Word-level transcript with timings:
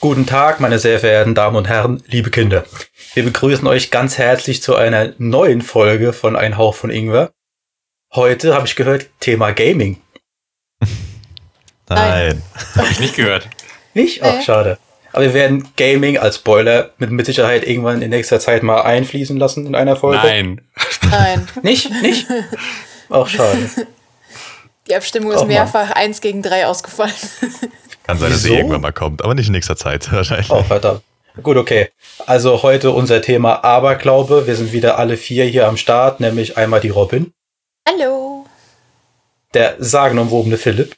Guten 0.00 0.26
Tag, 0.26 0.60
meine 0.60 0.78
sehr 0.78 0.98
verehrten 0.98 1.34
Damen 1.34 1.56
und 1.56 1.68
Herren, 1.68 2.02
liebe 2.06 2.30
Kinder. 2.30 2.64
Wir 3.14 3.24
begrüßen 3.24 3.66
euch 3.66 3.90
ganz 3.90 4.18
herzlich 4.18 4.62
zu 4.62 4.74
einer 4.76 5.12
neuen 5.18 5.62
Folge 5.62 6.12
von 6.12 6.36
Ein 6.36 6.56
Hauch 6.56 6.74
von 6.74 6.90
Ingwer. 6.90 7.32
Heute 8.14 8.54
habe 8.54 8.66
ich 8.66 8.76
gehört, 8.76 9.06
Thema 9.20 9.52
Gaming. 9.52 10.00
Nein. 11.88 12.42
Habe 12.76 12.88
ich 12.90 13.00
nicht 13.00 13.16
gehört. 13.16 13.48
Nicht? 13.94 14.22
Ach, 14.22 14.36
Nee. 14.36 14.42
schade. 14.42 14.78
Aber 15.12 15.24
wir 15.24 15.34
werden 15.34 15.68
Gaming 15.76 16.18
als 16.18 16.36
Spoiler 16.36 16.90
mit, 16.98 17.10
mit 17.10 17.26
Sicherheit 17.26 17.66
irgendwann 17.66 18.00
in 18.00 18.10
nächster 18.10 18.38
Zeit 18.38 18.62
mal 18.62 18.82
einfließen 18.82 19.36
lassen 19.36 19.66
in 19.66 19.74
einer 19.74 19.96
Folge. 19.96 20.18
Nein. 20.24 20.60
Nein. 21.10 21.48
Nicht? 21.62 21.90
Nicht? 22.00 22.28
Auch 23.08 23.26
schade. 23.26 23.68
Die 24.88 24.94
Abstimmung 24.94 25.32
ist 25.32 25.38
Mann. 25.40 25.48
mehrfach 25.48 25.90
1 25.90 26.20
gegen 26.20 26.42
3 26.42 26.66
ausgefallen. 26.66 27.12
Ah, 28.10 28.14
Kann 28.14 28.18
sein, 28.20 28.30
dass 28.32 28.42
sie 28.42 28.48
Wieso? 28.50 28.58
irgendwann 28.58 28.80
mal 28.80 28.92
kommt, 28.92 29.22
aber 29.22 29.34
nicht 29.34 29.46
in 29.46 29.52
nächster 29.52 29.76
Zeit 29.76 30.10
wahrscheinlich. 30.12 30.50
Oh, 30.50 30.62
verdammt. 30.62 31.02
Gut, 31.42 31.56
okay. 31.56 31.90
Also 32.26 32.62
heute 32.62 32.90
unser 32.90 33.22
Thema 33.22 33.62
Aberglaube. 33.64 34.46
Wir 34.46 34.56
sind 34.56 34.72
wieder 34.72 34.98
alle 34.98 35.16
vier 35.16 35.44
hier 35.44 35.68
am 35.68 35.76
Start, 35.76 36.18
nämlich 36.20 36.56
einmal 36.56 36.80
die 36.80 36.88
Robin, 36.88 37.32
Hallo. 37.88 38.46
der 39.54 39.76
sagenumwobene 39.78 40.56
Philipp 40.56 40.96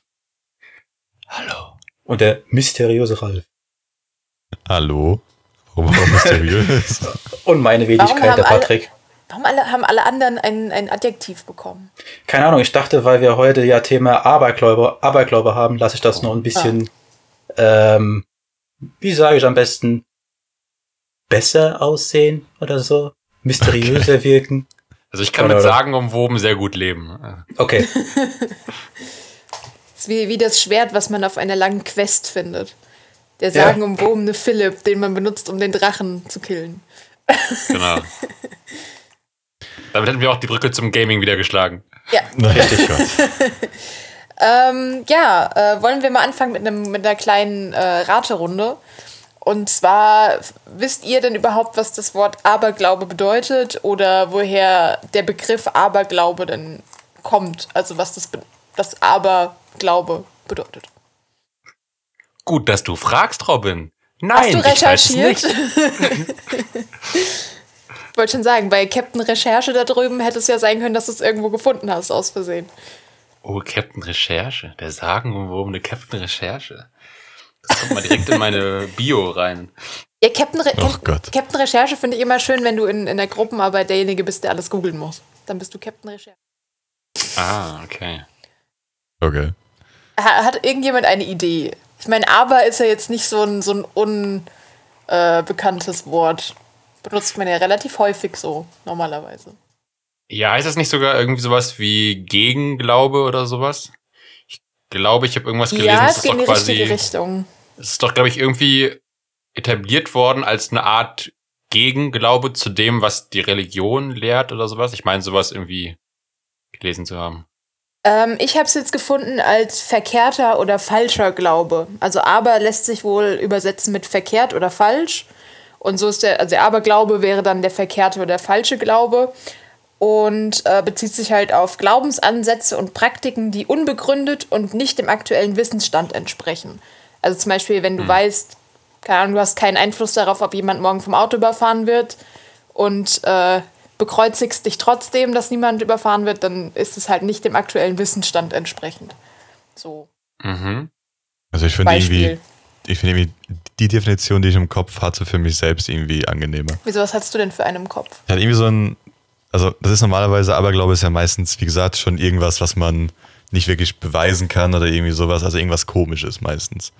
Hallo. 1.29 1.75
und 2.05 2.21
der 2.23 2.41
mysteriöse 2.49 3.21
Ralf. 3.21 3.45
Hallo. 4.69 5.21
Warum 5.75 5.95
warum 5.95 6.11
mysteriös? 6.13 7.01
Und 7.45 7.61
meine 7.61 7.89
Wenigkeit, 7.89 8.23
der 8.23 8.33
alle- 8.35 8.43
Patrick. 8.43 8.91
Warum 9.31 9.47
alle, 9.47 9.73
haben 9.73 9.85
alle 9.85 10.05
anderen 10.05 10.39
ein, 10.39 10.71
ein 10.71 10.91
Adjektiv 10.91 11.45
bekommen? 11.45 11.91
Keine 12.27 12.45
Ahnung, 12.47 12.61
ich 12.61 12.71
dachte, 12.73 13.05
weil 13.05 13.23
wir 13.23 13.39
heute 13.39 13.65
ja 13.65 13.81
Thema 13.81 14.27
Aberglaube, 14.27 14.99
Aberglaube 15.03 15.55
haben, 15.55 15.79
lasse 15.79 15.95
ich 15.95 16.03
das 16.03 16.21
noch 16.21 16.35
ein 16.35 16.43
bisschen, 16.43 16.91
ähm, 17.57 18.25
wie 19.01 19.13
sage 19.15 19.37
ich 19.37 19.45
am 19.45 19.55
besten, 19.55 20.05
besser 21.29 21.81
aussehen 21.81 22.47
oder 22.61 22.79
so, 22.81 23.13
mysteriöser 23.43 24.23
wirken. 24.25 24.67
Also 25.11 25.23
ich 25.23 25.33
kann 25.33 25.45
Oder- 25.47 25.57
mit 25.57 25.65
oder? 25.65 25.73
sagenumwoben 25.73 26.39
sehr 26.39 26.57
gut 26.57 26.75
leben. 26.75 27.45
Okay, 27.59 27.87
Das 27.87 27.97
ist 29.97 30.09
wie, 30.09 30.29
wie 30.29 30.39
das 30.39 30.61
Schwert, 30.63 30.95
was 30.95 31.11
man 31.11 31.25
auf 31.25 31.39
einer 31.39 31.57
langen 31.57 31.85
Quest 31.85 32.29
findet. 32.31 32.75
Der 33.41 33.51
Ja. 33.51 33.65
sagenumwobene 33.65 34.35
Philipp, 34.35 34.85
den 34.85 35.01
man 35.01 35.15
benutzt, 35.15 35.49
um 35.49 35.59
den 35.59 35.73
Drachen 35.73 36.29
zu 36.29 36.41
killen. 36.41 36.81
Genau. 37.69 38.01
Damit 39.93 40.09
hätten 40.09 40.21
wir 40.21 40.31
auch 40.31 40.41
die 40.41 40.47
Brücke 40.47 40.71
zum 40.71 40.91
Gaming 40.93 41.21
wieder 41.21 41.37
geschlagen. 41.37 41.83
Ja. 42.11 42.21
richtig. 42.49 42.89
Ähm, 44.39 45.05
ja, 45.09 45.51
äh, 45.55 45.83
wollen 45.83 46.03
wir 46.03 46.11
mal 46.11 46.25
anfangen 46.25 46.53
mit, 46.53 46.67
einem, 46.67 46.91
mit 46.91 47.07
einer 47.07 47.17
kleinen 47.17 47.73
äh, 47.73 48.01
Raterunde. 48.01 48.77
Und 49.41 49.69
zwar, 49.69 50.39
wisst 50.67 51.05
ihr 51.05 51.21
denn 51.21 51.35
überhaupt, 51.35 51.77
was 51.77 51.93
das 51.93 52.15
Wort 52.15 52.39
Aberglaube 52.45 53.07
bedeutet 53.07 53.81
oder 53.83 54.31
woher 54.31 55.01
der 55.15 55.23
Begriff 55.23 55.67
Aberglaube 55.67 56.47
denn 56.47 56.83
kommt? 57.23 57.69
Also 57.75 57.99
was 57.99 58.15
das, 58.15 58.29
das 58.77 59.03
Aberglaube 59.03 60.25
bedeutet. 60.47 60.87
Gut, 62.45 62.69
dass 62.69 62.85
du 62.85 62.95
fragst, 62.95 63.49
Robin. 63.49 63.91
Hast 64.23 64.53
Nein, 64.53 64.53
du 64.53 64.59
weiß 64.65 64.67
es 64.67 65.17
recherchiert? 65.17 65.45
Ich 68.13 68.19
wollte 68.19 68.33
schon 68.33 68.43
sagen, 68.43 68.69
bei 68.69 68.85
Captain 68.85 69.23
Recherche 69.23 69.73
da 69.73 69.85
drüben 69.85 70.21
hätte 70.21 70.39
es 70.39 70.47
ja 70.47 70.59
sein 70.59 70.81
können, 70.81 70.93
dass 70.93 71.07
du 71.07 71.13
es 71.13 71.23
irgendwo 71.23 71.49
gefunden 71.49 71.91
hast, 71.91 72.11
aus 72.11 72.29
Versehen. 72.29 72.69
Oh, 73.43 73.61
Captain 73.65 74.03
Recherche. 74.03 74.75
Der 74.81 74.91
sagenumwobene 74.91 75.81
Captain 75.81 76.21
Recherche. 76.21 76.89
Das 77.67 77.81
kommt 77.81 77.93
mal 77.95 78.03
direkt 78.03 78.29
in 78.29 78.39
meine 78.39 78.87
Bio 78.97 79.31
rein. 79.31 79.71
Ja, 80.23 80.31
Captain, 80.31 80.61
Re 80.61 80.73
Oh. 80.79 80.97
Captain 81.03 81.57
Recherche 81.61 81.97
finde 81.97 82.17
ich 82.17 82.23
immer 82.23 82.39
schön, 82.39 82.63
wenn 82.65 82.77
du 82.77 82.85
in, 82.87 83.07
in 83.09 83.17
der 83.17 83.27
Gruppenarbeit 83.27 83.91
derjenige 83.91 84.23
bist, 84.25 84.45
der 84.45 84.51
alles 84.53 84.71
googeln 84.71 84.97
muss. 84.99 85.23
Dann 85.47 85.59
bist 85.59 85.75
du 85.75 85.79
Captain 85.79 86.11
Recherche. 86.11 86.37
Ah, 87.37 87.83
okay. 87.85 88.25
Okay. 89.21 89.51
Ha- 90.21 90.45
Hat 90.45 90.65
irgendjemand 90.65 91.07
eine 91.07 91.25
Idee? 91.25 91.73
Ich 91.99 92.07
meine, 92.09 92.29
aber 92.29 92.67
ist 92.67 92.79
ja 92.81 92.87
jetzt 92.87 93.11
nicht 93.11 93.25
so 93.25 93.43
ein, 93.43 93.63
so 93.63 93.73
ein 93.75 93.85
unbekanntes 95.07 96.07
Wort. 96.07 96.55
Benutzt 97.03 97.37
man 97.39 97.49
ja 97.49 97.57
relativ 97.57 97.99
häufig 97.99 98.37
so, 98.37 98.67
normalerweise. 98.85 99.55
Ja, 100.31 100.53
heißt 100.53 100.67
das 100.67 100.77
nicht 100.77 100.89
sogar 100.89 101.19
irgendwie 101.19 101.43
sowas 101.43 101.79
wie 101.79 102.25
Gegenglaube 102.25 103.23
oder 103.23 103.47
sowas? 103.47 103.93
Ich 104.47 104.61
glaube, 104.91 105.27
ich 105.27 105.37
habe 105.37 105.47
irgendwas 105.47 105.71
gelesen. 105.71 105.89
ja, 105.89 106.09
es 106.09 106.17
ist 106.19 106.23
geht 106.23 106.33
in 106.33 106.39
doch 106.39 106.45
die 106.45 106.51
quasi. 106.51 106.73
richtige 106.73 106.95
Richtung. 106.95 107.45
Es 107.79 107.93
ist 107.93 108.03
doch, 108.03 108.15
glaube 108.15 108.29
ich, 108.29 108.39
irgendwie 108.39 108.99
etabliert 109.55 110.15
worden 110.15 110.45
als 110.45 110.71
eine 110.71 110.85
Art 110.85 111.33
Gegenglaube 111.71 112.53
zu 112.53 112.69
dem, 112.69 113.01
was 113.03 113.31
die 113.31 113.41
Religion 113.41 114.11
lehrt 114.11 114.53
oder 114.53 114.69
sowas. 114.69 114.93
Ich 114.93 115.05
meine, 115.05 115.23
sowas 115.23 115.53
irgendwie 115.53 115.97
gelesen 116.73 117.07
zu 117.07 117.17
haben. 117.17 117.47
Ähm, 118.05 118.37
ich 118.41 118.57
habe 118.57 118.65
es 118.65 118.75
jetzt 118.75 118.93
gefunden 118.93 119.41
als 119.41 119.81
verkehrter 119.81 120.59
oder 120.59 120.79
falscher 120.79 121.33
Glaube. 121.33 121.87
Also 122.01 122.21
aber 122.21 122.59
lässt 122.59 122.87
sich 122.87 123.05
wohl 123.05 123.39
übersetzen 123.41 123.93
mit 123.93 124.07
verkehrt 124.07 124.55
oder 124.55 124.71
falsch. 124.71 125.27
Und 125.79 125.99
so 125.99 126.09
ist 126.09 126.23
der, 126.23 126.41
also 126.41 126.51
der 126.51 126.63
Aberglaube 126.63 127.23
wäre 127.23 127.43
dann 127.43 127.63
der 127.63 127.71
verkehrte 127.71 128.19
oder 128.19 128.27
der 128.27 128.39
falsche 128.39 128.79
Glaube. 128.79 129.33
Und 130.03 130.67
äh, 130.67 130.83
bezieht 130.83 131.13
sich 131.13 131.31
halt 131.31 131.53
auf 131.53 131.77
Glaubensansätze 131.77 132.77
und 132.77 132.93
Praktiken, 132.93 133.53
die 133.53 133.67
unbegründet 133.67 134.49
und 134.51 134.75
nicht 134.75 134.99
dem 134.99 135.09
aktuellen 135.09 135.57
Wissensstand 135.57 136.13
entsprechen. 136.13 136.81
Also 137.21 137.39
zum 137.39 137.51
Beispiel, 137.51 137.85
wenn 137.85 137.97
du 137.97 138.09
weißt, 138.09 138.57
keine 139.01 139.21
Ahnung, 139.21 139.35
du 139.35 139.41
hast 139.41 139.55
keinen 139.55 139.77
Einfluss 139.77 140.15
darauf, 140.15 140.41
ob 140.41 140.55
jemand 140.55 140.81
morgen 140.81 141.01
vom 141.01 141.15
Auto 141.15 141.37
überfahren 141.37 141.87
wird 141.87 142.17
und 142.75 143.21
äh, 143.23 143.61
bekreuzigst 143.99 144.67
dich 144.67 144.77
trotzdem, 144.79 145.35
dass 145.35 145.53
niemand 145.53 145.83
überfahren 145.83 146.27
wird, 146.27 146.43
dann 146.43 146.73
ist 146.75 146.97
es 146.97 147.09
halt 147.09 147.23
nicht 147.23 147.45
dem 147.45 147.55
aktuellen 147.55 147.97
Wissensstand 147.97 148.53
entsprechend. 148.53 149.15
So, 149.77 150.09
Mhm. 150.43 150.91
Also 151.51 151.67
ich 151.67 151.77
finde 151.77 151.95
irgendwie, 151.95 152.39
ich 152.87 152.99
finde 152.99 153.19
irgendwie 153.19 153.35
die 153.79 153.89
Definition, 153.89 154.43
die 154.43 154.49
ich 154.49 154.57
im 154.57 154.69
Kopf 154.69 155.01
hatte, 155.01 155.25
für 155.25 155.39
mich 155.39 155.57
selbst 155.57 155.89
irgendwie 155.89 156.27
angenehmer. 156.27 156.73
Wieso, 156.85 157.01
was 157.01 157.15
hast 157.15 157.33
du 157.35 157.39
denn 157.39 157.53
für 157.53 157.65
einen 157.65 157.77
im 157.77 157.89
Kopf? 157.89 158.21
Ich 158.25 158.31
hatte 158.31 158.41
irgendwie 158.41 158.57
so 158.57 158.67
ein, 158.67 158.97
also 159.53 159.75
das 159.81 159.93
ist 159.93 160.01
normalerweise, 160.01 160.57
Aberglaube 160.57 160.95
ist 160.95 161.03
ja 161.03 161.11
meistens, 161.11 161.61
wie 161.61 161.67
gesagt, 161.67 161.97
schon 161.97 162.19
irgendwas, 162.19 162.61
was 162.61 162.75
man 162.75 163.13
nicht 163.51 163.69
wirklich 163.69 164.01
beweisen 164.01 164.49
kann 164.49 164.75
oder 164.75 164.87
irgendwie 164.87 165.13
sowas, 165.13 165.45
also 165.45 165.59
irgendwas 165.59 165.87
komisches 165.87 166.41
meistens. 166.41 166.93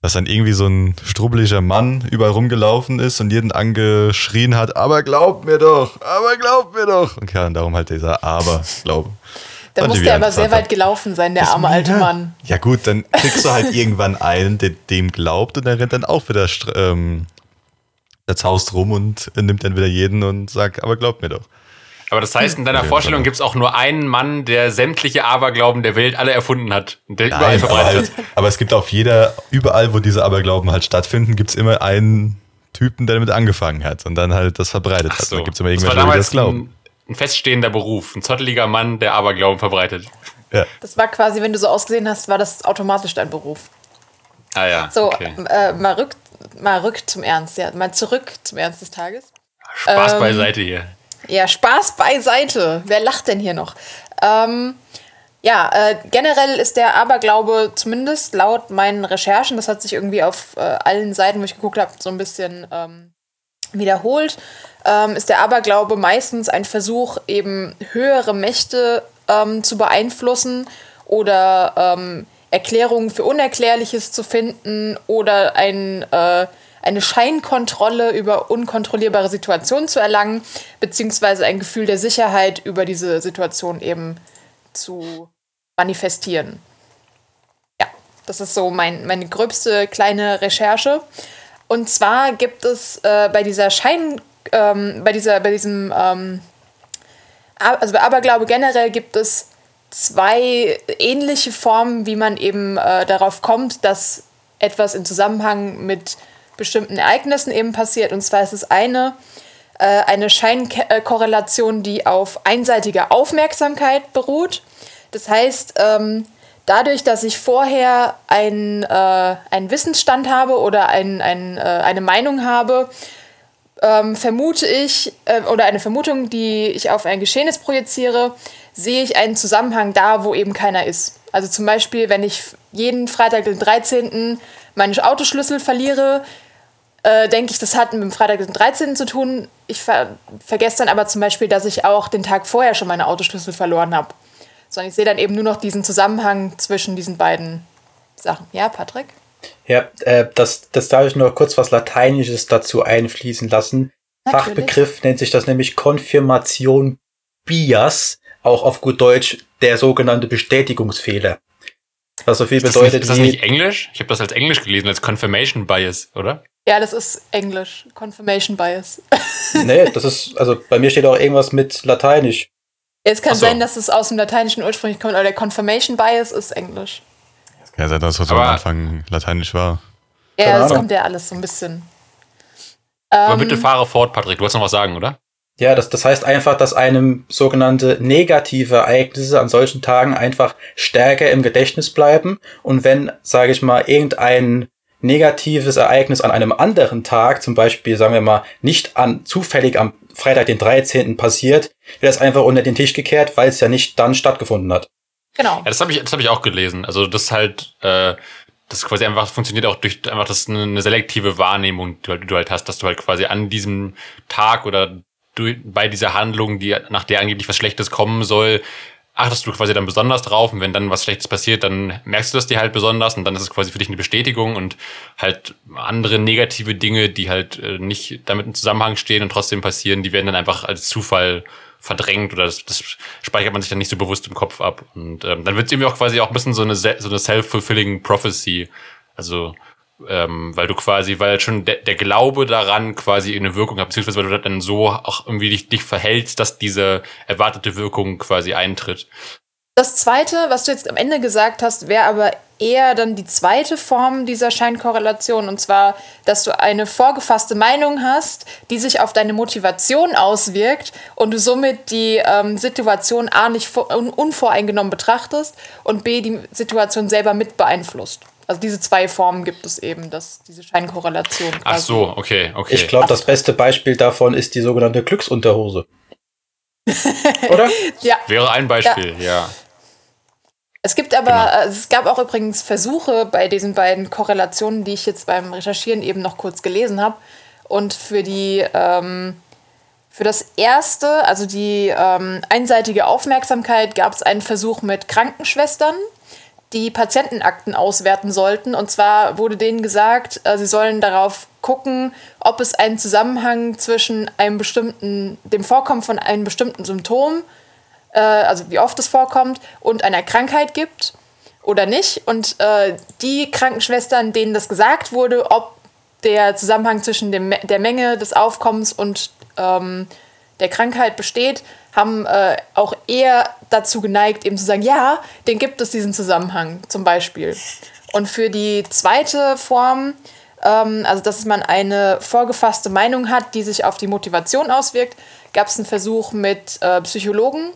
Dass 0.00 0.14
dann 0.14 0.26
irgendwie 0.26 0.52
so 0.52 0.66
ein 0.66 0.94
strubbeliger 1.04 1.60
Mann 1.60 2.08
überall 2.10 2.32
rumgelaufen 2.32 2.98
ist 2.98 3.20
und 3.20 3.32
jeden 3.32 3.52
angeschrien 3.52 4.56
hat, 4.56 4.76
aber 4.76 5.02
glaub 5.02 5.44
mir 5.44 5.58
doch, 5.58 6.00
aber 6.00 6.36
glaub 6.36 6.74
mir 6.74 6.86
doch. 6.86 7.16
Und 7.16 7.32
ja, 7.32 7.46
und 7.46 7.54
darum 7.54 7.74
halt 7.74 7.90
dieser 7.90 8.22
Aber-Glaube. 8.22 9.10
Da 9.74 9.88
muss 9.88 10.00
der 10.00 10.10
er 10.10 10.16
aber 10.16 10.30
sehr 10.30 10.50
weit 10.50 10.68
gelaufen 10.68 11.14
sein, 11.14 11.34
der 11.34 11.48
arme 11.48 11.68
alte. 11.68 11.96
Mann. 11.96 12.34
Ja 12.44 12.58
gut, 12.58 12.80
dann 12.84 13.04
kriegst 13.10 13.44
du 13.44 13.50
halt 13.50 13.74
irgendwann 13.74 14.16
einen, 14.16 14.58
der 14.58 14.70
dem 14.90 15.10
glaubt 15.10 15.56
und 15.56 15.66
der 15.66 15.78
rennt 15.78 15.92
dann 15.92 16.04
auch 16.04 16.28
wieder 16.28 16.46
ähm, 16.74 17.26
das 18.26 18.44
Haus 18.44 18.72
rum 18.72 18.92
und 18.92 19.32
nimmt 19.34 19.64
dann 19.64 19.76
wieder 19.76 19.86
jeden 19.86 20.22
und 20.22 20.50
sagt, 20.50 20.82
aber 20.82 20.96
glaubt 20.96 21.22
mir 21.22 21.30
doch. 21.30 21.48
Aber 22.12 22.20
das 22.20 22.34
heißt, 22.34 22.58
in 22.58 22.66
deiner 22.66 22.80
Auf 22.80 22.84
jeden 22.84 22.90
Vorstellung 22.90 23.22
gibt 23.22 23.36
es 23.36 23.40
auch 23.40 23.54
nur 23.54 23.74
einen 23.74 24.06
Mann, 24.06 24.44
der 24.44 24.70
sämtliche 24.70 25.24
Aberglauben 25.24 25.82
der 25.82 25.96
Welt 25.96 26.14
alle 26.14 26.32
erfunden 26.32 26.74
hat 26.74 26.98
und 27.08 27.18
der 27.18 27.28
überall 27.28 27.56
Nein, 27.56 27.64
aber, 27.64 27.68
verbreitet 27.68 28.12
halt, 28.14 28.26
aber 28.34 28.48
es 28.48 28.58
gibt 28.58 28.74
auf 28.74 28.90
jeder, 28.90 29.32
überall, 29.50 29.94
wo 29.94 29.98
diese 29.98 30.22
Aberglauben 30.22 30.70
halt 30.70 30.84
stattfinden, 30.84 31.36
gibt 31.36 31.48
es 31.48 31.56
immer 31.56 31.80
einen 31.80 32.38
Typen, 32.74 33.06
der 33.06 33.16
damit 33.16 33.30
angefangen 33.30 33.82
hat 33.82 34.04
und 34.04 34.14
dann 34.14 34.34
halt 34.34 34.58
das 34.58 34.68
verbreitet 34.68 35.12
Ach 35.14 35.20
hat. 35.20 35.24
so. 35.24 35.38
Da 35.38 35.42
gibt 35.42 35.54
es 35.54 35.60
immer 35.60 35.74
das 35.74 35.84
war 35.86 35.92
irgendwelche, 35.96 36.10
die 36.12 36.18
das 36.18 36.28
damals 36.28 36.30
glauben. 36.30 36.74
ein, 37.08 37.12
ein 37.12 37.14
feststehender 37.14 37.70
Beruf, 37.70 38.14
ein 38.14 38.20
zotteliger 38.20 38.66
Mann, 38.66 38.98
der 38.98 39.14
Aberglauben 39.14 39.58
verbreitet. 39.58 40.04
Ja. 40.52 40.66
Das 40.82 40.98
war 40.98 41.08
quasi, 41.08 41.40
wenn 41.40 41.54
du 41.54 41.58
so 41.58 41.68
ausgesehen 41.68 42.06
hast, 42.06 42.28
war 42.28 42.36
das 42.36 42.62
automatisch 42.66 43.14
dein 43.14 43.30
Beruf. 43.30 43.70
Ah 44.52 44.66
ja, 44.66 44.90
So, 44.92 45.06
okay. 45.06 45.32
äh, 45.48 45.72
mal, 45.72 45.94
rück, 45.94 46.10
mal 46.60 46.80
rück 46.80 47.04
zum 47.06 47.22
Ernst, 47.22 47.56
ja. 47.56 47.70
Mal 47.72 47.94
zurück 47.94 48.34
zum 48.42 48.58
Ernst 48.58 48.82
des 48.82 48.90
Tages. 48.90 49.32
Spaß 49.76 50.12
ähm, 50.12 50.18
beiseite 50.20 50.60
hier. 50.60 50.84
Ja, 51.28 51.48
Spaß 51.48 51.96
beiseite. 51.96 52.82
Wer 52.84 53.00
lacht 53.00 53.28
denn 53.28 53.40
hier 53.40 53.54
noch? 53.54 53.74
Ähm, 54.22 54.76
Ja, 55.44 55.70
äh, 55.74 55.96
generell 56.12 56.60
ist 56.60 56.76
der 56.76 56.94
Aberglaube 56.94 57.72
zumindest 57.74 58.32
laut 58.32 58.70
meinen 58.70 59.04
Recherchen, 59.04 59.56
das 59.56 59.66
hat 59.66 59.82
sich 59.82 59.92
irgendwie 59.92 60.22
auf 60.22 60.56
äh, 60.56 60.60
allen 60.60 61.14
Seiten, 61.14 61.40
wo 61.40 61.44
ich 61.44 61.56
geguckt 61.56 61.78
habe, 61.78 61.90
so 61.98 62.10
ein 62.10 62.16
bisschen 62.16 62.64
ähm, 62.70 63.12
wiederholt, 63.72 64.38
ähm, 64.84 65.16
ist 65.16 65.28
der 65.28 65.40
Aberglaube 65.40 65.96
meistens 65.96 66.48
ein 66.48 66.64
Versuch, 66.64 67.18
eben 67.26 67.74
höhere 67.90 68.34
Mächte 68.34 69.02
ähm, 69.26 69.64
zu 69.64 69.76
beeinflussen 69.76 70.68
oder 71.06 71.72
ähm, 71.76 72.26
Erklärungen 72.52 73.10
für 73.10 73.24
Unerklärliches 73.24 74.12
zu 74.12 74.22
finden 74.22 74.96
oder 75.08 75.56
ein, 75.56 76.06
äh, 76.12 76.46
eine 76.82 77.00
Scheinkontrolle 77.00 78.10
über 78.10 78.50
unkontrollierbare 78.50 79.28
Situationen 79.28 79.88
zu 79.88 80.00
erlangen, 80.00 80.42
beziehungsweise 80.80 81.46
ein 81.46 81.58
Gefühl 81.58 81.86
der 81.86 81.98
Sicherheit 81.98 82.60
über 82.64 82.84
diese 82.84 83.20
Situation 83.20 83.80
eben 83.80 84.16
zu 84.72 85.28
manifestieren. 85.76 86.60
Ja, 87.80 87.86
das 88.26 88.40
ist 88.40 88.54
so 88.54 88.70
mein, 88.70 89.06
meine 89.06 89.28
gröbste 89.28 89.86
kleine 89.86 90.40
Recherche. 90.40 91.00
Und 91.68 91.88
zwar 91.88 92.32
gibt 92.32 92.64
es 92.64 92.98
äh, 92.98 93.30
bei 93.32 93.42
dieser 93.42 93.70
Schein, 93.70 94.20
ähm, 94.50 95.02
bei 95.04 95.12
dieser, 95.12 95.40
bei 95.40 95.52
diesem, 95.52 95.92
ähm, 95.96 96.42
also 97.54 97.94
bei 97.94 98.00
Aberglaube 98.00 98.46
generell 98.46 98.90
gibt 98.90 99.16
es 99.16 99.48
zwei 99.90 100.78
ähnliche 100.98 101.52
Formen, 101.52 102.06
wie 102.06 102.16
man 102.16 102.36
eben 102.36 102.76
äh, 102.76 103.06
darauf 103.06 103.40
kommt, 103.40 103.84
dass 103.84 104.24
etwas 104.58 104.94
in 104.94 105.04
Zusammenhang 105.04 105.84
mit 105.86 106.16
bestimmten 106.56 106.96
Ereignissen 106.96 107.52
eben 107.52 107.72
passiert. 107.72 108.12
Und 108.12 108.22
zwar 108.22 108.42
ist 108.42 108.52
es 108.52 108.70
eine, 108.70 109.14
äh, 109.78 110.02
eine 110.06 110.30
Scheinkorrelation, 110.30 111.82
die 111.82 112.06
auf 112.06 112.44
einseitiger 112.44 113.12
Aufmerksamkeit 113.12 114.12
beruht. 114.12 114.62
Das 115.10 115.28
heißt, 115.28 115.74
ähm, 115.76 116.26
dadurch, 116.66 117.04
dass 117.04 117.24
ich 117.24 117.38
vorher 117.38 118.16
ein, 118.28 118.82
äh, 118.82 119.36
einen 119.50 119.70
Wissensstand 119.70 120.28
habe 120.28 120.58
oder 120.58 120.88
ein, 120.88 121.20
ein, 121.20 121.58
äh, 121.58 121.60
eine 121.60 122.00
Meinung 122.00 122.44
habe, 122.44 122.88
ähm, 123.82 124.14
vermute 124.16 124.66
ich, 124.66 125.12
äh, 125.24 125.42
oder 125.42 125.64
eine 125.64 125.80
Vermutung, 125.80 126.30
die 126.30 126.66
ich 126.66 126.90
auf 126.90 127.04
ein 127.04 127.20
Geschehnis 127.20 127.58
projiziere, 127.58 128.34
sehe 128.72 129.02
ich 129.02 129.16
einen 129.16 129.36
Zusammenhang 129.36 129.92
da, 129.92 130.24
wo 130.24 130.34
eben 130.34 130.52
keiner 130.52 130.86
ist. 130.86 131.18
Also 131.32 131.48
zum 131.48 131.66
Beispiel, 131.66 132.08
wenn 132.08 132.22
ich 132.22 132.42
jeden 132.72 133.08
Freitag 133.08 133.44
den 133.44 133.58
13. 133.58 134.38
meine 134.74 135.04
Autoschlüssel 135.04 135.60
verliere, 135.60 136.22
äh, 137.02 137.28
denke 137.28 137.52
ich, 137.52 137.58
das 137.58 137.74
hat 137.74 137.92
mit 137.92 138.02
dem 138.02 138.12
Freitag 138.12 138.38
den 138.38 138.52
13. 138.52 138.94
zu 138.94 139.06
tun. 139.06 139.48
Ich 139.66 139.82
ver 139.82 140.18
vergesse 140.44 140.78
dann 140.78 140.88
aber 140.88 141.06
zum 141.06 141.20
Beispiel, 141.20 141.48
dass 141.48 141.64
ich 141.64 141.84
auch 141.84 142.08
den 142.08 142.22
Tag 142.22 142.46
vorher 142.46 142.74
schon 142.74 142.88
meine 142.88 143.06
Autoschlüssel 143.06 143.52
verloren 143.52 143.94
habe. 143.94 144.08
Sondern 144.68 144.90
ich 144.90 144.94
sehe 144.94 145.04
dann 145.04 145.18
eben 145.18 145.34
nur 145.34 145.44
noch 145.44 145.56
diesen 145.56 145.84
Zusammenhang 145.84 146.58
zwischen 146.58 146.94
diesen 146.94 147.16
beiden 147.16 147.66
Sachen. 148.16 148.46
Ja, 148.52 148.68
Patrick? 148.68 149.06
Ja, 149.66 149.88
äh, 150.00 150.26
das, 150.34 150.70
das 150.70 150.88
darf 150.88 151.06
ich 151.06 151.16
nur 151.16 151.34
kurz 151.34 151.58
was 151.58 151.70
Lateinisches 151.70 152.46
dazu 152.46 152.82
einfließen 152.82 153.48
lassen. 153.48 153.92
Natürlich. 154.24 154.46
Fachbegriff 154.46 155.02
nennt 155.02 155.18
sich 155.18 155.30
das 155.30 155.46
nämlich 155.46 155.74
Konfirmation 155.74 156.98
Bias, 157.44 158.18
auch 158.42 158.62
auf 158.62 158.80
gut 158.80 159.00
Deutsch 159.00 159.38
der 159.60 159.78
sogenannte 159.78 160.26
Bestätigungsfehler. 160.26 161.38
Was 162.24 162.38
so 162.38 162.46
viel 162.46 162.58
ist 162.58 162.66
das 162.66 162.74
bedeutet. 162.74 162.94
Nicht, 162.94 163.02
ist 163.02 163.10
das 163.10 163.18
nicht 163.18 163.42
Englisch? 163.42 163.90
Ich 163.94 164.00
habe 164.00 164.08
das 164.08 164.20
als 164.20 164.32
Englisch 164.32 164.62
gelesen, 164.62 164.88
als 164.88 165.02
Confirmation 165.02 165.66
Bias, 165.66 166.10
oder? 166.14 166.44
Ja, 166.66 166.78
das 166.78 166.92
ist 166.92 167.22
Englisch. 167.32 167.86
Confirmation 167.94 168.56
Bias. 168.56 169.02
nee, 169.64 169.90
das 169.90 170.04
ist, 170.04 170.38
also 170.38 170.60
bei 170.68 170.78
mir 170.78 170.90
steht 170.90 171.04
auch 171.04 171.18
irgendwas 171.18 171.52
mit 171.52 171.84
Lateinisch. 171.84 172.48
Es 173.04 173.20
kann 173.20 173.34
so. 173.34 173.46
sein, 173.46 173.58
dass 173.58 173.76
es 173.76 173.90
aus 173.90 174.08
dem 174.08 174.18
Lateinischen 174.18 174.62
ursprünglich 174.62 175.00
kommt, 175.00 175.14
aber 175.14 175.24
der 175.24 175.32
Confirmation 175.32 175.96
Bias 175.96 176.30
ist 176.30 176.52
Englisch. 176.52 177.02
Es 177.64 177.72
kann 177.72 177.84
ja 177.84 177.88
sein, 177.88 178.00
dass 178.00 178.20
es 178.20 178.30
am 178.30 178.38
Anfang 178.38 179.04
Lateinisch 179.10 179.54
war. 179.54 179.82
Ja, 180.38 180.60
das 180.60 180.72
kommt 180.72 180.90
ja 180.90 181.02
alles 181.02 181.28
so 181.28 181.34
ein 181.34 181.40
bisschen. 181.40 181.82
Aber 183.10 183.36
bitte 183.36 183.56
ähm, 183.56 183.60
fahre 183.60 183.86
fort, 183.86 184.12
Patrick. 184.12 184.38
Du 184.38 184.42
wolltest 184.42 184.54
noch 184.54 184.62
was 184.62 184.70
sagen, 184.70 184.96
oder? 184.96 185.18
Ja, 185.60 185.74
das, 185.74 185.90
das 185.90 186.04
heißt 186.04 186.24
einfach, 186.24 186.56
dass 186.56 186.72
einem 186.72 187.24
sogenannte 187.28 187.98
negative 188.00 188.76
Ereignisse 188.76 189.38
an 189.38 189.48
solchen 189.48 189.82
Tagen 189.82 190.14
einfach 190.14 190.54
stärker 190.76 191.30
im 191.30 191.42
Gedächtnis 191.42 191.90
bleiben. 191.90 192.38
Und 192.62 192.84
wenn, 192.84 193.12
sage 193.22 193.52
ich 193.52 193.62
mal, 193.62 193.84
irgendein 193.86 194.68
negatives 195.02 195.76
Ereignis 195.76 196.20
an 196.20 196.30
einem 196.30 196.52
anderen 196.52 197.04
Tag, 197.04 197.42
zum 197.42 197.54
Beispiel, 197.54 197.96
sagen 197.96 198.14
wir 198.14 198.20
mal, 198.20 198.44
nicht 198.62 198.96
an 198.96 199.26
zufällig 199.26 199.78
am 199.78 199.92
Freitag, 200.14 200.46
den 200.46 200.58
13. 200.58 201.16
passiert, 201.16 201.70
wird 202.00 202.08
das 202.12 202.20
einfach 202.20 202.42
unter 202.42 202.62
den 202.62 202.74
Tisch 202.74 202.92
gekehrt, 202.92 203.36
weil 203.36 203.48
es 203.48 203.60
ja 203.60 203.68
nicht 203.68 203.98
dann 203.98 204.14
stattgefunden 204.14 204.72
hat. 204.72 204.88
Genau. 205.34 205.58
Ja, 205.58 205.64
das 205.64 205.80
habe 205.80 205.92
ich, 205.92 206.00
das 206.00 206.12
hab 206.12 206.20
ich 206.20 206.28
auch 206.28 206.42
gelesen. 206.42 206.84
Also 206.84 207.06
das 207.06 207.30
halt, 207.30 207.74
äh, 207.80 208.14
das 208.68 208.84
quasi 208.84 209.04
einfach 209.04 209.28
funktioniert 209.28 209.66
auch 209.66 209.76
durch 209.76 210.00
einfach 210.10 210.26
das 210.26 210.48
eine, 210.48 210.62
eine 210.62 210.82
selektive 210.82 211.38
Wahrnehmung, 211.38 212.00
die 212.02 212.26
du 212.26 212.36
halt 212.36 212.50
hast, 212.50 212.68
dass 212.68 212.78
du 212.78 212.86
halt 212.86 212.98
quasi 212.98 213.24
an 213.24 213.50
diesem 213.50 213.94
Tag 214.28 214.66
oder 214.66 215.02
du, 215.34 215.54
bei 215.64 215.88
dieser 215.88 216.14
Handlung, 216.14 216.58
die 216.58 216.76
nach 216.90 217.04
der 217.04 217.20
angeblich 217.20 217.48
was 217.48 217.56
Schlechtes 217.56 217.90
kommen 217.90 218.24
soll, 218.24 218.62
achtest 219.14 219.46
du 219.46 219.52
quasi 219.52 219.74
dann 219.74 219.84
besonders 219.84 220.22
drauf 220.22 220.52
und 220.52 220.60
wenn 220.60 220.72
dann 220.72 220.88
was 220.88 221.04
Schlechtes 221.04 221.28
passiert, 221.28 221.64
dann 221.64 222.00
merkst 222.04 222.32
du 222.32 222.38
das 222.38 222.46
dir 222.46 222.58
halt 222.58 222.72
besonders 222.72 223.16
und 223.16 223.24
dann 223.24 223.36
ist 223.36 223.42
es 223.42 223.50
quasi 223.50 223.70
für 223.70 223.78
dich 223.78 223.88
eine 223.88 223.98
Bestätigung 223.98 224.56
und 224.56 224.76
halt 225.18 225.54
andere 225.74 226.18
negative 226.18 226.74
Dinge, 226.74 227.10
die 227.10 227.28
halt 227.28 227.58
äh, 227.58 227.78
nicht 227.78 228.22
damit 228.24 228.46
im 228.46 228.54
Zusammenhang 228.54 228.96
stehen 228.96 229.22
und 229.22 229.30
trotzdem 229.30 229.60
passieren, 229.60 230.02
die 230.02 230.12
werden 230.12 230.26
dann 230.26 230.34
einfach 230.34 230.64
als 230.64 230.88
Zufall 230.88 231.44
verdrängt 231.78 232.32
oder 232.32 232.44
das, 232.44 232.64
das 232.64 232.96
speichert 233.22 233.52
man 233.52 233.60
sich 233.60 233.68
dann 233.68 233.78
nicht 233.78 233.90
so 233.90 233.96
bewusst 233.96 234.26
im 234.28 234.34
Kopf 234.34 234.60
ab 234.60 234.84
und 234.94 235.24
ähm, 235.24 235.44
dann 235.44 235.56
wird 235.56 235.66
es 235.66 235.72
irgendwie 235.72 235.88
auch 235.88 235.96
quasi 235.96 236.20
auch 236.20 236.28
ein 236.28 236.32
bisschen 236.32 236.54
so 236.54 236.62
eine 236.62 236.74
so 236.74 236.88
eine 236.88 237.18
self-fulfilling 237.18 238.02
prophecy, 238.02 238.68
also 239.14 239.54
ähm, 240.08 240.56
weil 240.56 240.66
du 240.66 240.74
quasi, 240.74 241.18
weil 241.18 241.40
schon 241.40 241.64
der, 241.64 241.76
der 241.76 241.94
Glaube 241.94 242.46
daran 242.46 242.94
quasi 242.94 243.36
eine 243.36 243.54
Wirkung 243.54 243.78
hat, 243.80 243.88
beziehungsweise 243.88 244.18
weil 244.18 244.28
du 244.28 244.38
dann 244.38 244.60
so 244.60 244.88
auch 244.88 245.26
irgendwie 245.26 245.50
dich, 245.50 245.68
dich 245.68 245.82
verhältst, 245.82 246.40
dass 246.40 246.58
diese 246.58 247.02
erwartete 247.26 247.76
Wirkung 247.76 248.18
quasi 248.18 248.54
eintritt. 248.54 249.08
Das 249.74 249.96
zweite, 249.96 250.36
was 250.48 250.64
du 250.64 250.72
jetzt 250.72 250.90
am 250.90 250.96
Ende 250.96 251.18
gesagt 251.18 251.62
hast, 251.62 251.88
wäre 251.88 252.04
aber 252.04 252.32
eher 252.58 252.94
dann 252.94 253.16
die 253.16 253.24
zweite 253.24 253.76
Form 253.76 254.26
dieser 254.26 254.50
Scheinkorrelation. 254.50 255.48
Und 255.48 255.60
zwar, 255.60 255.96
dass 256.26 256.44
du 256.44 256.58
eine 256.58 256.86
vorgefasste 256.86 257.54
Meinung 257.54 258.02
hast, 258.02 258.44
die 258.70 258.78
sich 258.78 259.00
auf 259.00 259.14
deine 259.14 259.32
Motivation 259.32 260.14
auswirkt 260.14 260.92
und 261.16 261.32
du 261.32 261.38
somit 261.38 261.90
die 261.90 262.20
ähm, 262.24 262.58
Situation 262.58 263.30
A 263.30 263.48
nicht 263.48 263.74
unvoreingenommen 263.76 264.90
betrachtest 264.90 265.56
und 265.84 266.04
B 266.04 266.20
die 266.20 266.40
Situation 266.52 267.08
selber 267.08 267.32
mit 267.32 267.56
beeinflusst. 267.56 268.20
Also 268.52 268.60
diese 268.60 268.80
zwei 268.80 269.08
Formen 269.08 269.44
gibt 269.44 269.64
es 269.64 269.78
eben, 269.78 270.10
dass 270.10 270.42
diese 270.42 270.62
Scheinkorrelation. 270.62 271.54
Ach 271.64 271.78
so, 271.78 272.12
okay, 272.18 272.52
okay. 272.54 272.74
Ich 272.74 272.86
glaube, 272.86 273.06
das 273.06 273.24
beste 273.24 273.54
Beispiel 273.54 273.96
davon 273.96 274.34
ist 274.34 274.54
die 274.54 274.60
sogenannte 274.60 275.02
Glücksunterhose. 275.02 275.86
Oder? 277.48 277.70
ja. 278.02 278.16
Wäre 278.26 278.50
ein 278.50 278.68
Beispiel, 278.68 279.16
ja. 279.18 279.24
ja. 279.24 279.50
Es 280.82 280.94
gibt 280.94 281.14
aber, 281.14 281.30
genau. 281.30 281.46
also 281.46 281.70
es 281.78 281.88
gab 281.88 282.04
auch 282.04 282.18
übrigens 282.18 282.60
Versuche 282.60 283.24
bei 283.24 283.48
diesen 283.48 283.72
beiden 283.72 284.10
Korrelationen, 284.10 284.84
die 284.84 284.92
ich 284.92 285.06
jetzt 285.06 285.24
beim 285.24 285.54
Recherchieren 285.54 286.02
eben 286.02 286.20
noch 286.20 286.36
kurz 286.36 286.60
gelesen 286.60 287.00
habe. 287.00 287.16
Und 287.70 287.94
für 287.94 288.22
die, 288.22 288.62
ähm, 288.74 289.40
für 290.10 290.24
das 290.24 290.44
erste, 290.58 291.24
also 291.24 291.46
die 291.46 291.88
ähm, 291.88 292.42
einseitige 292.50 293.06
Aufmerksamkeit, 293.06 293.94
gab 293.94 294.12
es 294.12 294.22
einen 294.22 294.42
Versuch 294.42 294.82
mit 294.82 295.08
Krankenschwestern 295.08 295.94
die 296.72 296.90
Patientenakten 296.90 297.74
auswerten 297.74 298.32
sollten. 298.32 298.74
Und 298.74 298.90
zwar 298.90 299.38
wurde 299.38 299.56
denen 299.56 299.82
gesagt, 299.82 300.40
äh, 300.44 300.58
sie 300.58 300.66
sollen 300.66 301.00
darauf 301.00 301.46
gucken, 301.60 302.14
ob 302.40 302.60
es 302.60 302.74
einen 302.74 302.98
Zusammenhang 302.98 303.78
zwischen 303.78 304.30
einem 304.36 304.58
bestimmten, 304.58 305.38
dem 305.44 305.64
Vorkommen 305.64 306.02
von 306.02 306.18
einem 306.18 306.44
bestimmten 306.44 306.84
Symptom, 306.84 307.42
äh, 308.12 308.20
also 308.20 308.70
wie 308.70 308.78
oft 308.78 308.98
es 308.98 309.08
vorkommt, 309.08 309.60
und 309.80 310.04
einer 310.04 310.22
Krankheit 310.22 310.74
gibt 310.74 311.14
oder 311.62 311.86
nicht. 311.86 312.22
Und 312.26 312.56
äh, 312.58 312.96
die 313.20 313.50
Krankenschwestern, 313.50 314.32
denen 314.32 314.54
das 314.54 314.68
gesagt 314.68 315.12
wurde, 315.12 315.50
ob 315.50 315.76
der 316.24 316.56
Zusammenhang 316.56 317.02
zwischen 317.02 317.32
dem, 317.32 317.52
der 317.62 317.78
Menge 317.78 318.16
des 318.16 318.32
Aufkommens 318.32 318.92
und 318.92 319.30
ähm, 319.56 320.06
der 320.62 320.68
Krankheit 320.68 321.16
besteht, 321.16 321.64
haben 321.92 322.24
äh, 322.24 322.56
auch 322.74 322.94
eher 323.08 323.50
dazu 323.68 324.00
geneigt, 324.00 324.46
eben 324.46 324.56
zu 324.56 324.64
sagen, 324.64 324.82
ja, 324.82 325.18
den 325.48 325.58
gibt 325.58 325.80
es 325.80 325.90
diesen 325.90 326.14
Zusammenhang 326.14 326.80
zum 326.88 327.02
Beispiel. 327.02 327.56
Und 328.12 328.28
für 328.28 328.48
die 328.48 328.84
zweite 328.88 329.56
Form, 329.56 330.14
ähm, 330.62 331.04
also 331.04 331.20
dass 331.20 331.44
man 331.44 331.62
eine 331.62 332.18
vorgefasste 332.20 332.90
Meinung 332.90 333.28
hat, 333.28 333.54
die 333.54 333.64
sich 333.64 333.84
auf 333.84 333.96
die 333.96 334.06
Motivation 334.06 334.70
auswirkt, 334.70 335.16
gab 335.52 335.66
es 335.66 335.76
einen 335.76 335.86
Versuch 335.86 336.32
mit 336.32 336.78
äh, 336.80 337.00
Psychologen, 337.02 337.72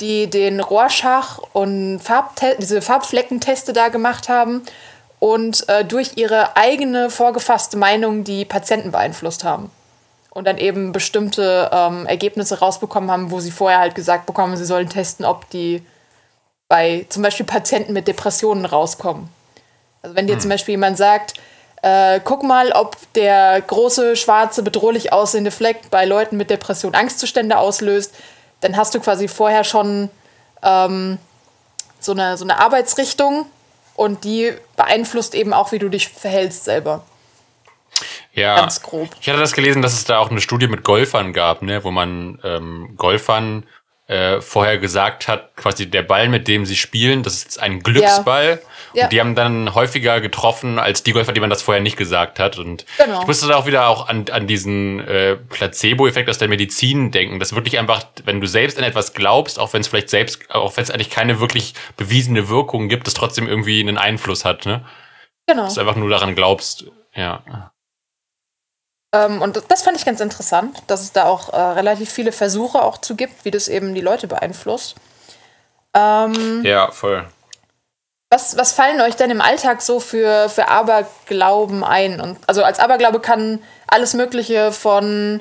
die 0.00 0.30
den 0.30 0.60
Rorschach 0.60 1.40
und 1.52 1.98
Farbte 1.98 2.56
diese 2.60 2.80
Farbfleckenteste 2.80 3.72
da 3.72 3.88
gemacht 3.88 4.28
haben 4.28 4.62
und 5.18 5.68
äh, 5.68 5.84
durch 5.84 6.12
ihre 6.14 6.56
eigene 6.56 7.10
vorgefasste 7.10 7.76
Meinung 7.76 8.22
die 8.22 8.44
Patienten 8.44 8.92
beeinflusst 8.92 9.42
haben 9.42 9.72
und 10.38 10.44
dann 10.44 10.56
eben 10.56 10.92
bestimmte 10.92 11.68
ähm, 11.72 12.06
Ergebnisse 12.06 12.60
rausbekommen 12.60 13.10
haben, 13.10 13.32
wo 13.32 13.40
sie 13.40 13.50
vorher 13.50 13.80
halt 13.80 13.96
gesagt 13.96 14.24
bekommen, 14.24 14.56
sie 14.56 14.64
sollen 14.64 14.88
testen, 14.88 15.26
ob 15.26 15.50
die 15.50 15.82
bei 16.68 17.06
zum 17.08 17.24
Beispiel 17.24 17.44
Patienten 17.44 17.92
mit 17.92 18.06
Depressionen 18.06 18.64
rauskommen. 18.64 19.28
Also 20.00 20.14
wenn 20.14 20.28
dir 20.28 20.38
zum 20.38 20.50
Beispiel 20.50 20.74
jemand 20.74 20.96
sagt, 20.96 21.34
äh, 21.82 22.20
guck 22.22 22.44
mal, 22.44 22.70
ob 22.70 22.96
der 23.14 23.60
große, 23.60 24.14
schwarze, 24.14 24.62
bedrohlich 24.62 25.12
aussehende 25.12 25.50
Fleck 25.50 25.90
bei 25.90 26.04
Leuten 26.04 26.36
mit 26.36 26.50
Depression 26.50 26.94
Angstzustände 26.94 27.58
auslöst, 27.58 28.14
dann 28.60 28.76
hast 28.76 28.94
du 28.94 29.00
quasi 29.00 29.26
vorher 29.26 29.64
schon 29.64 30.08
ähm, 30.62 31.18
so, 31.98 32.12
eine, 32.12 32.36
so 32.36 32.44
eine 32.44 32.60
Arbeitsrichtung 32.60 33.46
und 33.96 34.22
die 34.22 34.52
beeinflusst 34.76 35.34
eben 35.34 35.52
auch, 35.52 35.72
wie 35.72 35.80
du 35.80 35.88
dich 35.88 36.08
verhältst 36.08 36.62
selber. 36.62 37.02
Ja, 38.34 38.56
Ganz 38.56 38.82
grob. 38.82 39.08
ich 39.20 39.28
hatte 39.28 39.40
das 39.40 39.52
gelesen, 39.52 39.82
dass 39.82 39.92
es 39.94 40.04
da 40.04 40.18
auch 40.18 40.30
eine 40.30 40.40
Studie 40.40 40.68
mit 40.68 40.84
Golfern 40.84 41.32
gab, 41.32 41.62
ne, 41.62 41.82
wo 41.84 41.90
man 41.90 42.38
ähm, 42.44 42.94
Golfern 42.96 43.64
äh, 44.06 44.40
vorher 44.40 44.78
gesagt 44.78 45.28
hat, 45.28 45.54
quasi 45.56 45.90
der 45.90 46.02
Ball, 46.02 46.28
mit 46.30 46.48
dem 46.48 46.64
sie 46.64 46.76
spielen, 46.76 47.22
das 47.22 47.34
ist 47.34 47.60
ein 47.60 47.80
Glücksball. 47.80 48.62
Ja. 48.94 49.04
Und 49.04 49.12
die 49.12 49.20
haben 49.20 49.34
dann 49.34 49.74
häufiger 49.74 50.22
getroffen 50.22 50.78
als 50.78 51.02
die 51.02 51.12
Golfer, 51.12 51.32
die 51.34 51.40
man 51.40 51.50
das 51.50 51.60
vorher 51.60 51.82
nicht 51.82 51.98
gesagt 51.98 52.38
hat. 52.40 52.58
Und 52.58 52.86
Genau. 52.96 53.20
ich 53.20 53.26
musste 53.26 53.46
da 53.48 53.56
auch 53.56 53.66
wieder 53.66 53.86
auch 53.86 54.08
an, 54.08 54.24
an 54.32 54.46
diesen 54.46 55.06
äh, 55.06 55.36
Placebo-Effekt 55.36 56.30
aus 56.30 56.38
der 56.38 56.48
Medizin 56.48 57.10
denken. 57.10 57.38
Das 57.38 57.54
wirklich 57.54 57.78
einfach, 57.78 58.02
wenn 58.24 58.40
du 58.40 58.46
selbst 58.46 58.78
an 58.78 58.84
etwas 58.84 59.12
glaubst, 59.12 59.58
auch 59.58 59.74
wenn 59.74 59.82
es 59.82 59.88
vielleicht 59.88 60.08
selbst, 60.08 60.50
auch 60.54 60.74
wenn 60.78 60.84
es 60.84 60.90
eigentlich 60.90 61.10
keine 61.10 61.38
wirklich 61.38 61.74
bewiesene 61.98 62.48
Wirkung 62.48 62.88
gibt, 62.88 63.06
das 63.06 63.12
trotzdem 63.12 63.46
irgendwie 63.46 63.80
einen 63.80 63.98
Einfluss 63.98 64.46
hat, 64.46 64.64
ne? 64.64 64.86
Genau. 65.46 65.64
Dass 65.64 65.74
du 65.74 65.80
einfach 65.80 65.96
nur 65.96 66.08
daran 66.08 66.34
glaubst. 66.34 66.86
Ja. 67.14 67.42
Ähm, 69.12 69.40
und 69.40 69.62
das- 69.70 69.82
fand 69.82 69.96
ich 69.96 70.04
ganz 70.04 70.20
interessant, 70.20 70.82
dass 70.86 71.00
es 71.00 71.12
da 71.12 71.24
auch 71.24 71.52
äh, 71.52 71.56
relativ 71.56 72.10
viele 72.10 72.32
Versuche 72.32 72.82
auch 72.82 72.98
zu 72.98 73.16
gibt, 73.16 73.44
wie 73.44 73.50
das 73.50 73.68
eben 73.68 73.94
die 73.94 74.00
Leute 74.02 74.26
beeinflusst. 74.28 74.96
Ähm, 75.94 76.62
Ja, 76.64 76.90
voll. 76.90 77.24
was, 78.30 78.56
was 78.58 78.72
fallen 78.72 79.00
euch 79.00 79.16
denn 79.16 79.30
im 79.30 79.40
Alltag 79.40 79.80
so 79.80 80.00
für, 80.00 80.48
für 80.50 80.68
Aberglauben 80.68 81.82
ein? 81.84 82.20
Und, 82.20 82.38
also 82.46 82.62
als 82.62 82.78
Aberglaube 82.78 83.20
kann 83.20 83.60
alles 83.86 84.12
Mögliche 84.12 84.72
von 84.72 85.40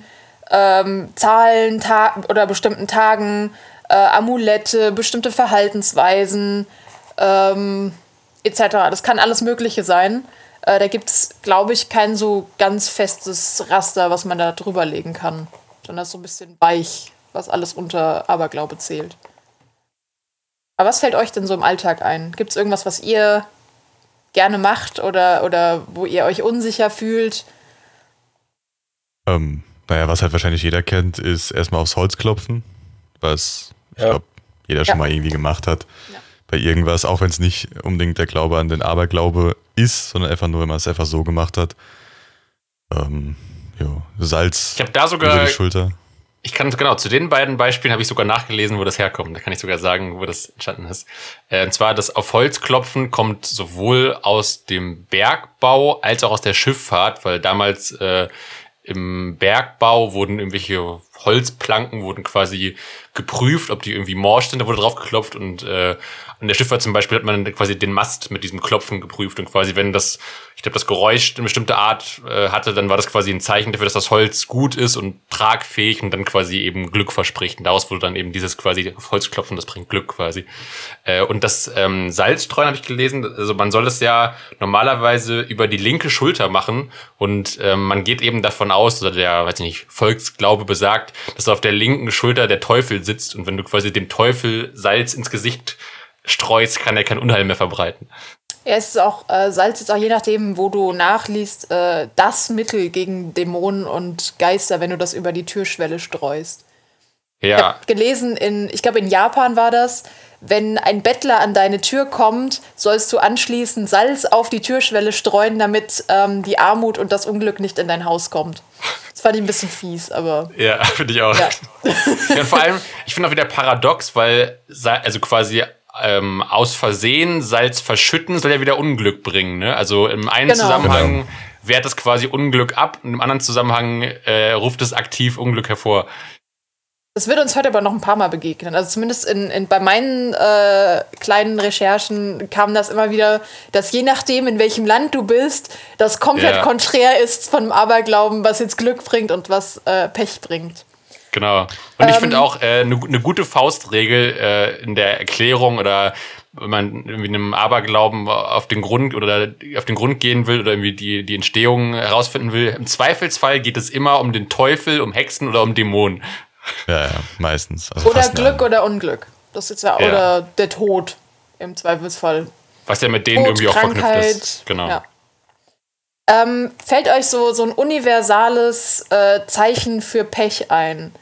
ähm, 0.50 1.10
Zahlen 1.16 1.82
Ta 1.82 2.16
oder 2.30 2.48
bestimmten 2.48 2.88
Tagen, 2.88 3.54
äh, 3.90 3.96
Amulette, 3.96 4.94
bestimmte 4.94 5.32
Verhaltensweisen 5.34 6.66
ähm, 7.18 7.92
etc. 8.44 8.60
Das 8.90 9.04
kann 9.04 9.20
alles 9.20 9.42
Mögliche 9.42 9.84
sein. 9.84 10.24
Äh, 10.68 10.80
da 10.80 10.88
gibt 10.88 11.10
es, 11.10 11.30
glaube 11.44 11.72
ich, 11.72 11.88
kein 11.88 12.18
so 12.18 12.50
ganz 12.58 12.90
festes 12.90 13.64
Raster, 13.70 14.10
was 14.10 14.26
man 14.26 14.38
da 14.38 14.52
drüber 14.52 14.84
legen 14.86 15.14
kann. 15.14 15.48
Sondern 15.86 16.02
das 16.02 16.10
ist 16.10 16.12
so 16.12 16.18
ein 16.18 16.24
bisschen 16.24 16.58
weich, 16.60 17.14
was 17.32 17.48
alles 17.48 17.72
unter 17.72 18.30
Aberglaube 18.30 18.78
zählt. 18.78 19.16
Aber 20.76 20.90
was 20.90 21.00
fällt 21.00 21.16
euch 21.16 21.32
denn 21.32 21.48
so 21.48 21.54
im 21.54 21.64
Alltag 21.64 22.02
ein? 22.02 22.34
Gibt 22.34 22.50
es 22.50 22.58
irgendwas, 22.58 22.86
was 22.86 23.00
ihr 23.00 23.46
gerne 24.34 24.58
macht 24.58 25.00
oder, 25.00 25.46
oder 25.46 25.84
wo 25.88 26.06
ihr 26.06 26.26
euch 26.26 26.42
unsicher 26.42 26.90
fühlt? 26.90 27.46
Ähm, 29.26 29.64
naja, 29.88 30.10
was 30.10 30.22
halt 30.22 30.34
wahrscheinlich 30.34 30.64
jeder 30.64 30.84
kennt, 30.84 31.18
ist 31.18 31.52
erstmal 31.52 31.80
aufs 31.82 31.96
Holz 31.96 32.18
klopfen, 32.18 32.62
was 33.22 33.72
ich 33.96 34.04
Ja. 34.04 34.10
glaube, 34.10 34.26
jeder 34.68 34.84
schon 34.84 34.96
Ja. 34.96 35.00
mal 35.00 35.10
irgendwie 35.10 35.30
gemacht 35.30 35.66
hat. 35.66 35.88
Ja. 36.12 36.20
Bei 36.48 36.58
irgendwas, 36.58 37.04
auch 37.04 37.22
wenn 37.22 37.30
es 37.30 37.40
nicht 37.40 37.84
unbedingt 37.84 38.18
der 38.18 38.26
Glaube 38.26 38.58
an 38.58 38.70
den 38.70 38.82
Aberglaube 38.82 39.58
ist, 39.76 40.10
sondern 40.10 40.32
einfach 40.32 40.48
nur, 40.48 40.62
wenn 40.62 40.70
man 40.70 40.78
es 40.78 40.88
einfach 40.88 41.06
so 41.06 41.24
gemacht 41.24 41.58
hat. 41.58 41.76
Ähm, 42.92 43.36
jo, 43.80 44.02
Salz 44.18 44.74
Ich 44.76 44.82
habe 44.82 44.92
da 44.92 45.02
über 45.02 45.10
sogar 45.10 45.46
die 45.46 45.52
Schulter. 45.52 45.92
Ich 46.44 46.54
kann 46.54 46.70
genau 46.70 46.96
zu 46.96 47.10
den 47.10 47.28
beiden 47.28 47.58
Beispielen 47.58 47.92
habe 47.92 48.02
ich 48.02 48.08
sogar 48.08 48.26
nachgelesen, 48.26 48.78
wo 48.78 48.86
das 48.86 48.98
herkommt. 49.00 49.36
Da 49.36 49.42
kann 49.42 49.52
ich 49.52 49.60
sogar 49.60 49.80
sagen, 49.80 50.18
wo 50.18 50.26
das 50.26 50.46
entstanden 50.48 50.86
ist. 50.86 51.06
Äh, 51.50 51.66
und 51.66 51.74
zwar 51.74 51.94
das 51.94 52.16
auf 52.16 52.32
Holz 52.32 52.62
klopfen 52.62 53.12
kommt 53.12 53.46
sowohl 53.46 54.18
aus 54.22 54.64
dem 54.64 55.06
Bergbau 55.08 56.00
als 56.00 56.24
auch 56.24 56.32
aus 56.32 56.42
der 56.42 56.54
Schifffahrt, 56.54 57.26
weil 57.26 57.42
damals 57.42 57.92
äh, 57.92 58.30
im 58.84 59.36
Bergbau 59.38 60.14
wurden 60.14 60.40
irgendwelche 60.40 61.02
Holzplanken 61.26 62.04
wurden 62.04 62.24
quasi 62.24 62.78
geprüft, 63.14 63.70
ob 63.70 63.84
die 63.84 63.92
irgendwie 63.92 64.16
morsch 64.16 64.48
sind. 64.48 64.60
Da 64.60 64.68
wurde 64.68 64.80
drauf 64.80 64.96
geklopft 64.96 65.36
und 65.36 65.64
äh, 65.64 65.98
an 66.40 66.48
der 66.48 66.56
Schifffahrt 66.56 66.82
zum 66.82 66.94
Beispiel 66.94 67.18
hat 67.18 67.24
man 67.24 67.44
quasi 67.56 67.78
den 67.78 67.92
Mast 67.92 68.30
mit 68.30 68.44
diesem 68.44 68.62
Klopfen 68.62 69.02
geprüft 69.02 69.40
und 69.40 69.52
quasi 69.52 69.76
wenn 69.76 69.92
das, 69.92 70.20
ich 70.56 70.62
glaube, 70.62 70.74
das 70.74 70.86
Geräusch 70.86 71.34
eine 71.36 71.44
bestimmte 71.44 71.78
Art 71.78 72.22
äh, 72.30 72.50
hatte, 72.50 72.74
dann 72.74 72.90
war 72.90 72.98
das 72.98 73.08
quasi 73.08 73.32
ein 73.32 73.42
Zeichen 73.42 73.72
dafür, 73.72 73.86
dass 73.86 73.94
das 73.94 74.12
Holz 74.12 74.48
gut 74.48 74.76
ist 74.76 74.98
und 74.98 75.16
tragfähig 75.32 76.04
und 76.04 76.12
dann 76.12 76.26
quasi 76.26 76.60
eben 76.60 76.92
Glück 76.92 77.12
verspricht. 77.12 77.58
Und 77.58 77.64
daraus 77.64 77.90
wurde 77.90 78.02
dann 78.02 78.16
eben 78.16 78.32
dieses 78.32 78.56
quasi 78.56 78.94
auf 78.96 79.12
Holz 79.12 79.32
klopfen, 79.32 79.56
das 79.56 79.66
bringt 79.66 79.90
Glück 79.90 80.10
quasi. 80.10 80.46
Äh, 81.06 81.24
und 81.24 81.44
das 81.44 81.72
ähm, 81.76 82.12
Salzstreuen 82.12 82.68
habe 82.68 82.78
ich 82.78 82.84
gelesen, 82.84 83.26
also 83.26 83.56
man 83.56 83.72
soll 83.72 83.86
das 83.86 84.00
ja 84.00 84.36
normalerweise 84.60 85.42
über 85.42 85.68
die 85.68 85.78
linke 85.78 86.12
Schulter 86.12 86.50
machen 86.50 86.92
und 87.18 87.58
ähm, 87.62 87.84
man 87.86 88.04
geht 88.04 88.22
eben 88.22 88.44
davon 88.44 88.70
aus, 88.70 89.02
oder 89.02 89.12
der, 89.12 89.46
weiß 89.46 89.56
ich 89.56 89.66
nicht, 89.66 89.86
Volksglaube 89.90 90.66
besagt, 90.66 91.14
dass 91.36 91.50
auf 91.50 91.62
der 91.62 91.72
linken 91.72 92.12
Schulter 92.12 92.48
der 92.48 92.60
Teufel 92.60 93.04
sitzt 93.04 93.36
und 93.36 93.48
wenn 93.48 93.58
du 93.58 93.64
quasi 93.64 93.92
dem 93.92 94.08
Teufel 94.08 94.70
Salz 94.76 95.16
ins 95.16 95.32
Gesicht 95.32 95.78
streust, 96.28 96.80
kann 96.80 96.96
er 96.96 97.04
kein 97.04 97.18
Unheil 97.18 97.44
mehr 97.44 97.56
verbreiten. 97.56 98.08
Ja, 98.66 98.76
es 98.76 98.90
ist 98.90 99.00
auch, 99.00 99.28
äh, 99.30 99.52
Salz 99.52 99.80
ist 99.82 99.90
auch 99.90 99.96
je 99.98 100.10
nachdem, 100.10 100.58
wo 100.58 100.70
du 100.70 100.92
nachliest, 100.92 101.72
äh, 101.72 102.10
das 102.16 102.50
Mittel 102.50 102.90
gegen 102.90 103.34
Dämonen 103.34 103.86
und 103.86 104.34
Geister, 104.40 104.80
wenn 104.80 104.90
du 104.90 104.98
das 104.98 105.14
über 105.14 105.32
die 105.32 105.46
Türschwelle 105.46 106.00
streust. 106.00 106.66
Ich 107.40 107.50
Ja, 107.50 107.58
habe 107.76 107.86
gelesen, 107.86 108.36
in, 108.36 108.70
ich 108.72 108.82
glaube 108.82 109.00
in 109.00 109.08
Japan 109.08 109.56
war 109.56 109.72
das, 109.72 110.04
wenn 110.42 110.78
ein 110.78 111.02
Bettler 111.02 111.40
an 111.40 111.54
deine 111.54 111.82
Tür 111.82 112.06
kommt, 112.06 112.62
sollst 112.76 113.12
du 113.14 113.18
anschließend 113.20 113.90
Salz 113.90 114.26
auf 114.26 114.50
die 114.50 114.62
Türschwelle 114.62 115.12
streuen, 115.12 115.58
damit 115.58 116.04
ähm, 116.10 116.44
die 116.44 116.60
Armut 116.60 116.98
und 116.98 117.12
das 117.12 117.26
Unglück 117.26 117.60
nicht 117.60 117.80
in 117.80 117.88
dein 117.88 118.06
Haus 118.06 118.30
kommt. 118.30 118.62
Das 119.14 119.22
fand 119.22 119.36
ich 119.36 119.42
ein 119.42 119.48
bisschen 119.48 119.70
fies, 119.70 120.12
aber 120.12 120.52
ja, 120.58 120.84
finde 120.96 121.14
ich 121.14 121.22
auch. 121.22 121.36
ja. 121.40 121.50
Ja, 122.30 122.42
und 122.42 122.48
vor 122.48 122.60
allem, 122.62 122.80
ich 123.06 123.14
finde 123.14 123.30
auch 123.30 123.32
wieder 123.32 123.46
paradox, 123.46 124.16
weil 124.16 124.60
also 125.04 125.20
quasi 125.20 125.64
ähm, 126.02 126.42
aus 126.42 126.76
Versehen 126.76 127.42
Salz 127.42 127.80
verschütten 127.82 128.40
soll 128.40 128.52
ja 128.52 128.62
wieder 128.62 128.78
Unglück 128.78 129.24
bringen. 129.24 129.60
Ne? 129.60 129.76
Also 129.76 130.08
im 130.08 130.30
einen 130.30 130.50
Genau. 130.50 130.62
Zusammenhang 130.64 131.28
wehrt 131.64 131.86
es 131.86 131.96
quasi 131.98 132.28
Unglück 132.28 132.78
ab 132.78 133.00
und 133.04 133.14
im 133.14 133.22
anderen 133.22 133.42
Zusammenhang 133.42 134.02
äh, 134.26 134.52
ruft 134.54 134.82
es 134.82 134.94
aktiv 134.94 135.38
Unglück 135.38 135.70
hervor. 135.70 136.08
Das 137.14 137.28
wird 137.28 137.40
uns 137.40 137.56
heute 137.56 137.70
aber 137.70 137.82
noch 137.82 137.94
ein 137.94 138.00
paar 138.00 138.16
Mal 138.16 138.28
begegnen. 138.28 138.76
Also 138.76 138.92
zumindest 138.92 139.26
in, 139.26 139.50
in, 139.50 139.68
bei 139.68 139.80
meinen 139.80 140.36
äh, 140.36 141.04
kleinen 141.20 141.60
Recherchen 141.60 142.48
kam 142.52 142.76
das 142.76 142.90
immer 142.90 143.10
wieder, 143.10 143.42
dass 143.72 143.92
je 143.92 144.04
nachdem, 144.04 144.46
in 144.46 144.60
welchem 144.60 144.86
Land 144.86 145.16
du 145.16 145.24
bist, 145.24 145.76
das 145.98 146.20
komplett 146.20 146.58
Ja. 146.58 146.62
konträr 146.62 147.20
ist 147.20 147.50
von 147.50 147.64
dem 147.64 147.72
Aberglauben, 147.72 148.44
was 148.44 148.60
jetzt 148.60 148.78
Glück 148.78 149.04
bringt 149.04 149.32
und 149.32 149.50
was 149.50 149.82
äh, 149.86 150.08
Pech 150.10 150.42
bringt. 150.42 150.86
Genau. 151.32 151.62
Und 151.98 152.08
ich 152.10 152.16
Ähm, 152.16 152.22
finde 152.22 152.40
auch 152.40 152.60
eine 152.62 152.82
äh, 152.82 152.84
ne 152.86 153.00
ne 153.08 153.20
gute 153.20 153.46
Faustregel 153.46 154.36
äh, 154.40 154.82
in 154.82 154.96
der 154.96 155.20
Erklärung 155.20 155.78
oder 155.78 156.14
wenn 156.54 156.70
man 156.70 157.06
irgendwie 157.06 157.28
einem 157.28 157.54
Aberglauben 157.54 158.28
auf 158.28 158.68
den 158.68 158.82
Grund 158.82 159.14
oder 159.14 159.50
auf 159.78 159.86
den 159.86 159.96
Grund 159.96 160.20
gehen 160.20 160.48
will 160.48 160.62
oder 160.62 160.72
irgendwie 160.72 160.94
die, 160.94 161.24
die 161.24 161.36
Entstehung 161.36 161.94
herausfinden 161.94 162.52
will. 162.52 162.70
Im 162.70 162.88
Zweifelsfall 162.88 163.60
geht 163.60 163.78
es 163.78 163.90
immer 163.90 164.20
um 164.20 164.34
den 164.34 164.50
Teufel, 164.50 165.02
um 165.02 165.14
Hexen 165.14 165.48
oder 165.50 165.62
um 165.62 165.76
Dämonen. 165.76 166.24
Ja, 166.88 167.06
ja, 167.06 167.12
meistens. 167.38 167.92
Also 167.92 168.10
Oder 168.10 168.28
Glück 168.30 168.62
oder 168.62 168.84
Unglück. 168.84 169.28
Das 169.54 169.70
ist 169.72 169.84
ja, 169.84 170.00
Ja. 170.00 170.08
oder 170.08 170.42
der 170.58 170.70
Tod 170.70 171.16
im 171.60 171.76
Zweifelsfall. 171.76 172.48
Was 172.88 173.02
ja 173.02 173.10
mit 173.10 173.28
denen 173.28 173.38
Tod, 173.46 173.48
irgendwie 173.48 173.68
auch 173.68 173.74
verknüpft 173.74 174.02
Krankheit. 174.02 174.26
ist. 174.26 174.66
Genau. 174.66 174.88
Ja. 174.88 175.04
Ähm, 176.28 176.72
fällt 176.86 177.08
euch 177.08 177.26
so, 177.28 177.54
so 177.54 177.64
ein 177.64 177.72
universales 177.72 179.06
äh, 179.10 179.46
Zeichen 179.48 180.02
für 180.02 180.24
Pech 180.24 180.70
ein? 180.70 181.14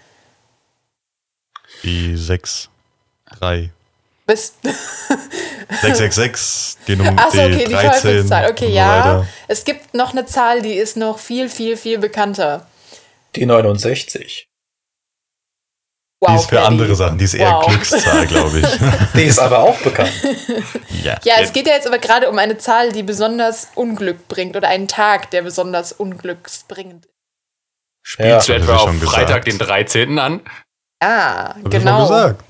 Die 1.84 2.18
6, 2.18 2.70
3, 3.40 3.70
Bis 4.26 4.54
666, 5.70 6.78
die 6.88 6.96
Nummer 6.96 7.22
Achso, 7.22 7.44
okay, 7.44 7.66
die 7.66 7.74
13 7.74 7.92
Teufelszahl. 7.92 8.52
Okay, 8.52 8.66
und 8.66 8.72
so 8.72 8.78
ja. 8.78 8.90
weiter. 8.90 9.28
Es 9.48 9.64
gibt 9.66 9.94
noch 9.94 10.12
eine 10.14 10.26
Zahl, 10.26 10.64
die 10.64 10.74
ist 10.74 10.98
noch 10.98 11.20
viel, 11.20 11.48
viel, 11.48 11.78
viel 11.78 12.00
bekannter. 12.00 12.66
Die 13.36 13.46
69. 13.46 14.48
Wow, 16.26 16.32
Die 16.32 16.36
ist 16.38 16.50
für 16.50 16.56
Paddy. 16.56 16.68
andere 16.68 16.96
Sachen, 16.96 17.18
die 17.18 17.24
ist 17.26 17.34
eher 17.36 17.52
Wow. 17.52 17.68
Glückszahl, 17.68 18.28
glaube 18.28 18.60
ich. 18.60 18.68
Die 19.16 19.24
ist 19.24 19.40
aber 19.40 19.60
auch 19.60 19.78
bekannt. 19.78 20.12
ja. 21.04 21.18
Ja, 21.24 21.34
es 21.42 21.54
geht 21.54 21.68
ja 21.68 21.74
jetzt 21.74 21.88
aber 21.88 22.00
gerade 22.00 22.30
um 22.30 22.38
eine 22.38 22.58
Zahl, 22.58 22.92
die 22.92 23.04
besonders 23.04 23.68
Unglück 23.76 24.28
bringt 24.28 24.56
oder 24.56 24.68
einen 24.68 24.88
Tag, 24.88 25.32
der 25.32 25.42
besonders 25.44 25.92
unglücksbringend 25.94 27.06
ist. 27.06 27.12
Spielst 28.04 28.48
Ja, 28.50 28.56
du 28.58 28.62
etwa 28.64 28.76
auf 28.76 28.82
schon 28.84 29.00
Freitag, 29.02 29.46
gesagt. 29.46 29.48
den 29.48 29.58
13. 29.58 30.20
an? 30.20 30.42
Ah, 31.00 31.50
Hab 31.50 31.58
ich 31.58 31.62
schon 31.64 31.70
genau. 31.72 32.02
gesagt. 32.04 32.44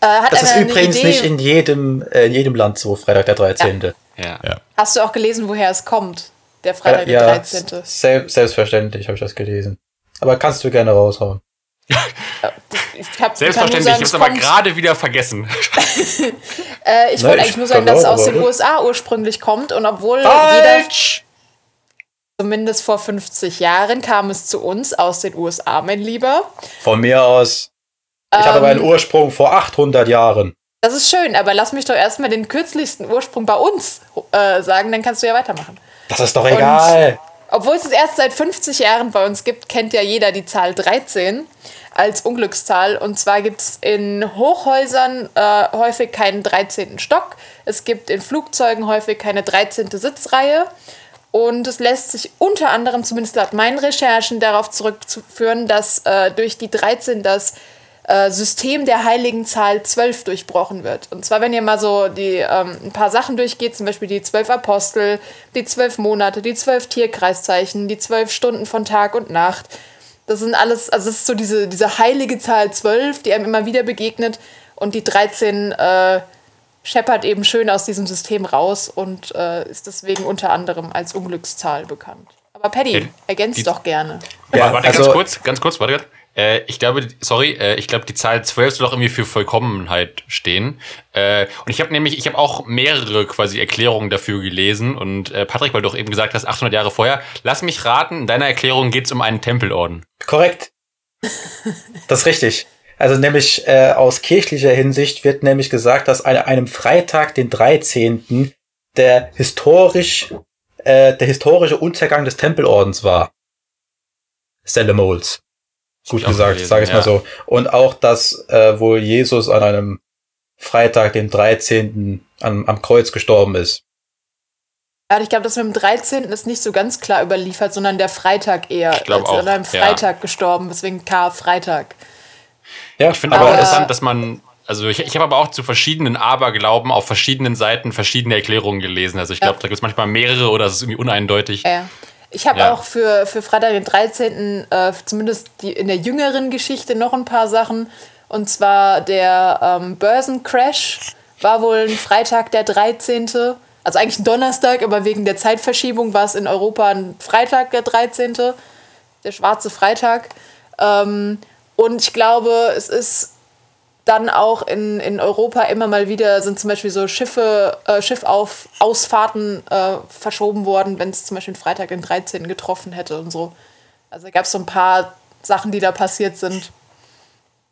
Äh, 0.00 0.06
hat 0.06 0.32
Das 0.32 0.42
ist 0.42 0.56
übrigens 0.56 0.96
Idee? 0.96 1.06
nicht 1.06 1.24
in 1.24 1.38
jedem, 1.38 2.02
äh, 2.12 2.26
in 2.26 2.32
jedem 2.32 2.54
Land 2.54 2.78
so, 2.78 2.94
Freitag 2.96 3.26
der 3.26 3.34
13. 3.34 3.92
Ja. 4.16 4.38
Ja. 4.42 4.60
Hast 4.76 4.96
du 4.96 5.00
auch 5.00 5.12
gelesen, 5.12 5.48
woher 5.48 5.70
es 5.70 5.84
kommt? 5.84 6.30
Der 6.64 6.74
Freitag, 6.74 7.06
Äh, 7.08 7.12
ja, 7.12 7.20
der 7.26 7.34
13. 7.36 7.82
sel 7.84 8.28
selbstverständlich 8.28 9.06
habe 9.06 9.14
ich 9.14 9.20
das 9.20 9.34
gelesen. 9.34 9.78
Aber 10.20 10.36
kannst 10.38 10.62
du 10.64 10.70
gerne 10.70 10.92
raushauen. 10.92 11.40
Ich 11.86 13.20
hab, 13.20 13.36
Selbstverständlich, 13.36 13.86
ich 13.86 13.92
habe 13.92 14.04
es 14.04 14.14
aber 14.14 14.30
gerade 14.30 14.76
wieder 14.76 14.94
vergessen. 14.94 15.48
äh, 16.84 17.14
ich 17.14 17.22
wollte 17.22 17.36
ich 17.36 17.42
eigentlich 17.42 17.56
nur 17.56 17.66
sagen, 17.66 17.86
dass 17.86 18.00
es 18.00 18.04
aus 18.04 18.24
den 18.24 18.40
USA 18.40 18.82
ursprünglich 18.82 19.40
kommt 19.40 19.72
und 19.72 19.84
obwohl 19.84 20.18
jeder, 20.18 20.30
Falsch! 20.30 21.24
zumindest 22.40 22.82
vor 22.82 22.98
50 22.98 23.60
Jahren, 23.60 24.00
kam 24.00 24.30
es 24.30 24.46
zu 24.46 24.62
uns 24.62 24.94
aus 24.94 25.20
den 25.20 25.34
USA, 25.36 25.82
mein 25.82 26.00
Lieber. 26.00 26.42
Von 26.80 27.00
mir 27.00 27.22
aus. 27.22 27.70
Ich 28.32 28.44
habe 28.44 28.58
aber 28.58 28.68
einen 28.68 28.80
Ursprung 28.80 29.30
vor 29.30 29.52
800 29.52 30.08
Jahren. 30.08 30.54
Das 30.80 30.92
ist 30.92 31.08
schön, 31.08 31.36
aber 31.36 31.54
lass 31.54 31.72
mich 31.72 31.84
doch 31.84 31.94
erstmal 31.94 32.28
den 32.28 32.48
kürzlichsten 32.48 33.10
Ursprung 33.10 33.46
bei 33.46 33.54
uns 33.54 34.00
äh, 34.32 34.62
sagen, 34.62 34.92
dann 34.92 35.02
kannst 35.02 35.22
du 35.22 35.26
ja 35.26 35.34
weitermachen. 35.34 35.78
Das 36.08 36.20
ist 36.20 36.36
doch 36.36 36.46
egal. 36.46 37.18
Obwohl 37.50 37.76
es 37.76 37.84
es 37.84 37.92
erst 37.92 38.16
seit 38.16 38.32
50 38.32 38.78
Jahren 38.80 39.10
bei 39.10 39.24
uns 39.24 39.44
gibt, 39.44 39.68
kennt 39.68 39.92
ja 39.92 40.02
jeder 40.02 40.32
die 40.32 40.44
Zahl 40.44 40.74
13 40.74 41.46
als 41.94 42.22
Unglückszahl. 42.22 42.96
Und 42.96 43.18
zwar 43.18 43.42
gibt 43.42 43.60
es 43.60 43.78
in 43.80 44.34
Hochhäusern 44.36 45.28
äh, 45.34 45.68
häufig 45.72 46.12
keinen 46.12 46.42
13. 46.42 46.98
Stock. 46.98 47.36
Es 47.64 47.84
gibt 47.84 48.10
in 48.10 48.20
Flugzeugen 48.20 48.86
häufig 48.86 49.18
keine 49.18 49.42
13. 49.42 49.90
Sitzreihe. 49.90 50.66
Und 51.30 51.66
es 51.66 51.80
lässt 51.80 52.12
sich 52.12 52.30
unter 52.38 52.70
anderem, 52.70 53.02
zumindest 53.02 53.34
laut 53.34 53.52
meinen 53.52 53.78
Recherchen, 53.78 54.38
darauf 54.38 54.70
zurückführen, 54.70 55.66
dass 55.66 55.98
äh, 56.04 56.30
durch 56.30 56.58
die 56.58 56.70
13 56.70 57.24
das 57.24 57.54
äh, 58.04 58.30
System 58.30 58.84
der 58.84 59.04
heiligen 59.04 59.46
Zahl 59.46 59.82
12 59.82 60.24
durchbrochen 60.24 60.84
wird. 60.84 61.08
Und 61.10 61.24
zwar, 61.24 61.40
wenn 61.40 61.52
ihr 61.54 61.62
mal 61.62 61.78
so 61.78 62.08
die, 62.08 62.36
ähm, 62.36 62.76
ein 62.84 62.92
paar 62.92 63.10
Sachen 63.10 63.36
durchgeht, 63.36 63.74
zum 63.74 63.86
Beispiel 63.86 64.08
die 64.08 64.20
zwölf 64.22 64.50
Apostel, 64.50 65.18
die 65.54 65.64
zwölf 65.64 65.96
Monate, 65.98 66.42
die 66.42 66.54
zwölf 66.54 66.86
Tierkreiszeichen, 66.86 67.88
die 67.88 67.98
zwölf 67.98 68.30
Stunden 68.30 68.66
von 68.66 68.84
Tag 68.84 69.14
und 69.14 69.30
Nacht. 69.30 69.66
Das 70.26 70.40
sind 70.40 70.54
alles, 70.54 70.90
also 70.90 71.08
es 71.08 71.16
ist 71.16 71.26
so 71.26 71.34
diese, 71.34 71.66
diese 71.66 71.98
heilige 71.98 72.38
Zahl 72.38 72.72
12, 72.72 73.22
die 73.22 73.32
einem 73.32 73.46
immer 73.46 73.64
wieder 73.66 73.82
begegnet. 73.82 74.38
Und 74.76 74.94
die 74.94 75.04
13 75.04 75.72
äh, 75.72 76.20
scheppert 76.82 77.24
eben 77.24 77.44
schön 77.44 77.70
aus 77.70 77.84
diesem 77.86 78.06
System 78.06 78.44
raus 78.44 78.90
und 78.94 79.34
äh, 79.34 79.66
ist 79.68 79.86
deswegen 79.86 80.24
unter 80.24 80.50
anderem 80.50 80.90
als 80.92 81.14
Unglückszahl 81.14 81.86
bekannt. 81.86 82.28
Aber 82.52 82.68
Paddy, 82.68 83.08
ergänzt 83.26 83.66
doch 83.66 83.82
gerne. 83.82 84.18
Ja, 84.54 84.72
warte, 84.72 84.88
also- 84.88 85.02
ganz 85.04 85.12
kurz, 85.12 85.42
ganz 85.42 85.60
kurz, 85.60 85.80
warte. 85.80 86.04
Äh, 86.36 86.60
ich 86.66 86.78
glaube, 86.78 87.06
sorry, 87.20 87.52
äh, 87.52 87.76
ich 87.76 87.86
glaube, 87.86 88.06
die 88.06 88.14
Zahl 88.14 88.44
12 88.44 88.76
soll 88.76 88.86
auch 88.86 88.92
irgendwie 88.92 89.08
für 89.08 89.24
Vollkommenheit 89.24 90.22
stehen. 90.26 90.80
Äh, 91.12 91.46
und 91.64 91.70
ich 91.70 91.80
habe 91.80 91.92
nämlich, 91.92 92.18
ich 92.18 92.26
habe 92.26 92.38
auch 92.38 92.66
mehrere 92.66 93.26
quasi 93.26 93.60
Erklärungen 93.60 94.10
dafür 94.10 94.40
gelesen. 94.42 94.96
Und 94.96 95.30
äh, 95.30 95.46
Patrick, 95.46 95.74
weil 95.74 95.82
du 95.82 95.88
auch 95.88 95.96
eben 95.96 96.10
gesagt 96.10 96.34
hast, 96.34 96.46
800 96.46 96.72
Jahre 96.72 96.90
vorher, 96.90 97.22
lass 97.42 97.62
mich 97.62 97.84
raten, 97.84 98.20
in 98.20 98.26
deiner 98.26 98.46
Erklärung 98.46 98.90
geht 98.90 99.06
es 99.06 99.12
um 99.12 99.20
einen 99.20 99.40
Tempelorden. 99.40 100.04
Korrekt. 100.26 100.72
Das 102.08 102.20
ist 102.20 102.26
richtig. 102.26 102.66
Also 102.98 103.16
nämlich 103.16 103.66
äh, 103.66 103.92
aus 103.92 104.22
kirchlicher 104.22 104.70
Hinsicht 104.70 105.24
wird 105.24 105.42
nämlich 105.42 105.70
gesagt, 105.70 106.08
dass 106.08 106.20
an 106.20 106.36
einem 106.36 106.66
Freitag, 106.66 107.34
den 107.34 107.50
13., 107.50 108.52
der 108.96 109.30
historisch, 109.34 110.32
äh, 110.78 111.16
der 111.16 111.26
historische 111.26 111.76
Untergang 111.76 112.24
des 112.24 112.36
Tempelordens 112.36 113.02
war. 113.02 113.32
Moles. 114.94 115.43
Gut 116.08 116.24
auch 116.24 116.28
gesagt, 116.28 116.60
sage 116.60 116.84
ich 116.84 116.90
ja. 116.90 116.96
mal 116.96 117.02
so. 117.02 117.24
Und 117.46 117.72
auch, 117.72 117.94
dass 117.94 118.46
äh, 118.48 118.78
wohl 118.78 118.98
Jesus 118.98 119.48
an 119.48 119.62
einem 119.62 120.00
Freitag, 120.56 121.14
dem 121.14 121.30
13. 121.30 122.24
Am, 122.40 122.66
am 122.66 122.82
Kreuz 122.82 123.10
gestorben 123.12 123.54
ist. 123.54 123.82
Ja, 125.10 125.20
ich 125.20 125.28
glaube, 125.28 125.44
das 125.44 125.56
mit 125.56 125.66
dem 125.66 125.72
13. 125.72 126.24
ist 126.24 126.46
nicht 126.46 126.62
so 126.62 126.72
ganz 126.72 127.00
klar 127.00 127.22
überliefert, 127.22 127.72
sondern 127.74 127.98
der 127.98 128.08
Freitag 128.08 128.70
eher. 128.70 128.92
Ich 128.94 129.04
glaub 129.04 129.20
als 129.22 129.30
an 129.30 129.48
auch, 129.48 129.52
einem 129.52 129.64
ja. 129.70 129.80
Freitag 129.86 130.20
gestorben, 130.20 130.68
deswegen 130.68 131.04
Karfreitag. 131.04 131.94
Ja, 132.98 133.10
Ich 133.10 133.18
finde 133.18 133.36
aber, 133.36 133.46
Aber- 133.46 133.54
interessant, 133.54 133.90
dass 133.90 134.00
man, 134.00 134.40
also 134.66 134.88
ich, 134.88 135.00
ich 135.00 135.14
habe 135.14 135.24
aber 135.24 135.36
auch 135.36 135.48
zu 135.48 135.62
verschiedenen 135.62 136.16
Aberglauben 136.16 136.90
auf 136.90 137.06
verschiedenen 137.06 137.54
Seiten 137.54 137.92
verschiedene 137.92 138.34
Erklärungen 138.34 138.80
gelesen. 138.80 139.18
Also 139.18 139.34
ich 139.34 139.40
glaube, 139.40 139.56
Ja. 139.56 139.60
da 139.62 139.68
gibt 139.68 139.76
es 139.78 139.82
manchmal 139.82 140.06
mehrere 140.06 140.50
oder 140.50 140.66
es 140.66 140.74
ist 140.74 140.82
irgendwie 140.82 141.00
uneindeutig. 141.00 141.62
Ja. 141.64 141.88
Ich 142.34 142.46
habe 142.48 142.58
Ja. 142.58 142.72
auch 142.72 142.82
für, 142.82 143.26
für 143.26 143.42
Freitag 143.42 143.70
den 143.70 143.84
13. 143.84 144.66
Äh, 144.70 144.92
zumindest 145.04 145.48
die, 145.62 145.72
in 145.72 145.86
der 145.86 145.96
jüngeren 145.96 146.50
Geschichte 146.50 146.94
noch 146.96 147.12
ein 147.12 147.24
paar 147.24 147.46
Sachen. 147.48 147.90
Und 148.28 148.50
zwar 148.50 149.00
der 149.00 149.60
ähm, 149.62 149.96
Börsencrash 149.96 151.14
war 151.40 151.62
wohl 151.62 151.86
ein 151.88 151.96
Freitag 151.96 152.50
der 152.50 152.64
13. 152.64 153.30
Also 153.84 153.98
eigentlich 153.98 154.18
ein 154.18 154.24
Donnerstag, 154.24 154.82
aber 154.82 155.04
wegen 155.04 155.24
der 155.24 155.36
Zeitverschiebung 155.36 156.12
war 156.14 156.24
es 156.24 156.34
in 156.34 156.46
Europa 156.48 156.88
ein 156.88 157.14
Freitag 157.20 157.70
der 157.70 157.82
13. 157.82 158.34
Der 159.22 159.32
schwarze 159.32 159.70
Freitag. 159.70 160.30
Ähm, 160.78 161.38
und 161.76 162.02
ich 162.02 162.12
glaube, 162.12 162.72
es 162.76 162.88
ist 162.88 163.33
dann 164.04 164.28
auch 164.28 164.66
in, 164.66 165.00
in 165.00 165.18
Europa 165.18 165.62
immer 165.62 165.86
mal 165.86 166.08
wieder 166.08 166.42
sind 166.42 166.58
zum 166.58 166.68
Beispiel 166.68 166.90
so 166.90 167.08
Schiffe, 167.08 167.78
äh, 167.86 168.02
Schiffauf 168.02 168.68
Ausfahrten 168.78 169.66
äh, 169.68 169.96
verschoben 170.08 170.66
worden, 170.66 170.98
wenn 170.98 171.10
es 171.10 171.24
zum 171.24 171.36
Beispiel 171.36 171.54
Freitag 171.54 171.88
den 171.88 172.02
13. 172.02 172.46
getroffen 172.46 172.92
hätte 172.92 173.18
und 173.18 173.30
so. 173.30 173.52
Also 174.10 174.30
gab 174.30 174.44
es 174.44 174.52
so 174.52 174.58
ein 174.58 174.66
paar 174.66 175.14
Sachen, 175.42 175.72
die 175.72 175.80
da 175.80 175.90
passiert 175.90 176.36
sind, 176.36 176.70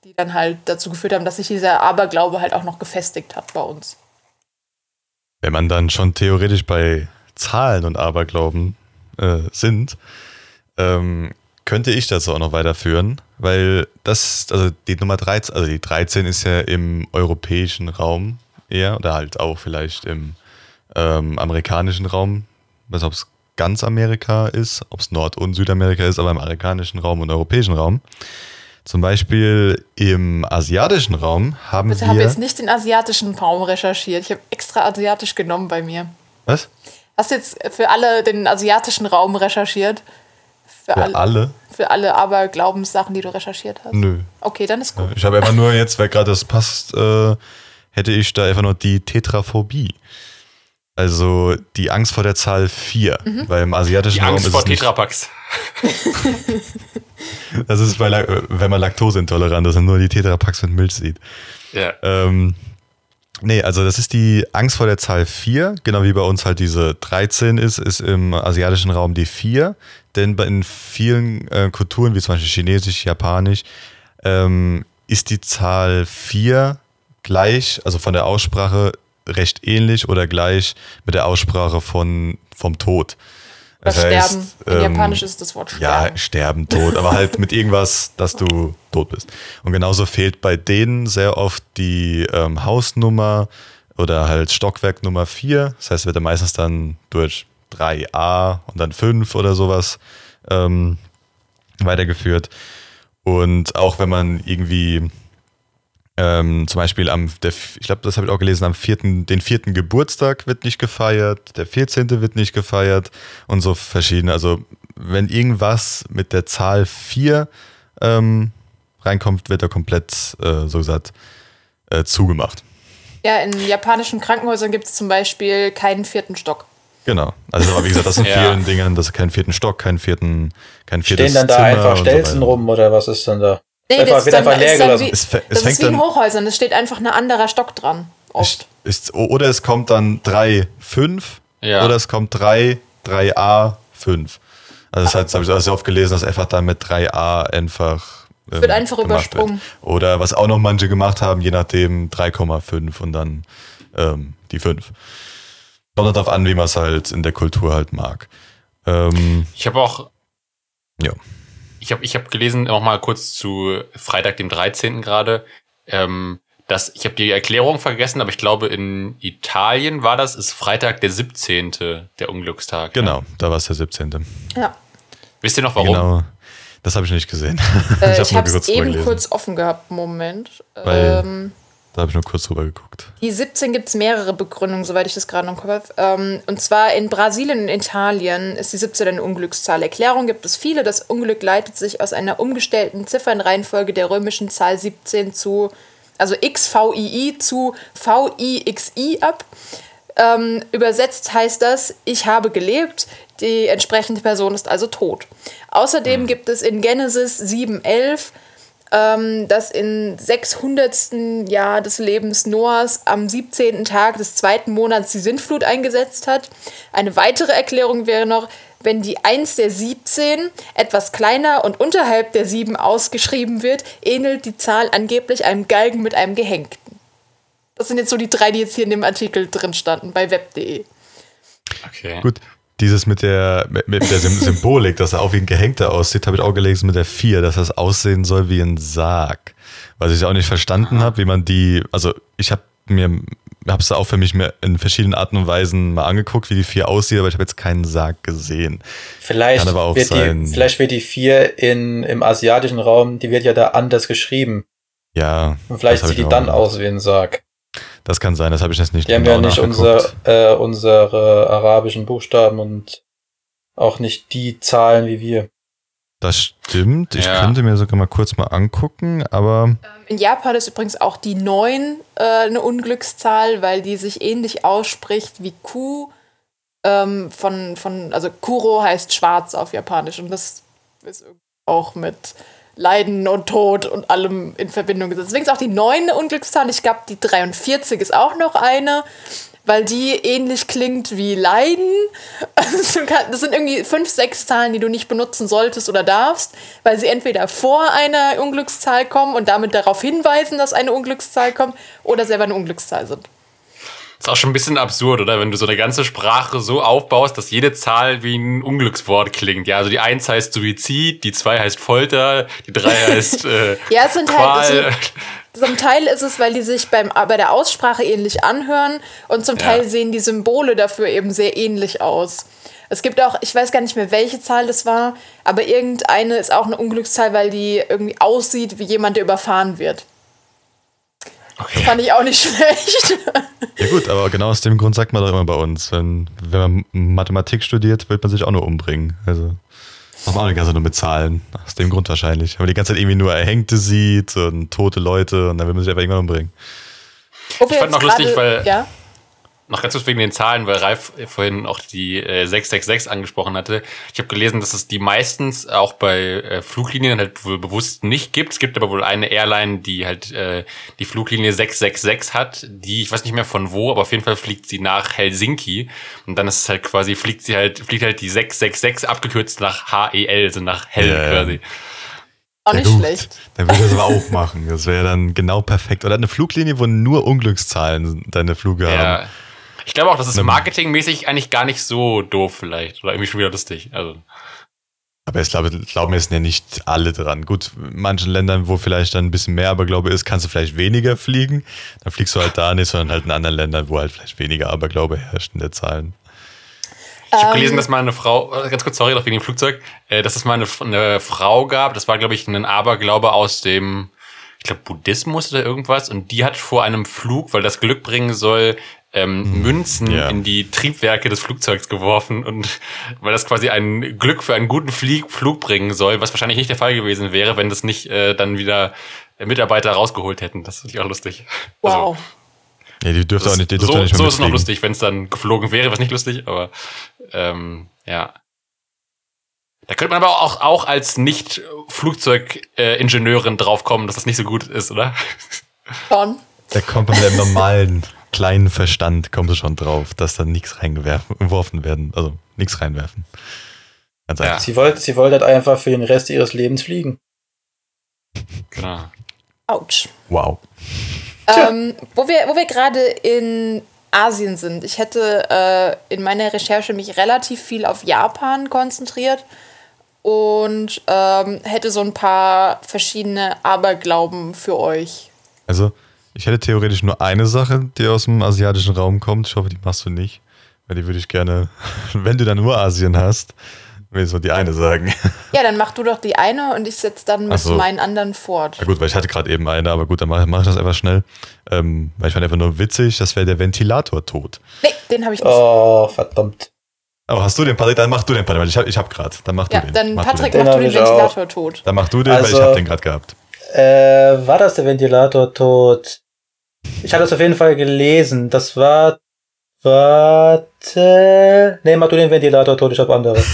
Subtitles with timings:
[0.04, 3.52] die dann halt dazu geführt haben, dass sich dieser Aberglaube halt auch noch gefestigt hat
[3.52, 3.96] bei uns.
[5.42, 8.76] Wenn man dann schon theoretisch bei Zahlen und Aberglauben
[9.18, 9.98] äh, sind,
[10.78, 11.32] ähm,
[11.72, 16.26] könnte ich das auch noch weiterführen, weil das, also die Nummer 13, also die 13
[16.26, 18.36] ist ja im europäischen Raum
[18.68, 20.34] eher oder halt auch vielleicht im
[20.94, 22.44] ähm, amerikanischen Raum.
[22.88, 26.30] Ich weiß nicht, ob es ganz Amerika ist, ob es Nord- und Südamerika ist, aber
[26.30, 28.02] im amerikanischen Raum und europäischen Raum.
[28.84, 32.26] Zum Beispiel im asiatischen Raum haben Bitte habe wir.
[32.26, 34.24] jetzt nicht den asiatischen Raum recherchiert.
[34.24, 36.06] Ich habe extra asiatisch genommen bei mir.
[36.44, 36.68] was?
[37.16, 40.02] Hast du jetzt für alle den asiatischen Raum recherchiert?
[40.84, 41.50] Für, Für alle?
[41.74, 43.94] Für alle Aberglaubenssachen, die du recherchiert hast?
[43.94, 44.18] Nö.
[44.40, 45.08] Okay, dann ist gut.
[45.14, 47.36] Ich habe einfach nur jetzt, weil gerade das passt, äh,
[47.90, 49.94] hätte ich da einfach nur die Tetraphobie.
[50.96, 53.16] Also die Angst vor der Zahl 4.
[53.24, 53.48] Mhm.
[53.48, 55.28] Weil im asiatischen Die Raum Angst ist vor es nicht, Tetrapacks.
[57.66, 61.18] Das ist, bei, La- wenn man laktoseintolerant ist und nur die Tetrapacks mit Milch sieht.
[61.72, 61.92] Ja.
[62.02, 62.54] Ähm,
[63.42, 66.58] nee, also das ist die Angst vor der Zahl 4, genau wie bei uns halt
[66.58, 69.76] diese 13 ist, ist im asiatischen Raum die 4.
[70.16, 73.62] Denn bei- in vielen äh, Kulturen, wie zum Beispiel Chinesisch, Japanisch,
[74.24, 76.78] ähm, ist die Zahl 4
[77.22, 78.92] gleich, also von der Aussprache
[79.28, 83.16] recht ähnlich oder gleich mit der Aussprache von, vom Tod.
[83.80, 84.50] Das heißt, sterben.
[84.66, 86.66] In ähm, Japanisch ist das Wort ja, sterben.
[86.66, 89.32] sterben, tot, aber halt mit irgendwas, dass du tot bist.
[89.64, 93.48] Und genauso fehlt bei denen sehr oft die ähm, Hausnummer
[93.98, 95.74] oder halt Stockwerk Nummer 4.
[95.78, 99.98] Das heißt, wird dann meistens dann durch 3a und dann 5 oder sowas
[100.50, 100.98] ähm,
[101.80, 102.48] weitergeführt.
[103.24, 105.10] Und auch wenn man irgendwie
[106.16, 109.40] ähm, zum Beispiel am, der, ich glaube, das habe ich auch gelesen, am vierten, den
[109.40, 112.20] vierten Geburtstag wird nicht gefeiert, der 14.
[112.20, 113.10] wird nicht gefeiert
[113.46, 114.32] und so verschiedene.
[114.32, 114.62] Also
[114.94, 117.48] wenn irgendwas mit der Zahl 4
[118.00, 118.52] ähm,
[119.00, 121.12] reinkommt, wird er komplett, äh, so gesagt,
[121.90, 122.62] äh, zugemacht.
[123.24, 126.66] Ja, in japanischen Krankenhäusern gibt es zum Beispiel keinen vierten Stock.
[127.04, 127.32] Genau.
[127.50, 128.34] Also aber wie gesagt, das sind Ja.
[128.50, 130.52] vielen Dingen, das ist kein vierten Stock, kein vierten,
[130.86, 132.46] kein viertes Stehen dann da Zimmer einfach so Stelzen weiter.
[132.46, 133.60] rum oder was ist denn da?
[133.90, 135.06] Nee, Einfach- das, wird dann, einfach leer gelassen.
[135.06, 137.74] wie, Es es das fängt ist wie in Hochhäusern, es steht einfach ein anderer Stock
[137.74, 138.06] dran.
[138.32, 138.66] Oft.
[138.84, 141.84] Ist, oder es kommt dann 3, 5 Ja.
[141.84, 144.38] oder es kommt 3, 3a, 5.
[144.92, 147.42] Also das, heißt, das habe ich auch sehr oft gelesen, dass einfach dann mit 3a
[147.52, 148.26] einfach.
[148.50, 149.60] ähm, Wird einfach übersprungen.
[149.80, 149.92] Wird.
[149.92, 153.44] Oder was auch noch manche gemacht haben, je nachdem 3,5 und dann
[153.96, 154.90] ähm, die 5.
[155.96, 158.28] Kommt darauf an, wie man es halt in der Kultur halt mag.
[158.86, 160.10] Ähm, Ich habe auch,
[161.00, 161.12] ja.
[161.80, 165.02] ich habe ich hab gelesen, noch mal kurz zu Freitag, dem 13.
[165.02, 165.44] gerade,
[165.86, 170.52] ähm, dass, ich habe die Erklärung vergessen, aber ich glaube, in Italien war das, ist
[170.52, 171.72] Freitag der 17.
[172.18, 172.96] der Unglückstag.
[172.96, 173.02] Ja.
[173.02, 174.24] Genau, da war es der 17.
[174.56, 174.74] Ja.
[175.42, 175.88] Wisst ihr noch warum?
[175.88, 176.22] Genau.
[176.82, 177.60] Das habe ich nicht gesehen.
[178.00, 179.04] Äh, ich nur habe es eben gelesen.
[179.04, 180.64] kurz offen gehabt, Moment.
[180.74, 181.52] Weil- Ähm,
[181.94, 183.08] Da habe ich nur kurz drüber geguckt.
[183.20, 186.22] die 17 gibt es mehrere Begründungen, soweit ich das gerade noch im Kopf habe.
[186.22, 189.82] Ähm, und zwar in Brasilien und Italien ist die 17 eine Unglückszahl.
[189.82, 190.84] Erklärung gibt es viele.
[190.84, 195.70] Das Unglück leitet sich aus einer umgestellten Ziffernreihenfolge der römischen Zahl 17 zu,
[196.16, 199.44] also XVII zu VIXI ab.
[200.16, 203.06] Ähm, übersetzt heißt das, ich habe gelebt,
[203.40, 205.26] die entsprechende Person ist also tot.
[205.70, 208.30] Außerdem gibt es in Genesis 7,11
[208.92, 211.48] ähm, dass im 600.
[211.48, 213.84] Jahr des Lebens Noahs am 17.
[213.84, 216.50] Tag des zweiten Monats die Sintflut eingesetzt hat.
[216.92, 218.48] Eine weitere Erklärung wäre noch,
[218.80, 224.56] wenn die 1 der 17 etwas kleiner und unterhalb der 7 ausgeschrieben wird, ähnelt die
[224.56, 226.78] Zahl angeblich einem Galgen mit einem Gehängten.
[227.76, 230.30] Das sind jetzt so die drei, die jetzt hier in dem Artikel drin standen bei
[230.30, 230.84] web.de.
[231.86, 232.20] Okay.
[232.20, 232.40] Gut,
[232.82, 236.26] dieses mit der, mit, mit der Sym- Symbolik, dass er auch wie ein Gehängter aussieht,
[236.26, 239.54] habe ich auch gelesen mit der 4, dass das aussehen soll wie ein Sarg.
[239.98, 243.08] Was ich auch nicht verstanden habe, wie man die, also ich habe mir,
[243.68, 246.88] habe es auch für mich in verschiedenen Arten und Weisen mal angeguckt, wie die 4
[246.88, 248.82] aussieht, aber ich habe jetzt keinen Sarg gesehen.
[249.20, 250.44] Vielleicht, Kann aber auch wird sein.
[250.44, 254.64] die, vielleicht wird die 4 in, im asiatischen Raum, die wird ja da anders geschrieben.
[255.14, 255.56] Ja.
[255.68, 257.42] Und vielleicht sieht die dann auch aus wie ein Sarg.
[258.04, 260.54] Das kann sein, das habe ich jetzt nicht Die haben genau ja nicht unser, äh,
[260.54, 263.02] unsere arabischen Buchstaben und
[263.76, 265.48] auch nicht die Zahlen wie wir.
[266.20, 267.14] Das stimmt.
[267.16, 267.40] Ich Ja.
[267.40, 271.96] könnte mir sogar mal kurz mal angucken, aber In Japan ist übrigens auch die 9
[272.16, 276.10] äh, eine Unglückszahl, weil die sich ähnlich ausspricht wie Ku.
[276.84, 280.62] Ähm, von, von, also Kuro heißt schwarz auf Japanisch und das
[281.04, 281.24] ist
[281.64, 282.34] auch mit
[282.76, 285.28] Leiden und Tod und allem in Verbindung gesetzt.
[285.28, 286.68] Deswegen ist auch die 9 eine Unglückszahl.
[286.70, 289.04] Ich glaube, die 43 ist auch noch eine,
[289.64, 291.90] weil die ähnlich klingt wie Leiden.
[293.30, 297.06] Das sind irgendwie fünf, sechs Zahlen, die du nicht benutzen solltest oder darfst, weil sie
[297.06, 302.44] entweder vor einer Unglückszahl kommen und damit darauf hinweisen, dass eine Unglückszahl kommt, oder selber
[302.44, 303.28] eine Unglückszahl sind.
[304.22, 305.40] Ist auch schon ein bisschen absurd, oder?
[305.40, 309.66] Wenn du so eine ganze Sprache so aufbaust, dass jede Zahl wie ein Unglückswort klingt.
[309.66, 314.02] Ja, also die 1 heißt Suizid, die 2 heißt Folter, die 3 heißt äh, Ja,
[314.06, 314.38] es sind halt.
[314.38, 314.60] Qual.
[314.62, 314.68] Es
[315.60, 319.44] sind, zum Teil ist es, weil die sich beim, bei der Aussprache ähnlich anhören und
[319.44, 319.64] zum Ja.
[319.64, 322.46] Teil sehen die Symbole dafür eben sehr ähnlich aus.
[322.90, 326.52] Es gibt auch, ich weiß gar nicht mehr, welche Zahl das war, aber irgendeine ist
[326.52, 330.04] auch eine Unglückszahl, weil die irgendwie aussieht wie jemand, der überfahren wird.
[331.64, 331.82] Okay.
[331.84, 333.18] Fand ich auch nicht schlecht.
[333.78, 336.60] ja gut, aber genau aus dem Grund sagt man doch immer bei uns, wenn, wenn
[336.60, 339.14] man Mathematik studiert, wird man sich auch nur umbringen.
[339.26, 339.54] Also
[340.26, 341.42] macht man auch die ganze Zeit nur mit Zahlen.
[341.64, 342.58] Aus dem Grund wahrscheinlich.
[342.58, 345.74] Wenn man die ganze Zeit irgendwie nur Erhängte sieht und tote Leute und dann will
[345.74, 346.52] man sich einfach irgendwann umbringen.
[347.58, 348.86] Wir Ich fand noch lustig, weil- Ja?
[349.72, 353.82] Noch ganz kurz wegen den Zahlen, weil Ralf vorhin auch die äh, 666 angesprochen hatte.
[354.12, 358.34] Ich habe gelesen, dass es die meistens auch bei äh, Fluglinien halt wohl bewusst nicht
[358.34, 358.52] gibt.
[358.52, 360.64] Es gibt aber wohl eine Airline, die halt äh,
[360.98, 364.36] die Fluglinie 666 hat, die, ich weiß nicht mehr von wo, aber auf jeden Fall
[364.36, 365.88] fliegt sie nach Helsinki.
[366.26, 369.90] Und dann ist es halt quasi, fliegt sie halt, fliegt halt die 666 abgekürzt nach
[370.12, 371.30] HEL, also nach Hell Ja, ja.
[371.30, 371.60] quasi.
[372.64, 372.98] Auch Ja, nicht gut.
[373.00, 373.38] schlecht.
[373.54, 374.66] Dann würde ich das aber auch machen.
[374.68, 376.04] Das wäre dann genau perfekt.
[376.04, 379.28] Oder eine Fluglinie, wo nur Unglückszahlen deine Flüge haben.
[379.86, 383.02] Ich glaube auch, das ist marketingmäßig eigentlich gar nicht so doof vielleicht.
[383.02, 383.90] Oder irgendwie schon wieder lustig.
[383.92, 384.16] Also.
[385.24, 387.46] Aber ich glaube, glauben jetzt ja nicht alle dran.
[387.46, 390.76] Gut, in manchen Ländern, wo vielleicht dann ein bisschen mehr Aberglaube ist, kannst du vielleicht
[390.76, 391.64] weniger fliegen.
[392.02, 394.70] Dann fliegst du halt da nicht, sondern halt in anderen Ländern, wo halt vielleicht weniger
[394.70, 396.14] Aberglaube herrscht in der Zahlen.
[397.28, 399.42] Ich habe Ähm, gelesen, dass mal eine Frau, äh, ganz kurz, sorry, noch wegen dem
[399.42, 403.32] Flugzeug, äh, dass es mal eine, eine Frau gab, das war, glaube ich, ein Aberglaube
[403.32, 404.10] aus dem,
[404.58, 408.34] ich glaube, Buddhismus oder irgendwas, und die hat vor einem Flug, weil das Glück bringen
[408.34, 408.76] soll,
[409.12, 410.28] ähm, Münzen ja.
[410.28, 412.80] in die Triebwerke des Flugzeugs geworfen und
[413.20, 416.70] weil das quasi ein Glück für einen guten Flieg, Flug bringen soll, was wahrscheinlich nicht
[416.70, 418.94] der Fall gewesen wäre, wenn das nicht äh, dann wieder
[419.38, 420.64] äh, Mitarbeiter rausgeholt hätten.
[420.64, 421.44] Das finde ich auch lustig.
[421.82, 422.18] Also, Wow.
[423.04, 424.80] Nee, die dürfte auch nicht, die dürfte so nicht mehr so ist es noch lustig,
[424.82, 426.70] wenn es dann geflogen wäre, was nicht lustig, aber
[427.32, 428.32] ähm, ja.
[429.88, 434.92] Da könnte man aber auch, auch als Nicht-Flugzeugingenieurin draufkommen, dass das nicht so gut ist,
[434.92, 435.16] oder?
[436.08, 436.36] Schon.
[436.70, 440.82] Da kommt man mit dem normalen kleinen Verstand, kommt du schon drauf, dass da nichts
[440.82, 442.12] reingeworfen werden.
[442.16, 443.24] Also nichts reinwerfen.
[444.26, 444.46] Ganz Ja.
[444.46, 444.60] einfach.
[444.60, 447.18] Sie wollte, sie wollte halt einfach für den Rest ihres Lebens fliegen.
[448.70, 449.04] Genau.
[449.66, 450.08] Autsch.
[450.28, 450.58] Wow.
[451.46, 454.84] Ähm, wo wir, wo wir gerade in Asien sind.
[454.84, 459.44] Ich hätte äh, in meiner Recherche mich relativ viel auf Japan konzentriert
[460.22, 465.30] und ähm, hätte so ein paar verschiedene Aberglauben für euch.
[465.66, 465.92] Also,
[466.34, 469.46] ich hätte theoretisch nur eine Sache, die aus dem asiatischen Raum kommt.
[469.48, 470.40] Ich hoffe, die machst du nicht.
[470.86, 471.68] Weil die würde ich gerne,
[472.12, 473.54] wenn du dann nur Asien hast,
[474.10, 475.12] will ich so die eine sagen.
[475.52, 477.74] Ja, dann mach du doch die eine und ich setze dann mit so.
[477.74, 478.76] meinen anderen fort.
[478.78, 480.76] Ja gut, weil ich hatte gerade eben eine, aber gut, dann mache mach ich das
[480.76, 481.22] einfach schnell.
[481.70, 484.60] Ähm, weil ich fand einfach nur witzig, das wäre der Ventilator-Tod.
[484.82, 485.50] Nee, den habe ich nicht.
[485.52, 486.70] Oh, verdammt.
[487.28, 487.96] Aber hast du den, Patrick?
[487.96, 489.36] Dann mach du den, Patrick, weil ich habe ich hab gerade.
[489.44, 489.94] Dann mach ja, du den.
[489.94, 490.66] dann mach Patrick, Du den.
[490.66, 491.06] Den mach du hab den ich auch.
[491.10, 491.82] Ventilator tot.
[491.84, 493.36] Dann mach du den, weil ich Also- habe den gerade gehabt.
[493.74, 496.20] Äh, war das der Ventilator tot?
[497.02, 498.50] Ich habe das auf jeden Fall gelesen.
[498.50, 499.18] Das war.
[499.84, 501.80] Warte.
[501.82, 503.42] Nee, mach du den Ventilator tot, ich hab andere.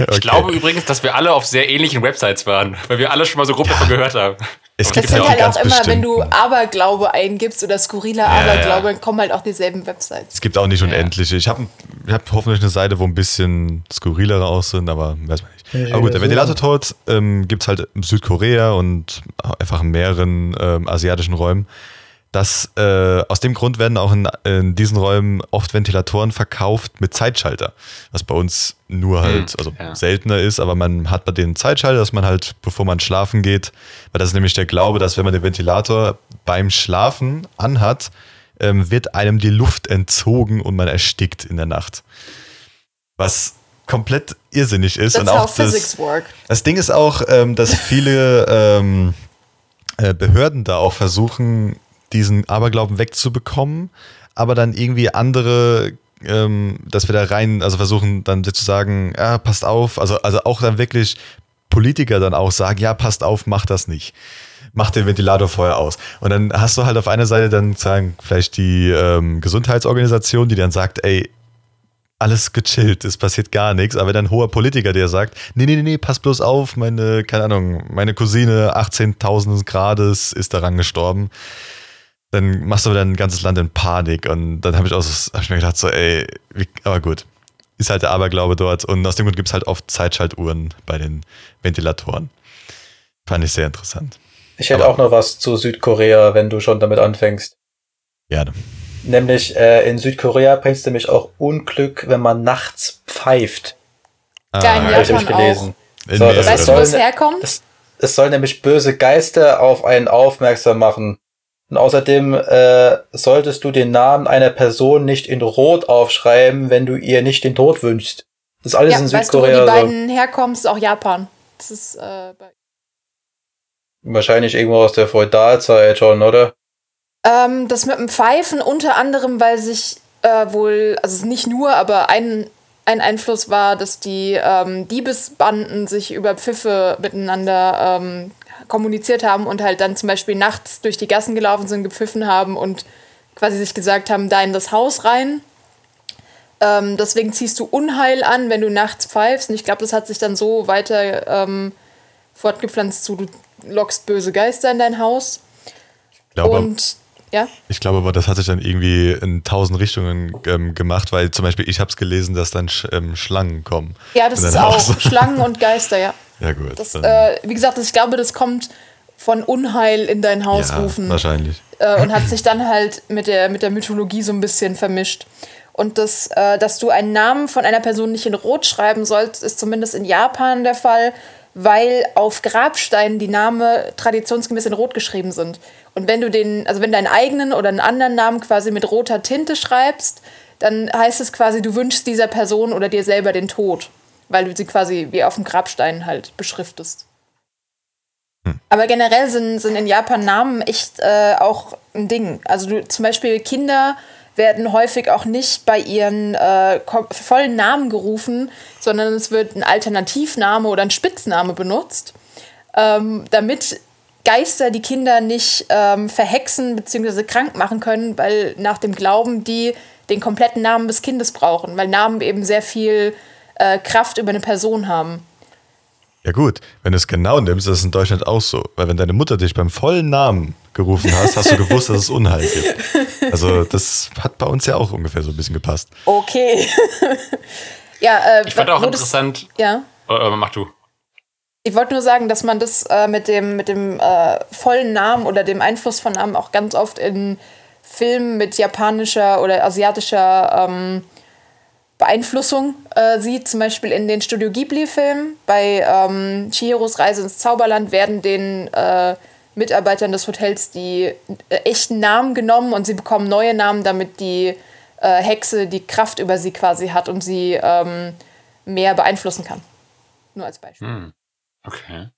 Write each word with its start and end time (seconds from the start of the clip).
Okay. 0.00 0.12
Ich 0.12 0.20
glaube 0.20 0.52
übrigens, 0.52 0.84
dass 0.86 1.02
wir 1.02 1.14
alle 1.14 1.32
auf 1.32 1.44
sehr 1.44 1.68
ähnlichen 1.68 2.02
Websites 2.02 2.46
waren, 2.46 2.76
weil 2.88 2.98
wir 2.98 3.10
alle 3.12 3.26
schon 3.26 3.38
mal 3.38 3.44
so 3.44 3.54
grob 3.54 3.68
davon 3.68 3.88
gehört 3.88 4.14
haben. 4.14 4.36
es 4.76 4.92
gibt 4.92 5.08
sind 5.08 5.18
ja 5.18 5.28
halt 5.28 5.38
ganz 5.38 5.56
auch 5.56 5.64
immer, 5.64 5.80
wenn 5.86 6.00
du. 6.00 6.22
Aberglaube 6.22 7.12
eingibst 7.12 7.62
oder 7.64 7.78
skurriler 7.78 8.22
Ja, 8.22 8.28
ja. 8.28 8.52
Aberglaube, 8.52 8.92
dann 8.92 9.00
kommen 9.00 9.20
halt 9.20 9.32
auch 9.32 9.42
dieselben 9.42 9.86
Websites. 9.86 10.34
Es 10.34 10.40
gibt 10.40 10.56
auch 10.56 10.66
nicht 10.66 10.82
unendliche. 10.82 11.36
Ich 11.36 11.48
habe 11.48 11.66
ich 12.06 12.12
hab 12.12 12.30
hoffentlich 12.32 12.60
eine 12.60 12.70
Seite, 12.70 12.98
wo 12.98 13.04
ein 13.04 13.14
bisschen 13.14 13.84
skurrilere 13.92 14.46
aus 14.46 14.70
sind, 14.70 14.88
aber 14.88 15.16
weiß 15.26 15.42
man 15.42 15.50
nicht. 15.52 15.92
Aber 15.92 16.02
gut, 16.02 16.14
der 16.14 16.20
Ventilator-Tod 16.20 16.94
ähm, 17.08 17.46
gibt 17.46 17.62
es 17.62 17.68
halt 17.68 17.88
in 17.94 18.02
Südkorea 18.02 18.72
und 18.72 19.22
einfach 19.58 19.82
in 19.82 19.90
mehreren 19.90 20.56
ähm, 20.58 20.88
asiatischen 20.88 21.34
Räumen. 21.34 21.66
Das, 22.32 22.70
äh, 22.76 23.22
aus 23.28 23.40
dem 23.40 23.54
Grund 23.54 23.78
werden 23.78 23.98
auch 23.98 24.12
in, 24.12 24.28
in 24.44 24.76
diesen 24.76 24.96
Räumen 24.96 25.42
oft 25.50 25.74
Ventilatoren 25.74 26.30
verkauft 26.30 27.00
mit 27.00 27.12
Zeitschalter. 27.12 27.72
Was 28.12 28.22
bei 28.22 28.36
uns 28.36 28.76
nur 28.86 29.22
halt, 29.22 29.58
also 29.58 29.72
ja. 29.76 29.96
seltener 29.96 30.38
ist, 30.38 30.60
aber 30.60 30.76
man 30.76 31.10
hat 31.10 31.24
bei 31.24 31.32
denen 31.32 31.56
Zeitschalter, 31.56 31.98
dass 31.98 32.12
man 32.12 32.24
halt, 32.24 32.54
bevor 32.62 32.84
man 32.84 33.00
schlafen 33.00 33.42
geht, 33.42 33.72
weil 34.12 34.20
das 34.20 34.28
ist 34.28 34.34
nämlich 34.34 34.54
der 34.54 34.66
Glaube, 34.66 35.00
dass 35.00 35.16
wenn 35.16 35.24
man 35.24 35.34
den 35.34 35.42
Ventilator 35.42 36.18
beim 36.44 36.70
Schlafen 36.70 37.48
anhat, 37.56 38.12
ähm, 38.60 38.90
wird 38.90 39.14
einem 39.14 39.40
die 39.40 39.50
Luft 39.50 39.88
entzogen 39.88 40.60
und 40.60 40.76
man 40.76 40.86
erstickt 40.86 41.44
in 41.44 41.56
der 41.56 41.66
Nacht. 41.66 42.04
Was 43.16 43.54
komplett 43.86 44.36
irrsinnig 44.52 44.98
ist. 44.98 45.14
That's 45.14 45.22
und 45.22 45.36
auch 45.36 45.52
das, 45.52 45.98
work. 45.98 46.24
das 46.46 46.62
Ding 46.62 46.76
ist 46.76 46.90
auch, 46.90 47.22
ähm, 47.26 47.56
dass 47.56 47.74
viele 47.74 48.46
ähm, 48.48 49.14
äh, 49.96 50.14
Behörden 50.14 50.62
da 50.62 50.76
auch 50.76 50.92
versuchen, 50.92 51.76
diesen 52.12 52.48
Aberglauben 52.48 52.98
wegzubekommen, 52.98 53.90
aber 54.34 54.54
dann 54.54 54.72
irgendwie 54.72 55.12
andere, 55.12 55.92
ähm, 56.24 56.78
dass 56.88 57.08
wir 57.08 57.12
da 57.12 57.24
rein, 57.24 57.62
also 57.62 57.76
versuchen 57.76 58.24
dann 58.24 58.44
zu 58.44 58.64
sagen, 58.64 59.12
ja, 59.16 59.38
passt 59.38 59.64
auf, 59.64 59.98
also, 60.00 60.20
also 60.22 60.44
auch 60.44 60.60
dann 60.60 60.78
wirklich 60.78 61.16
Politiker 61.70 62.20
dann 62.20 62.34
auch 62.34 62.50
sagen, 62.50 62.80
ja, 62.80 62.94
passt 62.94 63.22
auf, 63.22 63.46
mach 63.46 63.64
das 63.64 63.88
nicht. 63.88 64.14
Mach 64.72 64.90
den 64.90 65.06
Ventilator 65.06 65.48
vorher 65.48 65.78
aus. 65.78 65.98
Und 66.20 66.30
dann 66.30 66.52
hast 66.52 66.76
du 66.76 66.84
halt 66.84 66.96
auf 66.96 67.08
einer 67.08 67.26
Seite 67.26 67.48
dann 67.48 67.74
sagen, 67.74 68.16
vielleicht 68.20 68.56
die 68.56 68.90
ähm, 68.90 69.40
Gesundheitsorganisation, 69.40 70.48
die 70.48 70.54
dann 70.54 70.70
sagt, 70.70 71.04
ey, 71.04 71.30
alles 72.20 72.52
gechillt, 72.52 73.04
es 73.04 73.16
passiert 73.16 73.50
gar 73.50 73.74
nichts. 73.74 73.96
Aber 73.96 74.12
dann 74.12 74.30
hoher 74.30 74.50
Politiker, 74.50 74.92
der 74.92 75.08
sagt, 75.08 75.36
nee, 75.54 75.66
nee, 75.66 75.76
nee, 75.76 75.82
nee, 75.82 75.98
pass 75.98 76.20
bloß 76.20 76.40
auf, 76.40 76.76
meine, 76.76 77.24
keine 77.24 77.44
Ahnung, 77.44 77.84
meine 77.90 78.14
Cousine 78.14 78.76
18.000 78.76 79.64
Grades 79.64 80.32
ist 80.32 80.52
daran 80.52 80.76
gestorben, 80.76 81.30
dann 82.30 82.64
machst 82.66 82.86
du 82.86 82.94
dann 82.94 83.12
ein 83.12 83.16
ganzes 83.16 83.42
Land 83.42 83.58
in 83.58 83.70
Panik. 83.70 84.28
Und 84.28 84.60
dann 84.60 84.76
habe 84.76 84.86
ich, 84.86 84.92
auch 84.94 85.02
so- 85.02 85.32
hab 85.32 85.42
ich 85.42 85.50
mir 85.50 85.56
gedacht, 85.56 85.76
so, 85.76 85.88
ey, 85.88 86.26
wie, 86.54 86.68
aber 86.84 87.00
gut, 87.00 87.26
ist 87.78 87.90
halt 87.90 88.02
der 88.02 88.10
Aberglaube 88.10 88.56
dort. 88.56 88.84
Und 88.84 89.06
aus 89.06 89.16
dem 89.16 89.26
Grund 89.26 89.36
gibt 89.36 89.48
es 89.48 89.52
halt 89.52 89.66
oft 89.66 89.90
Zeitschaltuhren 89.90 90.74
bei 90.86 90.98
den 90.98 91.22
Ventilatoren. 91.62 92.30
Fand 93.28 93.44
ich 93.44 93.52
sehr 93.52 93.66
interessant. 93.66 94.18
Ich 94.58 94.70
hätte 94.70 94.84
Aber- 94.84 94.92
auch 94.94 94.98
noch 94.98 95.10
was 95.10 95.38
zu 95.38 95.56
Südkorea, 95.56 96.34
wenn 96.34 96.50
du 96.50 96.60
schon 96.60 96.80
damit 96.80 96.98
anfängst. 96.98 97.56
Gerne. 98.28 98.52
Nämlich 99.02 99.56
äh, 99.56 99.88
in 99.88 99.96
Südkorea 99.98 100.56
bringst 100.56 100.84
du 100.84 100.90
nämlich 100.90 101.08
auch 101.08 101.30
Unglück, 101.38 102.04
wenn 102.06 102.20
man 102.20 102.42
nachts 102.42 103.00
pfeift. 103.06 103.76
Ja, 104.54 104.60
in 104.60 104.66
Ah, 104.66 104.92
Habe 104.92 105.02
ich 105.02 105.08
Japan 105.08 105.24
nämlich 105.24 105.36
gelesen. 105.36 105.74
in 106.08 106.18
So. 106.18 106.24
Weißt 106.26 106.68
du, 106.68 106.72
wo 106.74 106.78
es 106.78 106.90
sollen- 106.90 107.02
herkommt? 107.02 107.42
Es, 107.42 107.62
es 107.98 108.14
soll 108.14 108.28
nämlich 108.30 108.60
böse 108.62 108.96
Geister 108.96 109.60
auf 109.60 109.84
einen 109.86 110.06
aufmerksam 110.08 110.78
machen. 110.78 111.18
Und 111.70 111.76
außerdem 111.76 112.34
äh, 112.34 112.98
solltest 113.12 113.62
du 113.62 113.70
den 113.70 113.92
Namen 113.92 114.26
einer 114.26 114.50
Person 114.50 115.04
nicht 115.04 115.28
in 115.28 115.40
Rot 115.40 115.88
aufschreiben, 115.88 116.68
wenn 116.68 116.84
du 116.84 116.96
ihr 116.96 117.22
nicht 117.22 117.44
den 117.44 117.54
Tod 117.54 117.82
wünschst. 117.82 118.26
Das 118.62 118.72
ist 118.72 118.78
alles 118.78 118.94
Ja, 118.94 119.00
in 119.00 119.12
weißt 119.12 119.32
du, 119.32 119.38
wo 119.38 119.46
die 119.46 119.52
Südkorea 119.52 119.80
so. 119.80 119.86
beiden 119.86 120.08
herkommen? 120.08 120.54
Ist 120.54 120.66
auch 120.66 120.78
Japan. 120.78 121.28
Das 121.58 121.70
ist 121.70 121.94
äh, 121.96 122.34
bei 122.38 122.50
Wahrscheinlich 124.02 124.54
irgendwo 124.54 124.78
aus 124.78 124.92
der 124.92 125.06
Feudalzeit 125.06 125.98
schon, 125.98 126.22
oder? 126.22 126.54
Ähm, 127.24 127.68
das 127.68 127.84
mit 127.86 127.98
dem 127.98 128.08
Pfeifen 128.08 128.62
unter 128.62 128.96
anderem, 128.96 129.38
weil 129.40 129.58
sich 129.58 129.98
äh, 130.22 130.46
wohl, 130.52 130.96
also 131.02 131.26
nicht 131.26 131.46
nur, 131.46 131.74
aber 131.74 132.08
ein, 132.08 132.48
ein 132.86 133.02
Einfluss 133.02 133.50
war, 133.50 133.76
dass 133.76 134.00
die 134.00 134.40
ähm, 134.42 134.88
Diebesbanden 134.88 135.86
sich 135.86 136.12
über 136.12 136.34
Pfiffe 136.34 136.96
miteinander 137.00 137.98
ähm, 138.00 138.30
kommuniziert 138.70 139.22
haben 139.22 139.46
und 139.46 139.60
halt 139.62 139.82
dann 139.82 139.96
zum 139.96 140.06
Beispiel 140.06 140.34
nachts 140.34 140.80
durch 140.80 140.96
die 140.96 141.06
Gassen 141.06 141.34
gelaufen 141.34 141.68
sind, 141.68 141.82
gepfiffen 141.84 142.26
haben 142.26 142.56
und 142.56 142.86
quasi 143.34 143.58
sich 143.58 143.74
gesagt 143.74 144.08
haben, 144.08 144.30
da 144.30 144.40
in 144.42 144.54
das 144.54 144.72
Haus 144.72 145.04
rein. 145.04 145.42
Ähm, 146.60 146.96
deswegen 146.96 147.32
ziehst 147.32 147.58
du 147.58 147.64
Unheil 147.64 148.22
an, 148.22 148.50
wenn 148.50 148.60
du 148.60 148.70
nachts 148.70 149.06
pfeifst. 149.06 149.48
Und 149.50 149.54
ich 149.54 149.64
glaube, 149.64 149.80
das 149.82 149.92
hat 149.92 150.06
sich 150.06 150.18
dann 150.18 150.36
so 150.36 150.66
weiter 150.66 151.26
ähm, 151.26 151.72
fortgepflanzt 152.34 153.04
zu, 153.04 153.16
du 153.16 153.26
lockst 153.66 154.06
böse 154.06 154.32
Geister 154.32 154.70
in 154.70 154.78
dein 154.78 154.98
Haus. 154.98 155.40
Ich 156.28 156.34
glaube, 156.34 156.58
Und 156.58 156.96
ja. 157.32 157.46
Ich 157.68 157.80
glaube 157.80 157.98
aber, 157.98 158.12
das 158.12 158.26
hat 158.28 158.36
sich 158.36 158.46
dann 158.46 158.60
irgendwie 158.60 159.12
in 159.12 159.44
tausend 159.44 159.78
Richtungen 159.78 160.32
ähm, 160.46 160.74
gemacht, 160.74 161.12
weil 161.12 161.30
zum 161.30 161.44
Beispiel 161.44 161.68
ich 161.68 161.78
habe 161.80 161.88
es 161.88 161.96
gelesen, 161.96 162.34
dass 162.34 162.50
dann 162.50 162.68
Sch 162.68 162.88
ähm, 162.92 163.14
Schlangen 163.16 163.62
kommen. 163.64 163.94
Ja, 164.14 164.28
das 164.28 164.42
ist 164.42 164.56
auch 164.56 164.78
so- 164.80 164.98
Schlangen 164.98 165.38
und 165.40 165.60
Geister, 165.60 165.96
ja. 165.98 166.12
Ja 166.40 166.52
gut. 166.52 166.78
Das, 166.78 166.94
äh, 166.94 167.36
wie 167.42 167.54
gesagt, 167.54 167.78
ich 167.78 167.92
glaube, 167.92 168.16
das 168.16 168.32
kommt 168.32 168.70
von 169.16 169.42
Unheil 169.42 170.06
in 170.06 170.22
dein 170.22 170.46
Haus 170.46 170.70
ja, 170.70 170.78
rufen 170.78 171.08
wahrscheinlich. 171.08 171.60
äh, 171.78 172.00
und 172.00 172.12
hat 172.12 172.26
sich 172.28 172.42
dann 172.42 172.66
halt 172.66 173.02
mit 173.08 173.26
der, 173.26 173.50
mit 173.50 173.62
der 173.62 173.70
Mythologie 173.70 174.22
so 174.22 174.32
ein 174.32 174.40
bisschen 174.40 174.76
vermischt. 174.76 175.26
Und 175.72 175.98
das, 175.98 176.28
äh, 176.34 176.58
dass 176.58 176.78
du 176.78 176.90
einen 176.90 177.12
Namen 177.12 177.48
von 177.48 177.64
einer 177.64 177.80
Person 177.80 178.12
nicht 178.12 178.26
in 178.26 178.34
Rot 178.34 178.66
schreiben 178.66 179.04
sollst, 179.04 179.42
ist 179.42 179.58
zumindest 179.58 179.94
in 179.94 180.04
Japan 180.04 180.64
der 180.64 180.74
Fall, 180.74 181.12
weil 181.54 182.04
auf 182.14 182.42
Grabsteinen 182.42 183.18
die 183.18 183.28
Namen 183.28 183.62
traditionsgemäß 183.96 184.66
in 184.66 184.72
Rot 184.72 184.94
geschrieben 184.94 185.32
sind. 185.32 185.60
Und 185.94 186.08
wenn 186.08 186.20
du 186.20 186.30
den, 186.30 186.66
also 186.66 186.80
wenn 186.80 186.92
deinen 186.92 187.06
eigenen 187.06 187.52
oder 187.52 187.68
einen 187.68 187.80
anderen 187.80 188.14
Namen 188.14 188.40
quasi 188.40 188.70
mit 188.70 188.90
roter 188.90 189.22
Tinte 189.22 189.56
schreibst, 189.56 190.22
dann 190.58 190.90
heißt 190.92 191.20
es 191.20 191.32
quasi, 191.32 191.62
du 191.62 191.74
wünschst 191.74 192.06
dieser 192.06 192.26
Person 192.26 192.72
oder 192.72 192.88
dir 192.88 193.02
selber 193.02 193.32
den 193.32 193.48
Tod, 193.48 193.90
weil 194.30 194.46
du 194.46 194.56
sie 194.56 194.64
quasi 194.64 195.08
wie 195.10 195.22
auf 195.24 195.34
dem 195.34 195.44
Grabstein 195.44 196.06
halt 196.06 196.34
beschriftest. 196.38 197.06
Aber 198.70 198.86
generell 198.86 199.28
sind, 199.28 199.58
sind 199.58 199.76
in 199.76 199.86
Japan 199.86 200.24
Namen 200.24 200.62
echt 200.62 201.00
äh, 201.00 201.34
auch 201.38 201.76
ein 201.92 202.08
Ding. 202.08 202.40
Also 202.46 202.70
du, 202.70 202.88
zum 202.88 203.02
Beispiel 203.02 203.40
Kinder 203.40 203.96
werden 204.36 204.72
häufig 204.72 205.10
auch 205.10 205.24
nicht 205.24 205.66
bei 205.66 205.78
ihren 205.78 206.34
äh, 206.34 206.80
vollen 207.10 207.56
Namen 207.56 207.90
gerufen, 207.90 208.50
sondern 208.78 209.12
es 209.12 209.30
wird 209.30 209.56
ein 209.56 209.64
Alternativname 209.64 210.68
oder 210.68 210.82
ein 210.82 210.90
Spitzname 210.90 211.52
benutzt, 211.52 212.14
ähm, 212.74 213.24
damit 213.30 213.80
Geister 214.24 214.70
die 214.70 214.82
Kinder 214.82 215.20
nicht 215.20 215.66
ähm, 215.68 216.08
verhexen 216.08 216.76
bzw. 216.76 217.24
krank 217.24 217.56
machen 217.56 217.80
können, 217.80 218.16
weil 218.16 218.54
nach 218.56 218.78
dem 218.78 218.94
Glauben 218.94 219.44
die 219.44 219.74
den 220.08 220.20
kompletten 220.20 220.62
Namen 220.62 220.88
des 220.88 221.02
Kindes 221.02 221.32
brauchen, 221.32 221.76
weil 221.76 221.88
Namen 221.88 222.20
eben 222.20 222.44
sehr 222.44 222.62
viel 222.62 223.14
äh, 223.60 223.78
Kraft 223.78 224.18
über 224.18 224.30
eine 224.30 224.40
Person 224.40 224.88
haben. 224.88 225.22
Ja 226.24 226.32
gut, 226.32 226.60
wenn 226.82 226.92
du 226.92 226.96
es 226.96 227.06
genau 227.06 227.40
nimmst, 227.40 227.66
ist 227.66 227.78
es 227.78 227.84
in 227.84 227.90
Deutschland 227.90 228.26
auch 228.26 228.42
so. 228.42 228.62
Weil 228.76 228.88
wenn 228.88 228.96
deine 228.96 229.14
Mutter 229.14 229.38
dich 229.38 229.54
beim 229.54 229.70
vollen 229.70 230.10
Namen 230.10 230.54
gerufen 230.74 231.10
hast, 231.14 231.36
hast 231.36 231.50
du 231.52 231.56
gewusst, 231.56 231.88
dass 231.88 231.96
es 231.96 232.10
Unheil 232.10 232.46
gibt. 232.46 232.76
Also 233.32 233.62
das 233.64 234.10
hat 234.18 234.38
bei 234.38 234.46
uns 234.46 234.66
ja 234.66 234.74
auch 234.74 234.90
ungefähr 234.90 235.22
so 235.22 235.30
ein 235.30 235.36
bisschen 235.36 235.52
gepasst. 235.54 235.88
Okay. 236.04 236.66
ja, 238.00 238.18
äh, 238.18 238.48
Ich 238.48 238.54
fand 238.54 238.68
auch 238.70 238.82
interessant. 238.82 239.46
Ja. 239.56 239.84
Äh, 240.08 240.14
äh, 240.14 240.36
mach 240.36 240.50
du. 240.50 240.66
Ich 241.62 241.74
wollte 241.74 241.92
nur 241.92 242.02
sagen, 242.02 242.28
dass 242.28 242.42
man 242.42 242.58
das 242.58 242.82
äh, 242.84 243.06
mit 243.06 243.28
dem, 243.28 243.56
mit 243.56 243.68
dem 243.68 244.00
äh, 244.00 244.38
vollen 244.50 244.92
Namen 244.92 245.26
oder 245.26 245.44
dem 245.44 245.62
Einfluss 245.62 246.00
von 246.00 246.12
Namen 246.12 246.34
auch 246.34 246.50
ganz 246.50 246.74
oft 246.74 246.98
in 246.98 247.38
Filmen 247.82 248.36
mit 248.36 248.58
japanischer 248.58 249.42
oder 249.42 249.62
asiatischer 249.64 250.66
ähm, 250.68 251.04
Beeinflussung 252.00 252.74
äh, 252.96 253.20
sieht. 253.20 253.46
Zum 253.46 253.60
Beispiel 253.60 253.92
in 253.92 254.08
den 254.08 254.20
Studio 254.20 254.50
Ghibli-Filmen. 254.50 255.36
Bei 255.46 255.84
ähm, 255.86 256.50
Chihiros 256.50 256.98
Reise 256.98 257.22
ins 257.22 257.38
Zauberland 257.38 257.92
werden 257.92 258.22
den 258.22 258.66
äh, 258.74 259.14
Mitarbeitern 259.54 260.10
des 260.10 260.26
Hotels 260.26 260.70
die 260.70 261.12
äh, 261.48 261.56
echten 261.64 262.00
Namen 262.00 262.34
genommen 262.34 262.72
und 262.72 262.86
sie 262.86 262.94
bekommen 262.94 263.28
neue 263.28 263.54
Namen, 263.54 263.84
damit 263.84 264.18
die 264.18 264.56
äh, 264.96 265.22
Hexe 265.22 265.68
die 265.68 265.86
Kraft 265.86 266.18
über 266.18 266.38
sie 266.38 266.52
quasi 266.52 266.88
hat 266.88 267.08
und 267.08 267.22
sie 267.22 267.58
ähm, 267.62 268.14
mehr 268.64 268.94
beeinflussen 268.94 269.44
kann. 269.44 269.60
Nur 270.34 270.46
als 270.46 270.58
Beispiel. 270.58 270.88
Hm. 270.88 271.12
Okay. 271.64 272.08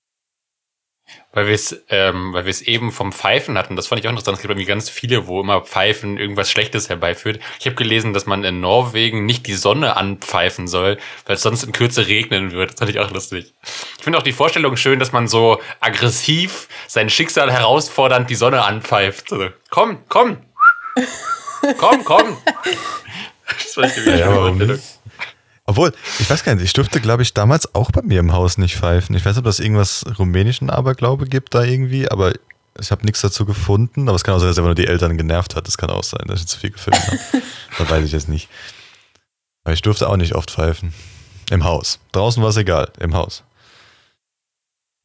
Weil 1.34 1.46
wir 1.46 1.54
es, 1.54 1.82
ähm, 1.88 2.34
weil 2.34 2.44
wir 2.44 2.50
es 2.50 2.60
eben 2.60 2.92
vom 2.92 3.10
Pfeifen 3.10 3.56
hatten, 3.56 3.74
das 3.74 3.86
fand 3.86 4.00
ich 4.00 4.06
auch 4.06 4.10
interessant. 4.10 4.36
Es 4.36 4.42
gibt 4.42 4.50
irgendwie 4.50 4.66
ganz 4.66 4.90
viele, 4.90 5.26
wo 5.26 5.40
immer 5.40 5.62
Pfeifen 5.62 6.18
irgendwas 6.18 6.50
Schlechtes 6.50 6.90
herbeiführt. 6.90 7.40
Ich 7.58 7.64
habe 7.64 7.74
gelesen, 7.74 8.12
dass 8.12 8.26
man 8.26 8.44
in 8.44 8.60
Norwegen 8.60 9.24
nicht 9.24 9.46
die 9.46 9.54
Sonne 9.54 9.96
anpfeifen 9.96 10.68
soll, 10.68 10.98
weil 11.24 11.36
es 11.36 11.42
sonst 11.42 11.62
in 11.62 11.72
Kürze 11.72 12.06
regnen 12.06 12.52
wird. 12.52 12.72
Das 12.72 12.78
fand 12.80 12.90
ich 12.90 12.98
auch 12.98 13.10
lustig. 13.10 13.54
Ich 13.96 14.04
finde 14.04 14.18
auch 14.18 14.22
die 14.22 14.32
Vorstellung 14.32 14.76
schön, 14.76 14.98
dass 14.98 15.12
man 15.12 15.26
so 15.26 15.60
aggressiv 15.80 16.68
sein 16.86 17.08
Schicksal 17.08 17.50
herausfordernd 17.50 18.28
die 18.28 18.34
Sonne 18.34 18.64
anpfeift. 18.64 19.30
So, 19.30 19.48
komm, 19.70 20.00
komm! 20.08 20.36
komm, 21.78 22.04
komm! 22.04 22.36
Das 23.46 23.74
fand 23.74 23.88
ich 23.88 24.06
irgendwie 24.06 24.18
Ja, 24.18 24.76
Obwohl, 25.72 25.94
ich 26.18 26.28
weiß 26.28 26.44
gar 26.44 26.54
nicht, 26.54 26.64
ich 26.64 26.74
durfte, 26.74 27.00
glaube 27.00 27.22
ich, 27.22 27.32
damals 27.32 27.74
auch 27.74 27.90
bei 27.90 28.02
mir 28.02 28.20
im 28.20 28.34
Haus 28.34 28.58
nicht 28.58 28.76
pfeifen. 28.76 29.16
Ich 29.16 29.24
weiß 29.24 29.36
nicht, 29.36 29.38
ob 29.38 29.46
das 29.46 29.58
irgendwas 29.58 30.04
rumänischen 30.18 30.68
Aberglaube 30.68 31.24
gibt 31.24 31.54
da 31.54 31.62
irgendwie, 31.62 32.10
aber 32.10 32.34
ich 32.78 32.90
habe 32.90 33.06
nichts 33.06 33.22
dazu 33.22 33.46
gefunden. 33.46 34.06
Aber 34.06 34.16
es 34.16 34.22
kann 34.22 34.34
auch 34.34 34.38
sein, 34.38 34.48
dass 34.48 34.58
er 34.58 34.64
einfach 34.64 34.76
nur 34.76 34.84
die 34.84 34.86
Eltern 34.86 35.16
genervt 35.16 35.56
hat. 35.56 35.66
Das 35.66 35.78
kann 35.78 35.88
auch 35.88 36.04
sein, 36.04 36.24
dass 36.26 36.40
ich 36.40 36.46
zu 36.46 36.58
viel 36.58 36.72
gefilmt 36.72 37.00
habe. 37.06 37.18
das 37.78 37.88
weiß 37.88 38.04
ich 38.04 38.12
jetzt 38.12 38.28
nicht. 38.28 38.50
Aber 39.64 39.72
ich 39.72 39.80
durfte 39.80 40.10
auch 40.10 40.18
nicht 40.18 40.34
oft 40.34 40.50
pfeifen. 40.50 40.92
Im 41.50 41.64
Haus. 41.64 42.00
Draußen 42.12 42.42
war 42.42 42.50
es 42.50 42.58
egal, 42.58 42.90
im 43.00 43.14
Haus. 43.14 43.42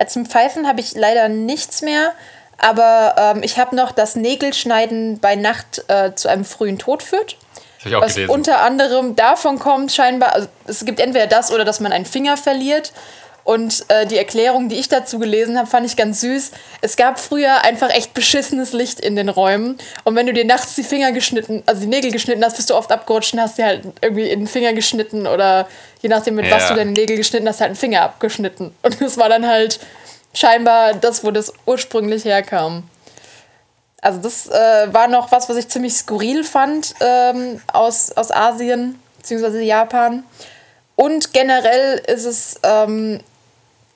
Zum 0.06 0.26
Pfeifen 0.26 0.68
habe 0.68 0.82
ich 0.82 0.96
leider 0.96 1.30
nichts 1.30 1.82
mehr, 1.82 2.12
aber 2.58 3.16
ähm, 3.18 3.42
ich 3.42 3.58
habe 3.58 3.74
noch, 3.74 3.94
dass 3.94 4.18
Nägelschneiden 4.18 5.22
bei 5.22 5.36
Nacht 5.36 5.86
äh, 5.88 6.14
zu 6.14 6.28
einem 6.28 6.44
frühen 6.44 6.78
Tod 6.78 7.04
führt. 7.04 7.38
Was 7.92 8.16
gelesen. 8.16 8.32
unter 8.32 8.60
anderem 8.60 9.16
davon 9.16 9.60
kommt, 9.60 9.92
scheinbar, 9.92 10.34
also 10.34 10.48
es 10.66 10.86
gibt 10.86 11.00
entweder 11.00 11.28
das 11.28 11.52
oder 11.52 11.66
dass 11.66 11.80
man 11.80 11.92
einen 11.92 12.06
Finger 12.06 12.38
verliert. 12.38 12.94
Und 13.44 13.86
äh, 13.88 14.06
die 14.06 14.18
Erklärung, 14.18 14.68
die 14.68 14.76
ich 14.76 14.90
dazu 14.90 15.20
gelesen 15.20 15.58
habe, 15.58 15.70
fand 15.70 15.86
ich 15.86 15.96
ganz 15.96 16.20
süß. 16.20 16.52
Es 16.82 16.98
gab 16.98 17.18
früher 17.18 17.64
einfach 17.64 17.90
echt 17.92 18.14
beschissenes 18.14 18.74
Licht 18.74 19.00
in 19.00 19.16
den 19.16 19.30
Räumen. 19.30 19.78
Und 20.04 20.16
wenn 20.18 20.26
du 20.28 20.34
dir 20.34 20.44
nachts 20.44 20.76
die 20.76 20.84
Finger 20.84 21.14
geschnitten, 21.14 21.64
also 21.66 21.80
die 21.80 21.88
Nägel 21.88 22.12
geschnitten 22.12 22.44
hast, 22.44 22.58
bist 22.58 22.70
du 22.70 22.76
oft 22.76 22.92
abgerutscht 22.92 23.34
und 23.34 23.40
hast 23.40 23.58
dir 23.58 23.66
halt 23.68 23.84
irgendwie 24.02 24.30
in 24.30 24.42
den 24.42 24.48
Finger 24.48 24.74
geschnitten 24.74 25.26
oder 25.28 25.66
je 26.02 26.10
nachdem, 26.10 26.36
mit 26.36 26.52
was 26.52 26.64
Ja. 26.64 26.70
du 26.72 26.76
deine 26.76 26.92
Nägel 26.92 27.16
geschnitten 27.16 27.48
hast, 27.48 27.62
halt 27.62 27.70
einen 27.70 27.78
Finger 27.78 28.02
abgeschnitten. 28.02 28.76
Und 28.82 29.00
das 29.02 29.18
war 29.18 29.30
dann 29.30 29.48
halt 29.48 29.80
scheinbar 30.34 30.94
das, 30.96 31.24
wo 31.24 31.32
das 31.32 31.54
ursprünglich 31.66 32.26
herkam. 32.26 32.84
Also 34.02 34.20
das 34.20 34.48
äh, 34.48 34.94
war 34.94 35.08
noch 35.08 35.32
was, 35.32 35.50
was 35.50 35.58
ich 35.58 35.68
ziemlich 35.68 35.94
skurril 35.96 36.44
fand 36.44 36.94
ähm, 37.02 37.62
aus, 37.72 38.12
aus 38.12 38.32
Asien 38.32 39.00
bzw. 39.18 39.62
Japan. 39.64 40.24
Und 40.96 41.34
generell 41.34 42.02
ist 42.08 42.26
es 42.26 42.60
ähm, 42.64 43.20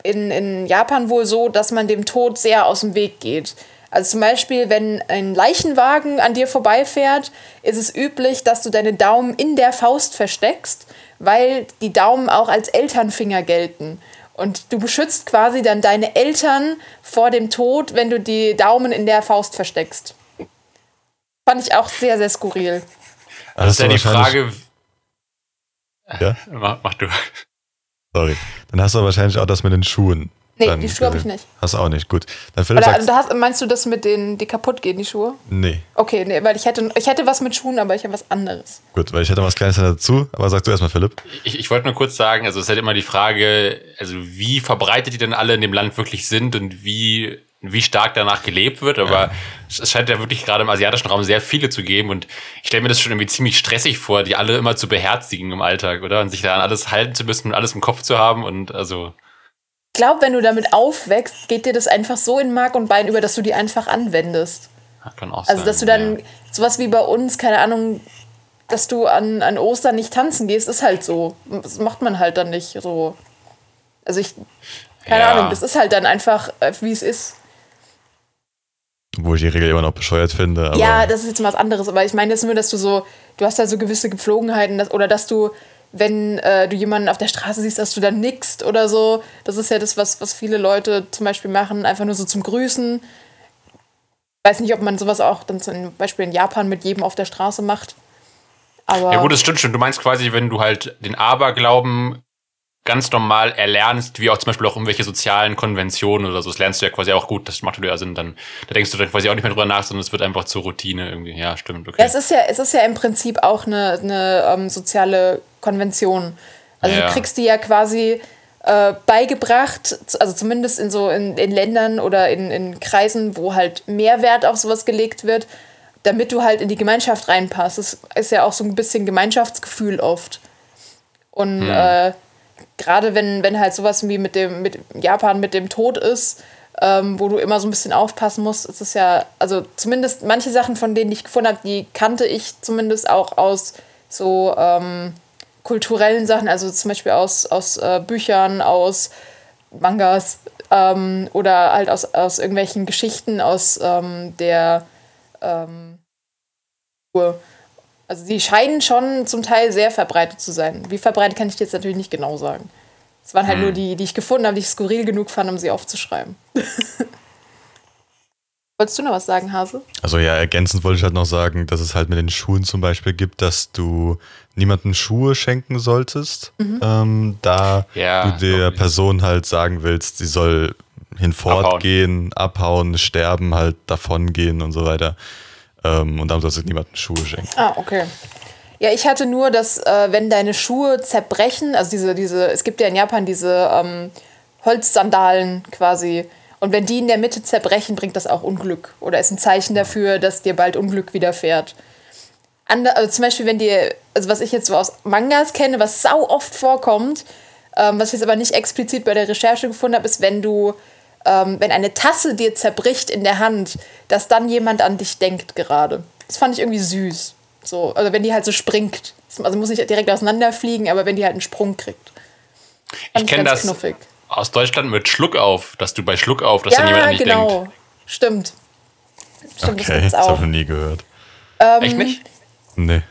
in, 0.03 0.31
in 0.31 0.67
Japan 0.67 1.09
wohl 1.09 1.25
so, 1.25 1.49
dass 1.49 1.71
man 1.71 1.87
dem 1.87 2.05
Tod 2.05 2.37
sehr 2.37 2.65
aus 2.65 2.81
dem 2.81 2.95
Weg 2.95 3.19
geht. 3.19 3.55
Also 3.91 4.11
zum 4.11 4.21
Beispiel, 4.21 4.69
wenn 4.69 5.03
ein 5.09 5.35
Leichenwagen 5.35 6.21
an 6.21 6.33
dir 6.33 6.47
vorbeifährt, 6.47 7.31
ist 7.61 7.77
es 7.77 7.93
üblich, 7.93 8.43
dass 8.43 8.63
du 8.63 8.69
deine 8.69 8.93
Daumen 8.93 9.33
in 9.33 9.57
der 9.57 9.73
Faust 9.73 10.15
versteckst, 10.15 10.87
weil 11.19 11.67
die 11.81 11.91
Daumen 11.91 12.29
auch 12.29 12.47
als 12.47 12.69
Elternfinger 12.69 13.43
gelten. 13.43 13.99
Und 14.41 14.73
du 14.73 14.79
beschützt 14.79 15.27
quasi 15.27 15.61
dann 15.61 15.81
deine 15.81 16.15
Eltern 16.15 16.77
vor 17.03 17.29
dem 17.29 17.51
Tod, 17.51 17.93
wenn 17.93 18.09
du 18.09 18.19
die 18.19 18.57
Daumen 18.57 18.91
in 18.91 19.05
der 19.05 19.21
Faust 19.21 19.55
versteckst. 19.55 20.15
Fand 21.47 21.61
ich 21.61 21.75
auch 21.75 21.87
sehr, 21.87 22.17
sehr 22.17 22.29
skurril. 22.29 22.81
Das 23.55 23.73
ist 23.73 23.79
ja 23.79 23.87
die 23.87 23.99
Frage. 23.99 24.51
Ja? 26.19 26.35
Mach, 26.49 26.79
mach 26.81 26.95
du. 26.95 27.07
Sorry. 28.13 28.35
Dann 28.71 28.81
hast 28.81 28.95
du 28.95 29.03
wahrscheinlich 29.03 29.37
auch 29.37 29.45
das 29.45 29.61
mit 29.61 29.73
den 29.73 29.83
Schuhen. 29.83 30.31
Nee, 30.57 30.67
dann 30.67 30.79
die 30.79 30.89
Schuhe 30.89 31.07
hab 31.07 31.15
ich 31.15 31.23
gesehen. 31.23 31.33
nicht. 31.33 31.47
Hast 31.61 31.73
du 31.73 31.77
auch 31.79 31.89
nicht. 31.89 32.07
Gut. 32.07 32.25
Dann 32.55 32.65
Philipp 32.65 32.83
Oder 32.83 32.93
sagt, 32.93 33.09
da 33.09 33.15
hast, 33.15 33.33
meinst 33.33 33.61
du 33.61 33.65
das 33.65 33.85
mit 33.85 34.05
denen, 34.05 34.37
die 34.37 34.45
kaputt 34.45 34.81
gehen, 34.81 34.97
die 34.97 35.05
Schuhe? 35.05 35.33
nee. 35.49 35.79
Okay, 35.95 36.25
nee, 36.25 36.43
weil 36.43 36.55
ich 36.55 36.65
hätte, 36.65 36.91
ich 36.95 37.07
hätte 37.07 37.25
was 37.25 37.41
mit 37.41 37.55
Schuhen, 37.55 37.79
aber 37.79 37.95
ich 37.95 38.03
habe 38.03 38.13
was 38.13 38.29
anderes. 38.29 38.81
Gut, 38.93 39.13
weil 39.13 39.23
ich 39.23 39.29
hätte 39.29 39.43
was 39.43 39.55
Kleines 39.55 39.75
dazu, 39.75 40.27
aber 40.31 40.49
sag 40.49 40.63
du 40.63 40.71
erstmal, 40.71 40.89
Philipp. 40.89 41.21
Ich, 41.43 41.57
ich 41.59 41.69
wollte 41.69 41.85
nur 41.85 41.95
kurz 41.95 42.15
sagen, 42.15 42.45
also 42.45 42.59
es 42.59 42.65
ist 42.65 42.69
halt 42.69 42.79
immer 42.79 42.93
die 42.93 43.01
Frage, 43.01 43.81
also 43.97 44.15
wie 44.17 44.59
verbreitet 44.59 45.13
die 45.13 45.17
denn 45.17 45.33
alle 45.33 45.53
in 45.53 45.61
dem 45.61 45.73
Land 45.73 45.97
wirklich 45.97 46.27
sind 46.27 46.55
und 46.55 46.83
wie, 46.83 47.39
wie 47.61 47.81
stark 47.81 48.13
danach 48.15 48.43
gelebt 48.43 48.81
wird. 48.81 48.99
Aber 48.99 49.31
es, 49.69 49.79
es 49.79 49.91
scheint 49.91 50.09
ja 50.09 50.19
wirklich 50.19 50.45
gerade 50.45 50.63
im 50.63 50.69
asiatischen 50.69 51.07
Raum 51.07 51.23
sehr 51.23 51.41
viele 51.41 51.69
zu 51.69 51.83
geben 51.83 52.09
und 52.09 52.27
ich 52.61 52.67
stelle 52.67 52.81
mir 52.81 52.89
das 52.89 52.99
schon 52.99 53.11
irgendwie 53.11 53.27
ziemlich 53.27 53.57
stressig 53.57 53.97
vor, 53.99 54.23
die 54.23 54.35
alle 54.35 54.57
immer 54.57 54.75
zu 54.75 54.87
beherzigen 54.87 55.51
im 55.51 55.61
Alltag, 55.61 56.01
oder? 56.01 56.21
Und 56.21 56.29
sich 56.29 56.41
da 56.41 56.55
an 56.55 56.61
alles 56.61 56.91
halten 56.91 57.15
zu 57.15 57.23
müssen 57.23 57.49
und 57.49 57.53
alles 57.53 57.73
im 57.73 57.81
Kopf 57.81 58.01
zu 58.01 58.17
haben 58.17 58.43
und 58.43 58.73
also. 58.73 59.13
Ich 59.93 59.99
glaube, 59.99 60.21
wenn 60.21 60.33
du 60.33 60.41
damit 60.41 60.73
aufwächst, 60.73 61.49
geht 61.49 61.65
dir 61.65 61.73
das 61.73 61.87
einfach 61.87 62.15
so 62.17 62.39
in 62.39 62.53
Mark 62.53 62.75
und 62.75 62.87
Bein 62.87 63.07
über, 63.09 63.19
dass 63.19 63.35
du 63.35 63.41
die 63.41 63.53
einfach 63.53 63.87
anwendest. 63.87 64.69
ja, 65.03 65.11
Kann 65.11 65.31
auch 65.33 65.45
Also, 65.47 65.65
dass 65.65 65.79
du 65.79 65.85
sein, 65.85 66.01
dann 66.15 66.19
ja. 66.19 66.25
sowas 66.51 66.79
wie 66.79 66.87
bei 66.87 67.01
uns, 67.01 67.37
keine 67.37 67.59
Ahnung, 67.59 67.99
dass 68.69 68.87
du 68.87 69.05
an, 69.05 69.41
an 69.41 69.57
Ostern 69.57 69.95
nicht 69.95 70.13
tanzen 70.13 70.47
gehst, 70.47 70.69
ist 70.69 70.81
halt 70.81 71.03
so. 71.03 71.35
Das 71.45 71.77
macht 71.79 72.01
man 72.01 72.19
halt 72.19 72.37
dann 72.37 72.49
nicht 72.51 72.81
so. 72.81 73.17
Also, 74.05 74.21
ich, 74.21 74.33
keine 75.05 75.19
Ja. 75.23 75.31
Ahnung, 75.33 75.49
das 75.49 75.61
ist 75.61 75.75
halt 75.77 75.91
dann 75.91 76.05
einfach, 76.05 76.53
äh, 76.61 76.71
wie 76.79 76.91
es 76.93 77.03
ist. 77.03 77.35
Wo 79.17 79.35
ich 79.35 79.41
die 79.41 79.49
Regel 79.49 79.69
immer 79.69 79.81
noch 79.81 79.91
bescheuert 79.91 80.31
finde. 80.31 80.67
Aber 80.67 80.77
Ja, 80.77 81.05
das 81.05 81.21
ist 81.23 81.27
jetzt 81.27 81.43
was 81.43 81.53
anderes, 81.53 81.89
aber 81.89 82.05
ich 82.05 82.13
meine 82.13 82.31
jetzt 82.31 82.45
nur, 82.45 82.55
dass 82.55 82.69
du 82.69 82.77
so, 82.77 83.05
du 83.35 83.45
hast 83.45 83.59
da 83.59 83.67
so 83.67 83.77
gewisse 83.77 84.09
Gepflogenheiten, 84.09 84.77
dass, 84.77 84.89
oder 84.91 85.09
dass 85.09 85.27
du, 85.27 85.51
wenn 85.91 86.39
äh, 86.39 86.67
du 86.67 86.75
jemanden 86.75 87.09
auf 87.09 87.17
der 87.17 87.27
Straße 87.27 87.61
siehst, 87.61 87.77
dass 87.77 87.93
du 87.93 88.01
dann 88.01 88.19
nickst 88.19 88.63
oder 88.63 88.87
so. 88.87 89.23
Das 89.43 89.57
ist 89.57 89.69
ja 89.69 89.79
das, 89.79 89.97
was, 89.97 90.21
was 90.21 90.33
viele 90.33 90.57
Leute 90.57 91.07
zum 91.11 91.25
Beispiel 91.25 91.51
machen, 91.51 91.85
einfach 91.85 92.05
nur 92.05 92.15
so 92.15 92.23
zum 92.23 92.43
Grüßen. 92.43 93.01
Weiß 94.43 94.59
nicht, 94.61 94.73
ob 94.73 94.81
man 94.81 94.97
sowas 94.97 95.21
auch 95.21 95.43
dann 95.43 95.59
zum 95.59 95.93
Beispiel 95.95 96.25
in 96.25 96.31
Japan 96.31 96.67
mit 96.67 96.83
jedem 96.83 97.03
auf 97.03 97.15
der 97.15 97.25
Straße 97.25 97.61
macht. 97.61 97.95
Aber 98.85 99.11
Ja 99.11 99.21
gut, 99.21 99.31
das 99.31 99.39
stimmt 99.39 99.59
schon. 99.59 99.73
Du 99.73 99.79
meinst 99.79 99.99
quasi, 100.01 100.31
wenn 100.31 100.49
du 100.49 100.59
halt 100.59 100.97
den 101.01 101.15
Aberglauben 101.15 102.23
ganz 102.83 103.11
normal 103.11 103.51
erlernst, 103.51 104.19
wie 104.19 104.29
auch 104.31 104.37
zum 104.37 104.47
Beispiel 104.47 104.65
auch 104.65 104.75
irgendwelche 104.75 105.03
sozialen 105.03 105.55
Konventionen 105.55 106.29
oder 106.29 106.41
so, 106.41 106.49
das 106.49 106.57
lernst 106.57 106.81
du 106.81 106.87
ja 106.87 106.91
quasi 106.91 107.11
auch 107.13 107.27
gut, 107.27 107.47
das 107.47 107.61
macht 107.61 107.83
ja 107.83 107.97
Sinn, 107.97 108.15
dann 108.15 108.35
da 108.67 108.73
denkst 108.73 108.89
du 108.91 108.97
dann 108.97 109.09
quasi 109.11 109.29
auch 109.29 109.35
nicht 109.35 109.43
mehr 109.43 109.51
drüber 109.51 109.65
nach, 109.65 109.83
sondern 109.83 110.01
es 110.01 110.11
wird 110.11 110.23
einfach 110.23 110.45
zur 110.45 110.63
Routine 110.63 111.09
irgendwie. 111.09 111.37
Ja, 111.37 111.57
stimmt, 111.57 111.87
okay. 111.87 111.97
Ja, 111.99 112.05
es 112.05 112.15
ist 112.15 112.31
ja, 112.31 112.39
es 112.47 112.57
ist 112.57 112.73
ja 112.73 112.81
im 112.81 112.95
Prinzip 112.95 113.43
auch 113.43 113.67
eine, 113.67 113.99
eine 114.01 114.43
ähm, 114.47 114.69
soziale 114.69 115.41
Konvention. 115.61 116.37
Also 116.79 116.97
Ja. 116.97 117.07
du 117.07 117.13
kriegst 117.13 117.37
die 117.37 117.43
ja 117.43 117.59
quasi 117.59 118.19
äh, 118.63 118.93
beigebracht, 119.05 119.99
also 120.19 120.33
zumindest 120.33 120.79
in 120.79 120.89
so 120.89 121.09
in, 121.09 121.37
in 121.37 121.51
Ländern 121.51 121.99
oder 121.99 122.29
in, 122.29 122.49
in 122.49 122.79
Kreisen, 122.79 123.37
wo 123.37 123.53
halt 123.53 123.87
mehr 123.87 124.23
Wert 124.23 124.43
auf 124.45 124.57
sowas 124.57 124.85
gelegt 124.85 125.23
wird, 125.23 125.45
damit 126.01 126.31
du 126.31 126.41
halt 126.41 126.61
in 126.61 126.67
die 126.67 126.75
Gemeinschaft 126.75 127.27
reinpasst. 127.27 127.77
Das 127.77 127.97
ist 128.15 128.31
ja 128.31 128.43
auch 128.43 128.53
so 128.53 128.63
ein 128.63 128.73
bisschen 128.73 129.05
Gemeinschaftsgefühl 129.05 129.99
oft. 129.99 130.39
Und 131.29 131.69
äh, 131.69 132.13
gerade 132.81 133.15
wenn, 133.15 133.43
wenn 133.43 133.59
halt 133.59 133.73
sowas 133.73 134.07
wie 134.07 134.17
mit 134.17 134.35
dem 134.35 134.61
mit 134.61 134.79
Japan 134.95 135.39
mit 135.39 135.53
dem 135.53 135.69
Tod 135.69 135.97
ist, 135.97 136.43
ähm, 136.81 137.19
wo 137.19 137.29
du 137.29 137.37
immer 137.37 137.59
so 137.59 137.67
ein 137.67 137.71
bisschen 137.71 137.93
aufpassen 137.93 138.43
musst, 138.43 138.65
ist 138.65 138.81
es 138.81 138.93
ja, 138.93 139.25
also 139.39 139.63
zumindest 139.75 140.23
manche 140.23 140.49
Sachen, 140.49 140.75
von 140.75 140.95
denen 140.95 141.11
ich 141.11 141.23
gefunden 141.23 141.49
habe, 141.49 141.59
die 141.63 141.85
kannte 141.93 142.25
ich 142.25 142.59
zumindest 142.61 143.09
auch 143.09 143.37
aus 143.37 143.73
so 144.09 144.55
ähm, 144.57 145.13
kulturellen 145.63 146.25
Sachen, 146.25 146.47
also 146.47 146.69
zum 146.71 146.89
Beispiel 146.89 147.11
aus, 147.11 147.45
aus 147.45 147.77
äh, 147.77 148.01
Büchern, 148.05 148.61
aus 148.61 149.11
Mangas 149.79 150.39
ähm, 150.69 151.29
oder 151.33 151.73
halt 151.73 151.89
aus, 151.89 152.13
aus 152.13 152.39
irgendwelchen 152.39 152.85
Geschichten 152.85 153.41
aus 153.41 153.79
ähm, 153.81 154.35
der 154.37 154.85
ähm, 155.41 155.99
Kultur. 157.13 157.39
Also 158.11 158.25
die 158.25 158.41
scheinen 158.41 158.81
schon 158.81 159.25
zum 159.25 159.41
Teil 159.41 159.71
sehr 159.71 159.89
verbreitet 159.89 160.41
zu 160.41 160.51
sein. 160.51 160.83
Wie 160.89 160.97
verbreitet 160.97 161.37
kann 161.37 161.47
ich 161.47 161.55
dir 161.55 161.63
jetzt 161.63 161.71
natürlich 161.71 161.95
nicht 161.95 162.11
genau 162.11 162.35
sagen. 162.35 162.69
Das 163.23 163.33
waren 163.33 163.47
halt 163.47 163.59
nur 163.59 163.71
die, 163.71 163.95
die 163.95 164.03
ich 164.03 164.13
gefunden 164.13 164.45
habe, 164.45 164.55
die 164.55 164.59
ich 164.59 164.67
skurril 164.67 165.05
genug 165.05 165.29
fand, 165.29 165.49
um 165.49 165.57
sie 165.57 165.71
aufzuschreiben. 165.71 166.35
Wolltest 168.77 168.99
du 168.99 169.03
noch 169.03 169.13
was 169.13 169.25
sagen, 169.25 169.53
Hase? 169.53 169.81
Also 170.01 170.17
ja, 170.17 170.35
ergänzend 170.35 170.83
wollte 170.83 170.97
ich 170.97 171.03
halt 171.03 171.13
noch 171.13 171.23
sagen, 171.23 171.67
dass 171.67 171.79
es 171.79 171.95
halt 171.95 172.09
mit 172.09 172.17
den 172.17 172.27
Schuhen 172.27 172.65
zum 172.65 172.81
Beispiel 172.81 173.13
gibt, 173.13 173.41
dass 173.41 173.71
du 173.71 174.17
niemandem 174.55 174.93
Schuhe 174.93 175.33
schenken 175.33 175.79
solltest, 175.79 176.51
ähm, 176.59 177.37
da 177.41 177.85
Ja, 177.93 178.31
du 178.31 178.45
der. 178.45 178.71
Person 178.71 179.21
halt 179.21 179.45
sagen 179.45 179.83
willst, 179.83 180.17
sie 180.17 180.25
soll 180.25 180.75
hinfortgehen, 181.17 182.33
abhauen. 182.33 182.97
sterben, 182.97 183.55
halt 183.55 183.77
davongehen 183.87 184.61
und 184.61 184.73
so 184.73 184.83
weiter. 184.83 185.15
Ähm, 185.83 186.19
und 186.19 186.27
dann 186.27 186.41
sollst 186.41 186.57
du 186.57 186.61
niemandem 186.61 186.95
Schuhe 186.95 187.25
schenken. 187.25 187.49
Ah, 187.55 187.73
okay. 187.75 188.05
Ja, 188.79 188.91
ich 188.91 189.07
hatte 189.07 189.25
nur, 189.25 189.51
dass 189.51 189.77
äh, 189.77 190.07
wenn 190.11 190.29
deine 190.29 190.53
Schuhe 190.53 191.01
zerbrechen, 191.01 191.75
also 191.75 191.91
diese, 191.91 192.15
diese, 192.15 192.51
es 192.51 192.63
gibt 192.63 192.81
ja 192.81 192.87
in 192.87 192.95
Japan 192.95 193.25
diese 193.25 193.69
ähm, 193.71 194.11
Holzsandalen 194.65 195.63
quasi, 195.71 196.27
und 196.59 196.71
wenn 196.71 196.85
die 196.85 196.99
in 196.99 197.07
der 197.07 197.17
Mitte 197.17 197.41
zerbrechen, 197.41 197.95
bringt 197.95 198.15
das 198.15 198.27
auch 198.27 198.43
Unglück 198.43 198.93
oder 198.99 199.19
ist 199.19 199.31
ein 199.31 199.39
Zeichen 199.39 199.75
dafür, 199.75 200.19
dass 200.19 200.43
dir 200.43 200.55
bald 200.55 200.75
Unglück 200.75 201.13
widerfährt. 201.13 201.75
Ander, 202.67 202.95
also 202.95 203.09
zum 203.11 203.23
Beispiel, 203.23 203.45
wenn 203.47 203.57
dir, 203.57 203.93
also 204.13 204.29
was 204.29 204.41
ich 204.41 204.51
jetzt 204.51 204.67
so 204.67 204.75
aus 204.75 204.93
Mangas 205.03 205.53
kenne, 205.53 205.79
was 205.79 206.01
sau 206.01 206.27
oft 206.29 206.53
vorkommt, 206.53 207.25
ähm, 207.75 207.99
was 207.99 208.09
ich 208.09 208.13
jetzt 208.13 208.23
aber 208.23 208.35
nicht 208.35 208.53
explizit 208.53 209.05
bei 209.05 209.13
der 209.13 209.27
Recherche 209.27 209.67
gefunden 209.67 209.95
habe, 209.95 210.07
ist, 210.07 210.21
wenn 210.21 210.41
du, 210.41 210.73
ähm, 211.25 211.57
wenn 211.59 211.71
eine 211.71 211.93
Tasse 211.93 212.35
dir 212.35 212.55
zerbricht 212.55 213.09
in 213.09 213.23
der 213.23 213.39
Hand, 213.39 213.77
dass 214.07 214.27
dann 214.27 214.49
jemand 214.49 214.81
an 214.81 214.97
dich 214.97 215.17
denkt 215.17 215.55
gerade. 215.55 216.03
Das 216.27 216.37
fand 216.37 216.53
ich 216.55 216.59
irgendwie 216.59 216.79
süß. 216.79 217.35
So, 217.63 217.93
also 217.93 218.11
wenn 218.13 218.23
die 218.23 218.33
halt 218.33 218.45
so 218.45 218.51
springt. 218.51 219.13
Also 219.43 219.57
muss 219.57 219.69
nicht 219.69 219.89
direkt 219.89 220.09
auseinanderfliegen, 220.09 220.89
aber 220.89 221.05
wenn 221.05 221.15
die 221.15 221.23
halt 221.23 221.33
einen 221.33 221.41
Sprung 221.41 221.77
kriegt. 221.77 222.11
Ich 223.15 223.25
kenne 223.27 223.43
das 223.45 223.61
knuffig. 223.61 223.95
aus 224.27 224.51
Deutschland 224.51 224.89
mit 224.89 225.07
Schluck 225.07 225.35
auf, 225.37 225.75
dass 225.77 225.93
du 225.93 226.03
bei 226.03 226.17
Schluck 226.17 226.41
auf, 226.43 226.63
dass 226.63 226.75
dann 226.75 226.87
jemand 226.87 227.03
Ja, 227.03 227.09
an 227.11 227.17
dich 227.17 227.23
genau. 227.23 227.49
denkt. 227.61 227.71
Stimmt. 228.05 228.53
Stimmt, 229.57 229.81
Okay, 229.81 230.01
das 230.01 230.11
das 230.11 230.21
habe 230.21 230.31
auch. 230.31 230.35
ich 230.35 230.41
noch 230.41 230.47
nie 230.47 230.65
gehört. 230.65 231.03
Echt 231.81 231.97
nicht? 231.97 232.21
Nee. 232.75 233.01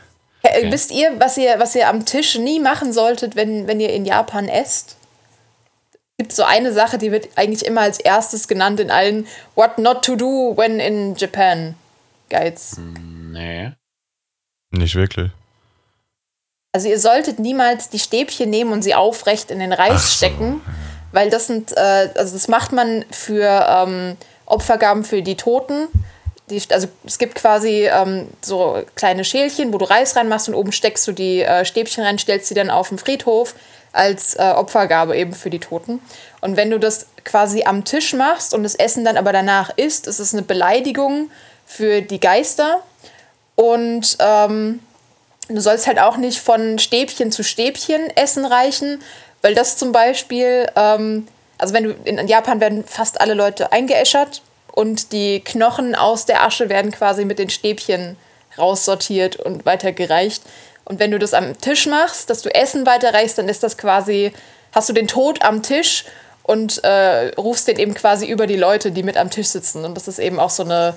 Äh, 0.43 0.71
Wisst 0.71 0.91
ihr, 0.91 1.11
was 1.19 1.37
ihr, 1.37 1.55
was 1.59 1.73
ihr 1.75 1.87
am 1.87 2.05
Tisch 2.05 2.35
nie 2.37 2.59
machen 2.59 2.91
solltet, 2.93 3.35
wenn, 3.35 3.67
wenn 3.67 3.79
ihr 3.79 3.91
in 3.93 4.05
Japan 4.05 4.47
esst? 4.49 4.97
Es 6.21 6.25
gibt 6.27 6.33
so 6.33 6.43
eine 6.43 6.71
Sache, 6.71 6.99
die 6.99 7.11
wird 7.11 7.29
eigentlich 7.35 7.65
immer 7.65 7.81
als 7.81 7.99
erstes 7.99 8.47
genannt 8.47 8.79
in 8.79 8.91
allen 8.91 9.25
What 9.55 9.79
not 9.79 10.05
to 10.05 10.15
do 10.15 10.55
when 10.55 10.79
in 10.79 11.15
Japan 11.15 11.73
Guides. 12.29 12.77
Nee. 12.77 13.71
Nicht 14.69 14.93
wirklich. 14.93 15.31
Also 16.73 16.89
ihr 16.89 16.99
solltet 16.99 17.39
niemals 17.39 17.89
die 17.89 17.97
Stäbchen 17.97 18.51
nehmen 18.51 18.71
und 18.71 18.83
sie 18.83 18.93
aufrecht 18.93 19.49
in 19.49 19.57
den 19.57 19.73
Reis 19.73 19.93
Ach 19.95 19.99
so, 19.99 20.17
stecken, 20.17 20.61
weil 21.11 21.31
das 21.31 21.47
sind, 21.47 21.75
äh, 21.75 22.09
also 22.13 22.33
das 22.33 22.47
macht 22.47 22.71
man 22.71 23.03
für 23.09 23.65
ähm, 23.67 24.15
Opfergaben 24.45 25.03
für 25.03 25.23
die 25.23 25.37
Toten. 25.37 25.87
Die, 26.51 26.61
also 26.69 26.87
es 27.03 27.17
gibt 27.17 27.33
quasi 27.33 27.89
ähm, 27.91 28.27
so 28.41 28.83
kleine 28.93 29.25
Schälchen, 29.25 29.73
wo 29.73 29.79
du 29.79 29.85
Reis 29.85 30.15
reinmachst 30.15 30.49
und 30.49 30.53
oben 30.53 30.71
steckst 30.71 31.07
du 31.07 31.13
die 31.13 31.41
äh, 31.41 31.65
Stäbchen 31.65 32.03
rein, 32.03 32.19
stellst 32.19 32.45
sie 32.45 32.53
dann 32.53 32.69
auf 32.69 32.89
den 32.89 32.99
Friedhof 32.99 33.55
als 33.93 34.35
äh, 34.35 34.53
Opfergabe 34.55 35.17
eben 35.17 35.33
für 35.33 35.49
die 35.49 35.59
Toten. 35.59 35.99
Und 36.39 36.57
wenn 36.57 36.69
du 36.69 36.79
das 36.79 37.07
quasi 37.23 37.63
am 37.63 37.85
Tisch 37.85 38.13
machst 38.13 38.53
und 38.53 38.63
das 38.63 38.75
Essen 38.75 39.05
dann 39.05 39.17
aber 39.17 39.33
danach 39.33 39.77
isst, 39.77 40.07
ist 40.07 40.19
es 40.19 40.33
eine 40.33 40.43
Beleidigung 40.43 41.29
für 41.65 42.01
die 42.01 42.19
Geister. 42.19 42.79
Und 43.55 44.17
ähm, 44.19 44.79
Du 45.55 45.59
sollst 45.59 45.87
halt 45.87 45.99
auch 45.99 46.17
nicht 46.17 46.39
von 46.39 46.79
Stäbchen 46.79 47.31
zu 47.31 47.43
Stäbchen 47.43 48.09
Essen 48.15 48.45
reichen, 48.45 49.01
weil 49.41 49.53
das 49.53 49.77
zum 49.77 49.91
Beispiel, 49.91 50.67
ähm, 50.75 51.27
also 51.57 51.73
wenn 51.73 51.83
du 51.83 51.95
in 52.05 52.25
Japan 52.27 52.59
werden 52.59 52.83
fast 52.85 53.19
alle 53.19 53.33
Leute 53.33 53.71
eingeäschert 53.71 54.41
und 54.71 55.11
die 55.11 55.41
Knochen 55.41 55.95
aus 55.95 56.25
der 56.25 56.43
Asche 56.43 56.69
werden 56.69 56.91
quasi 56.91 57.25
mit 57.25 57.39
den 57.39 57.49
Stäbchen 57.49 58.17
raussortiert 58.57 59.37
und 59.37 59.65
weitergereicht. 59.65 60.43
Und 60.85 60.99
wenn 60.99 61.11
du 61.11 61.19
das 61.19 61.33
am 61.33 61.57
Tisch 61.59 61.87
machst, 61.87 62.29
dass 62.29 62.41
du 62.41 62.53
Essen 62.53 62.85
weiterreichst, 62.85 63.37
dann 63.37 63.49
ist 63.49 63.63
das 63.63 63.77
quasi, 63.77 64.33
hast 64.73 64.89
du 64.89 64.93
den 64.93 65.07
Tod 65.07 65.41
am 65.43 65.61
Tisch 65.63 66.05
und 66.43 66.83
äh, 66.83 67.31
rufst 67.37 67.67
den 67.67 67.77
eben 67.77 67.93
quasi 67.93 68.25
über 68.25 68.47
die 68.47 68.57
Leute, 68.57 68.91
die 68.91 69.03
mit 69.03 69.17
am 69.17 69.29
Tisch 69.29 69.47
sitzen. 69.47 69.85
Und 69.85 69.95
das 69.95 70.07
ist 70.07 70.19
eben 70.19 70.39
auch 70.39 70.49
so 70.49 70.63
eine 70.63 70.95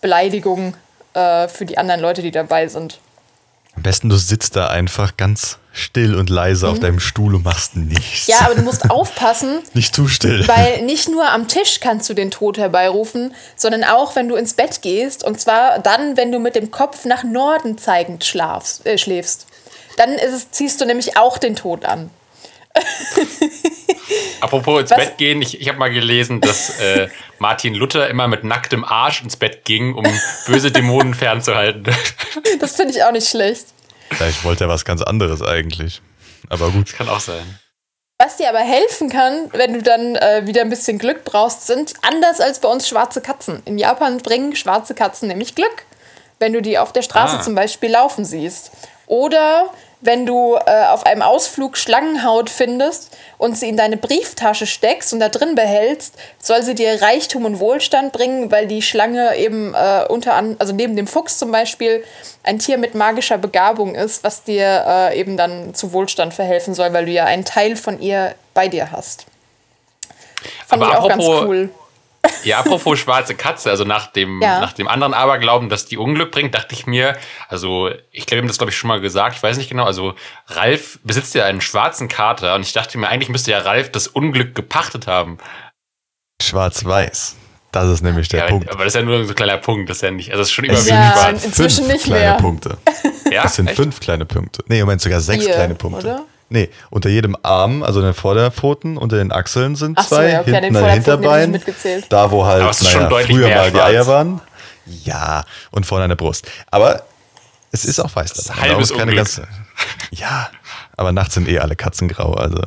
Beleidigung 0.00 0.74
äh, 1.14 1.48
für 1.48 1.66
die 1.66 1.78
anderen 1.78 2.00
Leute, 2.00 2.22
die 2.22 2.30
dabei 2.30 2.66
sind. 2.68 2.98
Am 3.76 3.82
besten 3.82 4.08
du 4.08 4.16
sitzt 4.16 4.56
da 4.56 4.68
einfach 4.68 5.16
ganz 5.16 5.58
still 5.72 6.16
und 6.16 6.28
leise 6.30 6.68
auf 6.68 6.80
deinem 6.80 6.98
Stuhl 6.98 7.34
und 7.36 7.44
machst 7.44 7.76
nichts. 7.76 8.26
Mhm. 8.26 8.32
Ja, 8.32 8.40
aber 8.46 8.54
du 8.56 8.62
musst 8.62 8.90
aufpassen, 8.90 9.60
Nicht 9.74 9.94
zu 9.94 10.08
still. 10.08 10.46
weil 10.48 10.82
nicht 10.82 11.08
nur 11.08 11.30
am 11.30 11.46
Tisch 11.48 11.78
kannst 11.80 12.08
du 12.10 12.14
den 12.14 12.30
Tod 12.30 12.58
herbeirufen, 12.58 13.34
sondern 13.56 13.84
auch, 13.84 14.16
wenn 14.16 14.28
du 14.28 14.34
ins 14.34 14.54
Bett 14.54 14.82
gehst. 14.82 15.22
Und 15.24 15.40
zwar 15.40 15.78
dann, 15.78 16.16
wenn 16.16 16.32
du 16.32 16.40
mit 16.40 16.56
dem 16.56 16.70
Kopf 16.70 17.04
nach 17.04 17.22
Norden 17.22 17.78
zeigend 17.78 18.24
schlafst, 18.24 18.84
äh, 18.86 18.98
schläfst. 18.98 19.46
Dann 19.96 20.10
es, 20.14 20.50
ziehst 20.50 20.80
du 20.80 20.86
nämlich 20.86 21.16
auch 21.16 21.38
den 21.38 21.54
Tod 21.56 21.84
an. 21.84 22.10
Apropos 24.40 24.80
ins 24.80 24.90
Was? 24.90 24.98
Bett 24.98 25.18
gehen, 25.18 25.42
ich, 25.42 25.60
ich 25.60 25.68
habe 25.68 25.78
mal 25.78 25.90
gelesen, 25.90 26.40
dass 26.40 26.78
äh, 26.80 27.08
Martin 27.38 27.74
Luther 27.74 28.08
immer 28.08 28.26
mit 28.28 28.44
nacktem 28.44 28.84
Arsch 28.84 29.22
ins 29.22 29.36
Bett 29.36 29.64
ging, 29.64 29.94
um 29.94 30.04
böse 30.46 30.70
Dämonen 30.72 31.14
fernzuhalten. 31.14 31.84
Das 32.60 32.76
finde 32.76 32.92
ich 32.94 33.02
auch 33.02 33.12
nicht 33.12 33.28
schlecht. 33.28 33.66
Vielleicht 34.10 34.44
wollte 34.44 34.64
er 34.64 34.68
was 34.68 34.84
ganz 34.84 35.02
anderes 35.02 35.42
eigentlich. 35.42 36.00
Aber 36.48 36.70
gut. 36.70 36.92
Kann 36.92 37.08
auch 37.08 37.20
sein. 37.20 37.58
Was 38.18 38.36
dir 38.36 38.48
aber 38.50 38.58
helfen 38.60 39.08
kann, 39.08 39.48
wenn 39.52 39.72
du 39.72 39.82
dann 39.82 40.14
äh, 40.16 40.42
wieder 40.46 40.60
ein 40.60 40.68
bisschen 40.70 40.98
Glück 40.98 41.24
brauchst, 41.24 41.66
sind 41.66 41.94
anders 42.02 42.40
als 42.40 42.60
bei 42.60 42.68
uns 42.68 42.86
schwarze 42.88 43.20
Katzen. 43.20 43.62
In 43.64 43.78
Japan 43.78 44.18
bringen 44.18 44.54
schwarze 44.56 44.94
Katzen 44.94 45.28
nämlich 45.28 45.54
Glück, 45.54 45.84
wenn 46.38 46.52
du 46.52 46.60
die 46.60 46.78
auf 46.78 46.92
der 46.92 47.02
Straße 47.02 47.38
Ah. 47.38 47.42
zum 47.42 47.54
Beispiel 47.54 47.90
laufen 47.90 48.24
siehst. 48.24 48.72
Oder 49.06 49.72
wenn 50.00 50.24
du 50.24 50.56
äh, 50.56 50.86
auf 50.86 51.04
einem 51.04 51.22
Ausflug 51.22 51.76
Schlangenhaut 51.76 52.48
findest 52.48 53.16
und 53.36 53.56
sie 53.56 53.68
in 53.68 53.76
deine 53.76 53.96
Brieftasche 53.96 54.66
steckst 54.66 55.12
und 55.12 55.20
da 55.20 55.28
drin 55.28 55.54
behältst, 55.54 56.14
soll 56.38 56.62
sie 56.62 56.74
dir 56.74 57.02
Reichtum 57.02 57.44
und 57.44 57.60
Wohlstand 57.60 58.12
bringen, 58.12 58.50
weil 58.50 58.66
die 58.66 58.82
Schlange 58.82 59.36
eben 59.36 59.74
äh, 59.74 60.06
unter 60.08 60.34
an, 60.34 60.56
also 60.58 60.74
neben 60.74 60.96
dem 60.96 61.06
Fuchs 61.06 61.38
zum 61.38 61.52
Beispiel 61.52 62.02
ein 62.42 62.58
Tier 62.58 62.78
mit 62.78 62.94
magischer 62.94 63.38
Begabung 63.38 63.94
ist, 63.94 64.24
was 64.24 64.42
dir 64.44 64.84
äh, 64.86 65.20
eben 65.20 65.36
dann 65.36 65.74
zu 65.74 65.92
Wohlstand 65.92 66.32
verhelfen 66.32 66.74
soll, 66.74 66.92
weil 66.92 67.04
du 67.04 67.12
ja 67.12 67.26
einen 67.26 67.44
Teil 67.44 67.76
von 67.76 68.00
ihr 68.00 68.34
bei 68.54 68.68
dir 68.68 68.92
hast. 68.92 69.26
Fand 70.66 70.82
Aber 70.82 70.92
ich 70.92 70.98
auch 70.98 71.08
ganz 71.08 71.24
cool. 71.24 71.70
Ja, 72.44 72.58
apropos 72.60 72.98
schwarze 72.98 73.34
Katze, 73.34 73.70
also 73.70 73.84
nach 73.84 74.06
dem, 74.08 74.40
Ja. 74.42 74.60
nach 74.60 74.72
dem 74.72 74.88
anderen 74.88 75.14
Aberglauben, 75.14 75.68
dass 75.68 75.86
die 75.86 75.96
Unglück 75.98 76.30
bringt, 76.30 76.54
dachte 76.54 76.74
ich 76.74 76.86
mir, 76.86 77.16
also 77.48 77.90
ich 78.10 78.26
glaube, 78.26 78.42
ihm 78.42 78.46
das 78.48 78.58
glaube 78.58 78.70
ich 78.70 78.76
schon 78.78 78.88
mal 78.88 79.00
gesagt, 79.00 79.36
ich 79.36 79.42
weiß 79.42 79.56
nicht 79.58 79.68
genau, 79.70 79.84
also 79.84 80.14
Ralf 80.48 80.98
besitzt 81.02 81.34
ja 81.34 81.44
einen 81.44 81.60
schwarzen 81.60 82.08
Kater 82.08 82.54
und 82.54 82.62
ich 82.62 82.72
dachte 82.72 82.98
mir, 82.98 83.08
eigentlich 83.08 83.28
müsste 83.30 83.50
ja 83.50 83.58
Ralf 83.58 83.90
das 83.92 84.06
Unglück 84.06 84.54
gepachtet 84.54 85.06
haben. 85.06 85.38
Schwarz-Weiß. 86.42 87.36
Das 87.72 87.88
ist 87.88 88.02
nämlich 88.02 88.28
der 88.28 88.40
ja, 88.40 88.46
Punkt. 88.46 88.68
Aber 88.70 88.84
das 88.84 88.94
ist 88.94 89.00
ja 89.00 89.02
nur 89.06 89.22
so 89.24 89.30
ein 89.30 89.34
kleiner 89.36 89.58
Punkt, 89.58 89.88
das 89.88 89.98
ist 89.98 90.02
ja 90.02 90.10
nicht, 90.10 90.30
also 90.30 90.40
das 90.40 90.48
ist 90.48 90.52
schon 90.54 90.64
überwiegend 90.64 90.88
Ja, 90.88 91.12
schwarz. 91.12 91.44
inzwischen 91.44 91.84
fünf 91.84 91.92
nicht 91.92 92.04
kleine 92.04 92.20
mehr. 92.24 92.34
Punkte. 92.34 92.78
Ja, 93.30 93.44
Das 93.44 93.54
sind 93.54 93.68
echt? 93.68 93.76
fünf 93.76 94.00
kleine 94.00 94.24
Punkte. 94.24 94.64
Nee, 94.66 94.80
im 94.80 94.86
Moment 94.86 95.00
sogar 95.02 95.20
sechs 95.20 95.44
Vier, 95.44 95.54
kleine 95.54 95.74
Punkte. 95.76 96.04
oder? 96.06 96.24
Nee, 96.52 96.68
unter 96.90 97.08
jedem 97.08 97.36
Arm, 97.42 97.82
also 97.84 98.00
in 98.00 98.06
den 98.06 98.14
Vorderpfoten, 98.14 98.96
unter 98.98 99.16
den 99.16 99.30
Achseln 99.32 99.76
sind 99.76 99.96
Ach 99.98 100.02
so, 100.06 100.16
zwei, 100.16 100.30
ja, 100.30 100.40
okay, 100.40 100.50
hinten 100.60 100.76
an 100.76 100.82
den 100.84 100.92
Hinterbeinen, 100.92 101.50
nicht 101.52 101.66
mitgezählt. 101.66 102.06
da 102.08 102.30
wo 102.30 102.44
halt 102.44 102.62
naja, 102.82 103.08
früher 103.24 103.46
mehr 103.48 103.56
mal 103.56 103.70
die. 103.70 103.80
Eier 103.80 104.06
waren. 104.08 104.40
Ja, 105.04 105.44
und 105.70 105.86
vorne 105.86 106.04
an 106.04 106.10
der 106.10 106.16
Brust. 106.16 106.46
Aber 106.70 107.04
es 107.70 107.84
ist 107.84 108.00
auch 108.00 108.14
weiß. 108.14 108.32
ist 108.32 108.48
dabei. 108.50 108.60
halbes 108.62 108.92
keine 108.92 109.14
ganze- 109.14 109.46
Ja, 110.10 110.50
aber 110.96 111.12
nachts 111.12 111.34
sind 111.34 111.48
eh 111.48 111.60
alle 111.60 111.76
Katzen 111.76 112.08
grau, 112.08 112.34
also. 112.34 112.60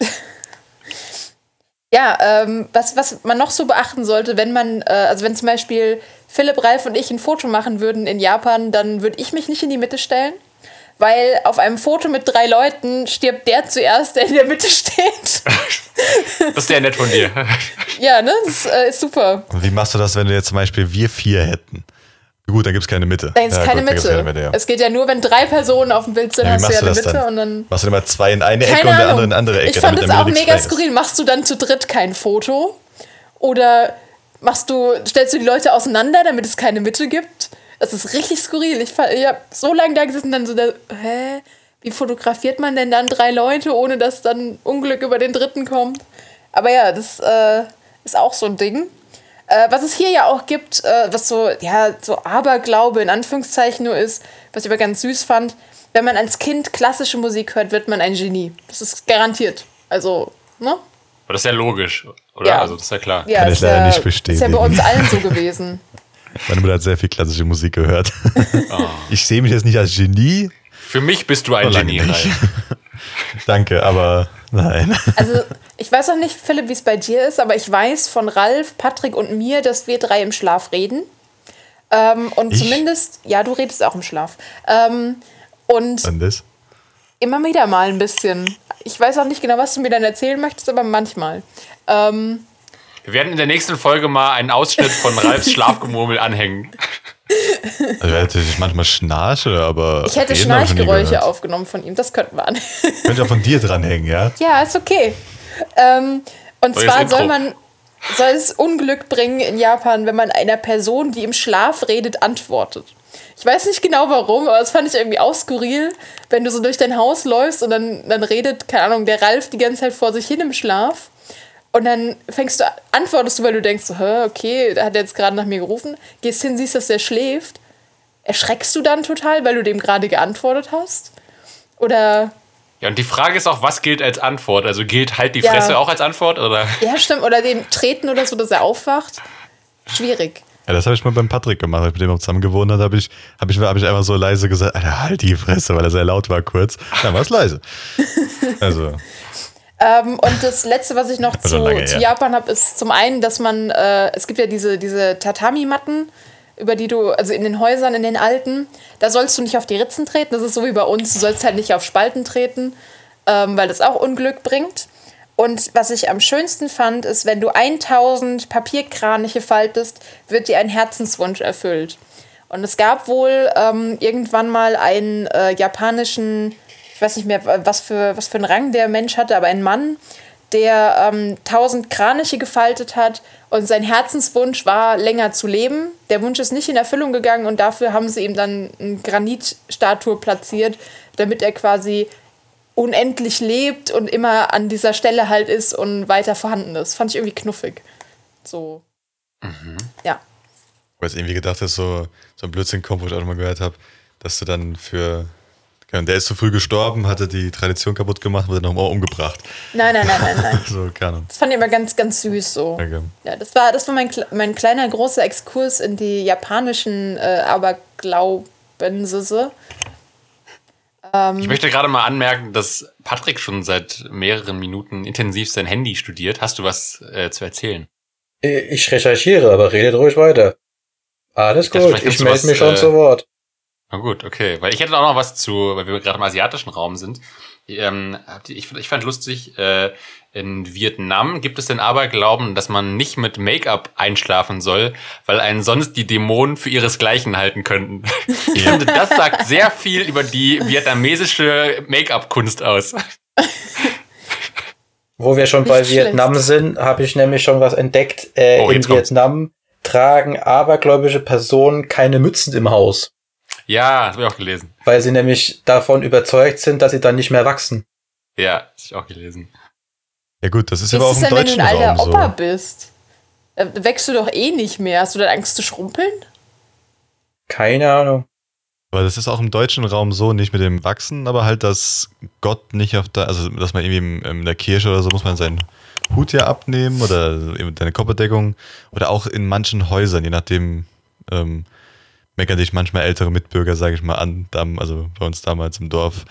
Ja, 1.92 2.16
ähm, 2.20 2.68
was, 2.72 2.94
was 2.96 3.24
man 3.24 3.36
noch 3.36 3.50
so 3.50 3.66
beachten 3.66 4.04
sollte, 4.04 4.36
wenn 4.36 4.52
man, 4.52 4.82
äh, 4.82 4.92
also 5.08 5.24
wenn 5.24 5.34
zum 5.34 5.46
Beispiel 5.46 6.00
Philipp, 6.28 6.62
Ralf 6.62 6.86
und 6.86 6.96
ich 6.96 7.10
ein 7.10 7.18
Foto 7.18 7.48
machen 7.48 7.80
würden 7.80 8.06
in 8.06 8.20
Japan, 8.20 8.70
dann 8.70 9.02
würde 9.02 9.18
ich 9.20 9.32
mich 9.32 9.48
nicht 9.48 9.64
in 9.64 9.70
die 9.70 9.78
Mitte 9.78 9.98
stellen, 9.98 10.34
weil 11.00 11.40
auf 11.44 11.58
einem 11.58 11.78
Foto 11.78 12.08
mit 12.08 12.22
drei 12.28 12.46
Leuten 12.46 13.06
stirbt 13.06 13.48
der 13.48 13.66
zuerst, 13.68 14.16
der 14.16 14.26
in 14.26 14.34
der 14.34 14.44
Mitte 14.44 14.68
steht. 14.70 15.42
Das 16.38 16.56
ist 16.58 16.68
sehr 16.68 16.80
nett 16.80 16.94
von 16.94 17.10
dir. 17.10 17.30
ja, 17.98 18.22
ne? 18.22 18.32
Das 18.44 18.66
äh, 18.66 18.88
ist 18.90 19.00
super. 19.00 19.42
Und 19.48 19.62
wie 19.64 19.70
machst 19.70 19.94
du 19.94 19.98
das, 19.98 20.14
wenn 20.16 20.28
wir 20.28 20.36
jetzt 20.36 20.48
zum 20.48 20.56
Beispiel 20.56 20.92
wir 20.92 21.08
vier 21.10 21.42
hätten? 21.42 21.84
Gut, 22.46 22.66
dann 22.66 22.72
gibt 22.72 22.82
es 22.82 22.88
keine 22.88 23.06
Mitte. 23.06 23.30
Da 23.34 23.42
ist 23.42 23.56
Ja, 23.56 23.64
keine 23.64 23.80
gut, 23.82 23.88
dann 23.88 23.94
gibt's 23.94 24.02
Mitte. 24.04 24.08
keine 24.16 24.22
Mitte 24.24 24.40
ja. 24.40 24.50
Es 24.52 24.66
geht 24.66 24.80
ja 24.80 24.90
nur, 24.90 25.06
wenn 25.06 25.20
drei 25.20 25.46
Personen 25.46 25.92
auf 25.92 26.04
dem 26.04 26.14
Bild 26.14 26.34
sind, 26.34 26.46
Ja, 26.46 26.50
wie 26.52 26.54
hast 26.64 26.68
du 26.68 26.72
ja 26.74 26.82
machst 26.82 26.82
du 26.82 26.86
eine 26.86 26.94
das 26.94 27.04
Mitte 27.06 27.18
dann? 27.18 27.28
und 27.28 27.36
dann. 27.36 27.66
Machst 27.70 27.84
du 27.84 27.88
immer 27.88 28.04
zwei 28.04 28.32
in 28.32 28.42
eine 28.42 28.66
Ecke 28.66 28.80
und 28.88 28.96
der 28.96 29.08
andere 29.08 29.18
in 29.18 29.32
eine 29.32 29.36
andere 29.36 29.60
Ecke? 29.60 29.70
ich 29.70 29.78
fand 29.80 29.98
damit 29.98 30.10
das 30.10 30.16
in 30.18 30.26
der 30.26 30.36
auch 30.38 30.40
mega 30.46 30.54
ist? 30.56 30.64
skurril. 30.64 30.90
Machst 30.90 31.18
du 31.18 31.24
dann 31.24 31.44
zu 31.44 31.56
dritt 31.56 31.88
kein 31.88 32.12
Foto? 32.14 32.78
Oder 33.38 33.94
machst 34.40 34.68
du, 34.68 34.94
stellst 35.06 35.32
du 35.34 35.38
die 35.38 35.44
Leute 35.44 35.72
auseinander, 35.72 36.22
damit 36.24 36.44
es 36.44 36.56
keine 36.56 36.80
Mitte 36.80 37.08
gibt? 37.08 37.50
Das 37.80 37.92
ist 37.92 38.12
richtig 38.12 38.40
skurril. 38.40 38.80
Ich, 38.80 38.90
ich 38.90 39.26
habe 39.26 39.38
so 39.50 39.74
lange 39.74 39.94
da 39.94 40.04
gesessen 40.04 40.26
und 40.26 40.32
dann 40.32 40.46
so, 40.46 40.54
da, 40.54 40.68
hä? 41.02 41.42
Wie 41.80 41.90
fotografiert 41.90 42.60
man 42.60 42.76
denn 42.76 42.90
dann 42.90 43.08
drei 43.08 43.30
Leute, 43.30 43.74
ohne 43.74 43.96
dass 43.96 44.20
dann 44.22 44.58
Unglück 44.64 45.02
über 45.02 45.18
den 45.18 45.32
dritten 45.32 45.64
kommt? 45.64 45.98
Aber 46.52 46.70
ja, 46.70 46.92
das 46.92 47.20
äh, 47.20 47.62
ist 48.04 48.16
auch 48.16 48.34
so 48.34 48.46
ein 48.46 48.56
Ding. 48.58 48.86
Äh, 49.46 49.70
was 49.70 49.82
es 49.82 49.94
hier 49.96 50.10
ja 50.10 50.26
auch 50.26 50.44
gibt, 50.46 50.84
äh, 50.84 51.08
was 51.10 51.26
so, 51.26 51.50
ja, 51.60 51.94
so 52.02 52.22
Aberglaube 52.22 53.00
in 53.00 53.08
Anführungszeichen 53.08 53.84
nur 53.86 53.96
ist, 53.96 54.22
was 54.52 54.64
ich 54.64 54.70
aber 54.70 54.76
ganz 54.76 55.00
süß 55.00 55.24
fand, 55.24 55.56
wenn 55.92 56.04
man 56.04 56.16
als 56.16 56.38
Kind 56.38 56.72
klassische 56.72 57.16
Musik 57.16 57.54
hört, 57.54 57.72
wird 57.72 57.88
man 57.88 58.00
ein 58.00 58.14
Genie. 58.14 58.52
Das 58.68 58.82
ist 58.82 59.06
garantiert. 59.06 59.64
Also, 59.88 60.32
ne? 60.58 60.76
Aber 61.24 61.32
das 61.32 61.40
ist 61.40 61.46
ja 61.46 61.52
logisch, 61.52 62.06
oder? 62.34 62.46
Ja. 62.48 62.60
Also 62.60 62.74
das 62.74 62.84
ist 62.84 62.90
ja 62.90 62.98
klar. 62.98 63.24
Ja, 63.26 63.40
Kann 63.40 63.48
ich 63.48 63.54
ist 63.54 63.60
leider 63.62 63.76
ja, 63.76 63.86
nicht 63.86 63.96
Ist 63.96 63.98
ja 63.98 64.04
bestätigen. 64.04 64.52
bei 64.52 64.58
uns 64.58 64.78
allen 64.80 65.06
so 65.06 65.16
gewesen. 65.28 65.80
Meine 66.48 66.60
Mutter 66.60 66.74
hat 66.74 66.82
sehr 66.82 66.96
viel 66.96 67.08
klassische 67.08 67.44
Musik 67.44 67.74
gehört. 67.74 68.12
Oh. 68.70 68.86
Ich 69.10 69.26
sehe 69.26 69.42
mich 69.42 69.50
jetzt 69.50 69.64
nicht 69.64 69.76
als 69.78 69.94
Genie. 69.96 70.50
Für 70.70 71.00
mich 71.00 71.26
bist 71.26 71.48
du 71.48 71.54
ein 71.54 71.70
Genie. 71.70 72.02
Danke, 73.46 73.82
aber 73.82 74.28
nein. 74.52 74.96
Also, 75.16 75.42
ich 75.76 75.90
weiß 75.90 76.10
auch 76.10 76.16
nicht, 76.16 76.34
Philipp, 76.36 76.68
wie 76.68 76.72
es 76.72 76.82
bei 76.82 76.96
dir 76.96 77.26
ist, 77.26 77.40
aber 77.40 77.56
ich 77.56 77.70
weiß 77.70 78.08
von 78.08 78.28
Ralf, 78.28 78.76
Patrick 78.78 79.16
und 79.16 79.32
mir, 79.36 79.62
dass 79.62 79.86
wir 79.86 79.98
drei 79.98 80.22
im 80.22 80.32
Schlaf 80.32 80.72
reden. 80.72 81.02
Ähm, 81.90 82.32
und 82.32 82.52
Ich? 82.52 82.60
zumindest, 82.62 83.20
ja, 83.24 83.42
du 83.42 83.52
redest 83.52 83.82
auch 83.82 83.94
im 83.94 84.02
Schlaf. 84.02 84.36
Ähm, 84.68 85.16
und 85.66 86.02
das? 86.20 86.42
immer 87.18 87.42
wieder 87.44 87.66
mal 87.66 87.88
ein 87.88 87.98
bisschen. 87.98 88.56
Ich 88.84 88.98
weiß 88.98 89.18
auch 89.18 89.24
nicht 89.26 89.42
genau, 89.42 89.58
was 89.58 89.74
du 89.74 89.80
mir 89.80 89.90
dann 89.90 90.04
erzählen 90.04 90.40
möchtest, 90.40 90.68
aber 90.68 90.82
manchmal. 90.84 91.42
Ähm, 91.86 92.40
Wir 93.10 93.14
werden 93.14 93.32
in 93.32 93.38
der 93.38 93.46
nächsten 93.46 93.76
Folge 93.76 94.06
mal 94.06 94.34
einen 94.34 94.52
Ausschnitt 94.52 94.92
von 94.92 95.18
Ralfs 95.18 95.50
Schlafgemurmel 95.50 96.20
anhängen. 96.20 96.70
Also, 98.00 98.14
weil 98.14 98.28
ich 98.32 98.58
manchmal 98.60 98.84
schnarche, 98.84 99.60
aber. 99.60 100.04
ich 100.06 100.14
hätte 100.14 100.36
Schnarchgeräusche 100.36 101.22
aufgenommen 101.22 101.66
von 101.66 101.82
ihm, 101.82 101.96
das 101.96 102.12
könnten 102.12 102.36
wir 102.36 102.46
an. 102.46 102.56
Könnte 103.04 103.22
ja 103.22 103.24
von 103.26 103.42
dir 103.42 103.58
dranhängen, 103.58 104.06
ja? 104.06 104.30
ja, 104.38 104.62
ist 104.62 104.76
okay. 104.76 105.12
Ähm, 105.76 106.22
und 106.60 106.76
So, 106.76 106.82
zwar 106.82 107.00
Intro. 107.00 107.16
soll 107.16 107.26
man 107.26 107.54
soll 108.16 108.28
es 108.28 108.52
Unglück 108.52 109.08
bringen 109.08 109.40
in 109.40 109.58
Japan, 109.58 110.06
wenn 110.06 110.14
man 110.16 110.30
einer 110.30 110.56
Person, 110.56 111.10
die 111.10 111.24
im 111.24 111.32
Schlaf 111.32 111.88
redet, 111.88 112.22
antwortet. 112.22 112.86
Ich 113.36 113.44
weiß 113.44 113.66
nicht 113.66 113.82
genau 113.82 114.08
warum, 114.08 114.48
aber 114.48 114.58
das 114.58 114.70
fand 114.70 114.86
ich 114.86 114.94
irgendwie 114.94 115.18
auch 115.18 115.34
skurril, 115.34 115.92
wenn 116.30 116.44
du 116.44 116.50
so 116.50 116.62
durch 116.62 116.76
dein 116.76 116.96
Haus 116.96 117.24
läufst 117.24 117.62
und 117.62 117.70
dann, 117.70 118.08
dann 118.08 118.22
redet, 118.22 118.68
keine 118.68 118.84
Ahnung, 118.84 119.04
der 119.04 119.20
Ralf 119.20 119.50
die 119.50 119.58
ganze 119.58 119.80
Zeit 119.80 119.92
vor 119.92 120.12
sich 120.12 120.26
hin 120.26 120.40
im 120.40 120.52
Schlaf. 120.52 121.09
Und 121.72 121.84
dann 121.84 122.16
fängst 122.28 122.60
du, 122.60 122.64
antwortest 122.92 123.38
du, 123.38 123.42
weil 123.44 123.52
du 123.52 123.62
denkst, 123.62 123.84
so, 123.84 123.98
Hä, 123.98 124.24
okay, 124.24 124.74
der 124.74 124.86
hat 124.86 124.94
jetzt 124.96 125.14
gerade 125.14 125.36
nach 125.36 125.44
mir 125.44 125.60
gerufen, 125.60 125.96
gehst 126.20 126.42
hin, 126.42 126.56
siehst, 126.58 126.74
dass 126.74 126.88
der 126.88 126.98
schläft. 126.98 127.60
Erschreckst 128.24 128.74
du 128.76 128.82
dann 128.82 129.02
total, 129.02 129.44
weil 129.44 129.54
du 129.54 129.62
dem 129.62 129.78
gerade 129.78 130.08
geantwortet 130.08 130.70
hast? 130.72 131.12
Oder 131.78 132.32
Ja, 132.80 132.88
und 132.88 132.98
die 132.98 133.04
Frage 133.04 133.36
ist 133.36 133.46
auch, 133.46 133.62
was 133.62 133.82
gilt 133.82 134.02
als 134.02 134.18
Antwort? 134.18 134.66
Also 134.66 134.84
gilt 134.84 135.16
halt 135.18 135.34
die 135.34 135.40
Ja. 135.40 135.52
Fresse 135.52 135.78
auch 135.78 135.88
als 135.88 136.00
Antwort? 136.00 136.38
Oder? 136.38 136.66
Ja, 136.80 136.96
stimmt. 136.98 137.22
Oder 137.22 137.40
den 137.40 137.68
treten 137.70 138.08
oder 138.08 138.26
so, 138.26 138.36
dass 138.36 138.50
er 138.50 138.62
aufwacht. 138.62 139.22
Schwierig. 139.86 140.42
Ja, 140.66 140.74
das 140.74 140.86
habe 140.86 140.94
ich 140.94 141.04
mal 141.04 141.10
beim 141.10 141.28
Patrick 141.28 141.58
gemacht, 141.58 141.80
als 141.82 141.88
ich 141.88 141.94
mit 141.94 142.02
dem 142.02 142.10
auch 142.10 142.18
zusammen 142.18 142.40
gewohnt 142.40 142.70
habe, 142.70 142.82
habe 142.84 142.96
ich, 142.96 143.08
hab 143.40 143.50
ich, 143.50 143.58
hab 143.58 143.76
ich 143.76 143.84
einfach 143.84 144.02
so 144.04 144.14
leise 144.14 144.48
gesagt, 144.48 144.76
Alter, 144.76 145.02
halt 145.02 145.22
die 145.22 145.34
Fresse, 145.34 145.74
weil 145.74 145.82
er 145.82 145.90
sehr 145.90 146.04
laut 146.04 146.28
war 146.28 146.42
kurz. 146.42 146.76
Dann 147.02 147.14
war 147.14 147.22
es 147.22 147.30
leise. 147.30 147.60
Also, 148.60 148.92
Ähm, 149.80 150.18
und 150.18 150.42
das 150.42 150.64
Letzte, 150.64 150.94
was 150.94 151.10
ich 151.10 151.18
noch 151.18 151.36
zu, 151.36 151.56
lange 151.56 151.84
zu. 151.86 151.98
Japan 151.98 152.34
habe, 152.34 152.52
ist 152.52 152.78
zum 152.78 152.90
einen, 152.90 153.20
dass 153.20 153.38
man, 153.38 153.70
äh, 153.70 154.14
es 154.14 154.26
gibt 154.26 154.38
ja 154.38 154.46
diese, 154.46 154.78
diese 154.78 155.18
Tatami-Matten, 155.18 156.10
über 156.56 156.76
die 156.76 156.88
du, 156.88 157.10
also 157.10 157.32
in 157.32 157.42
den 157.42 157.58
Häusern, 157.58 157.94
in 157.94 158.02
den 158.02 158.16
alten, 158.16 158.68
da 158.98 159.10
sollst 159.10 159.38
du 159.38 159.42
nicht 159.42 159.56
auf 159.56 159.66
die 159.66 159.76
Ritzen 159.76 160.04
treten. 160.04 160.34
Das 160.34 160.42
ist 160.42 160.54
so 160.54 160.64
wie 160.64 160.72
bei 160.72 160.82
uns, 160.82 161.14
du 161.14 161.18
sollst 161.18 161.44
halt 161.44 161.54
nicht 161.54 161.72
auf 161.72 161.82
Spalten 161.82 162.24
treten, 162.24 162.74
ähm, 163.26 163.56
weil 163.56 163.68
das 163.68 163.80
auch 163.80 163.96
Unglück 163.96 164.42
bringt. 164.42 164.88
Und 165.36 165.70
was 165.72 165.90
ich 165.90 166.10
am 166.10 166.20
schönsten 166.20 166.68
fand, 166.68 167.06
ist, 167.06 167.24
wenn 167.24 167.40
du 167.40 167.48
1000 167.48 168.50
Papierkraniche 168.50 169.40
faltest, 169.40 170.00
wird 170.28 170.48
dir 170.48 170.58
ein 170.58 170.68
Herzenswunsch 170.68 171.40
erfüllt. 171.40 171.96
Und 172.50 172.62
es 172.62 172.76
gab 172.76 173.08
wohl 173.08 173.48
ähm, 173.56 173.96
irgendwann 174.00 174.50
mal 174.50 174.76
einen 174.76 175.26
äh, 175.28 175.54
japanischen, 175.54 176.54
ich 177.00 177.02
weiß 177.02 177.16
nicht 177.16 177.24
mehr, 177.24 177.64
was 177.64 177.80
für, 177.80 178.14
was 178.14 178.28
für 178.28 178.34
einen 178.34 178.44
Rang 178.44 178.72
der 178.72 178.86
Mensch 178.86 179.16
hatte, 179.16 179.34
aber 179.34 179.46
ein 179.46 179.62
Mann, 179.62 179.96
der 180.52 181.10
ähm, 181.10 181.38
1000 181.46 181.88
Kraniche 181.88 182.36
gefaltet 182.36 182.94
hat 182.94 183.22
und 183.48 183.66
sein 183.66 183.82
Herzenswunsch 183.82 184.66
war, 184.66 184.98
länger 184.98 185.32
zu 185.32 185.46
leben. 185.46 185.92
Der 186.10 186.20
Wunsch 186.20 186.38
ist 186.38 186.52
nicht 186.52 186.68
in 186.68 186.76
Erfüllung 186.76 187.14
gegangen 187.14 187.46
und 187.46 187.58
dafür 187.58 187.94
haben 187.94 188.10
sie 188.10 188.26
ihm 188.26 188.34
dann 188.34 188.70
eine 188.78 188.96
Granitstatue 188.96 190.20
platziert, 190.20 190.76
damit 191.16 191.40
er 191.40 191.52
quasi 191.52 192.06
unendlich 192.74 193.40
lebt 193.40 193.90
und 193.90 194.06
immer 194.06 194.52
an 194.52 194.68
dieser 194.68 194.92
Stelle 194.92 195.30
halt 195.30 195.48
ist 195.48 195.72
und 195.72 196.06
weiter 196.06 196.34
vorhanden 196.34 196.76
ist. 196.76 196.96
Fand 196.96 197.12
ich 197.12 197.16
irgendwie 197.16 197.34
knuffig. 197.34 197.80
So. 198.44 198.82
Ja. 200.04 200.20
weil 200.98 201.06
es 201.06 201.14
irgendwie 201.14 201.32
gedacht 201.32 201.62
ist, 201.62 201.76
so, 201.76 202.08
so 202.36 202.46
ein 202.46 202.50
Blödsinn 202.50 202.82
kommt, 202.82 203.00
wo 203.00 203.06
ich 203.06 203.14
auch 203.14 203.24
mal 203.24 203.36
gehört 203.36 203.60
habe, 203.60 203.74
dass 204.18 204.38
du 204.38 204.44
dann 204.44 204.76
für, 204.76 205.24
ja, 205.92 206.02
der 206.02 206.16
ist 206.16 206.26
zu 206.26 206.34
früh 206.34 206.50
gestorben, 206.50 207.06
hatte 207.06 207.28
die 207.28 207.50
Tradition 207.50 207.94
kaputt 207.94 208.20
gemacht, 208.20 208.48
wurde 208.48 208.62
nochmal 208.62 208.90
umgebracht. 208.90 209.40
Nein, 209.72 209.94
nein, 209.94 210.06
nein, 210.06 210.20
nein, 210.22 210.36
nein. 210.40 210.60
So, 210.66 210.90
keine 210.94 211.12
Ahnung. 211.12 211.24
Das 211.28 211.38
fand 211.38 211.52
ich 211.52 211.56
immer 211.56 211.68
ganz, 211.68 211.96
ganz 211.96 212.20
süß 212.22 212.54
so. 212.54 212.74
Okay. 212.74 213.00
Ja, 213.24 213.36
das 213.36 213.54
war, 213.54 213.72
das 213.72 213.88
war 213.88 213.94
mein, 213.94 214.10
mein 214.30 214.54
kleiner, 214.54 214.88
großer 214.88 215.24
Exkurs 215.24 215.80
in 215.80 215.96
die 215.96 216.24
japanischen 216.24 217.16
äh, 217.16 217.42
Aberglaubensisse. 217.46 219.50
Ich 221.38 221.48
möchte 221.48 221.70
gerade 221.70 221.88
mal 221.88 222.04
anmerken, 222.04 222.52
dass 222.52 222.88
Patrick 223.02 223.40
schon 223.40 223.64
seit 223.64 224.04
mehreren 224.10 224.60
Minuten 224.60 225.04
intensiv 225.04 225.50
sein 225.50 225.66
Handy 225.66 225.96
studiert. 225.96 226.40
Hast 226.40 226.60
du 226.60 226.62
was 226.62 227.02
äh, 227.12 227.30
zu 227.30 227.44
erzählen? 227.44 227.88
Ich 228.40 228.92
recherchiere, 228.92 229.52
aber 229.52 229.72
redet 229.72 229.94
ruhig 229.94 230.16
weiter. 230.16 230.56
Alles 231.34 231.70
gut, 231.70 232.02
ich 232.04 232.16
du 232.16 232.24
melde 232.24 232.46
mich 232.46 232.58
schon 232.58 232.74
äh, 232.74 232.76
zu 232.76 232.92
Wort. 232.92 233.26
Na 233.92 233.98
gut, 233.98 234.24
okay. 234.24 234.58
Weil 234.60 234.72
ich 234.72 234.80
hätte 234.80 234.96
auch 234.96 235.02
noch 235.02 235.16
was 235.16 235.34
zu, 235.34 235.74
weil 235.76 235.86
wir 235.86 236.00
gerade 236.00 236.16
im 236.18 236.22
asiatischen 236.22 236.70
Raum 236.70 236.96
sind. 236.96 237.20
Ähm, 237.68 238.16
ich, 238.48 238.72
ich 238.72 238.88
fand 238.88 239.04
lustig, 239.04 239.58
äh, 239.58 239.90
in 240.32 240.72
Vietnam 240.74 241.40
gibt 241.40 241.58
es 241.58 241.66
den 241.66 241.80
Aberglauben, 241.80 242.54
dass 242.54 242.68
man 242.68 242.96
nicht 242.96 243.16
mit 243.16 243.38
Make-up 243.38 243.90
einschlafen 243.96 244.60
soll, 244.60 244.92
weil 245.26 245.40
einen 245.40 245.62
sonst 245.64 245.94
die 245.94 246.06
Dämonen 246.06 246.56
für 246.56 246.70
ihresgleichen 246.70 247.36
halten 247.36 247.64
könnten. 247.64 248.02
Ich 248.54 248.62
finde, 248.62 248.86
das 248.86 249.10
sagt 249.10 249.46
sehr 249.46 249.70
viel 249.70 250.02
über 250.02 250.22
die 250.22 250.60
vietnamesische 250.64 251.84
Make-up-Kunst 251.88 252.62
aus. 252.62 252.94
Wo 255.18 255.36
wir 255.36 255.46
schon 255.46 255.64
bei. 255.64 255.88
Vietnam 255.88 256.34
sind, 256.36 256.78
habe 256.78 257.02
ich 257.02 257.14
nämlich 257.16 257.42
schon 257.42 257.60
was 257.60 257.74
entdeckt. 257.74 258.28
Äh, 258.34 258.60
Oh, 258.60 258.70
in 258.70 258.76
jetzt 258.76 258.88
kommt's. 258.88 259.10
Vietnam 259.10 259.52
tragen 259.82 260.38
abergläubische 260.38 261.20
Personen 261.20 261.88
keine 261.88 262.18
Mützen 262.18 262.54
im 262.56 262.70
Haus, 262.70 263.12
Ja, 263.66 264.06
das 264.06 264.16
habe 264.16 264.26
ich 264.26 264.32
auch 264.32 264.36
gelesen. 264.36 264.72
weil 264.84 265.00
sie 265.00 265.12
nämlich 265.12 265.62
davon 265.64 266.02
überzeugt 266.02 266.58
sind, 266.58 266.82
dass 266.82 266.92
sie 266.92 267.00
dann 267.00 267.16
nicht 267.16 267.30
mehr 267.30 267.44
wachsen. 267.44 267.84
Ja, 268.36 268.68
das 268.74 268.84
habe 268.84 268.86
ich 268.86 268.94
auch 268.94 269.06
gelesen. 269.06 269.48
Ja 270.42 270.48
gut, 270.48 270.72
das 270.72 270.80
ist 270.82 270.94
aber 270.94 271.10
ist 271.10 271.10
auch 271.10 271.16
im 271.16 271.22
denn, 271.22 271.30
wenn 271.30 271.36
du 271.36 271.44
deutschen 271.44 271.60
ein 271.60 271.66
alter 271.66 271.92
Raum 271.92 272.08
Opa 272.08 272.26
so. 272.28 272.34
bist? 272.36 272.92
Äh, 273.56 273.66
Wächst 273.74 274.08
du 274.08 274.12
doch 274.14 274.28
eh 274.32 274.50
nicht 274.52 274.78
mehr. 274.78 275.00
Hast 275.00 275.14
du 275.14 275.18
dann 275.18 275.28
Angst 275.28 275.56
zu 275.56 275.62
schrumpeln? 275.62 276.12
Keine 277.48 277.92
Ahnung. 277.92 278.24
Aber 278.92 279.02
das 279.02 279.16
ist 279.16 279.28
auch 279.28 279.38
im 279.38 279.50
deutschen 279.50 279.84
Raum 279.84 280.12
so, 280.12 280.32
nicht 280.32 280.52
mit 280.52 280.62
dem 280.62 280.82
Wachsen, 280.82 281.28
aber 281.28 281.44
halt, 281.44 281.62
dass 281.62 282.10
Gott 282.40 282.74
nicht 282.74 282.96
auf 282.96 283.08
da, 283.08 283.24
also 283.24 283.48
dass 283.50 283.72
man 283.72 283.84
irgendwie 283.84 284.28
in 284.28 284.44
der 284.44 284.56
Kirche 284.56 284.88
oder 284.88 285.02
so 285.02 285.10
muss 285.10 285.22
man 285.22 285.36
seinen 285.36 285.62
Hut 286.16 286.32
ja 286.32 286.46
abnehmen 286.46 287.00
oder 287.00 287.34
eben 287.58 287.74
seine 287.78 287.92
Kopfbedeckung 287.92 288.56
oder 288.90 289.10
auch 289.10 289.26
in 289.26 289.46
manchen 289.46 289.90
Häusern, 289.90 290.24
je 290.24 290.30
nachdem, 290.30 290.86
ähm, 291.30 291.66
meckern 292.40 292.56
dich 292.56 292.72
manchmal 292.72 293.02
ältere 293.02 293.30
Mitbürger, 293.30 293.76
sage 293.76 293.94
ich 293.94 294.02
mal, 294.02 294.14
an, 294.14 294.48
also 294.78 295.10
bei 295.18 295.26
uns 295.26 295.42
damals 295.42 295.78
im 295.78 295.90
Dorf 295.90 296.24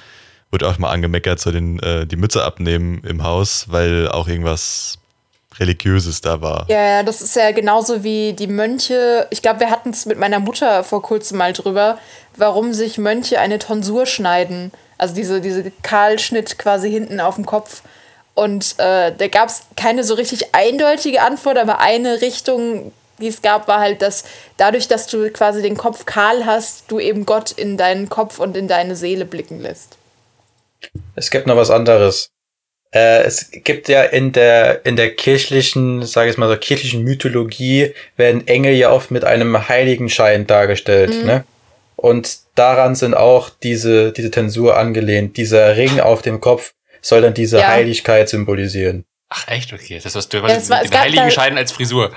wurde 0.50 0.68
auch 0.68 0.80
mal 0.80 0.90
angemeckert, 0.90 1.40
so 1.40 1.52
den, 1.52 1.78
äh, 1.84 2.08
die 2.08 2.16
Mütze 2.16 2.44
abnehmen 2.44 3.04
im 3.04 3.22
Haus, 3.24 3.68
weil 3.70 4.10
auch 4.10 4.28
irgendwas 4.28 4.98
Religiöses 5.60 6.22
da 6.22 6.42
war. 6.42 6.66
Ja, 6.68 6.82
ja, 6.82 7.04
das 7.04 7.22
ist 7.22 7.36
ja 7.36 7.52
genauso 7.52 8.04
wie 8.04 8.34
die 8.34 8.48
Mönche. 8.48 9.28
Ich 9.30 9.44
glaube, 9.44 9.60
wir 9.60 9.70
hatten 9.70 9.92
es 9.92 10.08
mit 10.08 10.18
meiner 10.18 10.40
Mutter 10.40 10.84
vor 10.84 11.04
kurzem 11.04 11.38
mal 11.38 11.54
drüber, 11.54 12.00
warum 12.36 12.74
sich 12.74 12.98
Mönche 12.98 13.40
eine 13.40 13.60
Tonsur 13.60 14.08
schneiden. 14.08 14.72
Also 14.98 15.14
diese, 15.14 15.42
diese 15.42 15.72
Kahlschnitt 15.84 16.58
quasi 16.58 16.90
hinten 16.90 17.20
auf 17.20 17.36
dem 17.36 17.46
Kopf. 17.46 17.84
Und 18.34 18.80
äh, 18.80 19.12
da 19.16 19.28
gab 19.28 19.50
es 19.50 19.64
keine 19.76 20.04
so 20.04 20.16
richtig 20.16 20.56
eindeutige 20.56 21.22
Antwort, 21.22 21.60
aber 21.60 21.80
eine 21.80 22.22
Richtung, 22.22 22.94
die 23.20 23.28
es 23.28 23.42
gab, 23.42 23.68
war 23.68 23.80
halt, 23.80 24.02
dass 24.02 24.24
dadurch, 24.58 24.88
dass 24.88 25.08
du 25.08 25.30
quasi 25.32 25.62
den 25.62 25.78
Kopf 25.78 26.06
kahl 26.06 26.46
hast, 26.46 26.86
du 26.90 27.00
eben 27.00 27.26
Gott 27.26 27.52
in 27.52 27.78
deinen 27.78 28.10
Kopf 28.10 28.40
und 28.40 28.56
in 28.58 28.68
deine 28.68 28.96
Seele 28.96 29.26
blicken 29.26 29.60
lässt. 29.62 29.98
Es 31.16 31.30
gibt 31.30 31.48
noch 31.48 31.56
was 31.58 31.70
anderes. 31.72 32.30
Äh, 32.92 33.22
es 33.24 33.52
gibt 33.52 33.88
ja 33.88 34.04
in 34.04 34.32
der, 34.32 34.86
in 34.86 34.96
der 34.96 35.16
kirchlichen, 35.16 36.04
sage 36.06 36.32
ich 36.32 36.38
mal 36.38 36.50
so, 36.50 36.58
kirchlichen 36.58 37.04
Mythologie 37.04 37.94
werden 38.18 38.48
Engel 38.48 38.74
ja 38.74 38.92
oft 38.92 39.12
mit 39.12 39.24
einem 39.26 39.70
Heiligenschein 39.70 40.48
dargestellt, 40.48 41.26
ne? 41.26 41.44
Und 41.96 42.40
daran 42.56 42.96
sind 42.96 43.14
auch 43.14 43.50
diese, 43.50 44.14
diese 44.14 44.32
Tensur 44.32 44.78
angelehnt. 44.78 45.36
Dieser 45.36 45.76
Ring 45.76 46.00
auf 46.00 46.22
dem 46.22 46.40
Kopf 46.40 46.72
soll 47.02 47.22
dann 47.22 47.34
diese 47.34 47.60
Ja. 47.60 47.68
Heiligkeit 47.68 48.30
symbolisieren. 48.30 49.04
Ach, 49.28 49.48
echt? 49.50 49.74
Okay. 49.74 50.00
Das 50.02 50.16
hast 50.16 50.30
du 50.34 50.38
Ja, 50.38 50.48
es 50.48 50.70
war- 50.70 50.82
den 50.82 50.90
gab 50.92 51.02
Heiligen 51.02 51.26
da- 51.26 51.30
Schein 51.32 51.58
als 51.58 51.74
Frisur. 51.74 52.12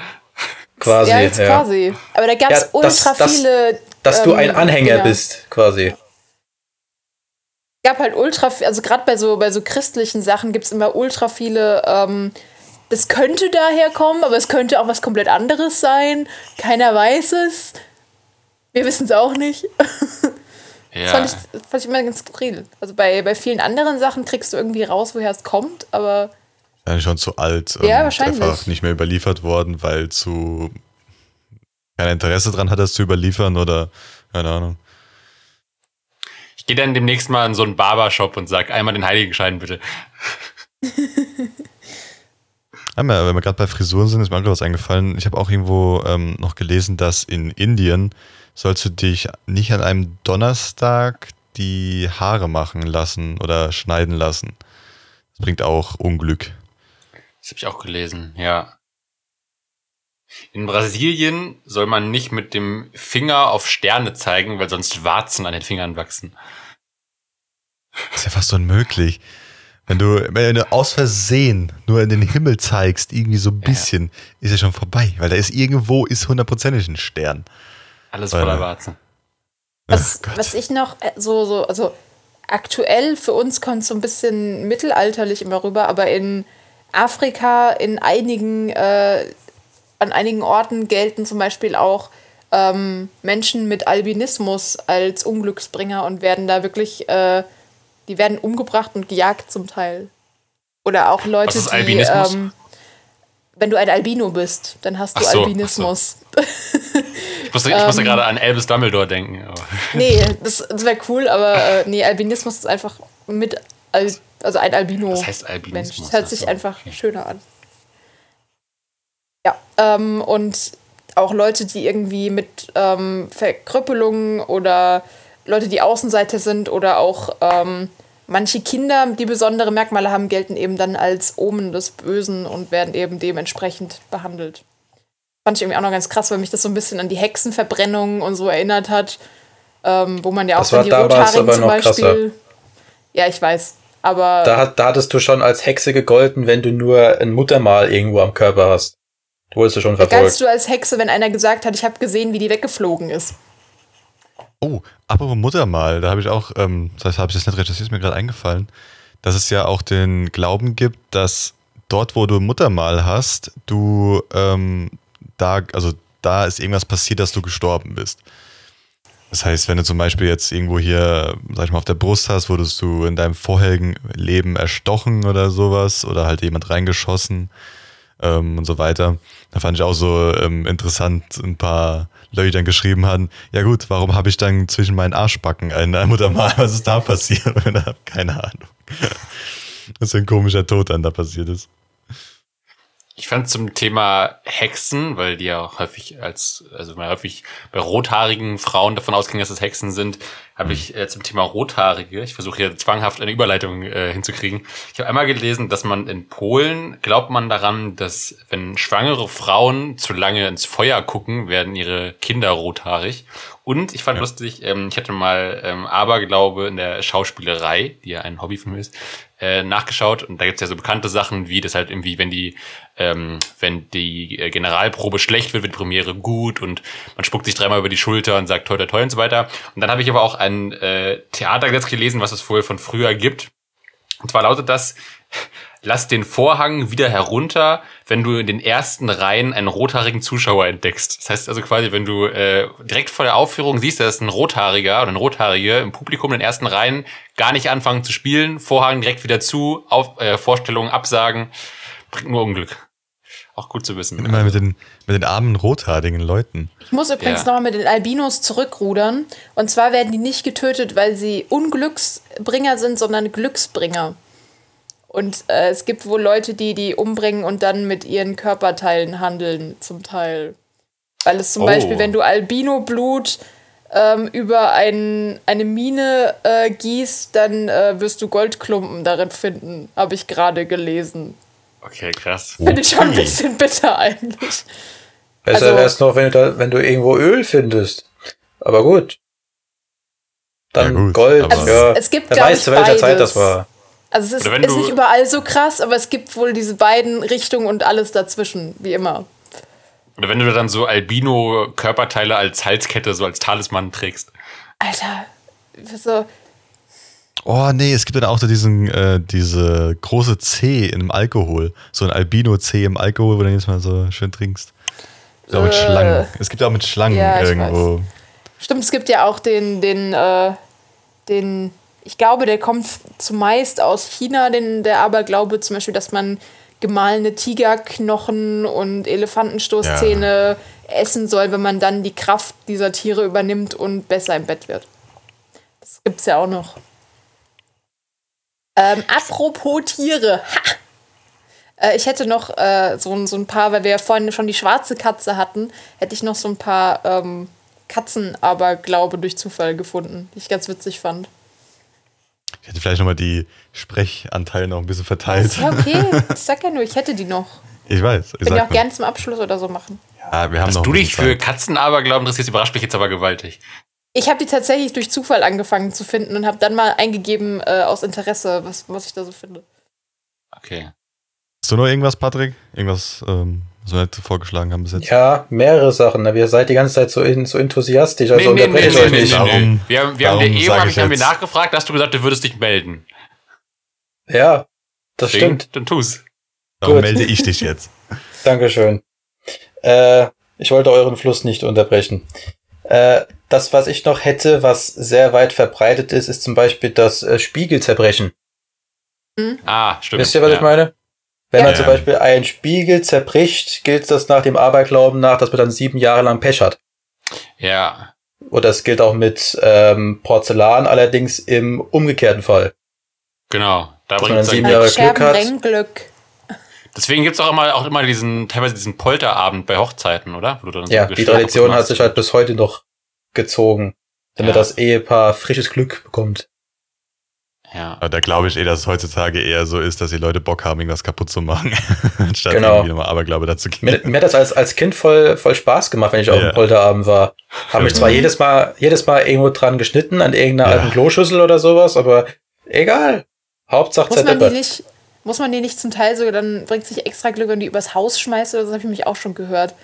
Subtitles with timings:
[0.83, 1.11] Quasi.
[1.11, 1.47] ja, jetzt ja.
[1.47, 1.95] quasi.
[2.14, 3.80] Aber da gab es Ja, das- ultra das- viele.
[4.03, 5.03] Dass du ähm, ein Anhänger Dinger.
[5.05, 5.95] bist, quasi.
[7.85, 10.95] gab halt ultra, viel- also gerade bei so, bei so christlichen Sachen gibt es immer
[10.97, 12.33] ultra viele, ähm,
[12.91, 16.28] das könnte daher kommen, aber es könnte auch was komplett anderes sein.
[16.59, 17.72] Keiner weiß es.
[18.72, 19.66] Wir wissen es auch nicht.
[20.95, 21.09] Das Ja.
[21.09, 22.66] fand, ich, das fand ich immer ganz skurril.
[22.83, 26.28] Also bei, bei vielen anderen Sachen kriegst du irgendwie raus, woher es kommt, aber
[26.85, 28.43] Eigentlich schon zu alt Ja, und wahrscheinlich.
[28.43, 30.70] einfach nicht mehr überliefert worden, weil zu
[31.97, 33.91] kein Interesse dran hat, das zu überliefern oder
[34.33, 34.76] keine Ahnung.
[36.57, 39.80] Ich gehe dann demnächst mal in so einen Barbershop und sag einmal den Heiligenschein bitte.
[42.95, 45.16] Einmal, wenn wir gerade bei Frisuren sind, ist mir auch was eingefallen.
[45.16, 48.11] Ich habe auch irgendwo ähm, noch gelesen, dass in Indien
[48.55, 54.57] sollst du dich nicht an einem Donnerstag die Haare machen lassen oder schneiden lassen.
[55.30, 56.53] Das bringt auch Unglück.
[57.43, 58.78] Das habe ich auch gelesen, ja.
[60.53, 65.53] In Brasilien soll man nicht mit dem Finger auf Sterne zeigen, weil sonst Warzen an
[65.53, 66.36] den Fingern wachsen.
[68.11, 69.20] Das ist ja fast unmöglich.
[69.86, 74.11] Wenn du, wenn du aus Versehen nur in den Himmel zeigst, irgendwie so ein bisschen,
[74.40, 77.45] ist ja schon vorbei, weil da ist irgendwo ist hundertprozentig ein Stern.
[78.12, 78.97] Alles voller Warzen.
[79.88, 80.38] Was, Gott.
[80.38, 81.95] was ich noch äh, so, so, also
[82.47, 86.45] aktuell für uns kommt so ein bisschen mittelalterlich immer rüber, aber in
[86.93, 89.26] Afrika, in einigen, äh,
[89.99, 92.11] an einigen Orten gelten zum Beispiel auch
[92.53, 97.45] ähm, Menschen mit Albinismus als Unglücksbringer und werden da wirklich, äh,
[98.09, 100.09] die werden umgebracht und gejagt zum Teil.
[100.84, 102.53] Oder auch Leute, die, ähm,
[103.57, 105.40] wenn du ein Albino bist, dann hast du so.
[105.40, 106.16] Albinismus.
[107.45, 109.47] Ich musste, ich musste gerade an Albus Dumbledore denken.
[109.93, 113.61] Nee, das, das wäre cool, aber äh, nee, Albinismus ist einfach mit,
[113.93, 114.11] Al
[114.45, 115.12] also ein Albino.
[115.12, 115.53] Was heißt Mensch.
[115.55, 116.11] Albinismus?
[116.11, 116.93] Das hört sich so, einfach okay.
[116.93, 117.40] schöner an.
[119.45, 120.72] Ja, ähm, und
[121.14, 125.03] auch Leute, die irgendwie mit ähm, Verkrüppelungen oder
[125.45, 127.90] Leute, die Außenseiter sind oder auch ähm,
[128.26, 132.95] manche Kinder, die besondere Merkmale haben, gelten eben dann als Omen des Bösen und werden
[132.95, 134.64] eben dementsprechend behandelt.
[135.45, 137.16] Fand ich irgendwie auch noch ganz krass, weil mich das so ein bisschen an die
[137.16, 139.18] Hexenverbrennung und so erinnert hat,
[139.82, 142.32] ähm, wo man ja auch Das dann war die damals Rothaarigen aber zum Beispiel.
[143.12, 143.74] Ja, ich weiß.
[144.03, 147.90] Aber Da, hat, da hattest du schon als Hexe gegolten, wenn du nur ein Muttermal
[147.92, 148.98] irgendwo am Körper hast.
[149.50, 150.40] Du wurdest du schon da galtst verfolgt.
[150.40, 153.34] du als Hexe, wenn einer gesagt hat, ich habe gesehen, wie die weggeflogen ist.
[154.61, 157.80] Oh, apropos Muttermal, da habe ich auch, ähm, das heißt, habe ich das nicht recherchiert,
[157.80, 158.68] ist mir gerade eingefallen,
[159.20, 161.55] dass es ja auch den Glauben gibt, dass
[161.88, 164.90] dort, wo du Muttermal hast, du ähm,
[165.36, 165.92] da, also
[166.22, 168.20] da ist irgendwas passiert, dass du gestorben bist.
[169.33, 172.28] Das heißt, wenn du zum Beispiel jetzt irgendwo hier, sag ich mal, auf der Brust
[172.28, 177.49] hast, wurdest du in deinem vorherigen Leben erstochen oder sowas oder halt jemand reingeschossen
[178.20, 179.16] ähm, und so weiter.
[179.51, 183.89] Da fand ich auch so ähm, interessant, ein paar Leute dann geschrieben hatten, ja gut,
[183.89, 187.55] warum habe ich dann zwischen meinen Arschbacken ein ein Muttermal, was ist da passiert?
[188.05, 188.68] Keine Ahnung.
[189.99, 191.70] Was für ein komischer Tod dann da passiert ist.
[193.15, 197.79] Ich fand zum Thema Hexen, weil die ja auch häufig als, also man häufig bei
[197.79, 200.19] rothaarigen Frauen davon ausging, dass es Hexen sind,
[200.55, 204.67] habe ich äh, zum Thema Rothaarige, ich versuche hier zwanghaft eine Überleitung äh, hinzukriegen.
[204.93, 209.99] Ich habe einmal gelesen, dass man in Polen glaubt man daran, dass wenn schwangere Frauen
[209.99, 213.27] zu lange ins Feuer gucken, werden ihre Kinder rothaarig.
[213.65, 218.23] Und ich fand lustig, ähm, ich hatte mal ähm, Aberglaube in der Schauspielerei, die ja
[218.23, 218.95] ein Hobby von mir ist,
[219.41, 222.57] äh, nachgeschaut und da gibt's ja so bekannte Sachen wie das halt irgendwie, wenn die,
[223.03, 226.82] ähm, wenn die äh, Generalprobe schlecht wird, wird die Premiere gut und
[227.16, 229.48] man spuckt sich dreimal über die Schulter und sagt toi toi toi und so weiter.
[229.74, 233.14] Und dann habe ich aber auch ein äh, Theatergesetz gelesen, was es wohl von früher
[233.14, 233.50] gibt.
[234.20, 234.94] Und zwar lautet das,
[235.82, 241.18] lass den Vorhang wieder herunter, wenn du in den ersten Reihen einen rothaarigen Zuschauer entdeckst.
[241.18, 245.03] Das heißt also quasi, wenn du äh, direkt vor der Aufführung siehst, dass ein Rothaariger
[245.03, 247.05] oder ein Rothaarige im Publikum in den ersten Reihen
[247.36, 251.50] gar nicht anfangen zu spielen, Vorhang direkt wieder zu, auf, äh, Vorstellungen absagen,
[252.12, 252.76] bringt nur Unglück.
[253.55, 254.18] Auch gut zu wissen.
[254.24, 254.76] Immer mit den,
[255.07, 256.70] mit den armen rothaarigen Leuten.
[256.80, 257.46] Ich muss übrigens Ja.
[257.48, 259.26] nochmal mit den Albinos zurückrudern.
[259.55, 264.14] Und zwar werden die nicht getötet, weil sie Unglücksbringer sind, sondern Glücksbringer.
[265.09, 269.76] Und äh, es gibt wohl Leute, die die umbringen und dann mit ihren Körperteilen handeln,
[269.80, 270.55] zum Teil.
[271.24, 271.66] Weil es zum Oh.
[271.66, 273.38] Beispiel, wenn du Albino-Blut
[273.92, 280.14] ähm, über ein, eine Mine äh, gießt, dann äh, wirst du Goldklumpen darin finden, habe
[280.14, 281.34] ich gerade gelesen.
[281.85, 282.55] Okay, krass.
[282.57, 284.64] Finde ich schon ein bisschen bitter eigentlich.
[285.45, 288.09] Besser also- wär's noch, wenn du, da, wenn du irgendwo Öl findest.
[288.61, 289.18] Aber gut.
[290.72, 291.53] dann Ja, gut, Gold.
[291.53, 291.93] Also ja.
[291.93, 293.01] es, es gibt, Wer glaube weiß, ich, zu welcher beides.
[293.01, 293.66] Zeit das war.
[294.11, 297.22] Also es ist, ist du- nicht überall so krass, aber es gibt wohl diese beiden
[297.22, 299.24] Richtungen und alles dazwischen, wie immer.
[300.18, 304.30] Oder wenn du dann so Albino-Körperteile als Halskette, so als Talisman trägst.
[304.78, 305.24] Alter,
[305.97, 306.26] so,
[307.45, 311.72] Oh nee, es gibt dann auch so diesen, äh, diese große C im Alkohol.
[311.90, 314.72] So ein Albino-C im Alkohol, wo du dann jetzt mal so schön trinkst.
[315.49, 315.76] So mit Äh.
[315.76, 316.26] Schlangen.
[316.38, 318.01] Es gibt auch mit Schlangen Ja, irgendwo.
[318.61, 320.53] Stimmt, es gibt ja auch den, den, äh,
[321.28, 321.72] den,
[322.05, 322.86] ich glaube, der kommt
[323.18, 326.38] zumeist aus China, den, der Aberglaube zum Beispiel, dass man
[326.78, 330.57] gemahlene Tigerknochen und Elefantenstoßzähne
[330.88, 334.86] essen soll, wenn man dann die Kraft dieser Tiere übernimmt und besser im Bett wird.
[335.80, 336.76] Das gibt's ja auch noch.
[338.77, 340.41] Ähm, apropos Tiere.
[340.43, 340.61] Ha!
[341.77, 344.47] Äh, ich hätte noch äh, so, ein- so ein paar, weil wir ja vorhin schon
[344.47, 347.49] die schwarze Katze hatten, hätte ich noch so ein paar ähm,
[347.89, 351.29] Katzenaberglaube durch Zufall gefunden, die ich ganz witzig fand.
[352.62, 355.57] Ich hätte vielleicht nochmal die Sprechanteile noch ein bisschen verteilt.
[355.59, 356.05] Ja, okay.
[356.33, 357.47] Ich sag ja nur, ich hätte die noch.
[357.89, 358.35] Ich weiß.
[358.35, 359.99] Ich Können wir auch gerne zum Abschluss oder so machen.
[360.20, 361.43] Ja, wir haben Dass noch du dich bisschen für Zeit.
[361.47, 363.59] Katzenaberglauben interessierst, überrascht mich jetzt aber gewaltig.
[364.15, 367.83] Ich habe die tatsächlich durch Zufall angefangen zu finden und habe dann mal eingegeben äh,
[367.83, 369.63] aus Interesse, was, was ich da so finde.
[370.55, 370.91] Okay.
[371.65, 372.55] Hast du noch irgendwas, Patrick?
[372.75, 375.09] Irgendwas, ähm, was wir nicht vorgeschlagen haben bis jetzt?
[375.09, 376.23] Ja, mehrere Sachen.
[376.23, 376.33] ne?
[376.37, 379.21] Ihr seid die ganze Zeit so, in, so enthusiastisch, also Nee, nee, unterbreche nee, nee,
[379.23, 379.33] nicht.
[379.33, 379.51] nee, nee.
[379.51, 381.21] Warum- Wir haben, wir haben dir eben hab ich ich haben wir jetzt?
[381.27, 383.07] nachgefragt, hast du gesagt, du würdest dich melden.
[384.29, 384.67] Ja,
[385.17, 385.77] das Deswegen, stimmt.
[385.77, 386.25] Dann tu's.
[386.81, 387.05] Darum Gut.
[387.05, 387.91] melde ich dich jetzt.
[388.45, 389.03] Dankeschön.
[389.83, 390.27] Äh,
[390.59, 392.27] ich wollte euren Fluss nicht unterbrechen.
[392.85, 397.22] Äh, das, was ich noch hätte, was sehr weit verbreitet ist, ist zum Beispiel das
[397.22, 398.32] äh, Spiegelzerbrechen.
[399.64, 400.20] Ah, stimmt.
[400.20, 400.57] Wisst ihr, was ja.
[400.57, 400.94] ich meine?
[401.50, 401.66] Wenn Ja.
[401.66, 405.70] man zum Beispiel einen Spiegel zerbricht, gilt das nach dem Aberglauben nach, dass man dann
[405.70, 406.78] sieben Jahre lang Pech hat.
[407.59, 408.14] Ja.
[408.50, 412.74] Oder es gilt auch mit ähm, Porzellan, allerdings im umgekehrten Fall.
[413.50, 413.92] Genau.
[414.09, 415.62] Da Dass man bringt dann es sieben Jahre Glück hat.
[415.62, 416.00] Glück.
[416.96, 420.59] Deswegen gibt's auch immer, auch immer diesen, teilweise diesen Polterabend bei Hochzeiten, oder?
[420.62, 422.84] Wo du dann so Ja, die Tradition hat sich halt bis heute noch
[423.35, 423.95] gezogen,
[424.37, 424.61] damit Ja.
[424.61, 426.49] das Ehepaar frisches Glück bekommt.
[427.74, 427.95] Ja.
[427.97, 430.62] Aber da glaube ich eh, dass es heutzutage eher so ist, dass die Leute Bock
[430.64, 431.72] haben, irgendwas kaputt zu machen,
[432.18, 432.74] anstatt Genau.
[432.76, 434.11] irgendwie nochmal Aberglaube dazu Mir, gehen.
[434.11, 436.51] mir hat das als, als Kind voll, voll Spaß gemacht, wenn ich auf Ja.
[436.51, 437.35] dem Polterabend war.
[437.70, 440.76] Habe mich zwar jedes Mal, jedes Mal irgendwo dran geschnitten, an irgendeiner Ja.
[440.80, 442.26] alten Kloschüssel oder sowas, aber
[442.66, 443.24] egal.
[443.70, 444.85] Hauptsache Muss man, die nicht,
[445.24, 447.95] muss man die nicht zum Teil sogar, dann bringt sich extra Glück, wenn die übers
[447.95, 449.74] Haus schmeißt oder so, das habe ich mich auch schon gehört.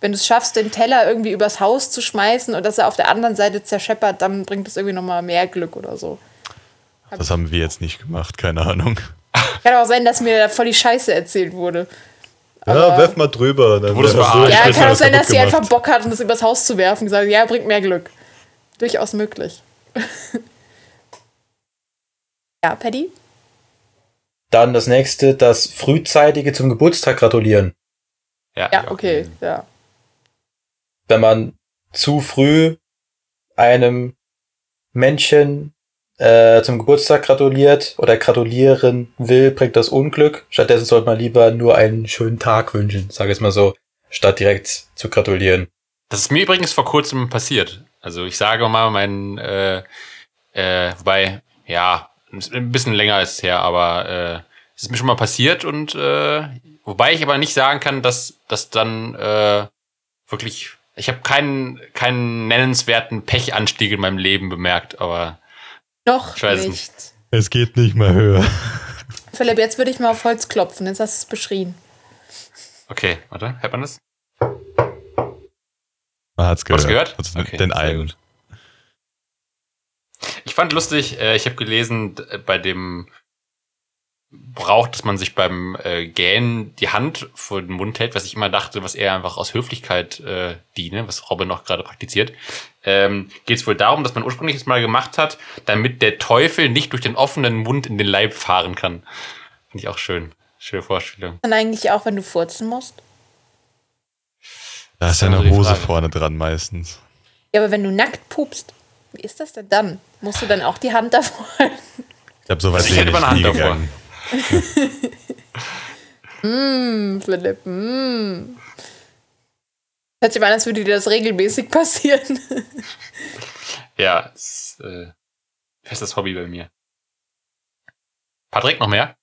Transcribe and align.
Wenn 0.00 0.12
du 0.12 0.16
es 0.16 0.26
schaffst, 0.26 0.56
den 0.56 0.70
Teller 0.70 1.06
irgendwie 1.06 1.32
übers 1.32 1.60
Haus 1.60 1.90
zu 1.90 2.00
schmeißen 2.00 2.54
und 2.54 2.64
dass 2.64 2.78
er 2.78 2.88
auf 2.88 2.96
der 2.96 3.08
anderen 3.08 3.36
Seite 3.36 3.62
zerscheppert, 3.62 4.20
dann 4.22 4.44
bringt 4.44 4.68
es 4.68 4.76
irgendwie 4.76 4.94
nochmal 4.94 5.22
mehr 5.22 5.46
Glück 5.46 5.76
oder 5.76 5.96
so. 5.96 6.18
Das 7.10 7.30
haben 7.30 7.50
wir 7.50 7.58
jetzt 7.58 7.80
nicht 7.80 8.00
gemacht, 8.00 8.38
keine 8.38 8.62
Ahnung. 8.62 8.98
Kann 9.62 9.74
auch 9.74 9.86
sein, 9.86 10.04
dass 10.04 10.20
mir 10.20 10.38
da 10.38 10.48
voll 10.48 10.66
die 10.66 10.74
Scheiße 10.74 11.12
erzählt 11.12 11.52
wurde. 11.52 11.86
Ja, 12.66 12.96
werf 12.98 13.16
mal 13.16 13.28
drüber. 13.28 13.80
Dann 13.80 13.96
hast 13.96 14.14
du 14.14 14.22
verarscht. 14.22 14.52
Ja, 14.52 14.72
kann 14.72 14.92
auch 14.92 14.96
sein, 14.96 15.12
dass 15.12 15.28
sie 15.28 15.38
einfach. 15.38 15.66
Bock 15.68 15.86
hat, 15.88 16.04
um 16.04 16.10
das 16.10 16.20
übers 16.20 16.42
Haus 16.42 16.64
zu 16.64 16.76
werfen. 16.78 17.04
Gesagt, 17.04 17.28
ja, 17.28 17.44
bringt 17.44 17.66
mehr 17.66 17.80
Glück. 17.80 18.10
Durchaus 18.78 19.12
möglich. 19.12 19.62
ja, 22.64 22.74
Paddy? 22.74 23.10
Dann 24.50 24.72
das 24.72 24.86
nächste, 24.86 25.34
das 25.34 25.66
frühzeitige 25.66 26.52
zum 26.52 26.68
Geburtstag 26.68 27.18
gratulieren. 27.18 27.74
Ja, 28.56 28.70
Ja, 28.72 28.90
okay, 28.90 29.26
ja. 29.40 29.64
Wenn 31.08 31.20
man 31.20 31.58
zu 31.92 32.20
früh 32.20 32.76
einem 33.56 34.16
Männchen 34.92 35.74
äh, 36.18 36.62
zum 36.62 36.78
Geburtstag 36.78 37.24
gratuliert 37.24 37.94
oder 37.98 38.16
gratulieren 38.16 39.12
will, 39.18 39.50
bringt 39.50 39.76
das 39.76 39.88
Unglück. 39.88 40.46
Stattdessen 40.48 40.84
sollte 40.84 41.06
man 41.06 41.18
lieber 41.18 41.50
nur 41.50 41.76
einen 41.76 42.06
schönen 42.06 42.38
Tag 42.38 42.74
wünschen, 42.74 43.10
sage 43.10 43.32
ich 43.32 43.40
mal 43.40 43.52
so, 43.52 43.74
statt 44.10 44.40
direkt 44.40 44.86
zu 44.94 45.08
gratulieren. 45.08 45.68
Das 46.08 46.20
ist 46.20 46.30
mir 46.30 46.44
übrigens 46.44 46.72
vor 46.72 46.84
kurzem 46.84 47.28
passiert. 47.28 47.84
Also 48.00 48.24
ich 48.24 48.36
sage 48.36 48.68
mal, 48.68 48.90
mein, 48.90 49.38
äh, 49.38 49.82
äh, 50.52 50.92
wobei, 50.98 51.42
ja, 51.66 52.10
ein 52.30 52.70
bisschen 52.70 52.94
länger 52.94 53.20
ist 53.22 53.32
es 53.32 53.42
her, 53.42 53.60
aber 53.60 54.08
äh, 54.08 54.34
es 54.76 54.82
ist 54.82 54.90
mir 54.90 54.96
schon 54.96 55.06
mal 55.06 55.16
passiert 55.16 55.64
und 55.64 55.94
äh, 55.94 56.48
wobei 56.84 57.12
ich 57.12 57.22
aber 57.22 57.38
nicht 57.38 57.54
sagen 57.54 57.80
kann, 57.80 58.02
dass 58.02 58.40
das 58.48 58.70
dann 58.70 59.14
äh, 59.14 59.66
wirklich, 60.28 60.73
ich 60.96 61.08
habe 61.08 61.20
keinen 61.20 61.80
keinen 61.92 62.48
nennenswerten 62.48 63.24
Pechanstieg 63.24 63.92
in 63.92 64.00
meinem 64.00 64.18
Leben 64.18 64.48
bemerkt, 64.48 65.00
aber 65.00 65.40
Noch 66.06 66.36
Ich 66.36 66.42
weiß 66.42 66.60
es 66.60 66.66
nicht. 66.68 66.92
Es 67.30 67.50
geht 67.50 67.76
nicht 67.76 67.94
mehr 67.96 68.12
höher. 68.12 68.42
Philipp, 69.32 69.58
jetzt 69.58 69.78
würde 69.78 69.90
ich 69.90 69.98
mal 69.98 70.10
auf 70.10 70.22
Holz 70.24 70.48
klopfen. 70.48 70.86
Jetzt 70.86 71.00
hast 71.00 71.14
du 71.22 71.24
es 71.24 71.28
beschrien. 71.28 71.74
okay, 72.88 73.18
warte, 73.30 73.60
hört 73.60 73.72
man 73.72 73.80
das? 73.80 73.98
Man 76.36 76.46
hat's 76.46 76.64
Hast 76.68 76.84
du 76.84 76.88
gehört. 76.88 76.88
gehört? 76.88 77.14
Also 77.18 77.38
Okay, 77.40 77.56
den 77.56 77.72
einen. 77.72 78.12
Ich 80.44 80.54
fand 80.54 80.72
lustig, 80.72 81.18
äh, 81.20 81.36
ich 81.36 81.44
habe 81.46 81.56
gelesen, 81.56 82.14
d- 82.14 82.38
bei 82.38 82.58
dem 82.58 83.08
Brauch, 84.54 84.86
dass 84.88 85.02
man 85.04 85.18
sich 85.18 85.34
beim 85.34 85.76
äh, 85.82 86.06
Gähnen 86.06 86.76
die 86.76 86.88
Hand 86.90 87.28
vor 87.34 87.60
den 87.60 87.72
Mund 87.72 87.98
hält, 87.98 88.14
was 88.14 88.24
ich 88.24 88.34
immer 88.34 88.48
dachte, 88.48 88.82
was 88.84 88.94
eher 88.94 89.12
einfach 89.14 89.36
aus 89.36 89.52
Höflichkeit 89.52 90.20
äh, 90.20 90.54
diene, 90.76 91.08
was 91.08 91.28
Robin 91.30 91.48
noch 91.48 91.64
gerade 91.64 91.82
praktiziert, 91.82 92.32
ähm, 92.84 93.30
geht 93.46 93.58
es 93.58 93.66
wohl 93.66 93.74
darum, 93.74 94.04
dass 94.04 94.14
man 94.14 94.22
ursprünglich 94.22 94.56
es 94.56 94.66
mal 94.66 94.80
gemacht 94.80 95.18
hat, 95.18 95.38
damit 95.66 96.02
der 96.02 96.18
Teufel 96.18 96.68
nicht 96.68 96.92
durch 96.92 97.02
den 97.02 97.16
offenen 97.16 97.56
Mund 97.56 97.86
in 97.86 97.98
den 97.98 98.06
Leib 98.06 98.32
fahren 98.32 98.74
kann. 98.76 99.02
Finde 99.70 99.82
ich 99.84 99.88
auch 99.88 99.98
schön. 99.98 100.32
Schöne 100.58 100.82
Vorstellung. 100.82 101.38
Dann 101.42 101.52
eigentlich 101.52 101.90
auch, 101.90 102.06
wenn 102.06 102.14
du 102.16 102.22
furzen 102.22 102.68
musst. 102.68 102.94
Da 105.00 105.10
ist 105.10 105.20
ja 105.20 105.28
eine 105.28 105.42
so 105.42 105.50
Hose 105.50 105.70
Frage. 105.70 105.80
vorne 105.80 106.08
dran 106.10 106.36
meistens. 106.36 107.00
Ja, 107.52 107.60
aber 107.60 107.70
wenn 107.70 107.82
du 107.82 107.90
nackt 107.90 108.28
pupst, 108.28 108.72
wie 109.12 109.22
ist 109.22 109.40
das 109.40 109.52
denn 109.52 109.68
dann? 109.68 110.00
Musst 110.20 110.42
du 110.42 110.46
dann 110.46 110.62
auch 110.62 110.78
die 110.78 110.92
Hand 110.92 111.12
davor 111.14 111.46
halten? 111.58 112.04
Ich 112.44 112.50
habe 112.50 112.60
soweit 112.60 112.82
Also 112.82 112.94
ich 112.94 113.00
hätte 113.00 113.10
bin 113.12 113.20
mal 113.20 113.24
eine 113.28 113.38
nie 113.40 113.44
Hand 113.44 113.56
davor. 113.56 113.72
gegangen. 113.74 113.88
Hm, 116.40 117.20
Philipp, 117.24 117.64
hm. 117.64 118.56
Hört 120.20 120.32
sich 120.32 120.40
mal 120.40 120.46
an, 120.46 120.52
als 120.54 120.66
würde 120.66 120.84
dir 120.84 120.94
das 120.94 121.08
regelmäßig 121.08 121.68
passieren. 121.68 122.40
Ja, 123.96 124.32
ist 124.34 124.80
äh, 124.80 125.12
festes 125.84 126.16
Hobby 126.16 126.34
bei 126.34 126.48
mir. 126.48 126.68
Patrick, 128.50 128.80
noch 128.80 128.88
mehr? 128.88 129.16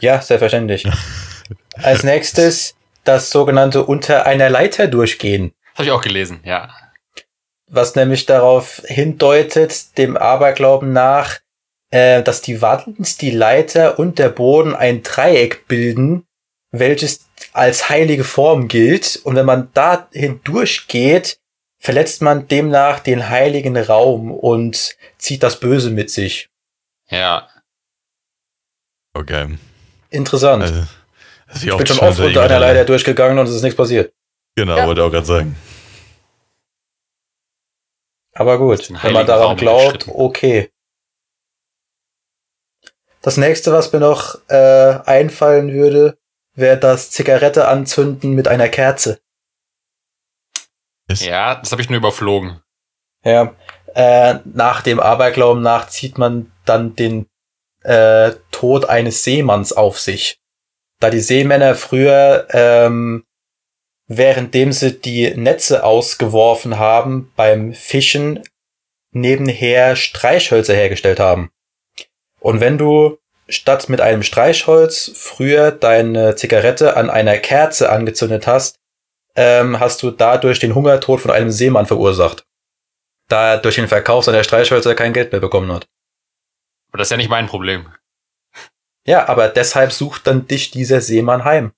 Ja, 0.00 0.22
selbstverständlich. 0.22 0.86
Als 1.74 2.02
nächstes 2.02 2.76
das 3.04 3.30
sogenannte 3.30 3.84
unter 3.84 4.24
einer 4.26 4.48
Leiter 4.48 4.88
durchgehen. 4.88 5.52
Das 5.72 5.80
habe 5.80 5.84
ich 5.84 5.92
auch 5.92 6.00
gelesen, 6.00 6.40
ja. 6.44 6.74
was 7.66 7.94
nämlich 7.94 8.24
darauf 8.24 8.82
hindeutet, 8.86 9.96
dem 9.98 10.16
Aberglauben 10.16 10.92
nach, 10.92 11.40
äh, 11.90 12.22
dass 12.22 12.42
die 12.42 12.62
Wand, 12.62 13.20
die 13.20 13.30
Leiter 13.30 13.98
und 13.98 14.18
der 14.18 14.28
Boden 14.28 14.74
ein 14.74 15.02
Dreieck 15.02 15.66
bilden, 15.68 16.24
welches 16.70 17.28
als 17.52 17.88
heilige 17.88 18.24
Form 18.24 18.68
gilt. 18.68 19.20
Und 19.24 19.36
wenn 19.36 19.46
man 19.46 19.70
da 19.74 20.08
hindurchgeht, 20.12 21.38
verletzt 21.78 22.22
man 22.22 22.48
demnach 22.48 23.00
den 23.00 23.28
heiligen 23.28 23.76
Raum 23.76 24.30
und 24.30 24.96
zieht 25.18 25.42
das 25.42 25.60
Böse 25.60 25.90
mit 25.90 26.10
sich. 26.10 26.48
Ja. 27.08 27.48
Okay. 29.14 29.56
Interessant. 30.10 30.64
Also, 30.64 30.86
ich 31.66 31.76
bin 31.76 31.86
schon 31.86 31.98
oft 32.00 32.18
unter 32.20 32.42
einer 32.42 32.58
Leiter 32.60 32.84
durchgegangen 32.84 33.38
und 33.38 33.46
es 33.46 33.54
ist 33.54 33.62
nichts 33.62 33.76
passiert. 33.76 34.12
Genau, 34.56 34.76
Ja. 34.76 34.86
wollte 34.86 35.04
auch 35.04 35.10
gerade 35.10 35.26
sagen. 35.26 35.56
Aber 38.32 38.58
gut, 38.58 38.90
wenn 39.02 39.12
man 39.12 39.26
daran 39.26 39.46
Raum 39.48 39.56
glaubt, 39.56 40.08
okay. 40.08 40.70
Das 43.26 43.38
nächste, 43.38 43.72
was 43.72 43.92
mir 43.92 43.98
noch 43.98 44.38
äh, 44.46 45.00
einfallen 45.04 45.72
würde, 45.72 46.16
wäre 46.54 46.78
das 46.78 47.10
Zigarette 47.10 47.66
anzünden 47.66 48.34
mit 48.34 48.46
einer 48.46 48.68
Kerze. 48.68 49.18
Ist, 51.08 51.24
Ja, 51.24 51.56
das 51.56 51.72
habe 51.72 51.82
ich 51.82 51.90
nur 51.90 51.98
überflogen. 51.98 52.62
Ja, 53.24 53.56
äh, 53.96 54.38
nach 54.44 54.80
dem 54.80 55.00
Aberglauben 55.00 55.60
nach 55.60 55.88
zieht 55.88 56.18
man 56.18 56.52
dann 56.66 56.94
den 56.94 57.26
äh, 57.82 58.30
Tod 58.52 58.88
eines 58.88 59.24
Seemanns 59.24 59.72
auf 59.72 59.98
sich. 59.98 60.38
Da 61.00 61.10
die 61.10 61.18
Seemänner 61.18 61.74
früher, 61.74 62.46
ähm, 62.50 63.24
währenddem 64.06 64.70
sie 64.70 65.00
die 65.00 65.34
Netze 65.34 65.82
ausgeworfen 65.82 66.78
haben, 66.78 67.32
beim 67.34 67.74
Fischen 67.74 68.44
nebenher 69.10 69.96
Streichhölzer 69.96 70.74
hergestellt 70.74 71.18
haben. 71.18 71.50
Und 72.46 72.60
wenn 72.60 72.78
du 72.78 73.18
statt 73.48 73.88
mit 73.88 74.00
einem 74.00 74.22
Streichholz 74.22 75.12
früher 75.14 75.70
deine 75.70 76.36
Zigarette 76.36 76.96
an 76.96 77.10
einer 77.10 77.38
Kerze 77.38 77.90
angezündet 77.90 78.46
hast, 78.46 78.78
ähm, 79.34 79.78
hast 79.80 80.02
du 80.02 80.10
dadurch 80.10 80.58
den 80.58 80.74
Hungertod 80.74 81.20
von 81.20 81.30
einem 81.30 81.50
Seemann 81.50 81.86
verursacht 81.86 82.46
da 83.28 83.52
er 83.54 83.58
durch 83.58 83.76
den 83.76 83.88
Verkauf 83.88 84.24
seiner 84.24 84.44
Streichhölzer 84.44 84.94
kein 84.94 85.12
Geld 85.12 85.32
mehr 85.32 85.40
bekommen 85.40 85.72
hat. 85.72 85.86
Aber 86.88 86.98
das 86.98 87.08
ist 87.08 87.10
ja 87.10 87.16
nicht 87.16 87.30
mein 87.30 87.46
Problem. 87.46 87.92
Ja, 89.06 89.28
aber 89.28 89.48
deshalb 89.48 89.92
sucht 89.92 90.26
dann 90.26 90.46
dich 90.46 90.70
dieser 90.70 91.00
Seemann 91.00 91.44
heim. 91.44 91.72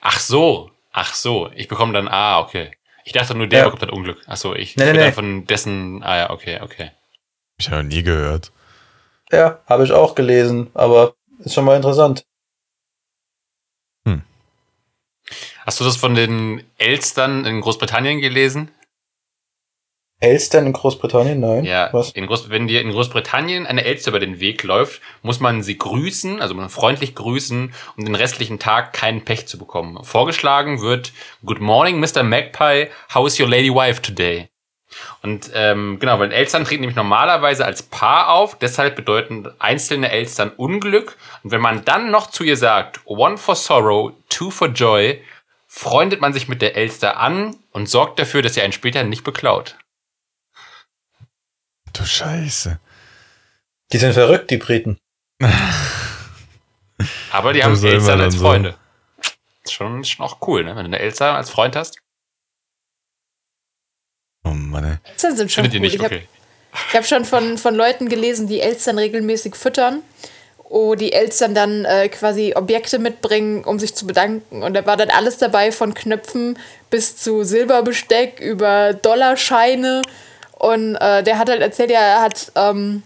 Ach 0.00 0.20
so. 0.20 0.70
Ach 0.92 1.14
so. 1.14 1.50
Ich 1.54 1.68
bekomme 1.68 1.92
dann, 1.92 2.08
ah, 2.08 2.40
okay. 2.40 2.72
Ich 3.04 3.12
dachte 3.12 3.34
nur, 3.34 3.46
der 3.46 3.60
Ja. 3.60 3.64
bekommt 3.66 3.82
das 3.82 3.90
Unglück. 3.90 4.22
Ach 4.26 4.36
so, 4.36 4.54
ich 4.54 4.76
Nee, 4.76 4.84
ich 4.84 4.86
nee, 4.86 4.86
werd 4.86 4.96
nee. 4.96 5.02
dann 5.02 5.12
von 5.12 5.46
dessen, 5.46 6.02
ah 6.02 6.16
ja, 6.16 6.30
okay, 6.30 6.60
okay. 6.62 6.92
ich 7.58 7.70
habe 7.70 7.82
noch 7.82 7.88
nie 7.88 8.02
gehört. 8.02 8.52
Ja, 9.32 9.60
habe 9.66 9.84
ich 9.84 9.92
auch 9.92 10.14
gelesen, 10.14 10.70
aber 10.74 11.14
ist 11.38 11.54
schon 11.54 11.64
mal 11.64 11.76
interessant. 11.76 12.24
Hast 15.70 15.78
du 15.78 15.84
das 15.84 15.96
von 15.96 16.14
den 16.14 16.64
Elstern 16.78 17.44
in 17.44 17.60
Großbritannien 17.60 18.20
gelesen? 18.20 18.70
Elstern 20.18 20.66
in 20.66 20.72
Großbritannien? 20.72 21.40
Nein. 21.40 21.64
Ja, 21.64 21.90
Was? 21.92 22.10
in 22.10 22.26
Groß 22.26 22.50
wenn 22.50 22.66
dir 22.66 22.82
in 22.82 22.90
Großbritannien 22.90 23.66
eine 23.66 23.84
Elster 23.84 24.10
über 24.10 24.20
den 24.20 24.40
Weg 24.40 24.62
läuft, 24.64 25.00
muss 25.22 25.40
man 25.40 25.62
sie 25.62 25.78
grüßen, 25.78 26.42
also 26.42 26.54
man 26.54 26.68
freundlich 26.68 27.14
grüßen, 27.14 27.72
um 27.96 28.04
den 28.04 28.14
restlichen 28.14 28.58
Tag 28.58 28.92
keinen 28.92 29.24
Pech 29.24 29.46
zu 29.46 29.58
bekommen. 29.58 30.02
Vorgeschlagen 30.04 30.82
wird 30.82 31.12
Good 31.44 31.60
morning, 31.60 32.00
Mr. 32.00 32.22
Magpie, 32.22 32.88
how 33.14 33.26
is 33.26 33.40
your 33.40 33.48
lady 33.48 33.72
wife 33.72 34.02
today? 34.02 34.49
Und 35.22 35.50
ähm, 35.54 35.98
genau, 35.98 36.18
weil 36.18 36.32
Elstern 36.32 36.64
treten 36.64 36.80
nämlich 36.80 36.96
normalerweise 36.96 37.64
als 37.64 37.82
Paar 37.82 38.30
auf, 38.30 38.58
deshalb 38.58 38.96
bedeuten 38.96 39.48
einzelne 39.58 40.10
Elstern 40.10 40.50
Unglück. 40.50 41.16
Und 41.42 41.50
wenn 41.52 41.60
man 41.60 41.84
dann 41.84 42.10
noch 42.10 42.30
zu 42.30 42.44
ihr 42.44 42.56
sagt, 42.56 43.00
one 43.04 43.38
for 43.38 43.54
sorrow, 43.54 44.12
two 44.28 44.50
for 44.50 44.68
joy, 44.68 45.22
freundet 45.68 46.20
man 46.20 46.32
sich 46.32 46.48
mit 46.48 46.62
der 46.62 46.76
Elster 46.76 47.18
an 47.18 47.56
und 47.70 47.88
sorgt 47.88 48.18
dafür, 48.18 48.42
dass 48.42 48.54
sie 48.54 48.62
einen 48.62 48.72
später 48.72 49.04
nicht 49.04 49.24
beklaut. 49.24 49.76
Du 51.92 52.04
Scheiße. 52.04 52.80
Die 53.92 53.98
sind 53.98 54.12
verrückt, 54.12 54.50
die 54.50 54.56
Briten. 54.56 54.98
Aber 57.30 57.52
die 57.52 57.62
haben 57.64 57.82
Elstern 57.82 58.20
als 58.20 58.34
so. 58.34 58.40
Freunde. 58.40 58.76
Ist 59.64 59.72
schon, 59.72 60.04
schon 60.04 60.26
auch 60.26 60.38
cool, 60.46 60.64
ne? 60.64 60.70
Wenn 60.70 60.84
du 60.84 60.90
eine 60.90 60.98
Elster 60.98 61.34
als 61.34 61.50
Freund 61.50 61.76
hast. 61.76 61.98
Oh 64.44 64.50
Mann, 64.50 64.84
ey. 64.84 65.10
Elstern 65.12 65.36
sind 65.36 65.52
schon 65.52 65.64
Findet 65.64 65.74
ihr 65.74 65.80
cool. 65.80 65.86
nicht, 65.86 65.94
Ich 65.96 66.02
habe 66.02 66.14
okay. 66.16 66.96
hab 66.96 67.06
schon 67.06 67.24
von, 67.24 67.58
von 67.58 67.74
Leuten 67.74 68.08
gelesen, 68.08 68.46
die 68.48 68.60
Elstern 68.60 68.98
regelmäßig 68.98 69.54
füttern. 69.56 70.02
Wo 70.72 70.94
die 70.94 71.12
Elstern 71.12 71.52
dann 71.52 71.84
äh, 71.84 72.08
quasi 72.08 72.54
Objekte 72.54 73.00
mitbringen, 73.00 73.64
um 73.64 73.80
sich 73.80 73.96
zu 73.96 74.06
bedanken. 74.06 74.62
Und 74.62 74.74
da 74.74 74.86
war 74.86 74.96
dann 74.96 75.10
alles 75.10 75.36
dabei, 75.36 75.72
von 75.72 75.94
Knöpfen 75.94 76.56
bis 76.90 77.16
zu 77.16 77.42
Silberbesteck 77.42 78.38
über 78.38 78.94
Dollarscheine. 78.94 80.02
Und 80.60 80.94
äh, 80.94 81.24
der 81.24 81.38
hat 81.38 81.48
halt 81.48 81.60
erzählt, 81.60 81.90
ja, 81.90 81.98
er 82.00 82.20
hat, 82.20 82.52
ähm, 82.54 83.02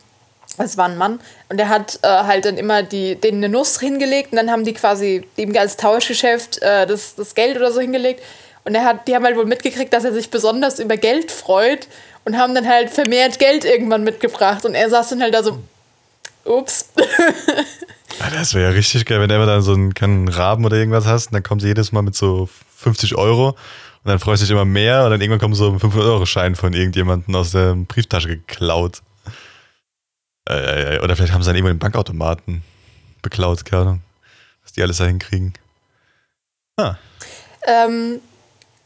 das 0.59 0.76
war 0.76 0.91
ein 0.91 0.99
Mann, 0.99 1.20
und 1.49 1.57
der 1.57 1.70
hat 1.70 2.01
äh, 2.03 2.09
halt 2.09 2.45
dann 2.45 2.59
immer 2.59 2.82
die, 2.82 3.14
denen 3.14 3.43
eine 3.43 3.49
Nuss 3.49 3.80
hingelegt 3.80 4.32
und 4.32 4.37
dann 4.37 4.51
haben 4.51 4.64
die 4.64 4.74
quasi 4.74 5.26
ihm 5.37 5.57
als 5.57 5.76
Tauschgeschäft 5.76 6.61
äh, 6.62 6.87
das, 6.87 7.14
das 7.14 7.35
Geld 7.35 7.57
oder 7.57 7.72
so 7.72 7.80
hingelegt. 7.80 8.22
Und 8.64 8.74
er 8.74 8.84
hat, 8.84 9.06
die 9.08 9.14
haben 9.14 9.24
halt 9.24 9.36
wohl 9.36 9.44
mitgekriegt, 9.46 9.92
dass 9.92 10.04
er 10.04 10.12
sich 10.12 10.30
besonders 10.30 10.78
über 10.78 10.96
Geld 10.96 11.30
freut 11.30 11.86
und 12.24 12.36
haben 12.38 12.54
dann 12.54 12.66
halt 12.66 12.90
vermehrt 12.90 13.38
Geld 13.38 13.64
irgendwann 13.64 14.04
mitgebracht. 14.04 14.64
Und 14.64 14.74
er 14.74 14.88
saß 14.88 15.10
dann 15.10 15.20
halt 15.22 15.34
da 15.34 15.42
so, 15.42 15.58
ups. 16.44 16.88
Ah, 18.20 18.30
Das 18.32 18.54
wäre 18.54 18.66
ja 18.66 18.70
richtig 18.70 19.06
geil, 19.06 19.18
wenn 19.20 19.28
du 19.28 19.34
immer 19.34 19.44
dann 19.46 19.60
so 19.60 19.72
einen, 19.72 19.92
keinen 19.92 20.28
Raben 20.28 20.64
oder 20.64 20.76
irgendwas 20.76 21.04
hast 21.04 21.26
und 21.26 21.32
dann 21.34 21.42
kommt 21.42 21.62
sie 21.62 21.66
jedes 21.68 21.90
Mal 21.90 22.02
mit 22.02 22.14
so 22.14 22.48
50 22.76 23.16
Euro 23.16 23.48
und 23.48 23.56
dann 24.04 24.20
freust 24.20 24.40
du 24.40 24.44
dich 24.46 24.52
immer 24.52 24.64
mehr 24.64 25.04
und 25.04 25.10
dann 25.10 25.20
irgendwann 25.20 25.40
kommt 25.40 25.56
so 25.56 25.68
ein 25.72 25.80
500-Euro-Schein 25.80 26.54
von 26.54 26.74
irgendjemandem 26.74 27.34
aus 27.34 27.50
der 27.50 27.74
Brieftasche 27.74 28.28
geklaut. 28.28 29.02
Äh, 30.48 31.00
oder 31.00 31.16
vielleicht 31.16 31.32
haben 31.32 31.42
sie 31.42 31.48
dann 31.48 31.56
irgendwo 31.56 31.72
den 31.72 31.80
Bankautomaten 31.80 32.62
beklaut, 33.20 33.64
keine 33.64 33.82
Ahnung. 33.82 34.02
Was 34.62 34.72
die 34.72 34.82
alles 34.82 34.98
da 34.98 35.06
hinkriegen. 35.06 35.52
Ah, 36.76 36.94
Ähm, 37.66 38.20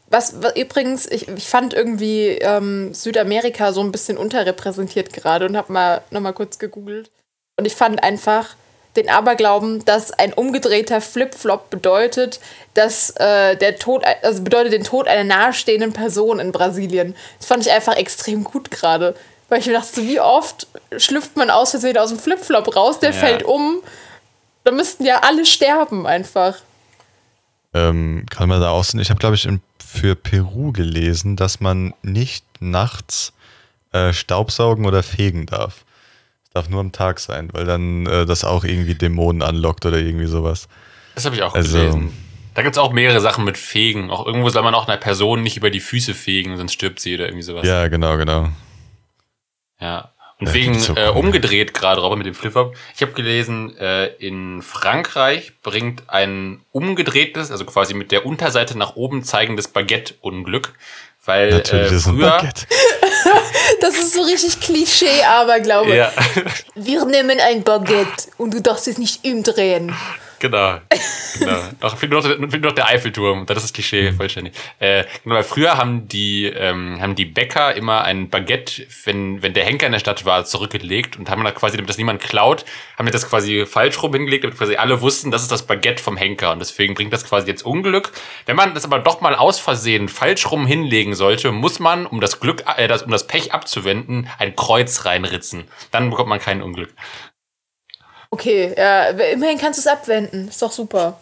was, 0.09 0.41
was 0.41 0.55
übrigens, 0.55 1.05
ich, 1.05 1.27
ich 1.27 1.47
fand 1.47 1.73
irgendwie 1.73 2.29
ähm, 2.39 2.93
Südamerika 2.93 3.71
so 3.73 3.81
ein 3.81 3.91
bisschen 3.91 4.17
unterrepräsentiert 4.17 5.13
gerade 5.13 5.45
und 5.45 5.55
habe 5.57 5.71
mal 5.71 6.01
nochmal 6.11 6.33
kurz 6.33 6.57
gegoogelt. 6.59 7.11
Und 7.57 7.65
ich 7.65 7.75
fand 7.75 8.03
einfach 8.03 8.55
den 8.95 9.09
Aberglauben, 9.09 9.85
dass 9.85 10.11
ein 10.11 10.33
umgedrehter 10.33 10.99
Flip-Flop 10.99 11.69
bedeutet, 11.69 12.39
dass 12.73 13.11
äh, 13.17 13.55
der 13.55 13.77
Tod, 13.77 14.03
also 14.23 14.41
bedeutet 14.43 14.73
den 14.73 14.83
Tod 14.83 15.07
einer 15.07 15.23
nahestehenden 15.23 15.93
Person 15.93 16.39
in 16.39 16.51
Brasilien. 16.51 17.15
Das 17.37 17.47
fand 17.47 17.65
ich 17.65 17.71
einfach 17.71 17.95
extrem 17.95 18.43
gut 18.43 18.71
gerade. 18.71 19.15
Weil 19.47 19.59
ich 19.59 19.67
mir 19.67 19.73
dachte, 19.73 20.01
wie 20.03 20.19
oft 20.19 20.67
schlüpft 20.97 21.35
man 21.37 21.49
aus 21.49 21.71
Versehen 21.71 21.97
aus 21.97 22.09
dem 22.09 22.19
Flip-Flop 22.19 22.75
raus, 22.75 22.99
der 22.99 23.11
Ja. 23.11 23.15
fällt 23.15 23.43
um. 23.43 23.81
Da 24.63 24.71
müssten 24.71 25.05
ja 25.05 25.19
alle 25.21 25.45
sterben 25.45 26.05
einfach. 26.07 26.57
ähm, 27.73 28.25
kann 28.31 28.49
man 28.49 28.59
da 28.61 28.71
aussehen. 28.71 28.99
Ich 28.99 29.09
habe, 29.11 29.19
glaube 29.19 29.35
ich, 29.35 29.45
in, 29.45 29.61
für 29.91 30.15
Peru 30.15 30.71
gelesen, 30.71 31.35
dass 31.35 31.59
man 31.59 31.93
nicht 32.03 32.45
nachts 32.59 33.33
äh, 33.91 34.13
Staubsaugen 34.13 34.85
oder 34.85 35.01
fegen 35.03 35.45
darf. 35.45 35.83
Es 36.43 36.49
darf 36.51 36.69
nur 36.69 36.79
am 36.81 36.91
Tag 36.91 37.19
sein, 37.19 37.49
weil 37.53 37.65
dann 37.65 38.05
äh, 38.05 38.25
das 38.25 38.43
auch 38.43 38.63
irgendwie 38.63 38.95
Dämonen 38.95 39.41
anlockt 39.41 39.85
oder 39.85 39.97
irgendwie 39.97 40.27
sowas. 40.27 40.67
Das 41.15 41.25
habe 41.25 41.35
ich 41.35 41.41
auch 41.43 41.55
Also- 41.55 41.77
gelesen. 41.77 42.13
Da 42.55 42.63
gibt 42.63 42.75
es 42.75 42.79
auch 42.81 42.91
mehrere 42.91 43.21
Sachen 43.21 43.45
mit 43.45 43.57
Fegen. 43.57 44.09
Auch 44.09 44.25
irgendwo 44.25 44.49
soll 44.49 44.63
man 44.63 44.73
auch 44.75 44.87
einer 44.87 44.97
Person 44.97 45.43
nicht 45.43 45.55
über 45.55 45.69
die 45.69 45.79
Füße 45.79 46.13
fegen, 46.13 46.57
sonst 46.57 46.73
stirbt 46.73 46.99
sie 46.99 47.15
oder 47.15 47.25
irgendwie 47.25 47.43
sowas. 47.43 47.65
Ja, 47.65 47.87
genau, 47.87 48.17
genau. 48.17 48.49
Ja. 49.79 50.11
Und 50.39 50.53
wegen 50.53 50.81
äh, 50.95 51.09
umgedreht 51.09 51.73
gerade, 51.73 51.99
Robert, 51.99 52.17
mit 52.17 52.27
dem 52.27 52.33
Flip-Flop. 52.33 52.73
Ich 52.95 53.01
habe 53.01 53.11
gelesen, 53.11 53.75
äh, 53.77 54.05
in 54.15 54.61
Frankreich 54.61 55.51
bringt 55.63 56.03
ein 56.07 56.61
umgedrehtes, 56.71 57.51
also 57.51 57.65
quasi 57.65 57.93
mit 57.93 58.11
der 58.13 58.25
Unterseite 58.25 58.77
nach 58.77 58.95
oben 58.95 59.23
zeigendes 59.23 59.67
Baguette 59.67 60.13
Unglück. 60.21 60.73
Weil 61.25 61.51
Natürlich 61.51 61.91
äh, 61.91 61.95
ist 61.95 62.05
früher. 62.05 62.29
Baguette. 62.29 62.65
Das 63.81 63.95
ist 63.95 64.13
so 64.13 64.21
richtig 64.21 64.59
Klischee, 64.61 65.23
aber 65.25 65.59
glaube 65.59 65.95
Ja. 65.95 66.11
Wir 66.75 67.05
nehmen 67.05 67.39
ein 67.39 67.63
Baguette 67.63 68.29
und 68.37 68.53
du 68.53 68.61
darfst 68.61 68.87
es 68.87 68.97
nicht 68.97 69.23
umdrehen. 69.25 69.95
Genau, 70.39 70.77
genau. 71.37 71.57
Noch, 71.81 71.97
fehlt 71.97 72.11
nur 72.11 72.21
noch, 72.21 72.29
fehlt 72.29 72.61
nur 72.61 72.71
noch 72.71 72.75
der 72.75 72.87
Eiffelturm, 72.87 73.45
dann 73.45 73.57
ist 73.57 73.63
das 73.63 73.73
Klischee 73.73 74.13
vollständig. 74.13 74.53
Äh, 74.79 75.03
genau, 75.23 75.35
weil 75.35 75.43
früher 75.43 75.77
haben 75.77 76.07
die, 76.07 76.45
ähm, 76.45 77.01
haben 77.01 77.15
die 77.15 77.25
Bäcker 77.25 77.75
immer 77.75 78.03
ein 78.03 78.29
Baguette, 78.29 78.87
wenn, 79.03 79.41
wenn 79.41 79.53
der 79.53 79.65
Henker 79.65 79.85
in 79.85 79.91
der 79.91 79.99
Stadt 79.99 80.25
war, 80.25 80.45
zurückgelegt 80.45 81.17
und 81.17 81.29
haben 81.29 81.43
da 81.43 81.51
quasi, 81.51 81.75
damit 81.75 81.89
das 81.89 81.97
niemand 81.97 82.21
klaut, 82.21 82.65
haben 82.97 83.05
wir 83.05 83.11
das 83.11 83.27
quasi 83.29 83.65
falsch 83.65 84.01
rum 84.01 84.13
hingelegt, 84.13 84.45
damit 84.45 84.57
quasi 84.57 84.75
alle 84.75 85.01
wussten, 85.01 85.29
das 85.29 85.41
ist 85.41 85.51
das 85.51 85.67
Baguette 85.67 86.01
vom 86.01 86.15
Henker 86.15 86.51
und 86.53 86.59
deswegen 86.59 86.93
bringt 86.93 87.11
das 87.11 87.25
quasi 87.25 87.47
jetzt 87.47 87.65
Unglück. 87.65 88.11
Wenn 88.45 88.55
man 88.55 88.73
das 88.73 88.85
aber 88.85 88.99
doch 88.99 89.19
mal 89.19 89.35
aus 89.35 89.59
Versehen 89.59 90.07
falsch 90.07 90.49
rum 90.49 90.65
hinlegen 90.65 91.15
sollte, 91.15 91.51
muss 91.51 91.79
man, 91.79 92.05
um 92.05 92.21
das 92.21 92.39
Glück, 92.39 92.63
äh, 92.77 92.87
das, 92.87 93.03
um 93.03 93.11
das 93.11 93.27
Pech 93.27 93.53
abzuwenden, 93.53 94.29
ein 94.37 94.55
Kreuz 94.55 95.05
reinritzen. 95.05 95.65
Dann 95.91 96.09
bekommt 96.09 96.29
man 96.29 96.39
kein 96.39 96.61
Unglück. 96.61 96.93
Okay, 98.31 98.73
ja, 98.77 99.09
immerhin 99.09 99.57
kannst 99.57 99.79
du 99.79 99.81
es 99.81 99.87
abwenden. 99.87 100.47
Ist 100.49 100.61
doch 100.61 100.71
super. 100.71 101.19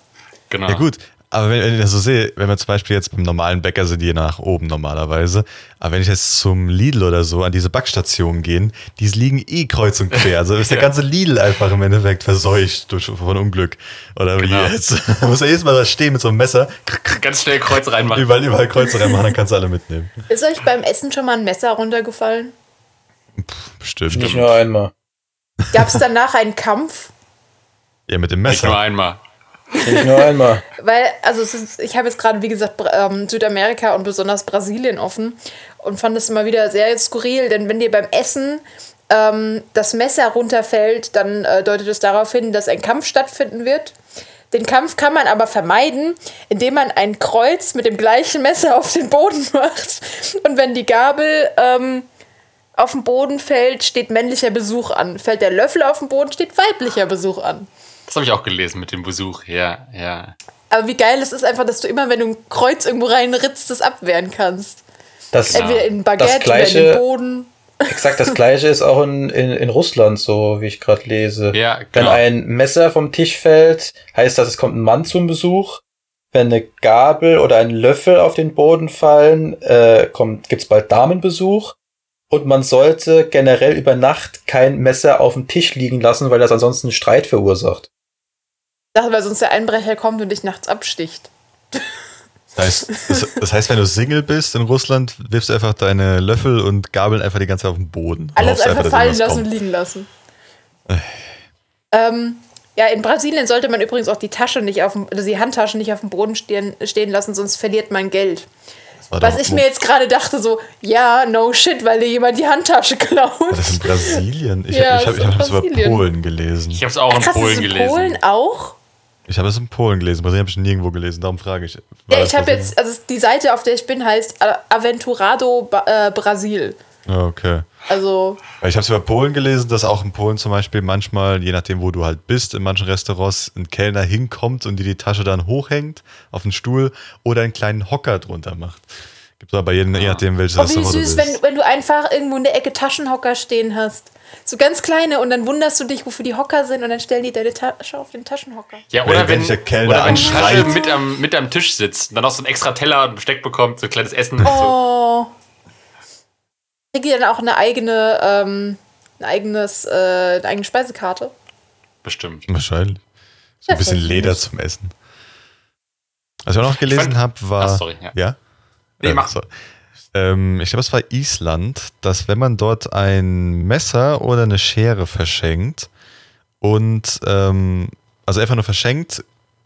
Genau. 0.50 0.70
Ja 0.70 0.76
gut, 0.76 0.98
aber 1.30 1.50
wenn, 1.50 1.62
wenn 1.62 1.74
ich 1.76 1.82
das 1.82 1.92
so 1.92 2.00
sehe, 2.00 2.32
wenn 2.38 2.48
wir 2.48 2.56
zum 2.58 2.68
Beispiel 2.68 2.96
jetzt 2.96 3.12
beim 3.12 3.22
normalen 3.24 3.62
Bäcker 3.62 3.86
sind 3.86 4.02
die 4.02 4.14
nach 4.14 4.40
oben 4.40 4.68
normalerweise, 4.68 5.44
aber 5.80 5.94
wenn 5.94 6.02
ich 6.02 6.08
jetzt 6.08 6.40
zum 6.40 6.70
Lidl 6.70 7.04
oder 7.04 7.24
so 7.26 7.44
an 7.44 7.52
diese 7.52 7.70
Backstationen 7.70 8.42
gehen, 8.44 8.72
die 9.00 9.08
liegen 9.08 9.44
eh 9.48 9.66
kreuz 9.68 10.00
und 10.00 10.10
quer. 10.12 10.40
Also 10.40 10.56
ist 10.56 10.72
der 10.72 10.78
Ja. 10.80 10.82
ganze 10.84 11.02
Lidl 11.02 11.38
einfach 11.40 11.72
im 11.72 11.82
Endeffekt 11.82 12.24
verseucht 12.24 12.92
durch, 12.92 13.06
von 13.06 13.38
Unglück. 13.38 13.78
Oder 14.18 14.38
wie 14.42 14.48
Genau. 14.48 14.66
jetzt? 14.68 14.96
Man 15.22 15.30
muss 15.30 15.40
ja 15.42 15.48
jedes 15.48 15.64
Mal 15.66 15.76
da 15.76 15.84
stehen 15.86 16.14
mit 16.14 16.22
so 16.22 16.30
einem 16.30 16.38
Messer, 16.38 16.68
Ganz 17.22 17.42
schnell 17.44 17.60
Kreuz 17.60 17.90
reinmachen. 17.92 18.24
überall, 18.24 18.44
überall 18.44 18.68
Kreuze 18.70 19.00
reinmachen, 19.00 19.26
dann 19.26 19.34
kannst 19.34 19.52
du 19.52 19.56
alle 19.58 19.68
mitnehmen. 19.70 20.10
Ist 20.30 20.44
euch 20.46 20.62
beim 20.64 20.84
Essen 20.84 21.12
schon 21.12 21.26
mal 21.26 21.38
ein 21.38 21.44
Messer 21.44 21.72
runtergefallen? 21.72 22.54
Bestimmt. 23.80 24.16
Nicht 24.18 24.36
nur 24.36 24.52
einmal. 24.52 24.92
Gab 25.74 25.88
es 25.88 25.94
danach 25.94 26.34
einen 26.36 26.56
Kampf? 26.56 27.10
Ja, 28.10 28.18
mit 28.18 28.32
dem 28.32 28.42
Nicht 28.42 28.64
nur 28.64 28.72
Messer. 28.72 28.82
einmal. 28.82 29.20
Nicht 29.74 30.06
nur 30.06 30.18
einmal. 30.18 30.64
Weil, 30.82 31.04
also 31.24 31.42
ist, 31.42 31.80
ich 31.82 31.98
habe 31.98 32.08
jetzt 32.08 32.18
gerade, 32.18 32.42
wie 32.42 32.48
gesagt, 32.48 32.82
ähm, 32.94 33.28
Südamerika 33.28 33.96
und 33.96 34.04
besonders 34.04 34.44
Brasilien 34.44 34.98
offen 34.98 35.38
und 35.80 36.00
fand 36.00 36.16
es 36.16 36.30
immer 36.30 36.46
wieder 36.46 36.70
sehr 36.70 36.98
skurril, 36.98 37.50
denn 37.50 37.68
wenn 37.68 37.80
dir 37.80 37.92
beim 37.92 38.08
Essen 38.12 38.62
ähm, 39.10 39.64
das 39.74 39.94
Messer 39.94 40.30
runterfällt, 40.30 41.16
dann 41.16 41.44
äh, 41.44 41.64
deutet 41.64 41.88
es 41.88 42.00
darauf 42.00 42.32
hin, 42.32 42.54
dass 42.54 42.68
ein 42.70 42.82
Kampf 42.82 43.06
stattfinden 43.06 43.66
wird. 43.66 43.94
Den 44.54 44.66
Kampf 44.66 44.96
kann 44.96 45.14
man 45.14 45.28
aber 45.28 45.48
vermeiden, 45.48 46.16
indem 46.48 46.76
man 46.76 46.90
ein 46.92 47.20
Kreuz 47.20 47.74
mit 47.74 47.86
dem 47.86 47.98
gleichen 47.98 48.42
Messer 48.42 48.78
auf 48.78 48.94
den 48.94 49.10
Boden 49.10 49.46
macht. 49.54 50.00
Und 50.48 50.56
wenn 50.58 50.74
die 50.74 50.86
Gabel 50.86 51.50
ähm, 51.58 52.04
auf 52.78 52.92
den 52.92 53.04
Boden 53.04 53.40
fällt, 53.40 53.84
steht 53.84 54.10
männlicher 54.10 54.50
Besuch 54.52 54.92
an. 54.92 55.20
Fällt 55.20 55.42
der 55.42 55.52
Löffel 55.52 55.84
auf 55.84 56.00
den 56.00 56.08
Boden, 56.10 56.32
steht 56.32 56.58
weiblicher 56.58 57.06
Besuch 57.06 57.40
an. 57.40 57.68
Das 58.06 58.16
habe 58.16 58.26
ich 58.26 58.32
auch 58.32 58.44
gelesen 58.44 58.80
mit 58.80 58.92
dem 58.92 59.04
Besuch. 59.04 59.44
Ja, 59.46 59.88
ja. 59.94 60.36
Aber 60.70 60.88
wie 60.88 60.96
geil 60.96 61.20
es 61.22 61.34
ist 61.34 61.44
einfach, 61.44 61.66
dass 61.66 61.82
du 61.82 61.88
immer, 61.88 62.10
wenn 62.10 62.20
du 62.20 62.28
ein 62.28 62.38
Kreuz 62.50 62.86
irgendwo 62.86 63.08
reinritzt, 63.08 63.70
das 63.70 63.82
abwehren 63.82 64.32
kannst. 64.32 64.84
Das, 65.32 65.56
Entweder 65.56 65.86
in 65.86 66.00
ein 66.00 66.04
Baguette 66.04 66.40
Das 66.40 66.46
oder 66.46 66.60
in 66.60 66.64
den 66.66 66.84
Gleiche- 66.84 66.98
Boden. 67.00 67.46
Exakt 67.80 68.20
das 68.20 68.34
gleiche 68.34 68.68
ist 68.70 68.82
auch 68.82 69.04
in, 69.04 69.30
in, 69.30 69.52
in 69.52 69.70
Russland 69.70 70.20
so, 70.20 70.62
wie 70.62 70.66
ich 70.68 70.80
gerade 70.80 71.04
lese. 71.04 71.52
Ja, 71.56 71.78
Wenn 71.80 71.88
genau. 71.92 72.10
ein 72.10 72.46
Messer 72.48 72.90
vom 72.90 73.12
Tisch 73.12 73.38
fällt, 73.38 73.94
heißt 74.16 74.36
das, 74.38 74.48
es 74.48 74.58
kommt 74.58 74.76
ein 74.76 74.82
Mann 74.82 75.06
zum 75.06 75.28
Besuch. 75.28 75.80
Wenn 76.32 76.48
eine 76.48 76.64
Gabel 76.82 77.38
oder 77.38 77.58
ein 77.58 77.70
Löffel 77.70 78.20
auf 78.20 78.34
den 78.34 78.56
Boden 78.56 78.90
fallen, 78.90 79.62
äh, 79.62 80.10
kommt, 80.12 80.50
gibt's 80.50 80.66
bald 80.66 80.92
Damenbesuch. 80.92 81.76
Und 82.30 82.46
man 82.46 82.64
sollte 82.64 83.28
generell 83.28 83.78
über 83.78 83.96
Nacht 83.96 84.48
kein 84.48 84.80
Messer 84.80 85.22
auf 85.22 85.34
dem 85.34 85.48
Tisch 85.48 85.76
liegen 85.76 86.02
lassen, 86.02 86.30
weil 86.30 86.40
das 86.40 86.52
ansonsten 86.52 86.92
Streit 86.92 87.26
verursacht. 87.26 87.90
Dachte, 88.94 89.12
weil 89.12 89.22
sonst 89.22 89.42
der 89.42 89.52
Einbrecher 89.52 89.96
kommt 89.96 90.22
und 90.22 90.30
dich 90.30 90.44
nachts 90.44 90.68
absticht. 90.68 91.30
Das 92.56 92.66
heißt, 92.66 92.90
das, 93.10 93.28
das 93.40 93.54
heißt, 93.54 93.70
wenn 93.70 93.78
du 93.78 93.86
Single 93.86 94.24
bist 94.24 94.56
in 94.56 94.64
Russland, 94.64 95.16
wirfst 95.30 95.50
du 95.50 95.54
einfach 95.54 95.74
deine 95.74 96.20
Löffel 96.20 96.60
und 96.60 96.92
Gabeln 96.92 97.22
einfach 97.22 97.40
die 97.40 97.46
ganze 97.46 97.64
Zeit 97.64 97.72
auf 97.72 97.78
den 97.78 97.90
Boden. 97.90 98.32
Alles 98.36 98.62
einfach 98.62 98.84
dass 98.84 98.92
fallen 98.92 99.16
lassen 99.16 99.40
und 99.40 99.46
liegen 99.46 99.70
lassen. 99.70 100.08
ähm, 101.92 102.38
ja, 102.76 102.88
in 102.88 103.02
Brasilien 103.02 103.48
sollte 103.48 103.70
man 103.70 103.82
übrigens 103.82 104.08
auch 104.08 104.18
die 104.18 104.30
Tasche 104.30 104.62
nicht 104.62 104.84
auf 104.84 104.94
dem, 104.94 105.08
also 105.12 105.24
die 105.24 105.38
Handtasche 105.38 105.78
nicht 105.78 105.94
auf 105.94 106.02
dem 106.02 106.10
Boden 106.10 106.36
stehen, 106.36 106.76
stehen 106.84 107.10
lassen, 107.10 107.34
sonst 107.36 107.56
verliert 107.56 107.92
man 107.92 108.10
Geld. 108.10 108.48
Was 109.10 109.40
ich 109.40 109.52
mir 109.52 109.62
jetzt 109.64 109.82
gerade 109.82 110.08
dachte, 110.08 110.42
so, 110.42 110.60
ja, 110.82 111.26
no 111.26 111.54
shit, 111.54 111.84
weil 111.86 112.00
dir 112.00 112.08
jemand 112.10 112.38
die 112.38 112.46
Handtasche 112.46 112.98
klaut. 112.98 113.40
War 113.40 113.52
das 113.52 113.72
in 113.72 113.80
Brasilien? 113.80 114.66
Ich, 114.68 114.76
Ja, 114.76 115.00
ich 115.00 115.08
habe 115.08 115.18
das 115.18 115.48
ist 115.50 115.54
in 115.54 115.72
es 115.74 115.80
über. 115.80 115.90
Polen 115.90 116.22
gelesen. 116.22 116.72
Ich 116.72 116.82
habe 116.82 116.90
es 116.92 116.98
auch 116.98 117.14
in 117.16 117.22
Krass, 117.22 117.34
das 117.34 117.34
Polen 117.42 117.56
in 117.56 117.62
gelesen. 117.62 117.88
Polen 117.88 118.18
auch? 118.24 118.74
Ich 119.30 119.38
habe 119.38 119.48
es 119.50 119.58
in 119.58 119.68
Polen 119.68 120.00
gelesen. 120.00 120.22
Brasilien 120.24 120.42
habe 120.42 120.50
ich 120.50 120.58
nirgendwo 120.58 120.92
gelesen. 120.92 121.22
Darum 121.22 121.38
frage 121.38 121.66
ich. 121.66 121.78
Ja, 122.10 122.24
ich 122.24 122.36
habe 122.36 122.52
jetzt, 122.52 122.78
also 122.78 122.92
die 123.10 123.20
Seite, 123.20 123.54
auf 123.54 123.64
der 123.64 123.74
ich 123.74 123.86
bin, 123.86 124.04
heißt 124.06 124.36
Aventurado 124.70 125.70
äh, 125.86 126.12
Brasil. 126.12 126.76
Ah, 127.08 127.26
okay. 127.26 127.62
Also, 127.90 128.38
Weil 128.60 128.70
ich 128.70 128.76
habe 128.76 128.82
es 128.82 128.90
über 128.90 129.00
Polen 129.00 129.34
gelesen, 129.34 129.70
dass 129.70 129.84
auch 129.84 130.04
in 130.04 130.12
Polen 130.12 130.38
zum 130.38 130.52
Beispiel 130.52 130.82
manchmal, 130.82 131.44
je 131.44 131.52
nachdem, 131.52 131.82
wo 131.82 131.92
du 131.92 132.04
halt 132.06 132.28
bist, 132.28 132.54
in 132.54 132.64
manchen 132.64 132.88
Restaurants 132.88 133.52
ein 133.56 133.70
Kellner 133.70 134.02
hinkommt 134.02 134.66
und 134.66 134.78
dir 134.78 134.84
die 134.84 134.96
Tasche 134.96 135.24
dann 135.24 135.48
hochhängt 135.48 136.04
auf 136.32 136.44
den 136.44 136.52
Stuhl 136.52 136.92
oder 137.24 137.44
einen 137.44 137.54
kleinen 137.54 137.90
Hocker 137.90 138.20
drunter 138.20 138.56
macht. 138.56 138.82
Gibt 139.40 139.54
es 139.54 139.60
aber 139.60 139.72
je, 139.72 139.84
je 139.84 140.08
nachdem, 140.08 140.38
welches 140.38 140.58
oh, 140.58 140.62
wie 140.62 140.64
Restaurant 140.64 140.96
du 140.96 141.00
süß, 141.00 141.16
bist. 141.16 141.28
wenn, 141.28 141.44
wenn 141.44 141.56
du 141.56 141.64
einfach 141.64 142.12
irgendwo 142.12 142.38
in 142.38 142.44
der 142.44 142.56
Ecke 142.56 142.74
Taschenhocker 142.74 143.36
stehen 143.36 143.76
hast. 143.76 144.12
So 144.44 144.58
ganz 144.58 144.82
kleine 144.82 145.20
und 145.20 145.30
dann 145.30 145.46
wunderst 145.46 145.80
du 145.80 145.86
dich, 145.86 146.06
wofür 146.06 146.24
die 146.24 146.36
Hocker 146.36 146.66
sind 146.66 146.84
und 146.84 146.90
dann 146.90 147.00
stellen 147.00 147.24
die 147.24 147.32
deine 147.32 147.54
Tasche 147.54 147.98
auf 147.98 148.12
den 148.12 148.26
Taschenhocker. 148.26 148.78
Ja, 148.92 149.06
oder 149.06 149.28
wenn 149.28 149.40
wenn, 149.40 149.48
der 149.48 149.58
Kellner 149.58 149.90
oder 149.90 150.06
wenn 150.06 150.16
die. 150.16 150.24
Tasche 150.24 150.64
mit 150.66 150.92
am, 150.92 151.22
mit 151.22 151.36
am 151.36 151.52
Tisch 151.52 151.76
sitzt 151.76 152.12
und 152.12 152.16
dann 152.16 152.24
noch 152.24 152.32
so 152.32 152.42
ein 152.42 152.46
extra 152.46 152.72
Teller 152.72 153.08
und 153.08 153.16
Besteck 153.16 153.44
bekommt, 153.44 153.80
so 153.80 153.86
ein 153.86 153.90
kleines 153.92 154.12
Essen. 154.12 154.40
So. 154.40 155.28
Kriegt 156.94 157.06
ihr 157.06 157.20
dann 157.20 157.30
auch 157.30 157.40
eine 157.40 157.58
eigene, 157.58 158.20
ähm, 158.22 158.78
ein 159.20 159.26
eigenes, 159.26 159.86
äh, 159.86 159.90
eine 160.40 160.46
eigene 160.46 160.64
Speisekarte? 160.64 161.32
Bestimmt. 162.04 162.46
Wahrscheinlich. 162.48 163.00
So 163.60 163.72
ein 163.74 163.78
bisschen 163.78 163.98
Leder 163.98 164.34
süß. 164.34 164.50
zum 164.50 164.60
Essen. 164.60 164.90
Was 166.46 166.56
ich 166.56 166.62
auch 166.62 166.70
noch 166.70 166.80
gelesen 166.80 167.18
habe, 167.18 167.34
war. 167.42 167.66
Ach, 167.66 167.78
sorry, 167.78 167.98
ja. 168.02 168.12
ja? 168.16 168.36
Nee, 169.02 169.10
Äh, 169.10 169.14
mach. 169.14 169.28
so. 169.28 169.42
Ähm, 170.14 170.62
ich 170.62 170.70
glaube, 170.70 170.82
es 170.82 170.94
war 170.94 171.02
Island, 171.12 171.90
dass 172.02 172.28
wenn 172.28 172.40
man 172.40 172.56
dort 172.58 172.94
ein 172.94 173.64
Messer 173.64 174.22
oder 174.22 174.44
eine 174.44 174.58
Schere 174.58 175.06
verschenkt 175.08 175.90
und 176.60 177.20
ähm, 177.26 177.90
also 178.26 178.40
einfach 178.40 178.56
nur 178.56 178.64
verschenkt, 178.64 179.24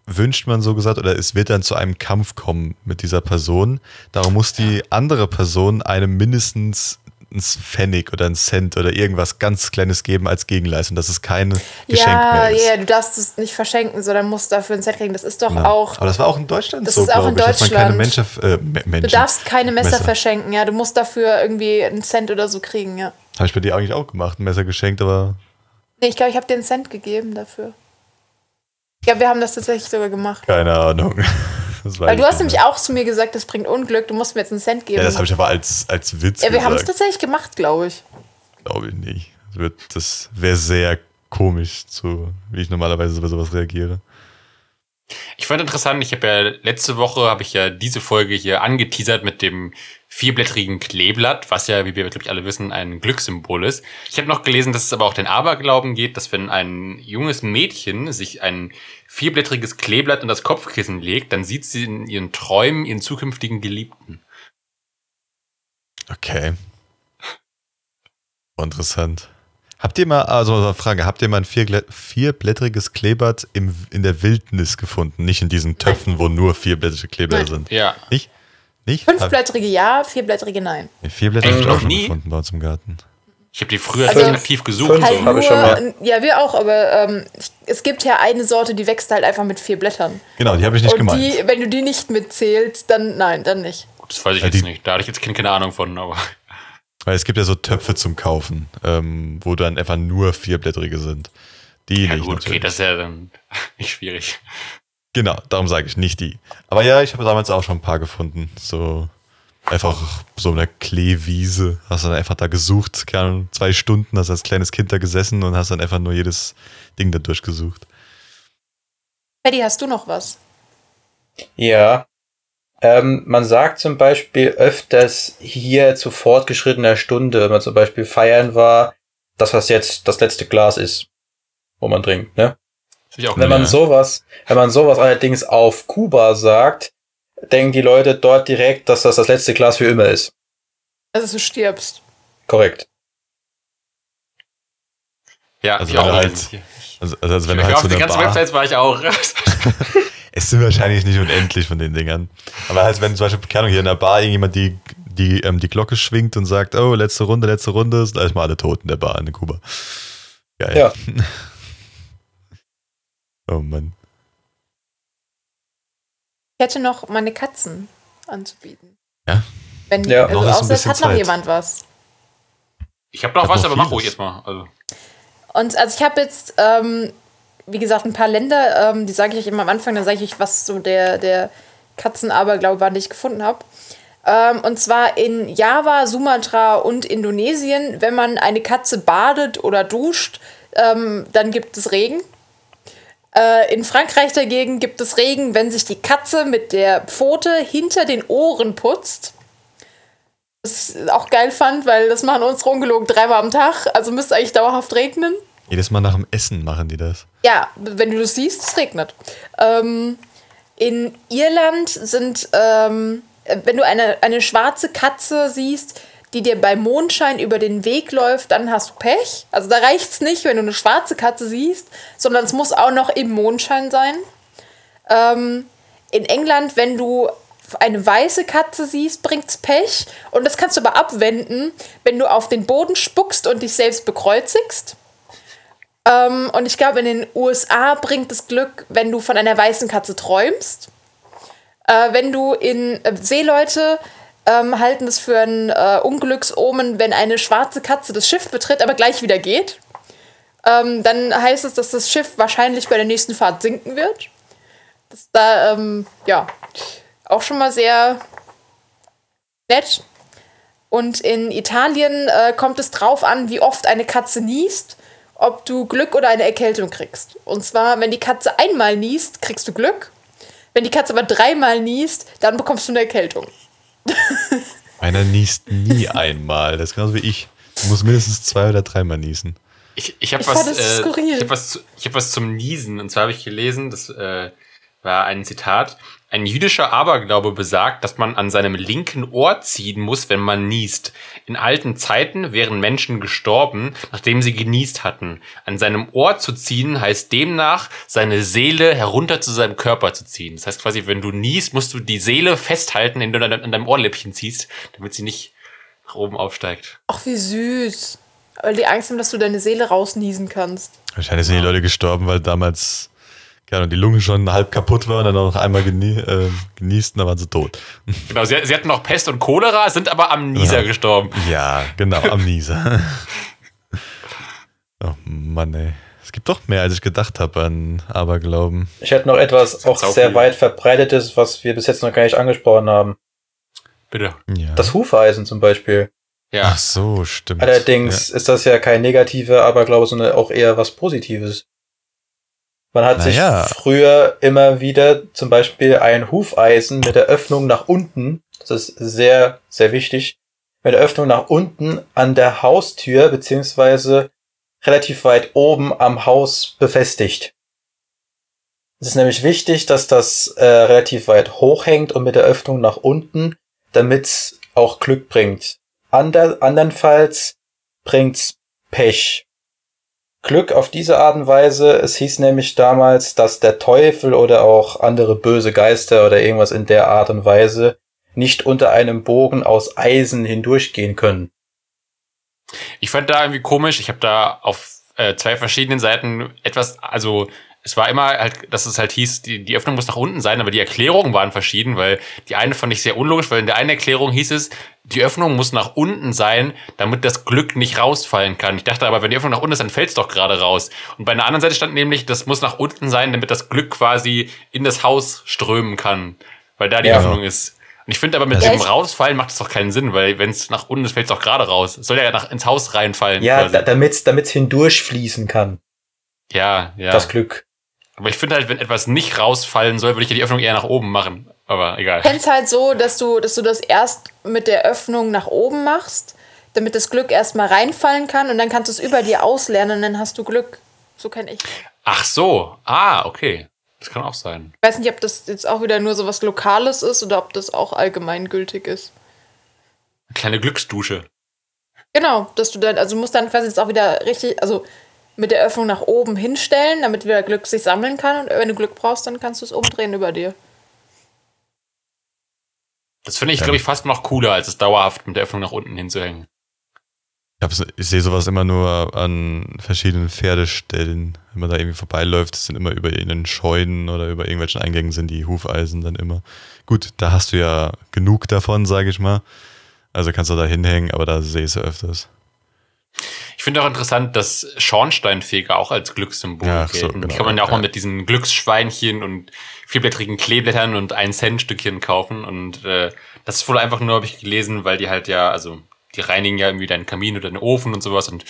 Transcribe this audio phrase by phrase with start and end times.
[0.08, 3.80] wünscht man so gesagt, oder es wird dann zu einem Kampf kommen mit dieser Person.
[4.12, 7.00] Darum muss die andere Person einem mindestens
[7.34, 11.50] ein Pfennig oder ein Cent oder irgendwas ganz Kleines geben als Gegenleistung, dass es kein
[11.88, 12.66] Geschenk ja, mehr ist.
[12.68, 15.14] ja, du darfst es nicht verschenken, sondern musst dafür ein Set kriegen.
[15.14, 15.64] Das ist doch Genau.
[15.70, 15.98] auch.
[15.98, 17.98] Aber das war auch in Deutschland Das so, ist auch in ich, man keine Deutschland.
[17.98, 19.02] Menschen, äh, Me- Menschen.
[19.02, 20.04] Du darfst keine Messer, Messer.
[20.04, 20.66] verschenken, ja.
[20.66, 23.14] Du musst dafür irgendwie einen Cent oder so kriegen, ja.
[23.38, 25.36] Habe ich bei dir eigentlich auch gemacht, ein Messer geschenkt, aber
[26.02, 27.74] Nee, ich glaube, ich habe dir einen Cent gegeben dafür.
[29.06, 30.46] Ja, wir haben das tatsächlich sogar gemacht.
[30.46, 31.24] keine Ahnung.
[31.84, 34.52] Weil du hast nämlich auch zu mir gesagt, das bringt Unglück, du musst mir jetzt
[34.52, 35.00] einen Cent geben.
[35.00, 37.88] Ja, das habe ich aber als, als Witz ja, wir haben es tatsächlich gemacht, glaube
[37.88, 38.04] ich.
[38.64, 39.32] Glaube ich nicht.
[39.56, 44.00] Das, das wäre sehr komisch, zu, wie ich normalerweise bei sowas reagiere.
[45.38, 49.24] Ich fand interessant, ich habe ja letzte Woche, habe ich ja diese Folge hier angeteasert
[49.24, 49.74] mit dem
[50.08, 53.84] vierblättrigen Kleeblatt, was ja, wie wir, glaube ich, alle wissen, ein Glückssymbol ist.
[54.10, 57.44] Ich habe noch gelesen, dass es aber auch den Aberglauben geht, dass wenn ein junges
[57.44, 58.74] Mädchen sich ein
[59.08, 64.22] vierblättriges Kleeblatt in das Kopfkissen legt, dann sieht sie in ihren Träumen ihren zukünftigen Geliebten.
[66.10, 66.54] Okay.
[68.58, 69.30] Interessant.
[69.82, 74.04] Habt ihr mal, also eine Frage, habt ihr mal ein vierglä- vierblättriges Kleeblatt im, in
[74.04, 75.26] der Wildnis gefunden?
[75.26, 77.72] Nicht in diesen Töpfen, wo nur vierblättrige Kleeblätter sind.
[77.72, 77.96] Ja.
[78.12, 78.30] Nicht?
[78.86, 79.06] Nicht?
[79.06, 80.90] Fünfblättrige ja, vierblättrige nein.
[81.02, 82.02] Nee, Vierblätter habe ich auch noch schon nie?
[82.04, 82.98] gefunden bei uns im Garten.
[83.54, 85.02] Ich habe die früher Also, aktiv gesucht.
[85.04, 85.26] Halt so.
[85.26, 87.26] hab ich schon nur, ja, wir auch, aber ähm,
[87.66, 90.22] es gibt ja eine Sorte, die wächst halt einfach mit vier Blättern.
[90.38, 91.22] Genau, die habe ich nicht Und gemeint.
[91.22, 93.88] die, wenn du die nicht mitzählst, dann nein, dann nicht.
[94.08, 94.86] Das weiß ich Ja, jetzt die- nicht.
[94.88, 96.16] Da hatte ich jetzt keine, keine Ahnung von, aber.
[97.06, 101.32] Weil es gibt ja so Töpfe zum Kaufen, ähm, wo dann einfach nur vierblättrige sind.
[101.90, 102.26] Die Ja, nicht.
[102.26, 103.32] gut, okay, das ist ja dann
[103.78, 104.40] nicht schwierig.
[105.14, 106.38] Genau, darum sage ich nicht die.
[106.68, 108.50] Aber ja, ich habe damals auch schon ein paar gefunden.
[108.58, 109.10] So
[109.66, 111.80] einfach so eine Kleewiese.
[111.90, 115.56] Hast dann einfach da gesucht, keine zwei Stunden, hast als kleines Kind da gesessen und
[115.56, 116.56] hast dann einfach nur jedes
[116.98, 117.88] Ding da durchgesucht.
[119.44, 120.38] Paddy, hast du noch was?
[121.56, 122.06] Ja.
[122.82, 128.56] Ähm, man sagt zum Beispiel öfters hier zu fortgeschrittener Stunde, wenn man zum Beispiel feiern
[128.56, 128.96] war,
[129.38, 131.08] dass das jetzt das letzte Glas ist,
[131.80, 132.58] wo man trinkt, ne?
[133.36, 136.94] Wenn man sowas, wenn man sowas allerdings auf Kuba sagt,
[137.52, 140.32] denken die Leute dort direkt, dass das das letzte Glas für immer ist.
[141.14, 142.02] Also du stirbst.
[142.48, 142.88] Korrekt.
[145.62, 146.50] Ja, Also ich auch halt-.
[147.00, 148.76] Also, also als wenn Ich du halt auf so die ganzen Bar, Websites war ich
[148.76, 149.02] auch.
[150.32, 152.30] Es sind wahrscheinlich nicht unendlich von den Dingern.
[152.70, 154.78] Aber halt, wenn zum Beispiel, keine Ahnung, hier in der Bar irgendjemand die,
[155.08, 158.56] die, ähm, die Glocke schwingt und sagt, oh, letzte Runde, letzte Runde, sind erstmal alle
[158.58, 159.60] tot in der Bar in Kuba.
[160.58, 160.78] Geil.
[160.78, 160.94] Ja.
[163.52, 163.94] oh Mann.
[166.58, 167.88] Ich hätte noch meine Katzen
[168.28, 168.96] anzubieten.
[169.28, 169.44] Ja?
[169.90, 170.28] Wenn, Ja.
[170.28, 171.18] also Noch außer hat noch Zeit.
[171.18, 171.86] jemand was.
[173.12, 174.42] Ich habe noch Hat was, noch aber mach ruhig jetzt mal.
[174.46, 174.68] Also,
[175.54, 177.12] Und also ich habe jetzt, ähm,
[177.72, 180.40] wie gesagt, ein paar Länder, ähm, die sage ich immer am Anfang, dann sage ich
[180.40, 181.50] was so der, der
[181.98, 183.60] Katzenaberglaube war, den ich gefunden habe.
[184.26, 190.40] Ähm, und zwar in Java, Sumatra und Indonesien, wenn man eine Katze badet oder duscht,
[190.76, 192.22] ähm, dann gibt es Regen.
[193.36, 198.06] Äh, in Frankreich dagegen gibt es Regen, wenn sich die Katze mit der Pfote hinter
[198.06, 199.34] den Ohren putzt.
[200.64, 204.36] Was ich auch geil fand, weil das machen unsere ungelogen dreimal am Tag, also müsste
[204.36, 205.34] eigentlich dauerhaft regnen.
[205.72, 207.26] Jedes Mal nach dem Essen machen die das.
[207.46, 209.16] Ja, wenn du das siehst, es regnet.
[209.58, 210.20] Ähm,
[210.76, 213.24] in Irland sind, ähm,
[213.64, 216.02] wenn du eine, eine schwarze Katze siehst,
[216.34, 219.46] die dir bei Mondschein über den Weg läuft, dann hast du Pech.
[219.52, 222.92] Also da reicht es nicht, wenn du eine schwarze Katze siehst, sondern es muss auch
[222.92, 224.16] noch im Mondschein sein.
[225.10, 225.68] Ähm,
[226.12, 227.30] in England, wenn du
[227.80, 230.06] eine weiße Katze siehst, bringt's Pech.
[230.32, 231.72] Und das kannst du aber abwenden,
[232.04, 234.98] wenn du auf den Boden spuckst und dich selbst bekreuzigst.
[236.08, 239.88] Ähm, und ich glaube, in den USA bringt es Glück, wenn du von einer weißen
[239.88, 240.90] Katze träumst.
[241.88, 244.00] Äh, wenn du in äh, Seeleute
[244.46, 248.96] ähm, halten es für ein äh, Unglücksomen, wenn eine schwarze Katze das Schiff betritt, aber
[248.96, 249.80] gleich wieder geht.
[250.66, 254.30] Ähm, dann heißt es, dass das Schiff wahrscheinlich bei der nächsten Fahrt sinken wird.
[255.10, 256.48] Das ist da, ähm, ja,
[257.26, 258.20] auch schon mal sehr
[259.70, 260.04] nett.
[260.90, 264.98] Und in Italien äh, kommt es drauf an, wie oft eine Katze niest,
[265.42, 267.36] ob du Glück oder eine Erkältung kriegst.
[267.46, 270.12] Und zwar, wenn die Katze einmal niest, kriegst du Glück.
[270.74, 273.48] Wenn die Katze aber dreimal niest, dann bekommst du eine Erkältung.
[275.00, 276.78] Einer niest nie einmal.
[276.78, 277.48] Das ist genauso wie ich.
[277.82, 279.56] Du musst mindestens zwei oder dreimal niesen.
[279.96, 283.00] ich ich habe was, äh, ich hab was, ich hab was zum Niesen.
[283.00, 284.52] Und zwar habe ich gelesen, das äh,
[285.02, 285.98] war ein Zitat.
[286.34, 291.12] Ein jüdischer Aberglaube besagt, dass man an seinem linken Ohr ziehen muss, wenn man niest.
[291.46, 295.42] In alten Zeiten wären Menschen gestorben, nachdem sie genießt hatten.
[295.66, 300.56] An seinem Ohr zu ziehen heißt demnach, seine Seele herunter zu seinem Körper zu ziehen.
[300.56, 303.72] Das heißt quasi, wenn du niest, musst du die Seele festhalten, indem du an an
[303.74, 305.54] deinem Ohrläppchen ziehst, damit sie nicht
[306.08, 307.00] nach oben aufsteigt.
[307.08, 308.20] Ach, wie süß.
[308.64, 310.94] Weil die Angst haben, dass du deine Seele rausniesen kannst.
[311.14, 313.11] Wahrscheinlich sind die Leute gestorben, weil damals
[313.72, 317.16] keine Ahnung, die Lunge schon halb kaputt war und dann noch einmal genie äh, genießt
[317.16, 317.80] und dann waren sie tot.
[318.28, 320.88] Genau, sie, sie hatten noch Pest und Cholera, sind aber am Nieser Ja.
[320.88, 321.30] gestorben.
[321.50, 323.00] Ja, genau, am Nieser.
[325.04, 325.94] oh Mann, ey.
[326.22, 328.90] Es gibt doch mehr, als ich gedacht habe an Aberglauben.
[329.00, 330.36] Ich hätte noch etwas auch sehr viel.
[330.36, 333.16] weit verbreitetes, was wir bis jetzt noch gar nicht angesprochen haben.
[334.10, 334.36] Bitte.
[334.54, 334.74] Ja.
[334.76, 336.12] Das Hufeisen zum Beispiel.
[336.54, 336.64] Ja.
[336.66, 337.62] Ach so, stimmt.
[337.62, 341.68] Allerdings ist das ja kein negativer Aberglaube, sondern auch eher was Positives.
[342.94, 343.64] Man hat Naja.
[343.64, 348.88] sich früher immer wieder zum Beispiel ein Hufeisen mit der Öffnung nach unten, das ist
[348.98, 350.38] sehr, sehr wichtig,
[350.84, 354.30] mit der Öffnung nach unten an der Haustür beziehungsweise
[354.84, 357.54] relativ weit oben am Haus befestigt.
[359.00, 362.82] Es ist nämlich wichtig, dass das äh, relativ weit hoch hängt und mit der Öffnung
[362.82, 363.56] nach unten,
[363.94, 365.78] damit auch Glück bringt.
[366.12, 367.56] Ander, andernfalls
[368.04, 368.56] bringt's
[368.92, 369.46] Pech.
[370.44, 371.94] Glück auf diese Art und Weise.
[372.00, 376.86] Es hieß nämlich damals, dass der Teufel oder auch andere böse Geister oder irgendwas in
[376.86, 378.00] der Art und Weise
[378.34, 381.52] nicht unter einem Bogen aus Eisen hindurchgehen können.
[383.00, 387.50] Ich fand da irgendwie komisch, ich habe da auf äh, zwei verschiedenen Seiten etwas, also
[387.84, 390.62] es war immer halt, dass es halt hieß, die, die Öffnung muss nach unten sein,
[390.62, 393.78] aber die Erklärungen waren verschieden, weil die eine fand ich sehr unlogisch, weil in der
[393.78, 394.70] einen Erklärung hieß es,
[395.04, 398.78] die Öffnung muss nach unten sein, damit das Glück nicht rausfallen kann.
[398.78, 400.92] Ich dachte aber, wenn die Öffnung nach unten ist, dann fällt es doch gerade raus.
[401.18, 403.90] Und bei einer anderen Seite stand nämlich, das muss nach unten sein, damit das Glück
[403.90, 406.36] quasi in das Haus strömen kann,
[406.78, 407.18] weil da die Ja.
[407.18, 407.78] Öffnung ist.
[408.06, 410.70] Und ich finde aber mit dem Rausfallen macht es doch keinen Sinn, weil wenn es
[410.70, 411.98] nach unten ist, fällt es doch gerade raus.
[411.98, 413.44] Es soll ja nach, ins Haus reinfallen.
[413.44, 415.80] Ja, damit es hindurchfließen kann,
[416.52, 417.12] ja, ja.
[417.12, 417.66] das Glück.
[418.16, 420.74] Aber ich finde halt, wenn etwas nicht rausfallen soll, würde ich ja die Öffnung eher
[420.74, 421.50] nach oben machen.
[421.66, 422.22] Aber egal.
[422.22, 426.36] kenn's halt so, dass du, dass du das erst mit der Öffnung nach oben machst,
[426.74, 430.02] damit das Glück erstmal reinfallen kann und dann kannst du es über dir auslernen und
[430.02, 430.80] dann hast du Glück.
[431.16, 431.60] So kenne ich.
[432.04, 432.78] Ach so.
[432.84, 433.68] Ah, okay.
[434.00, 434.74] Das kann auch sein.
[434.82, 437.54] Ich weiß nicht, ob das jetzt auch wieder nur so was Lokales ist oder ob
[437.54, 439.14] das auch allgemeingültig ist.
[440.28, 441.26] Eine kleine Glücksdusche.
[442.14, 444.86] Genau, dass du dann, also du musst dann quasi jetzt auch wieder richtig, also
[445.36, 448.44] mit der Öffnung nach oben hinstellen, damit wieder Glück sich sammeln kann.
[448.44, 450.54] Und wenn du Glück brauchst, dann kannst du es umdrehen über dir.
[453.24, 455.72] Das finde ich, glaube ich, fast noch cooler, als es dauerhaft mit der Öffnung nach
[455.72, 456.48] unten hinzuhängen.
[457.64, 461.38] Ich, ich sehe sowas immer nur an verschiedenen Pferdestellen.
[461.54, 465.12] Wenn man da irgendwie vorbeiläuft, das sind immer über ihren Scheunen oder über irgendwelchen Eingängen
[465.12, 466.42] sind die Hufeisen dann immer.
[466.88, 469.44] Gut, da hast du ja genug davon, sage ich mal.
[470.12, 472.28] Also kannst du da hinhängen, aber da sehe ich es ja öfters.
[473.58, 477.22] Ich finde auch interessant, dass Schornsteinfeger auch als Glückssymbol Ja, so, gelten.
[477.22, 477.76] die genau, kann man ja auch ja.
[477.76, 479.52] mal mit diesen Glücksschweinchen und
[479.86, 482.44] vierblättrigen Kleeblättern und ein Cent Stückchen kaufen.
[482.44, 483.12] Und äh,
[483.46, 485.82] das ist wohl einfach nur, habe ich gelesen, weil die halt ja, also
[486.16, 488.44] die reinigen ja irgendwie deinen Kamin oder deinen Ofen und sowas und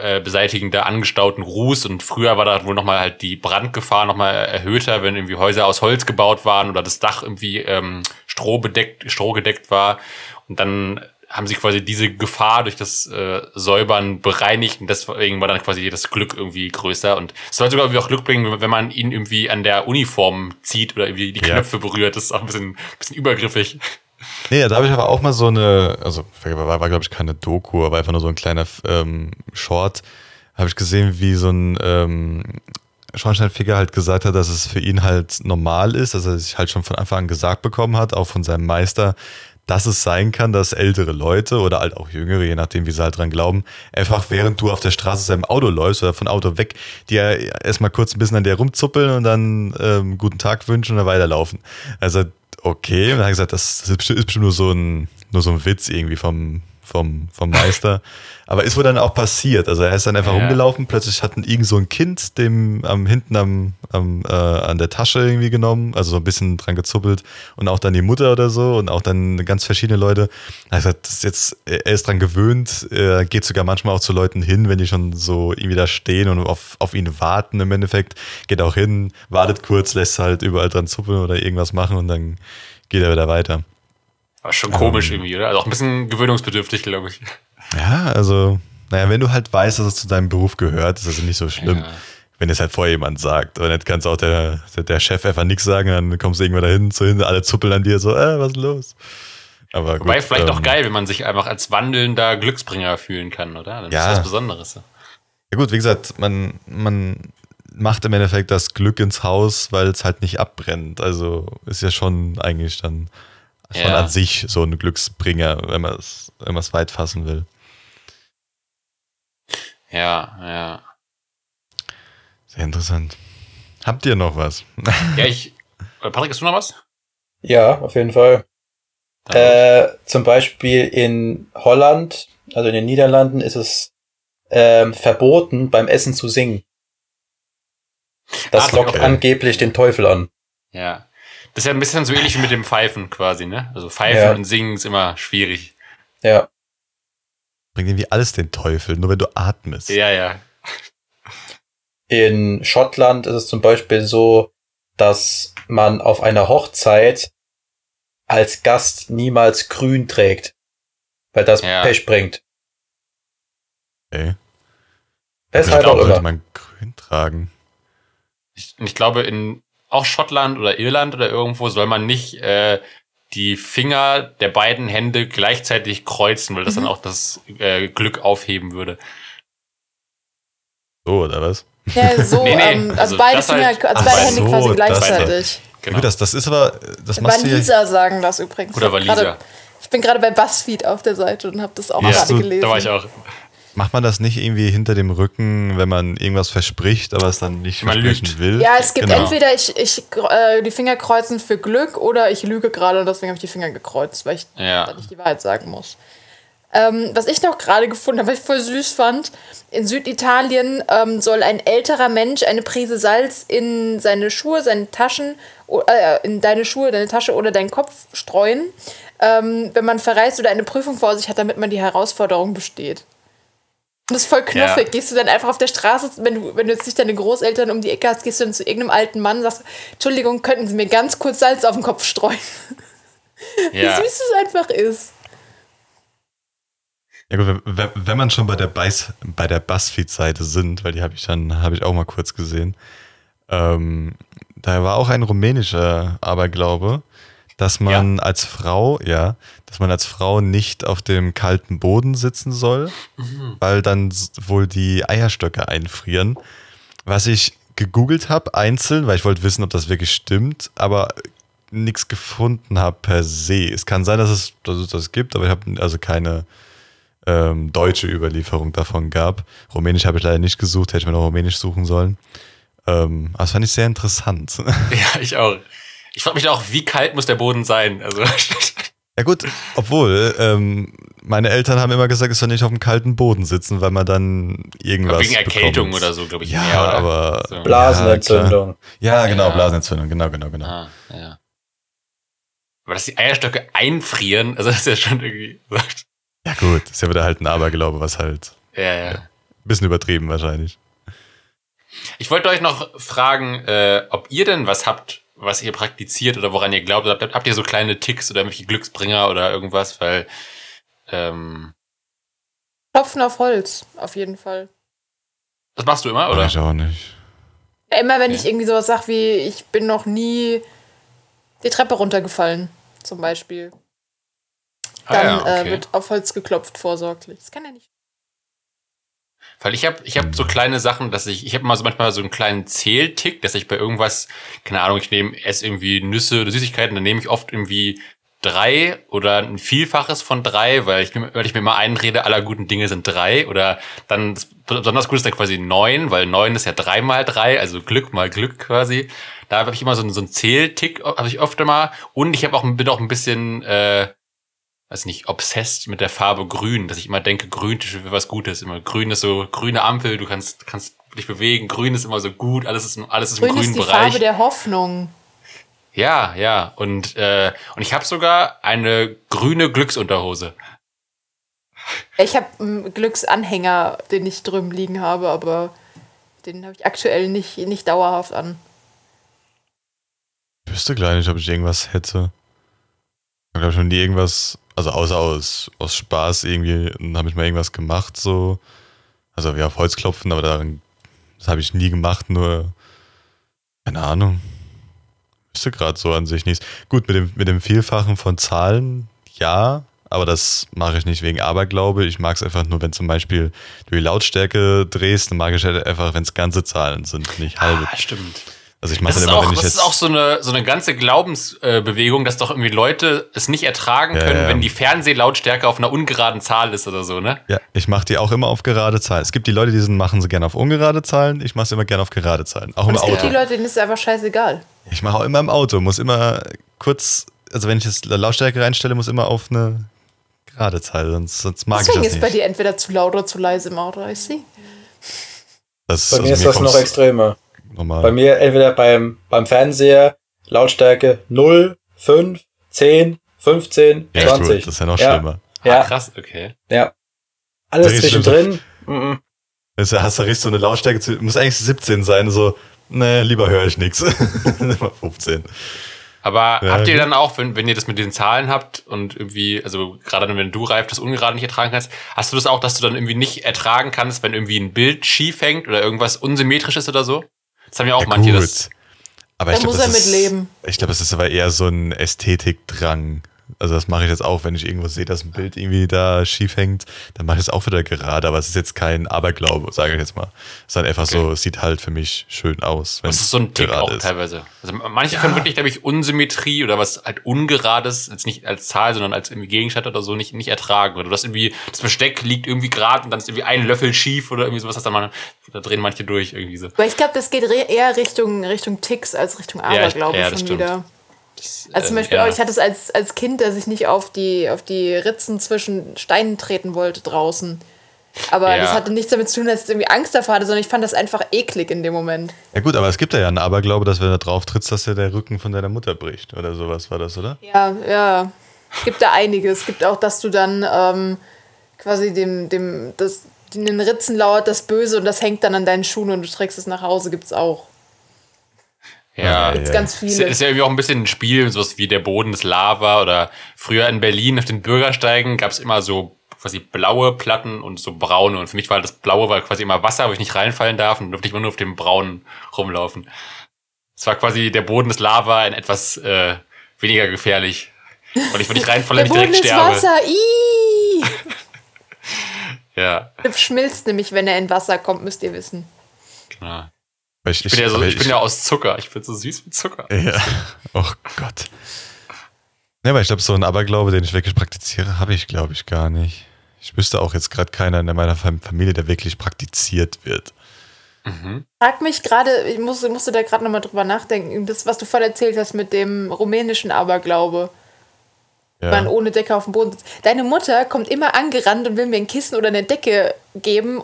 [0.00, 1.86] äh, beseitigen da angestauten Ruß.
[1.86, 5.82] Und früher war da wohl nochmal halt die Brandgefahr nochmal erhöhter, wenn irgendwie Häuser aus
[5.82, 9.98] Holz gebaut waren oder das Dach irgendwie ähm, Stroh bedeckt, Stroh gedeckt war.
[10.48, 15.48] Und dann haben sie quasi diese Gefahr durch das äh, Säubern bereinigt und deswegen war
[15.48, 18.70] dann quasi das Glück irgendwie größer und es soll sogar irgendwie auch Glück bringen, wenn
[18.70, 21.54] man ihn irgendwie an der Uniform zieht oder irgendwie die Ja.
[21.54, 22.16] Knöpfe berührt.
[22.16, 23.78] Das ist auch ein bisschen, bisschen übergriffig.
[24.50, 27.34] Nee, da habe ich aber auch mal so eine, also war, war glaube ich keine
[27.34, 30.02] Doku, aber einfach nur so ein kleiner ähm, Short,
[30.54, 32.42] habe ich gesehen, wie so ein ähm,
[33.14, 36.70] Schornsteinfeger halt gesagt hat, dass es für ihn halt normal ist, dass er sich halt
[36.70, 39.14] schon von Anfang an gesagt bekommen hat, auch von seinem Meister,
[39.66, 43.02] dass es sein kann, dass ältere Leute oder halt auch jüngere, je nachdem, wie sie
[43.02, 46.56] halt dran glauben, einfach während du auf der Straße seinem Auto läufst oder von Auto
[46.56, 46.74] weg,
[47.10, 50.98] dir erstmal kurz ein bisschen an der rumzuppeln und dann ähm, guten Tag wünschen und
[50.98, 51.58] dann weiterlaufen.
[51.98, 52.24] Also,
[52.62, 55.64] okay, und dann hat er gesagt, das ist bestimmt nur so ein, nur so ein
[55.64, 58.00] Witz irgendwie vom, vom, vom Meister.
[58.48, 59.68] Aber ist wohl dann auch passiert.
[59.68, 60.38] Also er ist dann einfach Ja.
[60.38, 64.78] rumgelaufen, plötzlich hat ein, irgend so ein Kind dem am, hinten am, am, äh, an
[64.78, 67.24] der Tasche irgendwie genommen, also so ein bisschen dran gezuppelt
[67.56, 70.28] und auch dann die Mutter oder so und auch dann ganz verschiedene Leute.
[70.70, 74.00] Er hat gesagt, das ist jetzt, er ist dran gewöhnt, er geht sogar manchmal auch
[74.00, 77.58] zu Leuten hin, wenn die schon so irgendwie da stehen und auf, auf ihn warten
[77.58, 78.14] im Endeffekt,
[78.46, 82.36] geht auch hin, wartet kurz, lässt halt überall dran zuppeln oder irgendwas machen und dann
[82.88, 83.64] geht er wieder weiter.
[84.46, 85.48] Aber schon komisch irgendwie, oder?
[85.48, 87.20] Also auch ein bisschen gewöhnungsbedürftig, glaube ich.
[87.76, 88.60] Ja, also,
[88.92, 91.48] naja, wenn du halt weißt, dass es zu deinem Beruf gehört, ist das nicht so
[91.48, 91.78] schlimm.
[91.78, 91.86] Ja.
[92.38, 93.58] Wenn es halt vorher jemand sagt.
[93.58, 96.90] Und jetzt kannst auch der, der, Chef einfach nichts sagen, dann kommst du irgendwann dahin,
[96.92, 98.94] zu hin, alle zuppeln an dir so, äh, was ist los?
[99.72, 103.30] Aber Wobei gut, vielleicht auch ähm, geil, wenn man sich einfach als wandelnder Glücksbringer fühlen
[103.30, 103.82] kann, oder?
[103.82, 104.12] Dann Ja.
[104.12, 104.74] ist was Besonderes.
[105.52, 107.16] Ja gut, wie gesagt, man, man
[107.74, 111.00] macht im Endeffekt das Glück ins Haus, weil es halt nicht abbrennt.
[111.00, 113.08] Also ist ja schon eigentlich dann
[113.72, 113.98] schon Ja.
[113.98, 117.44] an sich so ein Glücksbringer, wenn man es wenn man es weit fassen will.
[119.90, 120.82] Ja, ja.
[122.46, 123.16] Sehr interessant.
[123.84, 124.64] Habt ihr noch was?
[125.16, 125.52] Ja, ich.
[126.02, 126.74] äh, Patrick, hast du noch was?
[127.42, 128.44] Ja, auf jeden Fall.
[129.28, 133.92] Äh, zum Beispiel in Holland, also in den Niederlanden, ist es
[134.50, 136.62] ähm, verboten, beim Essen zu singen.
[138.50, 139.00] Das Ah, lockt okay.
[139.00, 140.30] angeblich den Teufel an.
[140.72, 141.05] Ja.
[141.56, 143.72] Das ist ja ein bisschen so ähnlich wie mit dem Pfeifen quasi, ne?
[143.74, 144.32] Also Pfeifen Ja.
[144.32, 145.74] und Singen ist immer schwierig.
[146.22, 146.50] Ja.
[147.72, 149.88] Bringt irgendwie alles den Teufel, nur wenn du atmest.
[149.88, 150.38] Ja, ja.
[152.08, 154.52] In Schottland ist es zum Beispiel so,
[154.98, 157.32] dass man auf einer Hochzeit
[158.26, 160.54] als Gast niemals grün trägt,
[161.32, 161.82] weil das Ja.
[161.82, 162.42] Pech bringt.
[164.12, 164.34] Okay.
[165.52, 166.22] Weshalb Warum auch sollte immer.
[166.22, 167.50] man grün tragen?
[168.52, 172.80] Ich, ich glaube, in auch Schottland oder Irland oder irgendwo soll man nicht äh,
[173.34, 178.72] die Finger der beiden Hände gleichzeitig kreuzen, weil das dann auch das äh, Glück aufheben
[178.72, 178.98] würde.
[181.06, 181.64] So, oder was?
[181.94, 184.50] Ja, so, Nee, nee, ähm, also, also beide das Finger, halt- also beide so, Hände
[184.50, 185.54] quasi das- gleichzeitig.
[185.54, 185.96] Ja, Genau.
[185.98, 187.52] gut, das, das ist aber, das machst ja.
[187.52, 188.76] Waliser sagen das übrigens.
[188.76, 189.36] Oder gerade-
[189.80, 192.36] Ich bin gerade bei BuzzFeed auf der Seite und habe das auch Ja, gerade so,
[192.38, 192.62] gelesen.
[192.62, 193.06] Da war ich auch.
[193.76, 197.60] Macht man das nicht irgendwie hinter dem Rücken, wenn man irgendwas verspricht, aber es dann
[197.62, 198.38] nicht Man versprechen lügt.
[198.38, 198.62] will?
[198.62, 199.20] Ja, es gibt Genau.
[199.22, 203.28] entweder ich, ich äh, die Finger kreuzen für Glück oder ich lüge gerade und deswegen
[203.28, 204.86] habe ich die Finger gekreuzt, weil ich Ja.
[204.86, 205.98] dann nicht die Wahrheit sagen muss.
[206.72, 209.30] Ähm, was ich noch gerade gefunden habe, was ich voll süß fand,
[209.70, 215.36] in Süditalien ähm, soll ein älterer Mensch eine Prise Salz in seine Schuhe, seine Taschen,
[215.86, 218.64] äh, in deine Schuhe, deine Tasche oder deinen Kopf streuen,
[219.20, 223.04] ähm, wenn man verreist oder eine Prüfung vor sich hat, damit man die Herausforderung besteht.
[224.08, 224.84] Das ist voll knuffig.
[224.84, 224.90] Ja.
[224.90, 227.70] Gehst du dann einfach auf der Straße, wenn du, wenn du jetzt nicht deine Großeltern
[227.72, 229.62] um die Ecke hast, gehst du dann zu irgendeinem alten Mann und sagst,
[229.92, 232.38] Entschuldigung, könnten Sie mir ganz kurz Salz auf den Kopf streuen?
[233.72, 233.96] Wie Ja.
[233.96, 235.12] süß es einfach ist.
[237.30, 240.92] Ja gut, wenn, wenn- wenn man schon bei der, Beiß, bei der Buzzfeed-Seite sind, weil
[240.92, 242.76] die habe ich dann, habe ich auch mal kurz gesehen,
[243.48, 244.14] ähm,
[244.54, 247.02] da war auch ein rumänischer Aberglaube,
[247.56, 252.52] dass man als Frau, ja, dass man als Frau nicht auf dem kalten Boden sitzen
[252.52, 252.90] soll,
[253.60, 254.12] weil dann
[254.46, 256.36] wohl die Eierstöcke einfrieren.
[257.04, 261.08] Was ich gegoogelt habe, einzeln, weil ich wollte wissen, ob das wirklich stimmt, aber
[261.70, 263.68] nichts gefunden habe per se.
[263.68, 266.44] Es kann sein, dass es, dass es das gibt, aber ich habe also keine
[267.26, 269.44] ähm, deutsche Überlieferung davon gab.
[269.74, 272.18] Rumänisch habe ich leider nicht gesucht, hätte ich mir noch Rumänisch suchen sollen.
[272.86, 274.58] Ähm, aber das fand ich sehr interessant.
[274.90, 275.56] Ja, ich auch.
[276.16, 278.00] Ich frage mich auch, wie kalt muss der Boden sein?
[278.02, 278.22] Also,
[279.18, 279.44] ja gut,
[279.74, 283.82] obwohl ähm, meine Eltern haben immer gesagt, es soll nicht auf dem kalten Boden sitzen,
[283.82, 285.94] weil man dann irgendwas wegen Erkältung bekommt.
[286.02, 286.50] oder so, glaube ich.
[286.52, 286.94] Ja, mehr, oder?
[286.94, 287.62] aber So.
[287.62, 288.76] Blasenentzündung.
[288.98, 289.54] Ja, genau, Ja.
[289.54, 290.64] Blasenentzündung, genau, genau, genau.
[290.66, 291.38] Ah, ja.
[292.86, 295.60] Aber dass die Eierstöcke einfrieren, also das ist ja schon irgendwie.
[296.46, 299.10] Ja gut, ist ja wieder halt ein Aberglaube, was halt Ja, ja.
[299.10, 299.28] ein
[299.64, 300.78] bisschen übertrieben wahrscheinlich.
[302.18, 306.52] Ich wollte euch noch fragen, äh, ob ihr denn was habt, was ihr praktiziert oder
[306.52, 307.06] woran ihr glaubt.
[307.06, 310.00] Habt, habt ihr so kleine Ticks oder irgendwelche Glücksbringer oder irgendwas?
[310.00, 310.26] Weil,
[311.12, 311.74] ähm,
[312.92, 314.68] Klopfen auf Holz, auf jeden Fall.
[315.74, 316.38] das machst du immer, Oder?
[316.38, 316.46] oder?
[316.46, 317.14] Ich auch nicht.
[317.92, 318.40] Ja, immer wenn Okay.
[318.40, 320.62] ich irgendwie sowas sage wie, ich bin noch nie
[321.62, 322.68] die Treppe runtergefallen,
[323.02, 323.70] zum Beispiel.
[325.08, 325.70] Dann Ah, ja, äh, okay.
[325.72, 327.38] wird auf Holz geklopft, vorsorglich.
[327.38, 327.90] Das kann ja nicht.
[329.60, 332.12] Weil ich habe ich hab so kleine Sachen, dass ich, ich habe mal so manchmal
[332.12, 334.28] so einen kleinen Zähltick, dass ich bei irgendwas,
[334.64, 338.00] keine Ahnung, ich nehme esse irgendwie Nüsse oder Süßigkeiten, dann nehme ich oft irgendwie
[338.42, 342.68] drei oder ein Vielfaches von drei, weil ich, weil ich mir mal einrede, aller guten
[342.68, 343.78] Dinge sind drei oder
[344.08, 347.58] dann das besonders gut ist dann quasi neun, weil neun ist ja drei mal drei,
[347.58, 349.08] also Glück mal Glück quasi.
[349.48, 352.44] Da habe ich immer so einen, so einen Zähltick, habe ich öfter mal und ich
[352.44, 354.08] habe auch bin auch ein bisschen äh,
[354.88, 358.28] weiß nicht, obsessed mit der Farbe grün, dass ich immer denke, grün ist für was
[358.28, 358.62] Gutes.
[358.62, 362.30] Immer grün ist so, grüne Ampel, du kannst, kannst dich bewegen, grün ist immer so
[362.30, 364.02] gut, alles ist, alles ist im Grün ist grünen die Bereich.
[364.02, 365.08] Farbe der Hoffnung.
[365.92, 366.72] ja, ja.
[366.76, 370.54] Und, äh, und ich habe sogar eine grüne Glücksunterhose.
[372.18, 375.72] Ich habe einen Glücksanhänger, den ich drüben liegen habe, aber
[376.44, 378.58] den habe ich aktuell nicht, nicht dauerhaft an.
[380.66, 382.30] Ich wüsste gleich nicht, ob ich irgendwas hätte.
[383.56, 387.72] Ich glaube schon nie irgendwas, also außer aus, aus Spaß irgendwie, habe ich mal irgendwas
[387.72, 388.58] gemacht, so.
[389.34, 390.80] Also wie auf Holz klopfen, aber daran,
[391.38, 392.72] das habe ich nie gemacht, nur,
[393.84, 394.40] keine Ahnung.
[395.54, 396.64] Wüsste gerade so an sich nichts.
[396.88, 401.40] Gut, mit dem, mit dem Vielfachen von Zahlen, ja, aber das mache ich nicht wegen
[401.40, 402.04] Aberglaube.
[402.04, 403.52] Ich mag es einfach nur, wenn zum Beispiel
[403.86, 407.60] du die Lautstärke drehst, dann mag ich halt einfach, wenn es ganze Zahlen sind, nicht
[407.60, 407.88] halbe.
[407.90, 408.42] Ah, stimmt.
[408.82, 409.74] Also ich mache Das ist, immer, auch, wenn ich das jetzt.
[409.76, 414.14] ist auch so eine, so eine ganze Glaubensbewegung, dass doch irgendwie Leute es nicht ertragen
[414.16, 414.48] Ja, können, ja.
[414.48, 417.40] wenn die Fernsehlautstärke auf einer ungeraden Zahl ist oder so, ne?
[417.48, 419.22] Ja, ich mache die auch immer auf gerade Zahlen.
[419.22, 421.40] Es gibt die Leute, die sind, machen sie gerne auf ungerade Zahlen.
[421.40, 422.72] Ich mache sie immer gerne auf gerade Zahlen.
[422.76, 423.26] Auch Und im es gibt Auto.
[423.28, 424.62] die Leute, denen ist es einfach scheißegal.
[424.90, 425.80] Ich mache auch immer im Auto.
[425.80, 426.42] Muss immer
[426.78, 429.84] kurz, also wenn ich jetzt Lautstärke reinstelle, muss immer auf eine
[430.54, 431.10] gerade Zahl.
[431.10, 432.36] Sonst, sonst mag Deswegen ich ist das bei nicht.
[432.38, 434.06] dir entweder zu laut oder zu leise im Auto.
[434.06, 434.40] Ich sehe.
[435.88, 437.36] Das, Bei mir ist mir das noch extremer.
[437.72, 438.02] Normal.
[438.02, 440.16] Bei mir entweder beim, beim Fernseher
[440.48, 442.40] Lautstärke 0, 5,
[442.70, 444.48] 10, 15, ja, 20.
[444.48, 445.14] Gut, das ist ja noch Ja.
[445.14, 445.40] schlimmer.
[445.64, 446.54] Ja, Ah, krass, okay.
[446.70, 446.92] ja.
[447.70, 448.60] Alles Richtig zwischendrin.
[448.86, 449.18] mhm.
[449.76, 452.30] Das ist- hast du richtig so eine Lautstärke, zu, muss eigentlich 17 sein.
[452.30, 452.56] So,
[452.88, 454.02] ne, lieber höre ich nichts.
[455.00, 455.44] 15.
[456.22, 459.16] Aber Ja, habt ihr dann auch, wenn, wenn ihr das mit den Zahlen habt und
[459.16, 462.58] irgendwie, also gerade wenn du reif das ungerade nicht ertragen kannst, hast du das auch,
[462.58, 466.16] dass du dann irgendwie nicht ertragen kannst, wenn irgendwie ein Bild schief hängt oder irgendwas
[466.16, 467.24] unsymmetrisch ist oder so?
[467.70, 468.42] Das haben ja auch Ja, manche gut.
[468.42, 468.70] das.
[469.38, 470.48] Aber Da ich glaub, muss das er ist, mit leben.
[470.64, 473.22] Ich glaube, es ist aber eher so ein Ästhetikdrang.
[473.60, 476.24] Also das mache ich jetzt auch, wenn ich irgendwo sehe, dass ein Bild irgendwie da
[476.26, 478.26] schief hängt, dann mache ich es auch wieder gerade.
[478.26, 480.28] Aber es ist jetzt kein Aberglaube, sage ich jetzt mal.
[480.66, 483.02] Es ist halt einfach so, es sieht halt für mich schön aus.
[483.02, 484.02] wenn Das ist so ein Tick auch ist.
[484.02, 484.42] teilweise.
[484.62, 488.94] Also manche können wirklich, glaube ich, Unsymmetrie oder was halt Ungerades, jetzt nicht als Zahl,
[488.94, 490.98] sondern als irgendwie Gegenstand oder so nicht, nicht ertragen.
[490.98, 494.32] Oder das irgendwie, das Besteck liegt irgendwie gerade und dann ist irgendwie ein Löffel schief
[494.32, 495.10] oder irgendwie sowas, das dann mal,
[495.52, 496.66] da drehen manche durch irgendwie so.
[496.66, 500.30] Aber ich glaube, das geht eher Richtung, Richtung Ticks als Richtung Ja, ich- Aberglaube ja,
[500.30, 500.60] das schon stimmt.
[500.60, 500.84] wieder.
[501.36, 502.24] Das, Also zum äh, Beispiel ja.
[502.24, 505.38] auch, ich hatte es als, als Kind, dass ich nicht auf die, auf die Ritzen
[505.40, 507.60] zwischen Steinen treten wollte draußen.
[508.30, 508.62] Aber Ja.
[508.62, 510.82] das hatte nichts damit zu tun, dass ich irgendwie Angst davor hatte, sondern ich fand
[510.82, 512.32] das einfach eklig in dem Moment.
[512.54, 514.94] Ja gut, aber es gibt ja einen Aberglaube, dass wenn du drauf trittst, dass dir
[514.94, 516.32] der Rücken von deiner Mutter bricht.
[516.34, 517.36] Oder sowas war das, oder?
[517.42, 518.32] Ja, ja.
[518.74, 519.60] Es gibt da einiges.
[519.60, 521.18] Es gibt auch, dass du dann ähm,
[521.78, 523.22] quasi dem, dem, das,
[523.54, 526.28] in den Ritzen lauert das Böse und das hängt dann an deinen Schuhen und du
[526.28, 527.64] trägst es nach Hause, gibt's auch.
[529.16, 529.52] Ja.
[529.52, 530.28] Gibt's ganz Ist, viele.
[530.28, 533.30] ist ja irgendwie auch ein bisschen ein Spiel, sowas wie der Boden des Lava oder
[533.56, 537.94] früher in Berlin auf den Bürgersteigen gab es immer so quasi blaue Platten und so
[537.96, 538.38] braune.
[538.38, 541.00] Und für mich war das blaue war quasi immer Wasser, wo ich nicht reinfallen darf
[541.00, 542.24] und durfte ich immer nur auf dem braunen
[542.56, 543.08] rumlaufen.
[543.96, 546.36] Es war quasi der Boden des Lava in etwas äh,
[546.78, 547.72] weniger gefährlich.
[548.14, 549.76] Und ich, wenn ich reinfalle, Der nicht Boden direkt ist sterbe.
[549.76, 550.00] Wasser.
[552.76, 555.66] Ja, Der schmilzt nämlich, wenn er in Wasser kommt, müsst ihr wissen.
[556.28, 556.64] genau.
[557.26, 558.78] Weil Ich, Ich bin ja, so, aber ich bin ja aus Zucker.
[558.78, 559.92] Ich bin so süß wie Zucker.
[559.92, 560.16] Ja.
[560.74, 560.84] Oh
[561.16, 561.46] Gott.
[562.84, 565.66] Ne, aber ich glaube, so ein Aberglaube, den ich wirklich praktiziere, habe ich, glaube ich,
[565.66, 566.24] gar nicht.
[566.60, 570.32] Ich wüsste auch jetzt gerade keiner in meiner Fam- Familie, der wirklich praktiziert wird.
[571.60, 575.08] Frag mich gerade, ich musste, musste da gerade nochmal drüber nachdenken, das, was du vorhin
[575.10, 577.50] erzählt hast mit dem rumänischen Aberglaube.
[578.60, 578.70] Ja.
[578.70, 579.86] Man ohne Decke auf dem Boden sitzt.
[580.02, 583.82] Deine Mutter kommt immer angerannt und will mir ein Kissen oder eine Decke geben,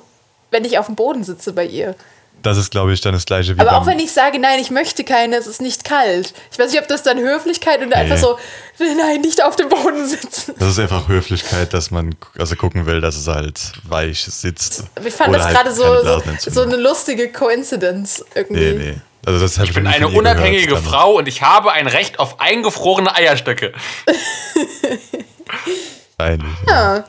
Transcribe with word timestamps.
wenn 0.51 0.65
ich 0.65 0.79
auf 0.79 0.87
dem 0.87 0.97
Boden 0.97 1.23
sitze 1.25 1.53
bei 1.53 1.65
ihr. 1.67 1.95
Das 2.43 2.59
ist, 2.59 2.71
glaube 2.71 2.93
ich, 2.93 3.01
dann 3.01 3.13
das 3.15 3.25
gleiche 3.25 3.57
wie 3.57 3.61
Aber 3.61 3.71
beim, 3.71 3.83
auch 3.83 3.87
wenn 3.87 3.99
ich 3.99 4.13
sage, 4.13 4.39
nein, 4.39 4.59
ich 4.61 4.71
möchte 4.71 5.05
keine, 5.05 5.37
es 5.37 5.47
ist 5.47 5.61
nicht 5.61 5.85
kalt. 5.85 6.35
Ich 6.51 6.59
weiß 6.59 6.73
nicht, 6.73 6.81
ob 6.81 6.89
das 6.89 7.03
dann 7.03 7.19
Höflichkeit 7.19 7.81
oder 7.87 7.97
einfach 7.97 8.17
Nee. 8.17 8.21
so, 8.21 8.39
nein, 8.79 9.21
nicht 9.21 9.43
auf 9.45 9.57
dem 9.57 9.69
Boden 9.69 10.07
sitzen. 10.09 10.55
Das 10.59 10.69
ist 10.71 10.79
einfach 10.79 11.09
Höflichkeit, 11.09 11.73
dass 11.73 11.91
man 11.91 12.15
also 12.39 12.57
gucken 12.57 12.87
will, 12.87 13.01
dass 13.01 13.17
es 13.17 13.29
halt 13.29 13.73
weich 13.85 14.25
sitzt. 14.25 14.85
Ich 15.05 15.15
fand 15.15 15.31
Oder 15.31 15.39
das 15.39 15.47
halt 15.47 15.57
gerade 15.57 15.73
so, 15.73 16.51
so, 16.51 16.63
eine 16.63 16.77
lustige 16.77 17.31
Coincidence 17.31 18.25
irgendwie. 18.35 18.73
Nee, 18.75 18.93
nee. 18.93 19.01
Also 19.25 19.39
das 19.39 19.57
Ich 19.59 19.73
bin 19.73 19.87
eine 19.87 20.09
unabhängige 20.09 20.67
gehört, 20.67 20.85
Frau 20.85 21.13
und 21.17 21.29
ich 21.29 21.43
habe 21.43 21.71
ein 21.71 21.87
Recht 21.87 22.19
auf 22.19 22.41
eingefrorene 22.41 23.15
Eierstöcke. 23.15 23.73
Eigentlich. 26.19 26.57
Ja. 26.69 27.05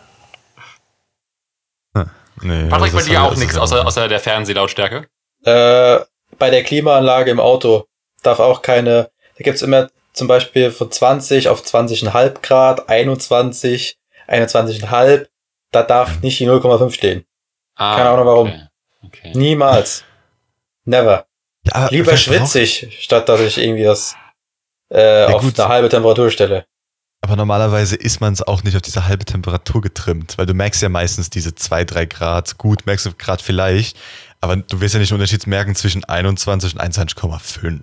Nee, 2.42 2.66
Patrick, 2.68 2.94
bei 2.94 3.02
dir 3.04 3.12
ich- 3.14 3.18
auch 3.20 3.36
nichts 3.36 3.58
außer, 3.58 3.78
ja- 3.78 3.84
außer 3.86 4.08
der 4.10 4.20
Fernsehlautstärke. 4.20 5.08
Äh, 5.44 6.00
bei 6.38 6.50
der 6.50 6.64
Klimaanlage 6.64 7.32
im 7.32 7.40
Auto 7.40 7.86
darf 8.22 8.40
auch 8.40 8.62
keine, 8.62 9.12
da 9.38 9.44
gibt's 9.44 9.62
immer 9.62 9.90
zum 10.14 10.28
Beispiel 10.28 10.72
von 10.72 10.92
20 10.92 11.50
auf 11.50 11.64
20,5 11.64 12.42
Grad, 12.42 12.90
21, 12.90 13.98
21,5, 14.28 15.28
da 15.72 15.84
darf 15.84 16.22
nicht 16.22 16.40
die 16.40 16.48
0,5 16.48 16.92
stehen. 16.92 17.26
Ah, 17.76 17.98
Keine 17.98 18.10
Ahnung 18.10 18.26
warum. 18.28 18.48
Okay. 18.48 18.68
okay. 19.04 19.32
Niemals. 19.36 20.04
Never. 20.86 21.26
Ja, 21.66 21.88
Lieber 21.90 22.18
schwitze 22.18 22.60
ich, 22.62 22.98
statt 23.02 23.30
dass 23.30 23.40
ich 23.40 23.58
irgendwie 23.58 23.84
das 23.84 24.16
äh, 24.90 25.26
auf 25.26 25.42
gut. 25.42 25.60
eine 25.60 25.70
halbe 25.70 25.90
Temperatur 25.90 26.30
stelle. 26.30 26.66
Aber 27.22 27.38
normalerweise 27.38 27.96
ist 27.96 28.20
man 28.20 28.34
es 28.34 28.42
auch 28.42 28.64
nicht 28.64 28.76
auf 28.76 28.82
diese 28.82 29.08
halbe 29.08 29.24
Temperatur 29.24 29.82
getrimmt, 29.82 30.38
weil 30.38 30.46
du 30.46 30.54
merkst 30.54 30.82
ja 30.82 30.90
meistens 30.90 31.30
diese 31.30 31.56
2, 31.56 31.86
3 31.86 32.06
Grad. 32.06 32.58
Gut, 32.58 32.86
merkst 32.86 33.06
du 33.06 33.14
gerade 33.14 33.42
vielleicht, 33.42 33.98
aber 34.44 34.58
du 34.58 34.82
wirst 34.82 34.94
ja 34.94 35.00
nicht 35.00 35.10
den 35.12 35.16
Unterschied 35.16 35.48
merken 35.48 35.74
zwischen 35.74 36.04
21 36.04 36.76
und 36.76 36.82
21,5. 36.82 37.80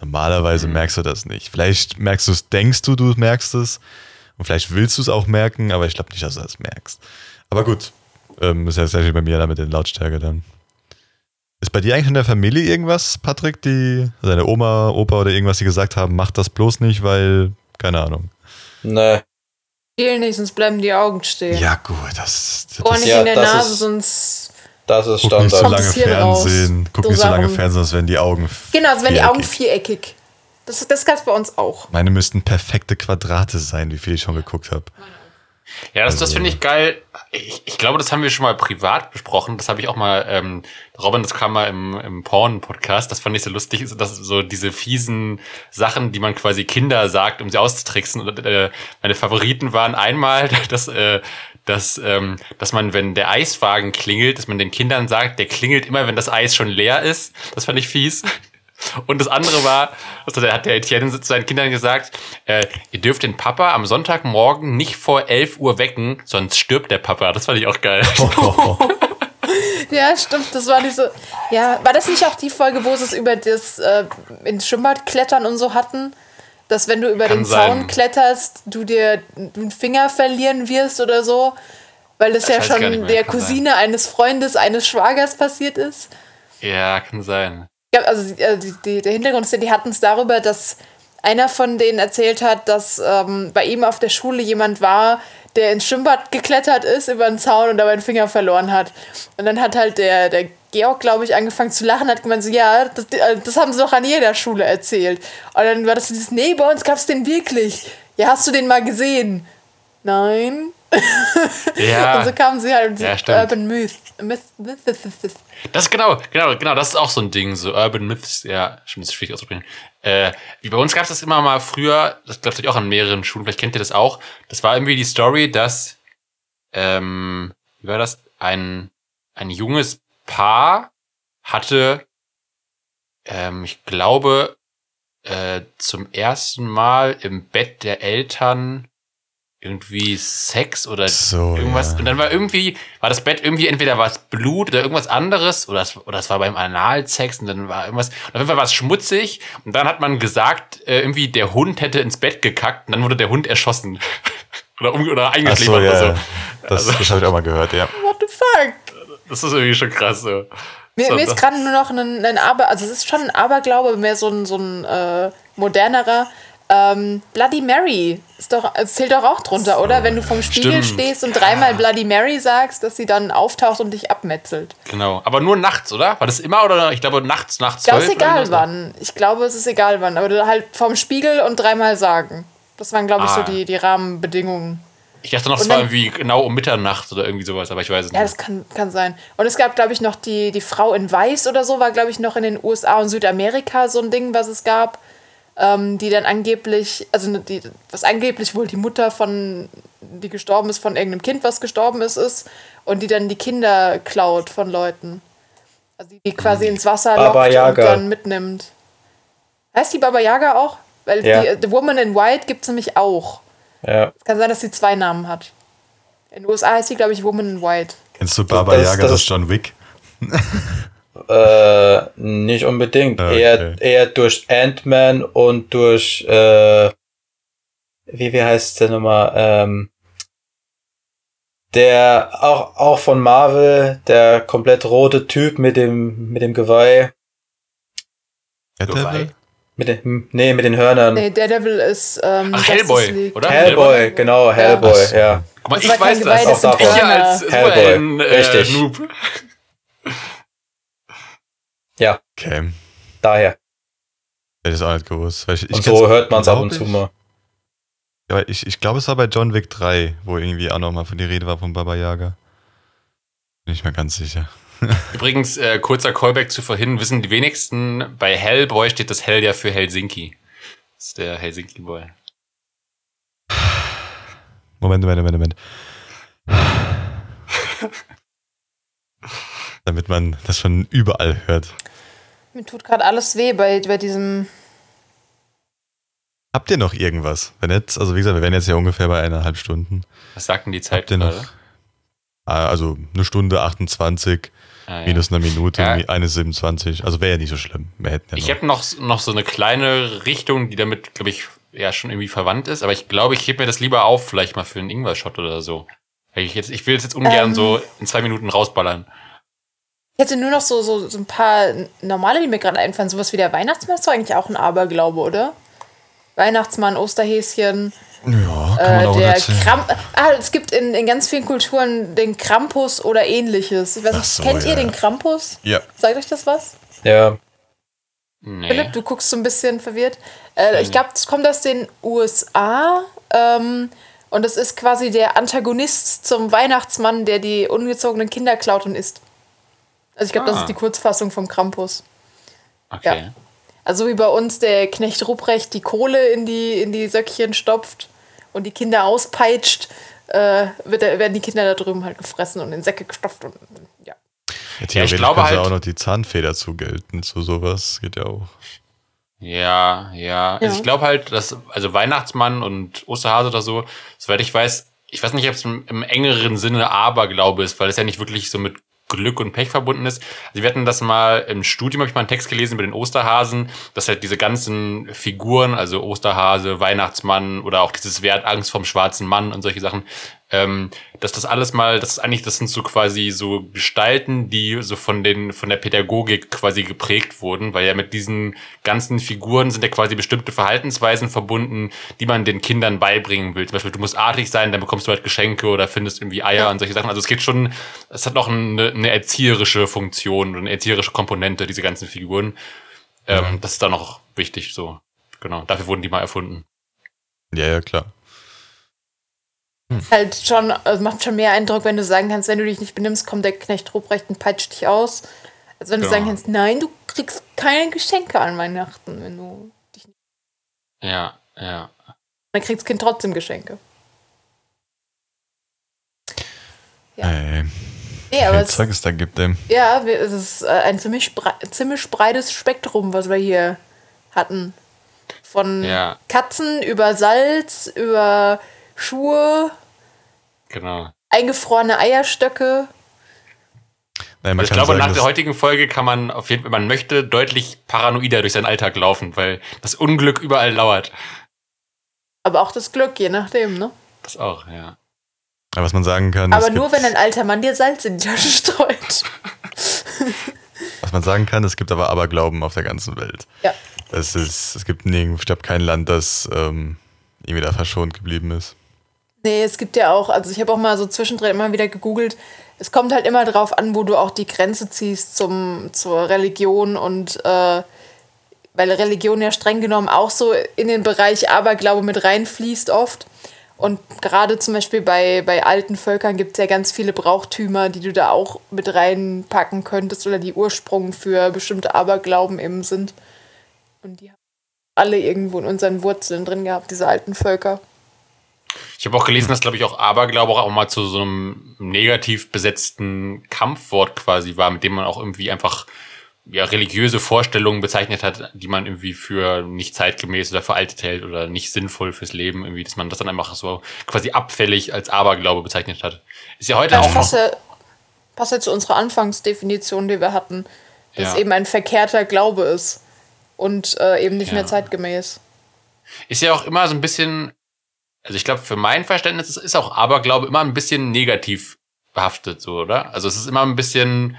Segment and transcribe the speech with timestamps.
[0.00, 1.48] Normalerweise merkst du das nicht.
[1.48, 3.80] Vielleicht merkst du es, denkst du, du merkst es.
[4.36, 7.00] Und vielleicht willst du es auch merken, aber ich glaube nicht, dass du das merkst.
[7.48, 7.92] Aber gut,
[8.42, 10.44] ähm, ist ja tatsächlich bei mir da mit den Lautstärke dann.
[11.62, 15.56] Ist bei dir eigentlich in der Familie irgendwas, Patrick, die deine Oma, Opa oder irgendwas,
[15.56, 18.28] die gesagt haben, mach das bloß nicht, weil, keine Ahnung.
[18.82, 19.24] Ne,
[19.98, 21.56] Viel nicht, sonst bleiben die Augen stehen.
[21.58, 24.45] Ja, gut, das, das Ohr nicht Ja, in der das Nase, ist- sonst.
[24.86, 25.62] Das ist Guck nicht so Standard.
[25.62, 26.42] Lange das Hirn raus.
[26.42, 26.88] Fernsehen.
[26.92, 27.48] Guck So nicht so lange.
[27.48, 28.48] Fernsehen, sonst werden die Augen.
[28.72, 30.14] Genau, also wenn die Augen viereckig.
[30.64, 31.90] Das, das gab's bei uns auch.
[31.92, 34.84] Meine müssten perfekte Quadrate sein, wie viel ich schon geguckt habe.
[35.94, 36.96] Ja, das, das Also- finde ich geil.
[37.32, 39.56] Ich, ich glaube, das haben wir schon mal privat besprochen.
[39.58, 40.62] Das habe ich auch mal, ähm,
[41.00, 43.10] Robin, das kam mal im, im Porn-Podcast.
[43.10, 45.40] Das fand ich so lustig, dass so diese fiesen
[45.70, 48.20] Sachen, die man quasi Kinder sagt, um sie auszutricksen.
[48.22, 48.70] Und, äh,
[49.02, 51.20] meine Favoriten waren einmal, dass, äh,
[51.66, 55.86] dass, ähm, dass man, wenn der Eiswagen klingelt, dass man den Kindern sagt, der klingelt
[55.86, 57.34] immer, wenn das Eis schon leer ist.
[57.54, 58.22] Das fand ich fies.
[59.06, 59.92] Und das andere war,
[60.26, 63.86] also da hat der Etienne zu seinen Kindern gesagt, äh, ihr dürft den Papa am
[63.86, 67.32] Sonntagmorgen nicht vor 11 Uhr wecken, sonst stirbt der Papa.
[67.32, 68.02] Das fand ich auch geil.
[69.90, 70.52] Ja, stimmt.
[70.52, 71.12] Das war diese.
[71.50, 74.04] Ja, war das nicht auch die Folge, wo sie es über das äh,
[74.44, 76.12] ins Schwimmbad klettern und so hatten?
[76.68, 77.68] Dass wenn du über Kann den sein.
[77.68, 81.54] Zaun kletterst, du dir einen Finger verlieren wirst oder so?
[82.18, 86.08] Weil das, ja gar nicht schon der kann Cousine eines Freundes, eines Schwagers passiert ist.
[86.60, 87.68] ja, kann sein.
[87.94, 90.78] Ja, also die, die, der Hintergrund ist ja, die hatten es darüber, dass
[91.22, 95.20] einer von denen erzählt hat, dass ähm, bei ihm auf der Schule jemand war,
[95.56, 98.92] der ins Schwimmbad geklettert ist über den Zaun und dabei einen Finger verloren hat.
[99.36, 102.50] Und dann hat halt der, der Georg, glaube ich, angefangen zu lachen, hat gemeint so,
[102.50, 105.20] ja, das, äh, das haben sie doch an jeder Schule erzählt.
[105.54, 107.90] Und dann war das dieses, nee, bei uns gab es den wirklich.
[108.18, 109.46] Ja, hast du den mal gesehen?
[110.02, 110.72] Nein.
[111.76, 112.18] Ja.
[112.18, 113.38] Und so kamen sie halt Ja, stimmt.
[113.38, 113.94] Urban Myth.
[114.20, 114.78] Myth, Myth.
[115.72, 118.80] Das ist genau, genau, genau, das ist auch so ein Ding, so Urban Myths, ja,
[118.84, 119.64] stimmt, das ist schwierig auszusprechen.
[120.02, 120.32] Äh,
[120.62, 123.24] wie bei uns gab es das immer mal früher, das glaube ich auch an mehreren
[123.24, 124.20] Schulen, vielleicht kennt ihr das auch.
[124.48, 125.96] Das war irgendwie die Story, dass,
[126.72, 128.22] ähm, wie war das?
[128.38, 128.90] Ein,
[129.34, 130.92] ein junges Paar
[131.42, 132.06] hatte,
[133.24, 134.56] ähm, ich glaube,
[135.22, 138.88] äh, zum ersten Mal im Bett der Eltern
[139.60, 141.92] irgendwie Sex oder So, irgendwas.
[141.92, 141.98] ja.
[141.98, 145.68] Und dann war irgendwie, war das Bett irgendwie, entweder war es Blut oder irgendwas anderes
[145.68, 148.10] oder es, oder es war beim Analsex und dann war irgendwas.
[148.28, 151.80] Auf jeden Fall war es schmutzig und dann hat man gesagt, äh, irgendwie der Hund
[151.80, 153.98] hätte ins Bett gekackt und dann wurde der Hund erschossen.
[154.80, 155.90] oder, um, oder eingeschläfert so, ja.
[155.90, 156.20] oder so.
[156.62, 157.88] Das, Also- das habe ich auch mal gehört, ja.
[159.28, 160.44] Das ist irgendwie schon krass so.
[160.96, 163.30] Mir, So, mir ist gerade nur noch ein, ein Aber, also es ist schon ein
[163.30, 166.26] Aberglaube, mehr so ein, so ein äh, modernerer.
[166.68, 170.02] Ähm, Bloody Mary ist doch, es zählt doch auch drunter, oder?
[170.02, 171.00] Wenn du vom Spiegel Stimmt.
[171.00, 174.74] stehst und dreimal Bloody Mary sagst, dass sie dann auftaucht und dich abmetzelt.
[174.90, 175.22] Genau.
[175.24, 176.18] Aber nur nachts, oder?
[176.18, 178.52] War das immer oder ich glaube nachts nach Ich glaube, es ist egal so?
[178.52, 178.94] wann.
[178.98, 180.18] Ich glaube, es ist egal wann.
[180.18, 182.44] Aber halt vom Spiegel und dreimal sagen.
[182.78, 183.44] Das waren, glaube ich, Ah.
[183.46, 184.80] so die, die Rahmenbedingungen.
[185.26, 187.90] Ich dachte noch, es Und war irgendwie genau um Mitternacht oder irgendwie sowas, aber ich
[187.90, 188.32] weiß es Ja, nicht.
[188.32, 189.18] das kann, kann sein.
[189.36, 192.10] Und es gab, glaube ich, noch die, die Frau in Weiß oder so, war, glaube
[192.10, 194.98] ich, noch in den USA und Südamerika so ein Ding, was es gab,
[195.56, 199.68] ähm, die dann angeblich, also die, was angeblich wohl die Mutter von,
[200.00, 202.48] die gestorben ist, von irgendeinem Kind, was gestorben ist, ist,
[202.84, 205.20] und die dann die Kinder klaut von Leuten.
[205.98, 207.82] Also die, die quasi ins Wasser Baba lockt und Yaga.
[207.84, 208.66] dann mitnimmt.
[209.74, 210.76] Heißt die Baba Yaga auch?
[211.04, 211.42] Weil Ja.
[211.42, 213.40] die, The Woman in White gibt es nämlich auch.
[213.86, 214.12] Ja.
[214.16, 215.52] Es kann sein, dass sie zwei Namen hat.
[216.30, 217.94] In den USA heißt sie, glaube ich, Woman in White.
[218.14, 219.72] Kennst du Baba das- Yaga, das das John Wick?
[221.28, 223.18] Äh, nicht unbedingt.
[223.20, 223.40] Ah, Okay.
[223.40, 226.90] Eher, eher durch Ant-Man und durch, äh,
[228.04, 229.32] wie, wie heißt der nochmal?
[229.34, 229.90] Ähm,
[231.72, 237.12] der, auch, auch von Marvel, der komplett rote Typ mit dem, mit dem Geweih,
[238.78, 239.34] Daredevil?
[239.76, 241.14] Mit den, nee, mit den Hörnern.
[241.14, 242.18] Nee, Daredevil ist.
[242.22, 243.50] Ähm, Ach, Hellboy, oder?
[243.50, 245.16] Hellboy, genau, Hellboy, so.
[245.16, 245.42] ja.
[245.62, 246.60] Guck mal, Das ich kein weiß das.
[246.62, 247.24] das ich hier Hörner.
[247.24, 248.72] als Hellboy, äh, richtig.
[248.78, 249.08] Noob.
[251.98, 252.70] Ja, Okay.
[253.22, 253.50] daher.
[253.50, 253.58] Hätte
[254.64, 255.48] ich das auch nicht gewusst.
[255.48, 256.90] Ich, ich Und so hört man es ab und zu ich.
[256.90, 257.08] mal.
[258.30, 261.16] Ja, ich, ich glaube, es war bei John Wick 3, wo irgendwie auch nochmal von
[261.16, 262.36] die Rede war von Baba Yaga.
[263.64, 264.48] Bin ich mir ganz sicher.
[265.14, 269.52] Übrigens, äh, kurzer Callback zu vorhin, wissen die wenigsten, bei Hellboy steht das Hell ja
[269.52, 270.36] für Helsinki.
[270.96, 272.02] Das ist der Helsinki Boy.
[274.80, 275.54] Moment, Moment, Moment, Moment.
[279.84, 281.72] Damit man das schon überall hört.
[282.52, 284.46] Mir tut gerade alles weh bei, bei diesem.
[286.54, 287.52] Habt ihr noch irgendwas?
[287.60, 290.02] Wenn jetzt, also wie gesagt, wir wären jetzt ja ungefähr bei eineinhalb Stunden.
[290.34, 291.44] Was sagt denn die Zeit Habt ihr noch?
[292.46, 294.50] Ah, Also eine Stunde 28,
[294.86, 295.06] Ah, ja.
[295.06, 295.92] minus eine Minute, Ja.
[296.08, 297.04] eine 27.
[297.04, 297.88] Also wäre ja nicht so schlimm.
[297.98, 298.54] Wir hätten ja Ich noch.
[298.56, 302.68] habe noch, noch so eine kleine Richtung, die damit, glaube ich, ja schon irgendwie verwandt
[302.68, 305.38] ist, aber ich glaube, ich hebe mir das lieber auf, vielleicht mal für einen Ingwer-Shot
[305.38, 305.86] oder so.
[306.34, 307.54] Ich, jetzt, ich will es jetzt ungern Ähm.
[307.54, 309.06] so in zwei Minuten rausballern.
[310.18, 313.10] Ich hätte nur noch so, so, so ein paar normale, die mir gerade einfallen.
[313.10, 315.52] Sowas wie der Weihnachtsmann ist doch eigentlich auch ein Aberglaube, oder?
[316.36, 317.92] Weihnachtsmann, Osterhäschen,
[318.24, 319.34] ja, kann man äh, auch der.
[319.34, 319.96] Kramp.
[320.14, 323.96] Ah, es gibt in, in ganz vielen Kulturen den Krampus oder ähnliches.
[323.96, 324.76] Ich weiß nicht, so, kennt ihr ja.
[324.76, 325.58] den Krampus?
[325.62, 325.80] Ja.
[325.96, 326.74] Sagt euch das was?
[327.04, 327.36] Ja,
[328.42, 328.68] Nee.
[328.68, 330.18] Philipp, du guckst so ein bisschen verwirrt.
[330.54, 333.02] Äh, ich glaube, das kommt aus den USA.
[333.30, 333.90] Ähm,
[334.30, 339.20] und es ist quasi der Antagonist zum Weihnachtsmann, der die ungezogenen Kinder klaut und isst.
[340.14, 340.60] Also ich glaube, das Ah.
[340.60, 342.04] ist die Kurzfassung vom Krampus.
[342.90, 343.18] Okay.
[343.26, 343.32] Ja.
[343.86, 348.08] Also wie bei uns der Knecht Ruprecht die Kohle in die, in die Söckchen stopft
[348.52, 349.88] und die Kinder auspeitscht,
[350.28, 353.54] äh, wird, werden die Kinder da drüben halt gefressen und in Säcke gestopft und
[354.04, 354.14] ja.
[354.14, 354.14] Ja,
[354.48, 358.00] Ja, ich theoretisch glaube kannst du halt- auch noch die Zahnfeder zugelten zu sowas.
[358.02, 358.48] Geht ja auch.
[359.38, 360.54] Ja, ja.
[360.54, 360.72] Also Ja.
[360.72, 363.84] ich glaube halt, dass, also Weihnachtsmann und Osterhase oder so,
[364.18, 367.88] soweit ich weiß, ich weiß nicht, ob es im, im engeren Sinne Aberglaube ist, weil
[367.88, 368.76] es ja nicht wirklich so mit
[369.08, 370.22] Glück und Pech verbunden ist.
[370.48, 372.92] Also wir hatten das mal im Studium, habe ich mal einen Text gelesen über den
[372.92, 378.70] Osterhasen, dass halt diese ganzen Figuren, also Osterhase, Weihnachtsmann oder auch dieses Wer hat Angst
[378.70, 380.02] vom schwarzen Mann und solche Sachen,
[380.50, 384.80] ähm, dass das alles mal, das ist eigentlich, das sind so quasi so Gestalten, die
[384.80, 388.54] so von den, von der Pädagogik quasi geprägt wurden, weil ja mit diesen
[388.84, 391.90] ganzen Figuren sind ja quasi bestimmte Verhaltensweisen verbunden,
[392.20, 393.66] die man den Kindern beibringen will.
[393.66, 396.70] Zum Beispiel, du musst artig sein, dann bekommst du halt Geschenke oder findest irgendwie Eier
[396.70, 397.08] und solche Sachen.
[397.08, 397.72] Also es geht schon,
[398.08, 402.56] es hat auch eine, eine erzieherische Funktion und eine erzieherische Komponente, diese ganzen Figuren.
[403.26, 405.00] Ähm, Das ist dann noch wichtig, so.
[405.40, 405.64] Genau.
[405.66, 406.64] Dafür wurden die mal erfunden.
[407.52, 408.12] Ja, ja, klar.
[409.88, 412.80] Ist Halt schon, also macht schon mehr Eindruck, wenn du sagen kannst, wenn du dich
[412.80, 415.22] nicht benimmst, kommt der Knecht Ruprecht und peitscht dich aus.
[415.78, 416.14] Als wenn du Genau.
[416.16, 420.16] sagen kannst, nein, du kriegst keine Geschenke an Weihnachten, wenn du dich nicht.
[421.02, 421.90] Ja, ja.
[422.52, 423.78] Dann kriegt das Kind trotzdem Geschenke.
[427.16, 427.30] Ja.
[427.30, 427.64] Ey,
[428.32, 429.54] Nee, aber Zeug es da gibt, ey.
[429.68, 433.76] ja, es ist äh, ein ziemlich, brei ziemlich breites Spektrum, was wir hier
[434.32, 434.74] hatten.
[435.44, 436.18] Von Ja.
[436.28, 438.60] Katzen über Salz, über
[438.96, 439.70] Schuhe,
[440.68, 441.10] Genau.
[441.30, 442.88] eingefrorene Eierstöcke.
[444.42, 446.80] Nein, Also ich glaube, sagen, nach der heutigen Folge kann man auf jeden Fall, wenn
[446.82, 451.12] man möchte, deutlich paranoider durch seinen Alltag laufen, weil das Unglück überall lauert.
[452.42, 453.90] Aber auch das Glück, je nachdem, ne?
[454.22, 454.96] Das auch, ja.
[455.74, 458.26] Aber was man sagen kann, Aber nur, wenn ein alter Mann dir Salz in die
[458.26, 458.98] Tasche streut.
[461.02, 463.46] was man sagen kann, es gibt aber Aberglauben auf der ganzen Welt.
[463.62, 463.74] Ja.
[464.12, 466.96] Es ist, es gibt nirgend, ich glaube, kein Land, das ähm,
[467.44, 468.76] irgendwie da verschont geblieben ist.
[469.46, 472.36] Nee, es gibt ja auch, also ich habe auch mal so zwischendrin immer wieder gegoogelt.
[472.80, 476.96] Es kommt halt immer drauf an, wo du auch die Grenze ziehst zum, zur Religion
[476.96, 477.82] und äh,
[478.74, 483.28] weil Religion ja streng genommen auch so in den Bereich Aberglaube mit reinfließt oft.
[483.76, 488.00] Und gerade zum Beispiel bei, bei alten Völkern gibt es ja ganz viele Brauchtümer, die
[488.00, 493.14] du da auch mit reinpacken könntest oder die Ursprung für bestimmte Aberglauben eben sind.
[494.02, 494.38] Und die haben
[494.96, 497.80] alle irgendwo in unseren Wurzeln drin gehabt, diese alten Völker.
[498.98, 502.50] Ich habe auch gelesen, dass, glaube ich, auch Aberglaube auch mal zu so einem negativ
[502.52, 505.86] besetzten Kampfwort quasi war, mit dem man auch irgendwie einfach
[506.48, 511.48] ja, religiöse Vorstellungen bezeichnet hat, die man irgendwie für nicht zeitgemäß oder veraltet hält oder
[511.48, 515.62] nicht sinnvoll fürs Leben, irgendwie, dass man das dann einfach so quasi abfällig als Aberglaube
[515.62, 516.22] bezeichnet hat.
[516.60, 517.14] Ist ja heute Das auch noch.
[517.16, 517.50] passt ja,
[518.36, 520.64] passt ja zu unserer Anfangsdefinition, die wir hatten,
[521.16, 521.32] dass Ja.
[521.32, 523.00] es eben ein verkehrter Glaube ist
[523.56, 524.54] und äh, eben nicht Ja.
[524.54, 525.40] mehr zeitgemäß.
[526.28, 527.50] Ist ja auch immer so ein bisschen,
[528.26, 531.78] also ich glaube, für mein Verständnis ist, auch Aberglaube immer ein bisschen negativ
[532.12, 533.14] behaftet, so, oder?
[533.14, 534.36] Also es ist immer ein bisschen,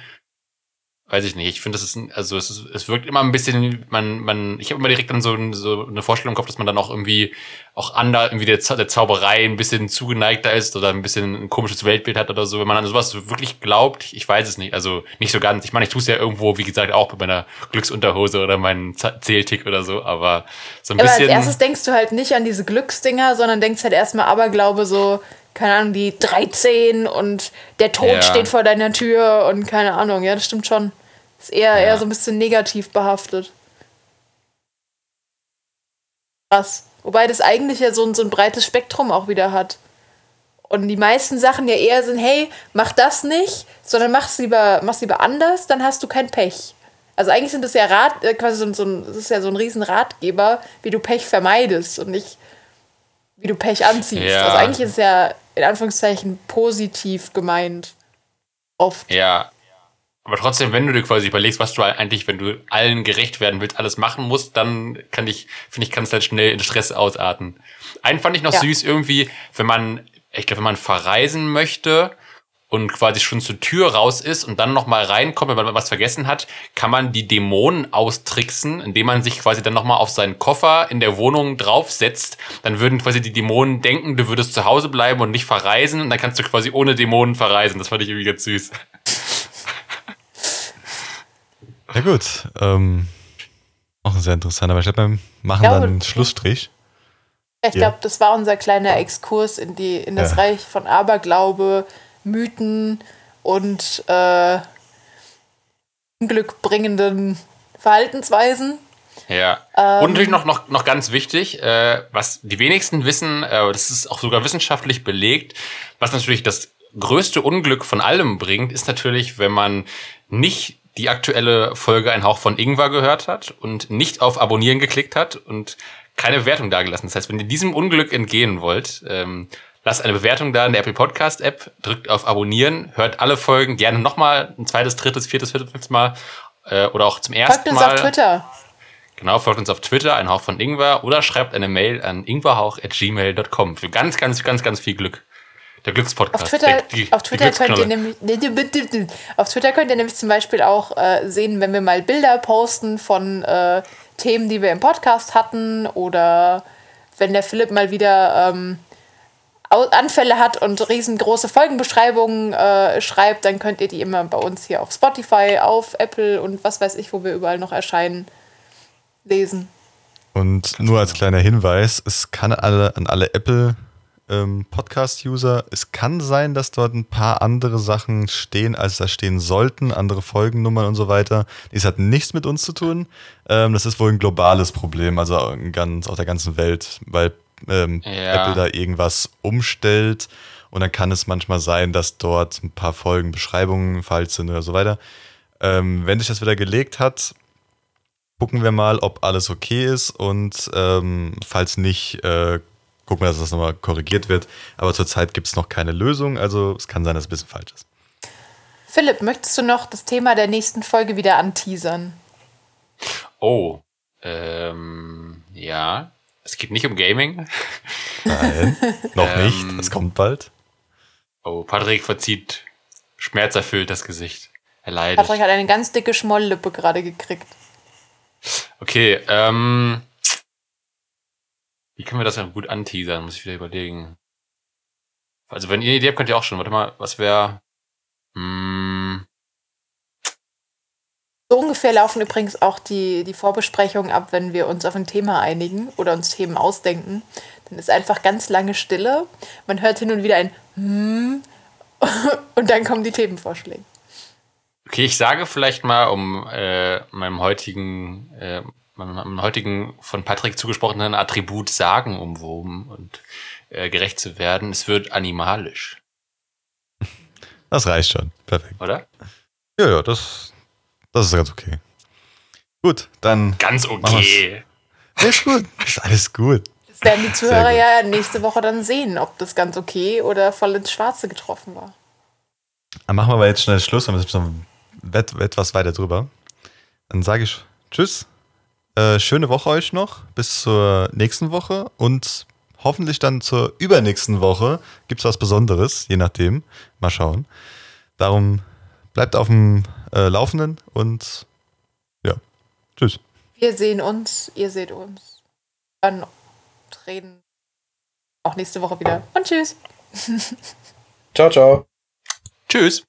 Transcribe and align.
weiß 1.09 1.23
ich 1.23 1.35
nicht, 1.37 1.47
ich 1.47 1.61
finde, 1.61 1.77
das 1.77 1.83
ist, 1.83 1.95
ein, 1.95 2.11
also 2.11 2.35
es, 2.35 2.49
ist, 2.49 2.65
es 2.73 2.89
wirkt 2.89 3.05
immer 3.05 3.21
ein 3.21 3.31
bisschen, 3.31 3.85
man, 3.89 4.19
man, 4.19 4.59
ich 4.59 4.71
habe 4.71 4.79
immer 4.79 4.89
direkt 4.89 5.09
dann 5.09 5.21
so, 5.21 5.33
ein- 5.33 5.53
so 5.53 5.87
eine 5.87 6.01
Vorstellung 6.01 6.33
im 6.33 6.35
Kopf, 6.35 6.47
dass 6.47 6.57
man 6.57 6.67
dann 6.67 6.77
auch 6.77 6.89
irgendwie 6.89 7.33
auch 7.75 7.93
ander, 7.95 8.25
irgendwie 8.25 8.45
der, 8.45 8.59
Zau- 8.59 8.75
der 8.75 8.89
Zauberei 8.89 9.45
ein 9.45 9.55
bisschen 9.55 9.87
zugeneigter 9.87 10.51
ist 10.53 10.75
oder 10.75 10.89
ein 10.89 11.01
bisschen 11.01 11.33
ein 11.43 11.49
komisches 11.49 11.85
Weltbild 11.85 12.17
hat 12.17 12.29
oder 12.29 12.45
so, 12.45 12.59
wenn 12.59 12.67
man 12.67 12.75
an 12.75 12.85
sowas 12.85 13.29
wirklich 13.29 13.61
glaubt, 13.61 14.11
ich 14.11 14.27
weiß 14.27 14.49
es 14.49 14.57
nicht, 14.57 14.73
also 14.73 15.03
nicht 15.19 15.31
so 15.31 15.39
ganz. 15.39 15.63
Ich 15.63 15.71
meine, 15.71 15.85
ich 15.85 15.89
tue 15.89 16.01
es 16.01 16.07
ja 16.07 16.17
irgendwo, 16.17 16.57
wie 16.57 16.63
gesagt, 16.65 16.91
auch 16.91 17.07
bei 17.07 17.15
meiner 17.25 17.45
Glücksunterhose 17.71 18.43
oder 18.43 18.57
meinem 18.57 18.97
Z- 18.97 19.23
Zähltick 19.23 19.65
oder 19.65 19.83
so, 19.83 20.03
aber 20.03 20.45
so 20.81 20.93
ein 20.93 20.99
Aber 20.99 21.07
als 21.09 21.19
bisschen. 21.19 21.31
erstes 21.33 21.57
denkst 21.57 21.83
du 21.85 21.91
halt 21.93 22.11
nicht 22.11 22.33
an 22.33 22.43
diese 22.43 22.65
Glücksdinger, 22.65 23.35
sondern 23.37 23.61
denkst 23.61 23.83
halt 23.83 23.93
erstmal 23.93 24.25
Aberglaube 24.25 24.85
so, 24.85 25.21
keine 25.57 25.73
Ahnung, 25.75 25.93
die 25.93 26.17
13 26.17 27.07
und 27.07 27.51
der 27.79 27.91
Tod 27.91 28.07
Ja. 28.09 28.21
steht 28.21 28.47
vor 28.47 28.63
deiner 28.63 28.93
Tür 28.93 29.47
und 29.49 29.65
keine 29.67 29.93
Ahnung, 29.93 30.23
ja, 30.23 30.35
das 30.35 30.45
stimmt 30.45 30.67
schon. 30.67 30.91
Ist 31.39 31.51
eher, 31.51 31.73
Ja. 31.73 31.85
eher 31.85 31.97
so 31.97 32.05
ein 32.05 32.09
bisschen 32.09 32.37
negativ 32.37 32.89
behaftet. 32.91 33.51
Krass. 36.51 36.85
Wobei 37.03 37.27
das 37.27 37.41
eigentlich 37.41 37.79
ja 37.79 37.93
so 37.93 38.05
ein, 38.05 38.13
so 38.13 38.21
ein 38.23 38.29
breites 38.29 38.65
Spektrum 38.65 39.11
auch 39.11 39.27
wieder 39.27 39.51
hat. 39.51 39.77
Und 40.69 40.87
die 40.87 40.97
meisten 40.97 41.37
Sachen 41.39 41.67
ja 41.67 41.75
eher 41.75 42.03
sind, 42.03 42.17
hey, 42.17 42.49
mach 42.73 42.91
das 42.91 43.23
nicht, 43.23 43.65
sondern 43.83 44.11
mach's 44.11 44.37
lieber, 44.37 44.81
mach's 44.83 45.01
lieber 45.01 45.21
anders, 45.21 45.67
dann 45.67 45.81
hast 45.83 46.03
du 46.03 46.07
kein 46.07 46.29
Pech. 46.29 46.73
Also 47.15 47.31
eigentlich 47.31 47.51
sind 47.51 47.63
das 47.63 47.73
ja 47.73 47.85
Rat, 47.85 48.23
äh, 48.23 48.33
quasi 48.33 48.57
so, 48.57 48.65
ein- 48.65 48.73
so 48.73 48.83
ein, 48.83 49.05
das 49.05 49.15
ist 49.15 49.29
ja 49.29 49.41
so 49.41 49.47
ein 49.47 49.55
riesen 49.55 49.81
Ratgeber, 49.81 50.61
wie 50.83 50.89
du 50.89 50.99
Pech 50.99 51.25
vermeidest 51.25 51.99
und 51.99 52.09
nicht, 52.09 52.37
wie 53.37 53.47
du 53.47 53.55
Pech 53.55 53.85
anziehst. 53.85 54.23
Ja. 54.23 54.45
Also 54.45 54.57
eigentlich 54.57 54.79
ist 54.81 54.91
es 54.91 54.97
ja 54.97 55.33
in 55.57 55.63
Anführungszeichen 55.63 56.39
positiv 56.47 57.33
gemeint. 57.33 57.95
Oft. 58.77 59.11
Ja. 59.11 59.51
Aber 60.23 60.35
trotzdem, 60.35 60.73
wenn 60.73 60.85
du 60.85 60.93
dir 60.93 61.03
quasi 61.03 61.27
überlegst, 61.27 61.59
was 61.59 61.73
du 61.73 61.81
eigentlich, 61.83 62.27
wenn 62.27 62.37
du 62.37 62.61
allen 62.69 63.03
gerecht 63.05 63.39
werden 63.39 63.61
willst, 63.61 63.79
alles 63.79 63.97
machen 63.97 64.25
musst, 64.25 64.57
dann 64.57 65.01
kann 65.11 65.25
ich, 65.25 65.47
finde 65.69 65.85
ich, 65.87 65.91
kann 65.91 66.03
es 66.03 66.11
halt 66.11 66.23
schnell 66.23 66.51
in 66.51 66.59
Stress 66.59 66.91
ausarten. 66.91 67.59
Einen 68.01 68.19
fand 68.19 68.35
ich 68.35 68.43
noch 68.43 68.53
Ja. 68.53 68.59
süß 68.59 68.83
irgendwie, 68.83 69.29
wenn 69.55 69.65
man, 69.65 70.09
ich 70.31 70.45
glaube, 70.45 70.57
wenn 70.57 70.65
man 70.65 70.75
verreisen 70.75 71.49
möchte 71.49 72.11
und 72.69 72.91
quasi 72.91 73.19
schon 73.21 73.39
zur 73.39 73.59
Tür 73.59 73.93
raus 73.93 74.19
ist 74.19 74.43
und 74.43 74.59
dann 74.59 74.73
nochmal 74.73 75.05
reinkommt, 75.05 75.55
wenn 75.55 75.65
man 75.65 75.73
was 75.73 75.87
vergessen 75.87 76.27
hat, 76.27 76.47
kann 76.75 76.91
man 76.91 77.13
die 77.13 77.25
Dämonen 77.27 77.93
austricksen, 77.93 78.81
indem 78.81 79.05
man 79.05 79.23
sich 79.23 79.39
quasi 79.39 79.61
dann 79.61 79.73
nochmal 79.73 79.97
auf 79.97 80.09
seinen 80.09 80.37
Koffer 80.37 80.91
in 80.91 80.99
der 80.99 81.15
Wohnung 81.17 81.55
draufsetzt. 81.57 82.37
Dann 82.63 82.79
würden 82.79 83.01
quasi 83.01 83.21
die 83.21 83.31
Dämonen 83.31 83.81
denken, 83.81 84.17
du 84.17 84.27
würdest 84.27 84.53
zu 84.53 84.65
Hause 84.65 84.89
bleiben 84.89 85.21
und 85.21 85.31
nicht 85.31 85.45
verreisen 85.45 86.01
und 86.01 86.09
dann 86.09 86.19
kannst 86.19 86.39
du 86.39 86.43
quasi 86.43 86.71
ohne 86.71 86.93
Dämonen 86.95 87.35
verreisen. 87.35 87.77
Das 87.79 87.87
fand 87.87 88.01
ich 88.01 88.09
irgendwie 88.09 88.25
ganz 88.25 88.43
süß. 88.43 88.71
Ja 91.93 92.01
gut, 92.01 92.49
ähm, 92.59 93.07
auch 94.03 94.13
sehr 94.13 94.33
interessant, 94.33 94.69
aber 94.69 94.81
ich 94.81 94.83
glaube, 94.83 95.11
wir 95.11 95.19
machen 95.41 95.63
Ja, 95.63 95.71
dann 95.71 95.83
einen 95.83 96.01
Schlussstrich. 96.01 96.69
Ich 97.65 97.71
glaube, 97.71 97.97
das 98.01 98.19
war 98.19 98.35
unser 98.35 98.55
kleiner 98.55 98.97
Exkurs 98.97 99.57
in, 99.57 99.75
die, 99.75 99.97
in 99.97 100.15
das 100.15 100.31
Ja. 100.31 100.37
Reich 100.37 100.61
von 100.61 100.85
Aberglaube, 100.85 101.85
Mythen 102.31 102.99
und 103.43 104.03
äh, 104.07 104.59
unglückbringenden 106.19 107.37
Verhaltensweisen. 107.77 108.79
Ja. 109.27 109.59
Ähm. 109.75 110.03
und 110.03 110.11
natürlich 110.11 110.29
noch, 110.29 110.45
noch, 110.45 110.67
noch 110.69 110.85
ganz 110.85 111.11
wichtig, 111.11 111.61
äh, 111.61 112.03
was 112.11 112.39
die 112.43 112.59
wenigsten 112.59 113.05
wissen, 113.05 113.43
äh, 113.43 113.71
das 113.71 113.89
ist 113.89 114.09
auch 114.09 114.19
sogar 114.19 114.43
wissenschaftlich 114.43 115.03
belegt, 115.03 115.55
was 115.99 116.13
natürlich 116.13 116.43
das 116.43 116.71
größte 116.97 117.41
Unglück 117.41 117.83
von 117.83 118.01
allem 118.01 118.37
bringt, 118.37 118.71
ist 118.71 118.87
natürlich, 118.87 119.37
wenn 119.37 119.51
man 119.51 119.85
nicht 120.29 120.77
die 120.97 121.09
aktuelle 121.09 121.75
Folge 121.75 122.11
Ein 122.11 122.23
Hauch 122.23 122.37
von 122.37 122.57
Ingwer 122.57 122.89
gehört 122.89 123.27
hat 123.27 123.53
und 123.59 123.89
nicht 123.89 124.21
auf 124.21 124.41
Abonnieren 124.41 124.79
geklickt 124.79 125.15
hat 125.15 125.35
und 125.35 125.77
keine 126.15 126.39
Bewertung 126.39 126.71
dagelassen. 126.71 127.07
Das 127.07 127.15
heißt, 127.15 127.29
wenn 127.29 127.39
ihr 127.39 127.45
diesem 127.45 127.73
Unglück 127.73 128.11
entgehen 128.11 128.61
wollt, 128.61 129.03
ähm, 129.07 129.47
lasst 129.87 130.03
eine 130.03 130.13
Bewertung 130.13 130.51
da 130.53 130.65
in 130.65 130.73
der 130.73 130.81
Apple 130.81 130.93
Podcast 130.93 131.39
App, 131.41 131.71
drückt 131.81 132.09
auf 132.09 132.27
Abonnieren, 132.27 132.91
hört 132.95 133.19
alle 133.21 133.37
Folgen 133.37 133.77
gerne 133.77 133.99
nochmal 133.99 134.53
ein 134.57 134.67
zweites, 134.67 134.95
drittes, 134.97 135.25
viertes, 135.27 135.51
viertes, 135.51 135.71
fünftes 135.71 135.89
Mal 135.89 136.13
äh, 136.65 136.87
oder 136.87 137.05
auch 137.05 137.19
zum 137.21 137.33
ersten 137.33 137.63
Folgt 137.63 137.69
uns 137.69 137.79
Mal. 137.79 137.93
auf 137.93 138.01
Twitter. 138.01 138.45
Genau, 139.15 139.39
folgt 139.39 139.59
uns 139.59 139.69
auf 139.69 139.79
Twitter, 139.79 140.15
ein 140.15 140.29
Hauch 140.29 140.41
von 140.41 140.59
Ingwer, 140.59 141.03
oder 141.03 141.21
schreibt 141.23 141.55
eine 141.55 141.67
Mail 141.67 142.03
an 142.03 142.25
ingwerhauch.gmail.com 142.25 143.77
für 143.77 143.89
ganz, 143.89 144.17
ganz, 144.17 144.43
ganz, 144.43 144.61
ganz 144.61 144.79
viel 144.79 144.95
Glück. 144.95 145.23
Der 145.85 145.93
Glückspodcast. 145.93 146.43
Auf 146.43 146.49
Twitter, 146.49 146.67
der, 146.67 146.81
die- 146.93 147.11
auf, 147.13 147.23
Twitter 147.23 147.49
könnt 147.51 147.77
ihr 147.79 147.85
nämlich, 147.85 148.15
auf 149.37 149.47
Twitter 149.49 149.71
könnt 149.71 149.89
ihr 149.89 149.95
nämlich 149.95 150.15
zum 150.15 150.27
Beispiel 150.27 150.61
auch 150.61 150.97
äh, 150.97 151.29
sehen, 151.29 151.61
wenn 151.61 151.71
wir 151.71 151.79
mal 151.81 152.01
Bilder 152.01 152.37
posten 152.39 152.97
von 152.97 153.43
äh, 153.43 153.81
Themen, 154.17 154.49
die 154.49 154.61
wir 154.61 154.71
im 154.71 154.81
Podcast 154.81 155.33
hatten 155.33 155.87
oder 155.87 156.63
wenn 157.17 157.31
der 157.31 157.41
Philipp 157.43 157.71
mal 157.71 157.89
wieder 157.89 158.49
ähm, 158.53 158.79
Anfälle 159.69 160.37
hat 160.37 160.61
und 160.61 160.87
riesengroße 160.89 161.49
Folgenbeschreibungen 161.49 162.53
äh, 162.53 163.01
schreibt, 163.01 163.45
dann 163.45 163.59
könnt 163.59 163.81
ihr 163.81 163.87
die 163.87 164.01
immer 164.01 164.23
bei 164.23 164.37
uns 164.37 164.65
hier 164.65 164.81
auf 164.81 164.91
Spotify, 164.91 165.59
auf 165.61 165.95
Apple 165.99 166.41
und 166.41 166.63
was 166.63 166.79
weiß 166.79 166.95
ich, 166.95 167.11
wo 167.13 167.23
wir 167.23 167.33
überall 167.33 167.57
noch 167.57 167.71
erscheinen, 167.71 168.27
lesen. 169.25 169.67
Und 170.33 170.79
nur 170.79 170.99
als 170.99 171.13
kleiner 171.13 171.39
Hinweis, 171.39 172.01
es 172.05 172.31
kann 172.31 172.53
alle, 172.53 172.95
an 172.95 173.07
alle 173.07 173.31
ähm, 174.29 174.65
Podcast-User. 174.69 175.65
Es 175.71 175.91
kann 175.91 176.21
sein, 176.21 176.53
dass 176.53 176.71
dort 176.71 176.93
ein 176.93 177.05
paar 177.05 177.41
andere 177.41 177.79
Sachen 177.79 178.27
stehen, 178.27 178.75
als 178.75 178.97
da 178.97 179.07
stehen 179.07 179.39
sollten, 179.39 179.91
andere 179.91 180.21
Folgennummern 180.21 180.85
und 180.85 180.95
so 180.95 181.07
weiter. 181.07 181.45
Dies 181.71 181.85
hat 181.85 181.99
nichts 181.99 182.33
mit 182.33 182.45
uns 182.45 182.61
zu 182.61 182.73
tun. 182.73 183.07
Ähm, 183.49 183.73
das 183.73 183.85
ist 183.85 183.99
wohl 183.99 184.11
ein 184.11 184.19
globales 184.19 184.71
Problem, 184.71 185.17
also 185.19 185.55
ganz, 185.71 186.07
auf 186.07 186.15
der 186.15 186.25
ganzen 186.25 186.57
Welt, 186.57 186.99
weil 187.05 187.33
ähm, 187.67 188.01
Ja. 188.05 188.43
Apple 188.43 188.55
da 188.55 188.65
irgendwas 188.67 189.29
umstellt 189.41 190.27
und 190.69 190.81
dann 190.81 190.91
kann 190.91 191.11
es 191.11 191.27
manchmal 191.27 191.59
sein, 191.59 191.93
dass 191.93 192.17
dort 192.17 192.63
ein 192.63 192.71
paar 192.71 192.93
Folgenbeschreibungen 192.93 194.03
falsch 194.03 194.31
sind 194.31 194.49
oder 194.49 194.61
so 194.61 194.73
weiter. 194.73 194.99
Ähm, 195.59 196.05
wenn 196.05 196.19
sich 196.19 196.27
das 196.27 196.41
wieder 196.41 196.55
gelegt 196.55 196.99
hat, 196.99 197.33
gucken 198.39 198.63
wir 198.63 198.71
mal, 198.71 198.99
ob 198.99 199.23
alles 199.23 199.49
okay 199.49 199.85
ist 199.85 200.11
und 200.11 200.69
ähm, 200.73 201.33
falls 201.45 201.77
nicht, 201.77 202.23
äh, 202.23 202.59
gucken 203.05 203.25
wir, 203.25 203.29
dass 203.29 203.39
das 203.39 203.51
nochmal 203.51 203.73
korrigiert 203.73 204.29
wird. 204.29 204.47
Aber 204.77 204.93
zurzeit 204.93 205.33
gibt 205.33 205.47
es 205.47 205.55
noch 205.55 205.69
keine 205.69 205.91
Lösung, 205.91 206.37
also 206.37 206.75
es 206.77 206.87
kann 206.87 207.03
sein, 207.05 207.15
dass 207.15 207.23
es 207.23 207.27
ein 207.27 207.31
bisschen 207.31 207.47
falsch 207.47 207.73
ist. 207.73 207.87
Philipp, 208.87 209.21
möchtest 209.21 209.57
du 209.57 209.63
noch 209.63 209.85
das 209.85 210.05
Thema 210.05 210.35
der 210.35 210.47
nächsten 210.47 210.83
Folge 210.83 211.17
wieder 211.17 211.37
anteasern? 211.37 212.13
Oh. 213.39 213.79
Ähm, 214.21 215.43
ja. 215.53 216.11
Es 216.47 216.57
geht 216.57 216.71
nicht 216.71 216.85
um 216.85 216.95
Gaming. 216.95 217.45
Nein, 218.23 218.77
noch 219.15 219.27
Ähm. 219.35 219.45
nicht, 219.45 219.79
das 219.79 219.91
kommt 219.91 220.13
bald. 220.15 220.49
Oh, 221.43 221.65
Patrick 221.65 222.05
verzieht 222.05 222.63
schmerzerfüllt 223.17 223.89
das 223.89 224.05
Gesicht. 224.05 224.49
Er 224.81 224.93
leidet. 224.93 225.17
Patrick 225.17 225.41
hat 225.41 225.49
eine 225.49 225.65
ganz 225.65 225.91
dicke 225.91 226.13
Schmolllippe 226.13 226.71
gerade 226.71 227.03
gekriegt. 227.03 227.45
Okay, 228.79 229.19
ähm. 229.27 230.01
Wie 231.97 232.05
können 232.05 232.21
wir 232.21 232.25
das 232.25 232.35
dann 232.35 232.53
gut 232.53 232.69
anteasern? 232.69 233.25
Muss 233.25 233.35
ich 233.35 233.43
wieder 233.43 233.55
überlegen. 233.55 234.15
Also, 235.49 235.67
wenn 235.67 235.81
ihr 235.81 235.89
eine 235.89 235.97
Idee 235.97 236.07
habt, 236.07 236.15
könnt 236.17 236.29
ihr 236.29 236.37
auch 236.37 236.43
schon. 236.43 236.59
Warte 236.59 236.71
mal, 236.71 236.93
was 236.97 237.19
wäre. 237.19 237.61
Hm, 238.35 239.26
So 241.49 241.59
ungefähr 241.59 241.93
laufen 241.93 242.21
übrigens 242.21 242.61
auch 242.61 242.77
die, 242.77 243.23
die 243.23 243.33
Vorbesprechungen 243.33 244.11
ab, 244.11 244.29
wenn 244.31 244.51
wir 244.51 244.67
uns 244.67 244.83
auf 244.85 244.95
ein 244.95 245.07
Thema 245.07 245.39
einigen 245.39 245.89
oder 245.95 246.11
uns 246.13 246.35
Themen 246.35 246.57
ausdenken. 246.57 247.21
Dann 247.69 247.79
ist 247.79 247.89
einfach 247.89 248.21
ganz 248.21 248.49
lange 248.49 248.73
Stille. 248.73 249.27
Man 249.65 249.81
hört 249.81 249.99
hin 249.99 250.11
und 250.11 250.23
wieder 250.23 250.35
ein 250.35 250.51
Hm 250.75 251.41
und 252.55 252.69
dann 252.69 252.83
kommen 252.83 253.03
die 253.03 253.11
Themenvorschläge. 253.11 253.81
okay, 254.87 255.05
ich 255.05 255.17
sage 255.17 255.45
vielleicht 255.45 255.83
mal, 255.83 256.05
um 256.07 256.47
äh, 256.51 256.99
meinem 257.11 257.39
heutigen, 257.39 258.31
äh, 258.39 258.61
meinem, 258.95 259.15
meinem 259.15 259.41
heutigen 259.41 259.95
von 260.01 260.23
Patrick 260.23 260.59
zugesprochenen 260.59 261.15
Attribut 261.15 261.69
Sagen 261.69 262.19
umwoben 262.19 262.87
und 262.89 263.21
äh, 263.69 263.89
gerecht 263.89 264.19
zu 264.19 264.37
werden. 264.37 264.71
Es 264.71 264.87
wird 264.87 265.11
animalisch, 265.13 266.01
Das 267.69 267.87
reicht 267.87 268.11
schon, 268.11 268.31
perfekt. 268.45 268.79
oder? 268.81 269.07
Ja, 269.79 269.89
ja, 269.89 270.03
das, 270.03 270.53
das 271.17 271.27
ist 271.27 271.35
ganz 271.35 271.51
okay. 271.51 271.79
Gut, 272.81 273.09
dann. 273.21 273.57
Ganz 273.57 273.85
okay. 273.85 274.63
Ist 275.21 275.43
gut, 275.43 275.65
ist 275.85 275.99
alles 276.03 276.33
gut. 276.33 276.63
Das 276.87 277.01
werden 277.01 277.25
die 277.25 277.33
Zuhörer 277.33 277.71
ja 277.71 278.03
nächste 278.03 278.41
Woche 278.41 278.61
dann 278.61 278.83
sehen, 278.83 279.17
ob 279.17 279.37
das 279.37 279.55
ganz 279.55 279.77
okay 279.77 280.21
oder 280.21 280.51
voll 280.51 280.75
ins 280.75 280.91
Schwarze 280.91 281.27
getroffen 281.27 281.75
war. 281.75 281.93
Dann 283.05 283.15
machen 283.15 283.29
wir 283.29 283.35
aber 283.35 283.47
jetzt 283.47 283.63
schnell 283.63 283.79
Schluss, 283.79 284.05
dann 284.05 284.19
sind 284.19 284.65
wir 285.03 285.41
etwas 285.41 285.73
weiter 285.73 285.91
drüber. 285.91 286.27
Dann 287.09 287.23
sage 287.23 287.43
ich 287.43 287.63
Tschüss. 287.91 288.25
Äh, 288.95 289.19
schöne 289.19 289.49
Woche 289.49 289.69
euch 289.69 289.93
noch. 289.93 290.23
Bis 290.35 290.61
zur 290.61 291.09
nächsten 291.13 291.51
Woche 291.51 291.91
und 291.97 292.47
hoffentlich 292.83 293.19
dann 293.19 293.41
zur 293.41 293.73
übernächsten 293.77 294.41
Woche 294.41 294.79
gibt 295.07 295.21
es 295.21 295.25
was 295.25 295.37
Besonderes, 295.37 296.07
je 296.07 296.17
nachdem. 296.17 296.63
Mal 296.99 297.09
schauen. 297.09 297.45
Darum 298.17 298.61
bleibt 299.13 299.35
auf 299.35 299.47
dem 299.47 299.83
äh, 300.17 300.29
Laufenden 300.29 300.77
und 300.93 301.45
ja, 302.25 302.35
tschüss. 302.95 303.19
Wir 303.55 303.77
sehen 303.77 304.01
uns, 304.01 304.51
ihr 304.55 304.71
seht 304.71 304.91
uns. 304.91 305.43
Dann 306.01 306.25
reden 307.05 307.41
auch 308.43 308.55
nächste 308.55 308.81
Woche 308.81 308.99
wieder. 308.99 309.23
Und 309.33 309.45
tschüss. 309.45 309.75
Ciao, 311.35 311.49
ciao. 311.49 311.85
Tschüss. 312.67 313.06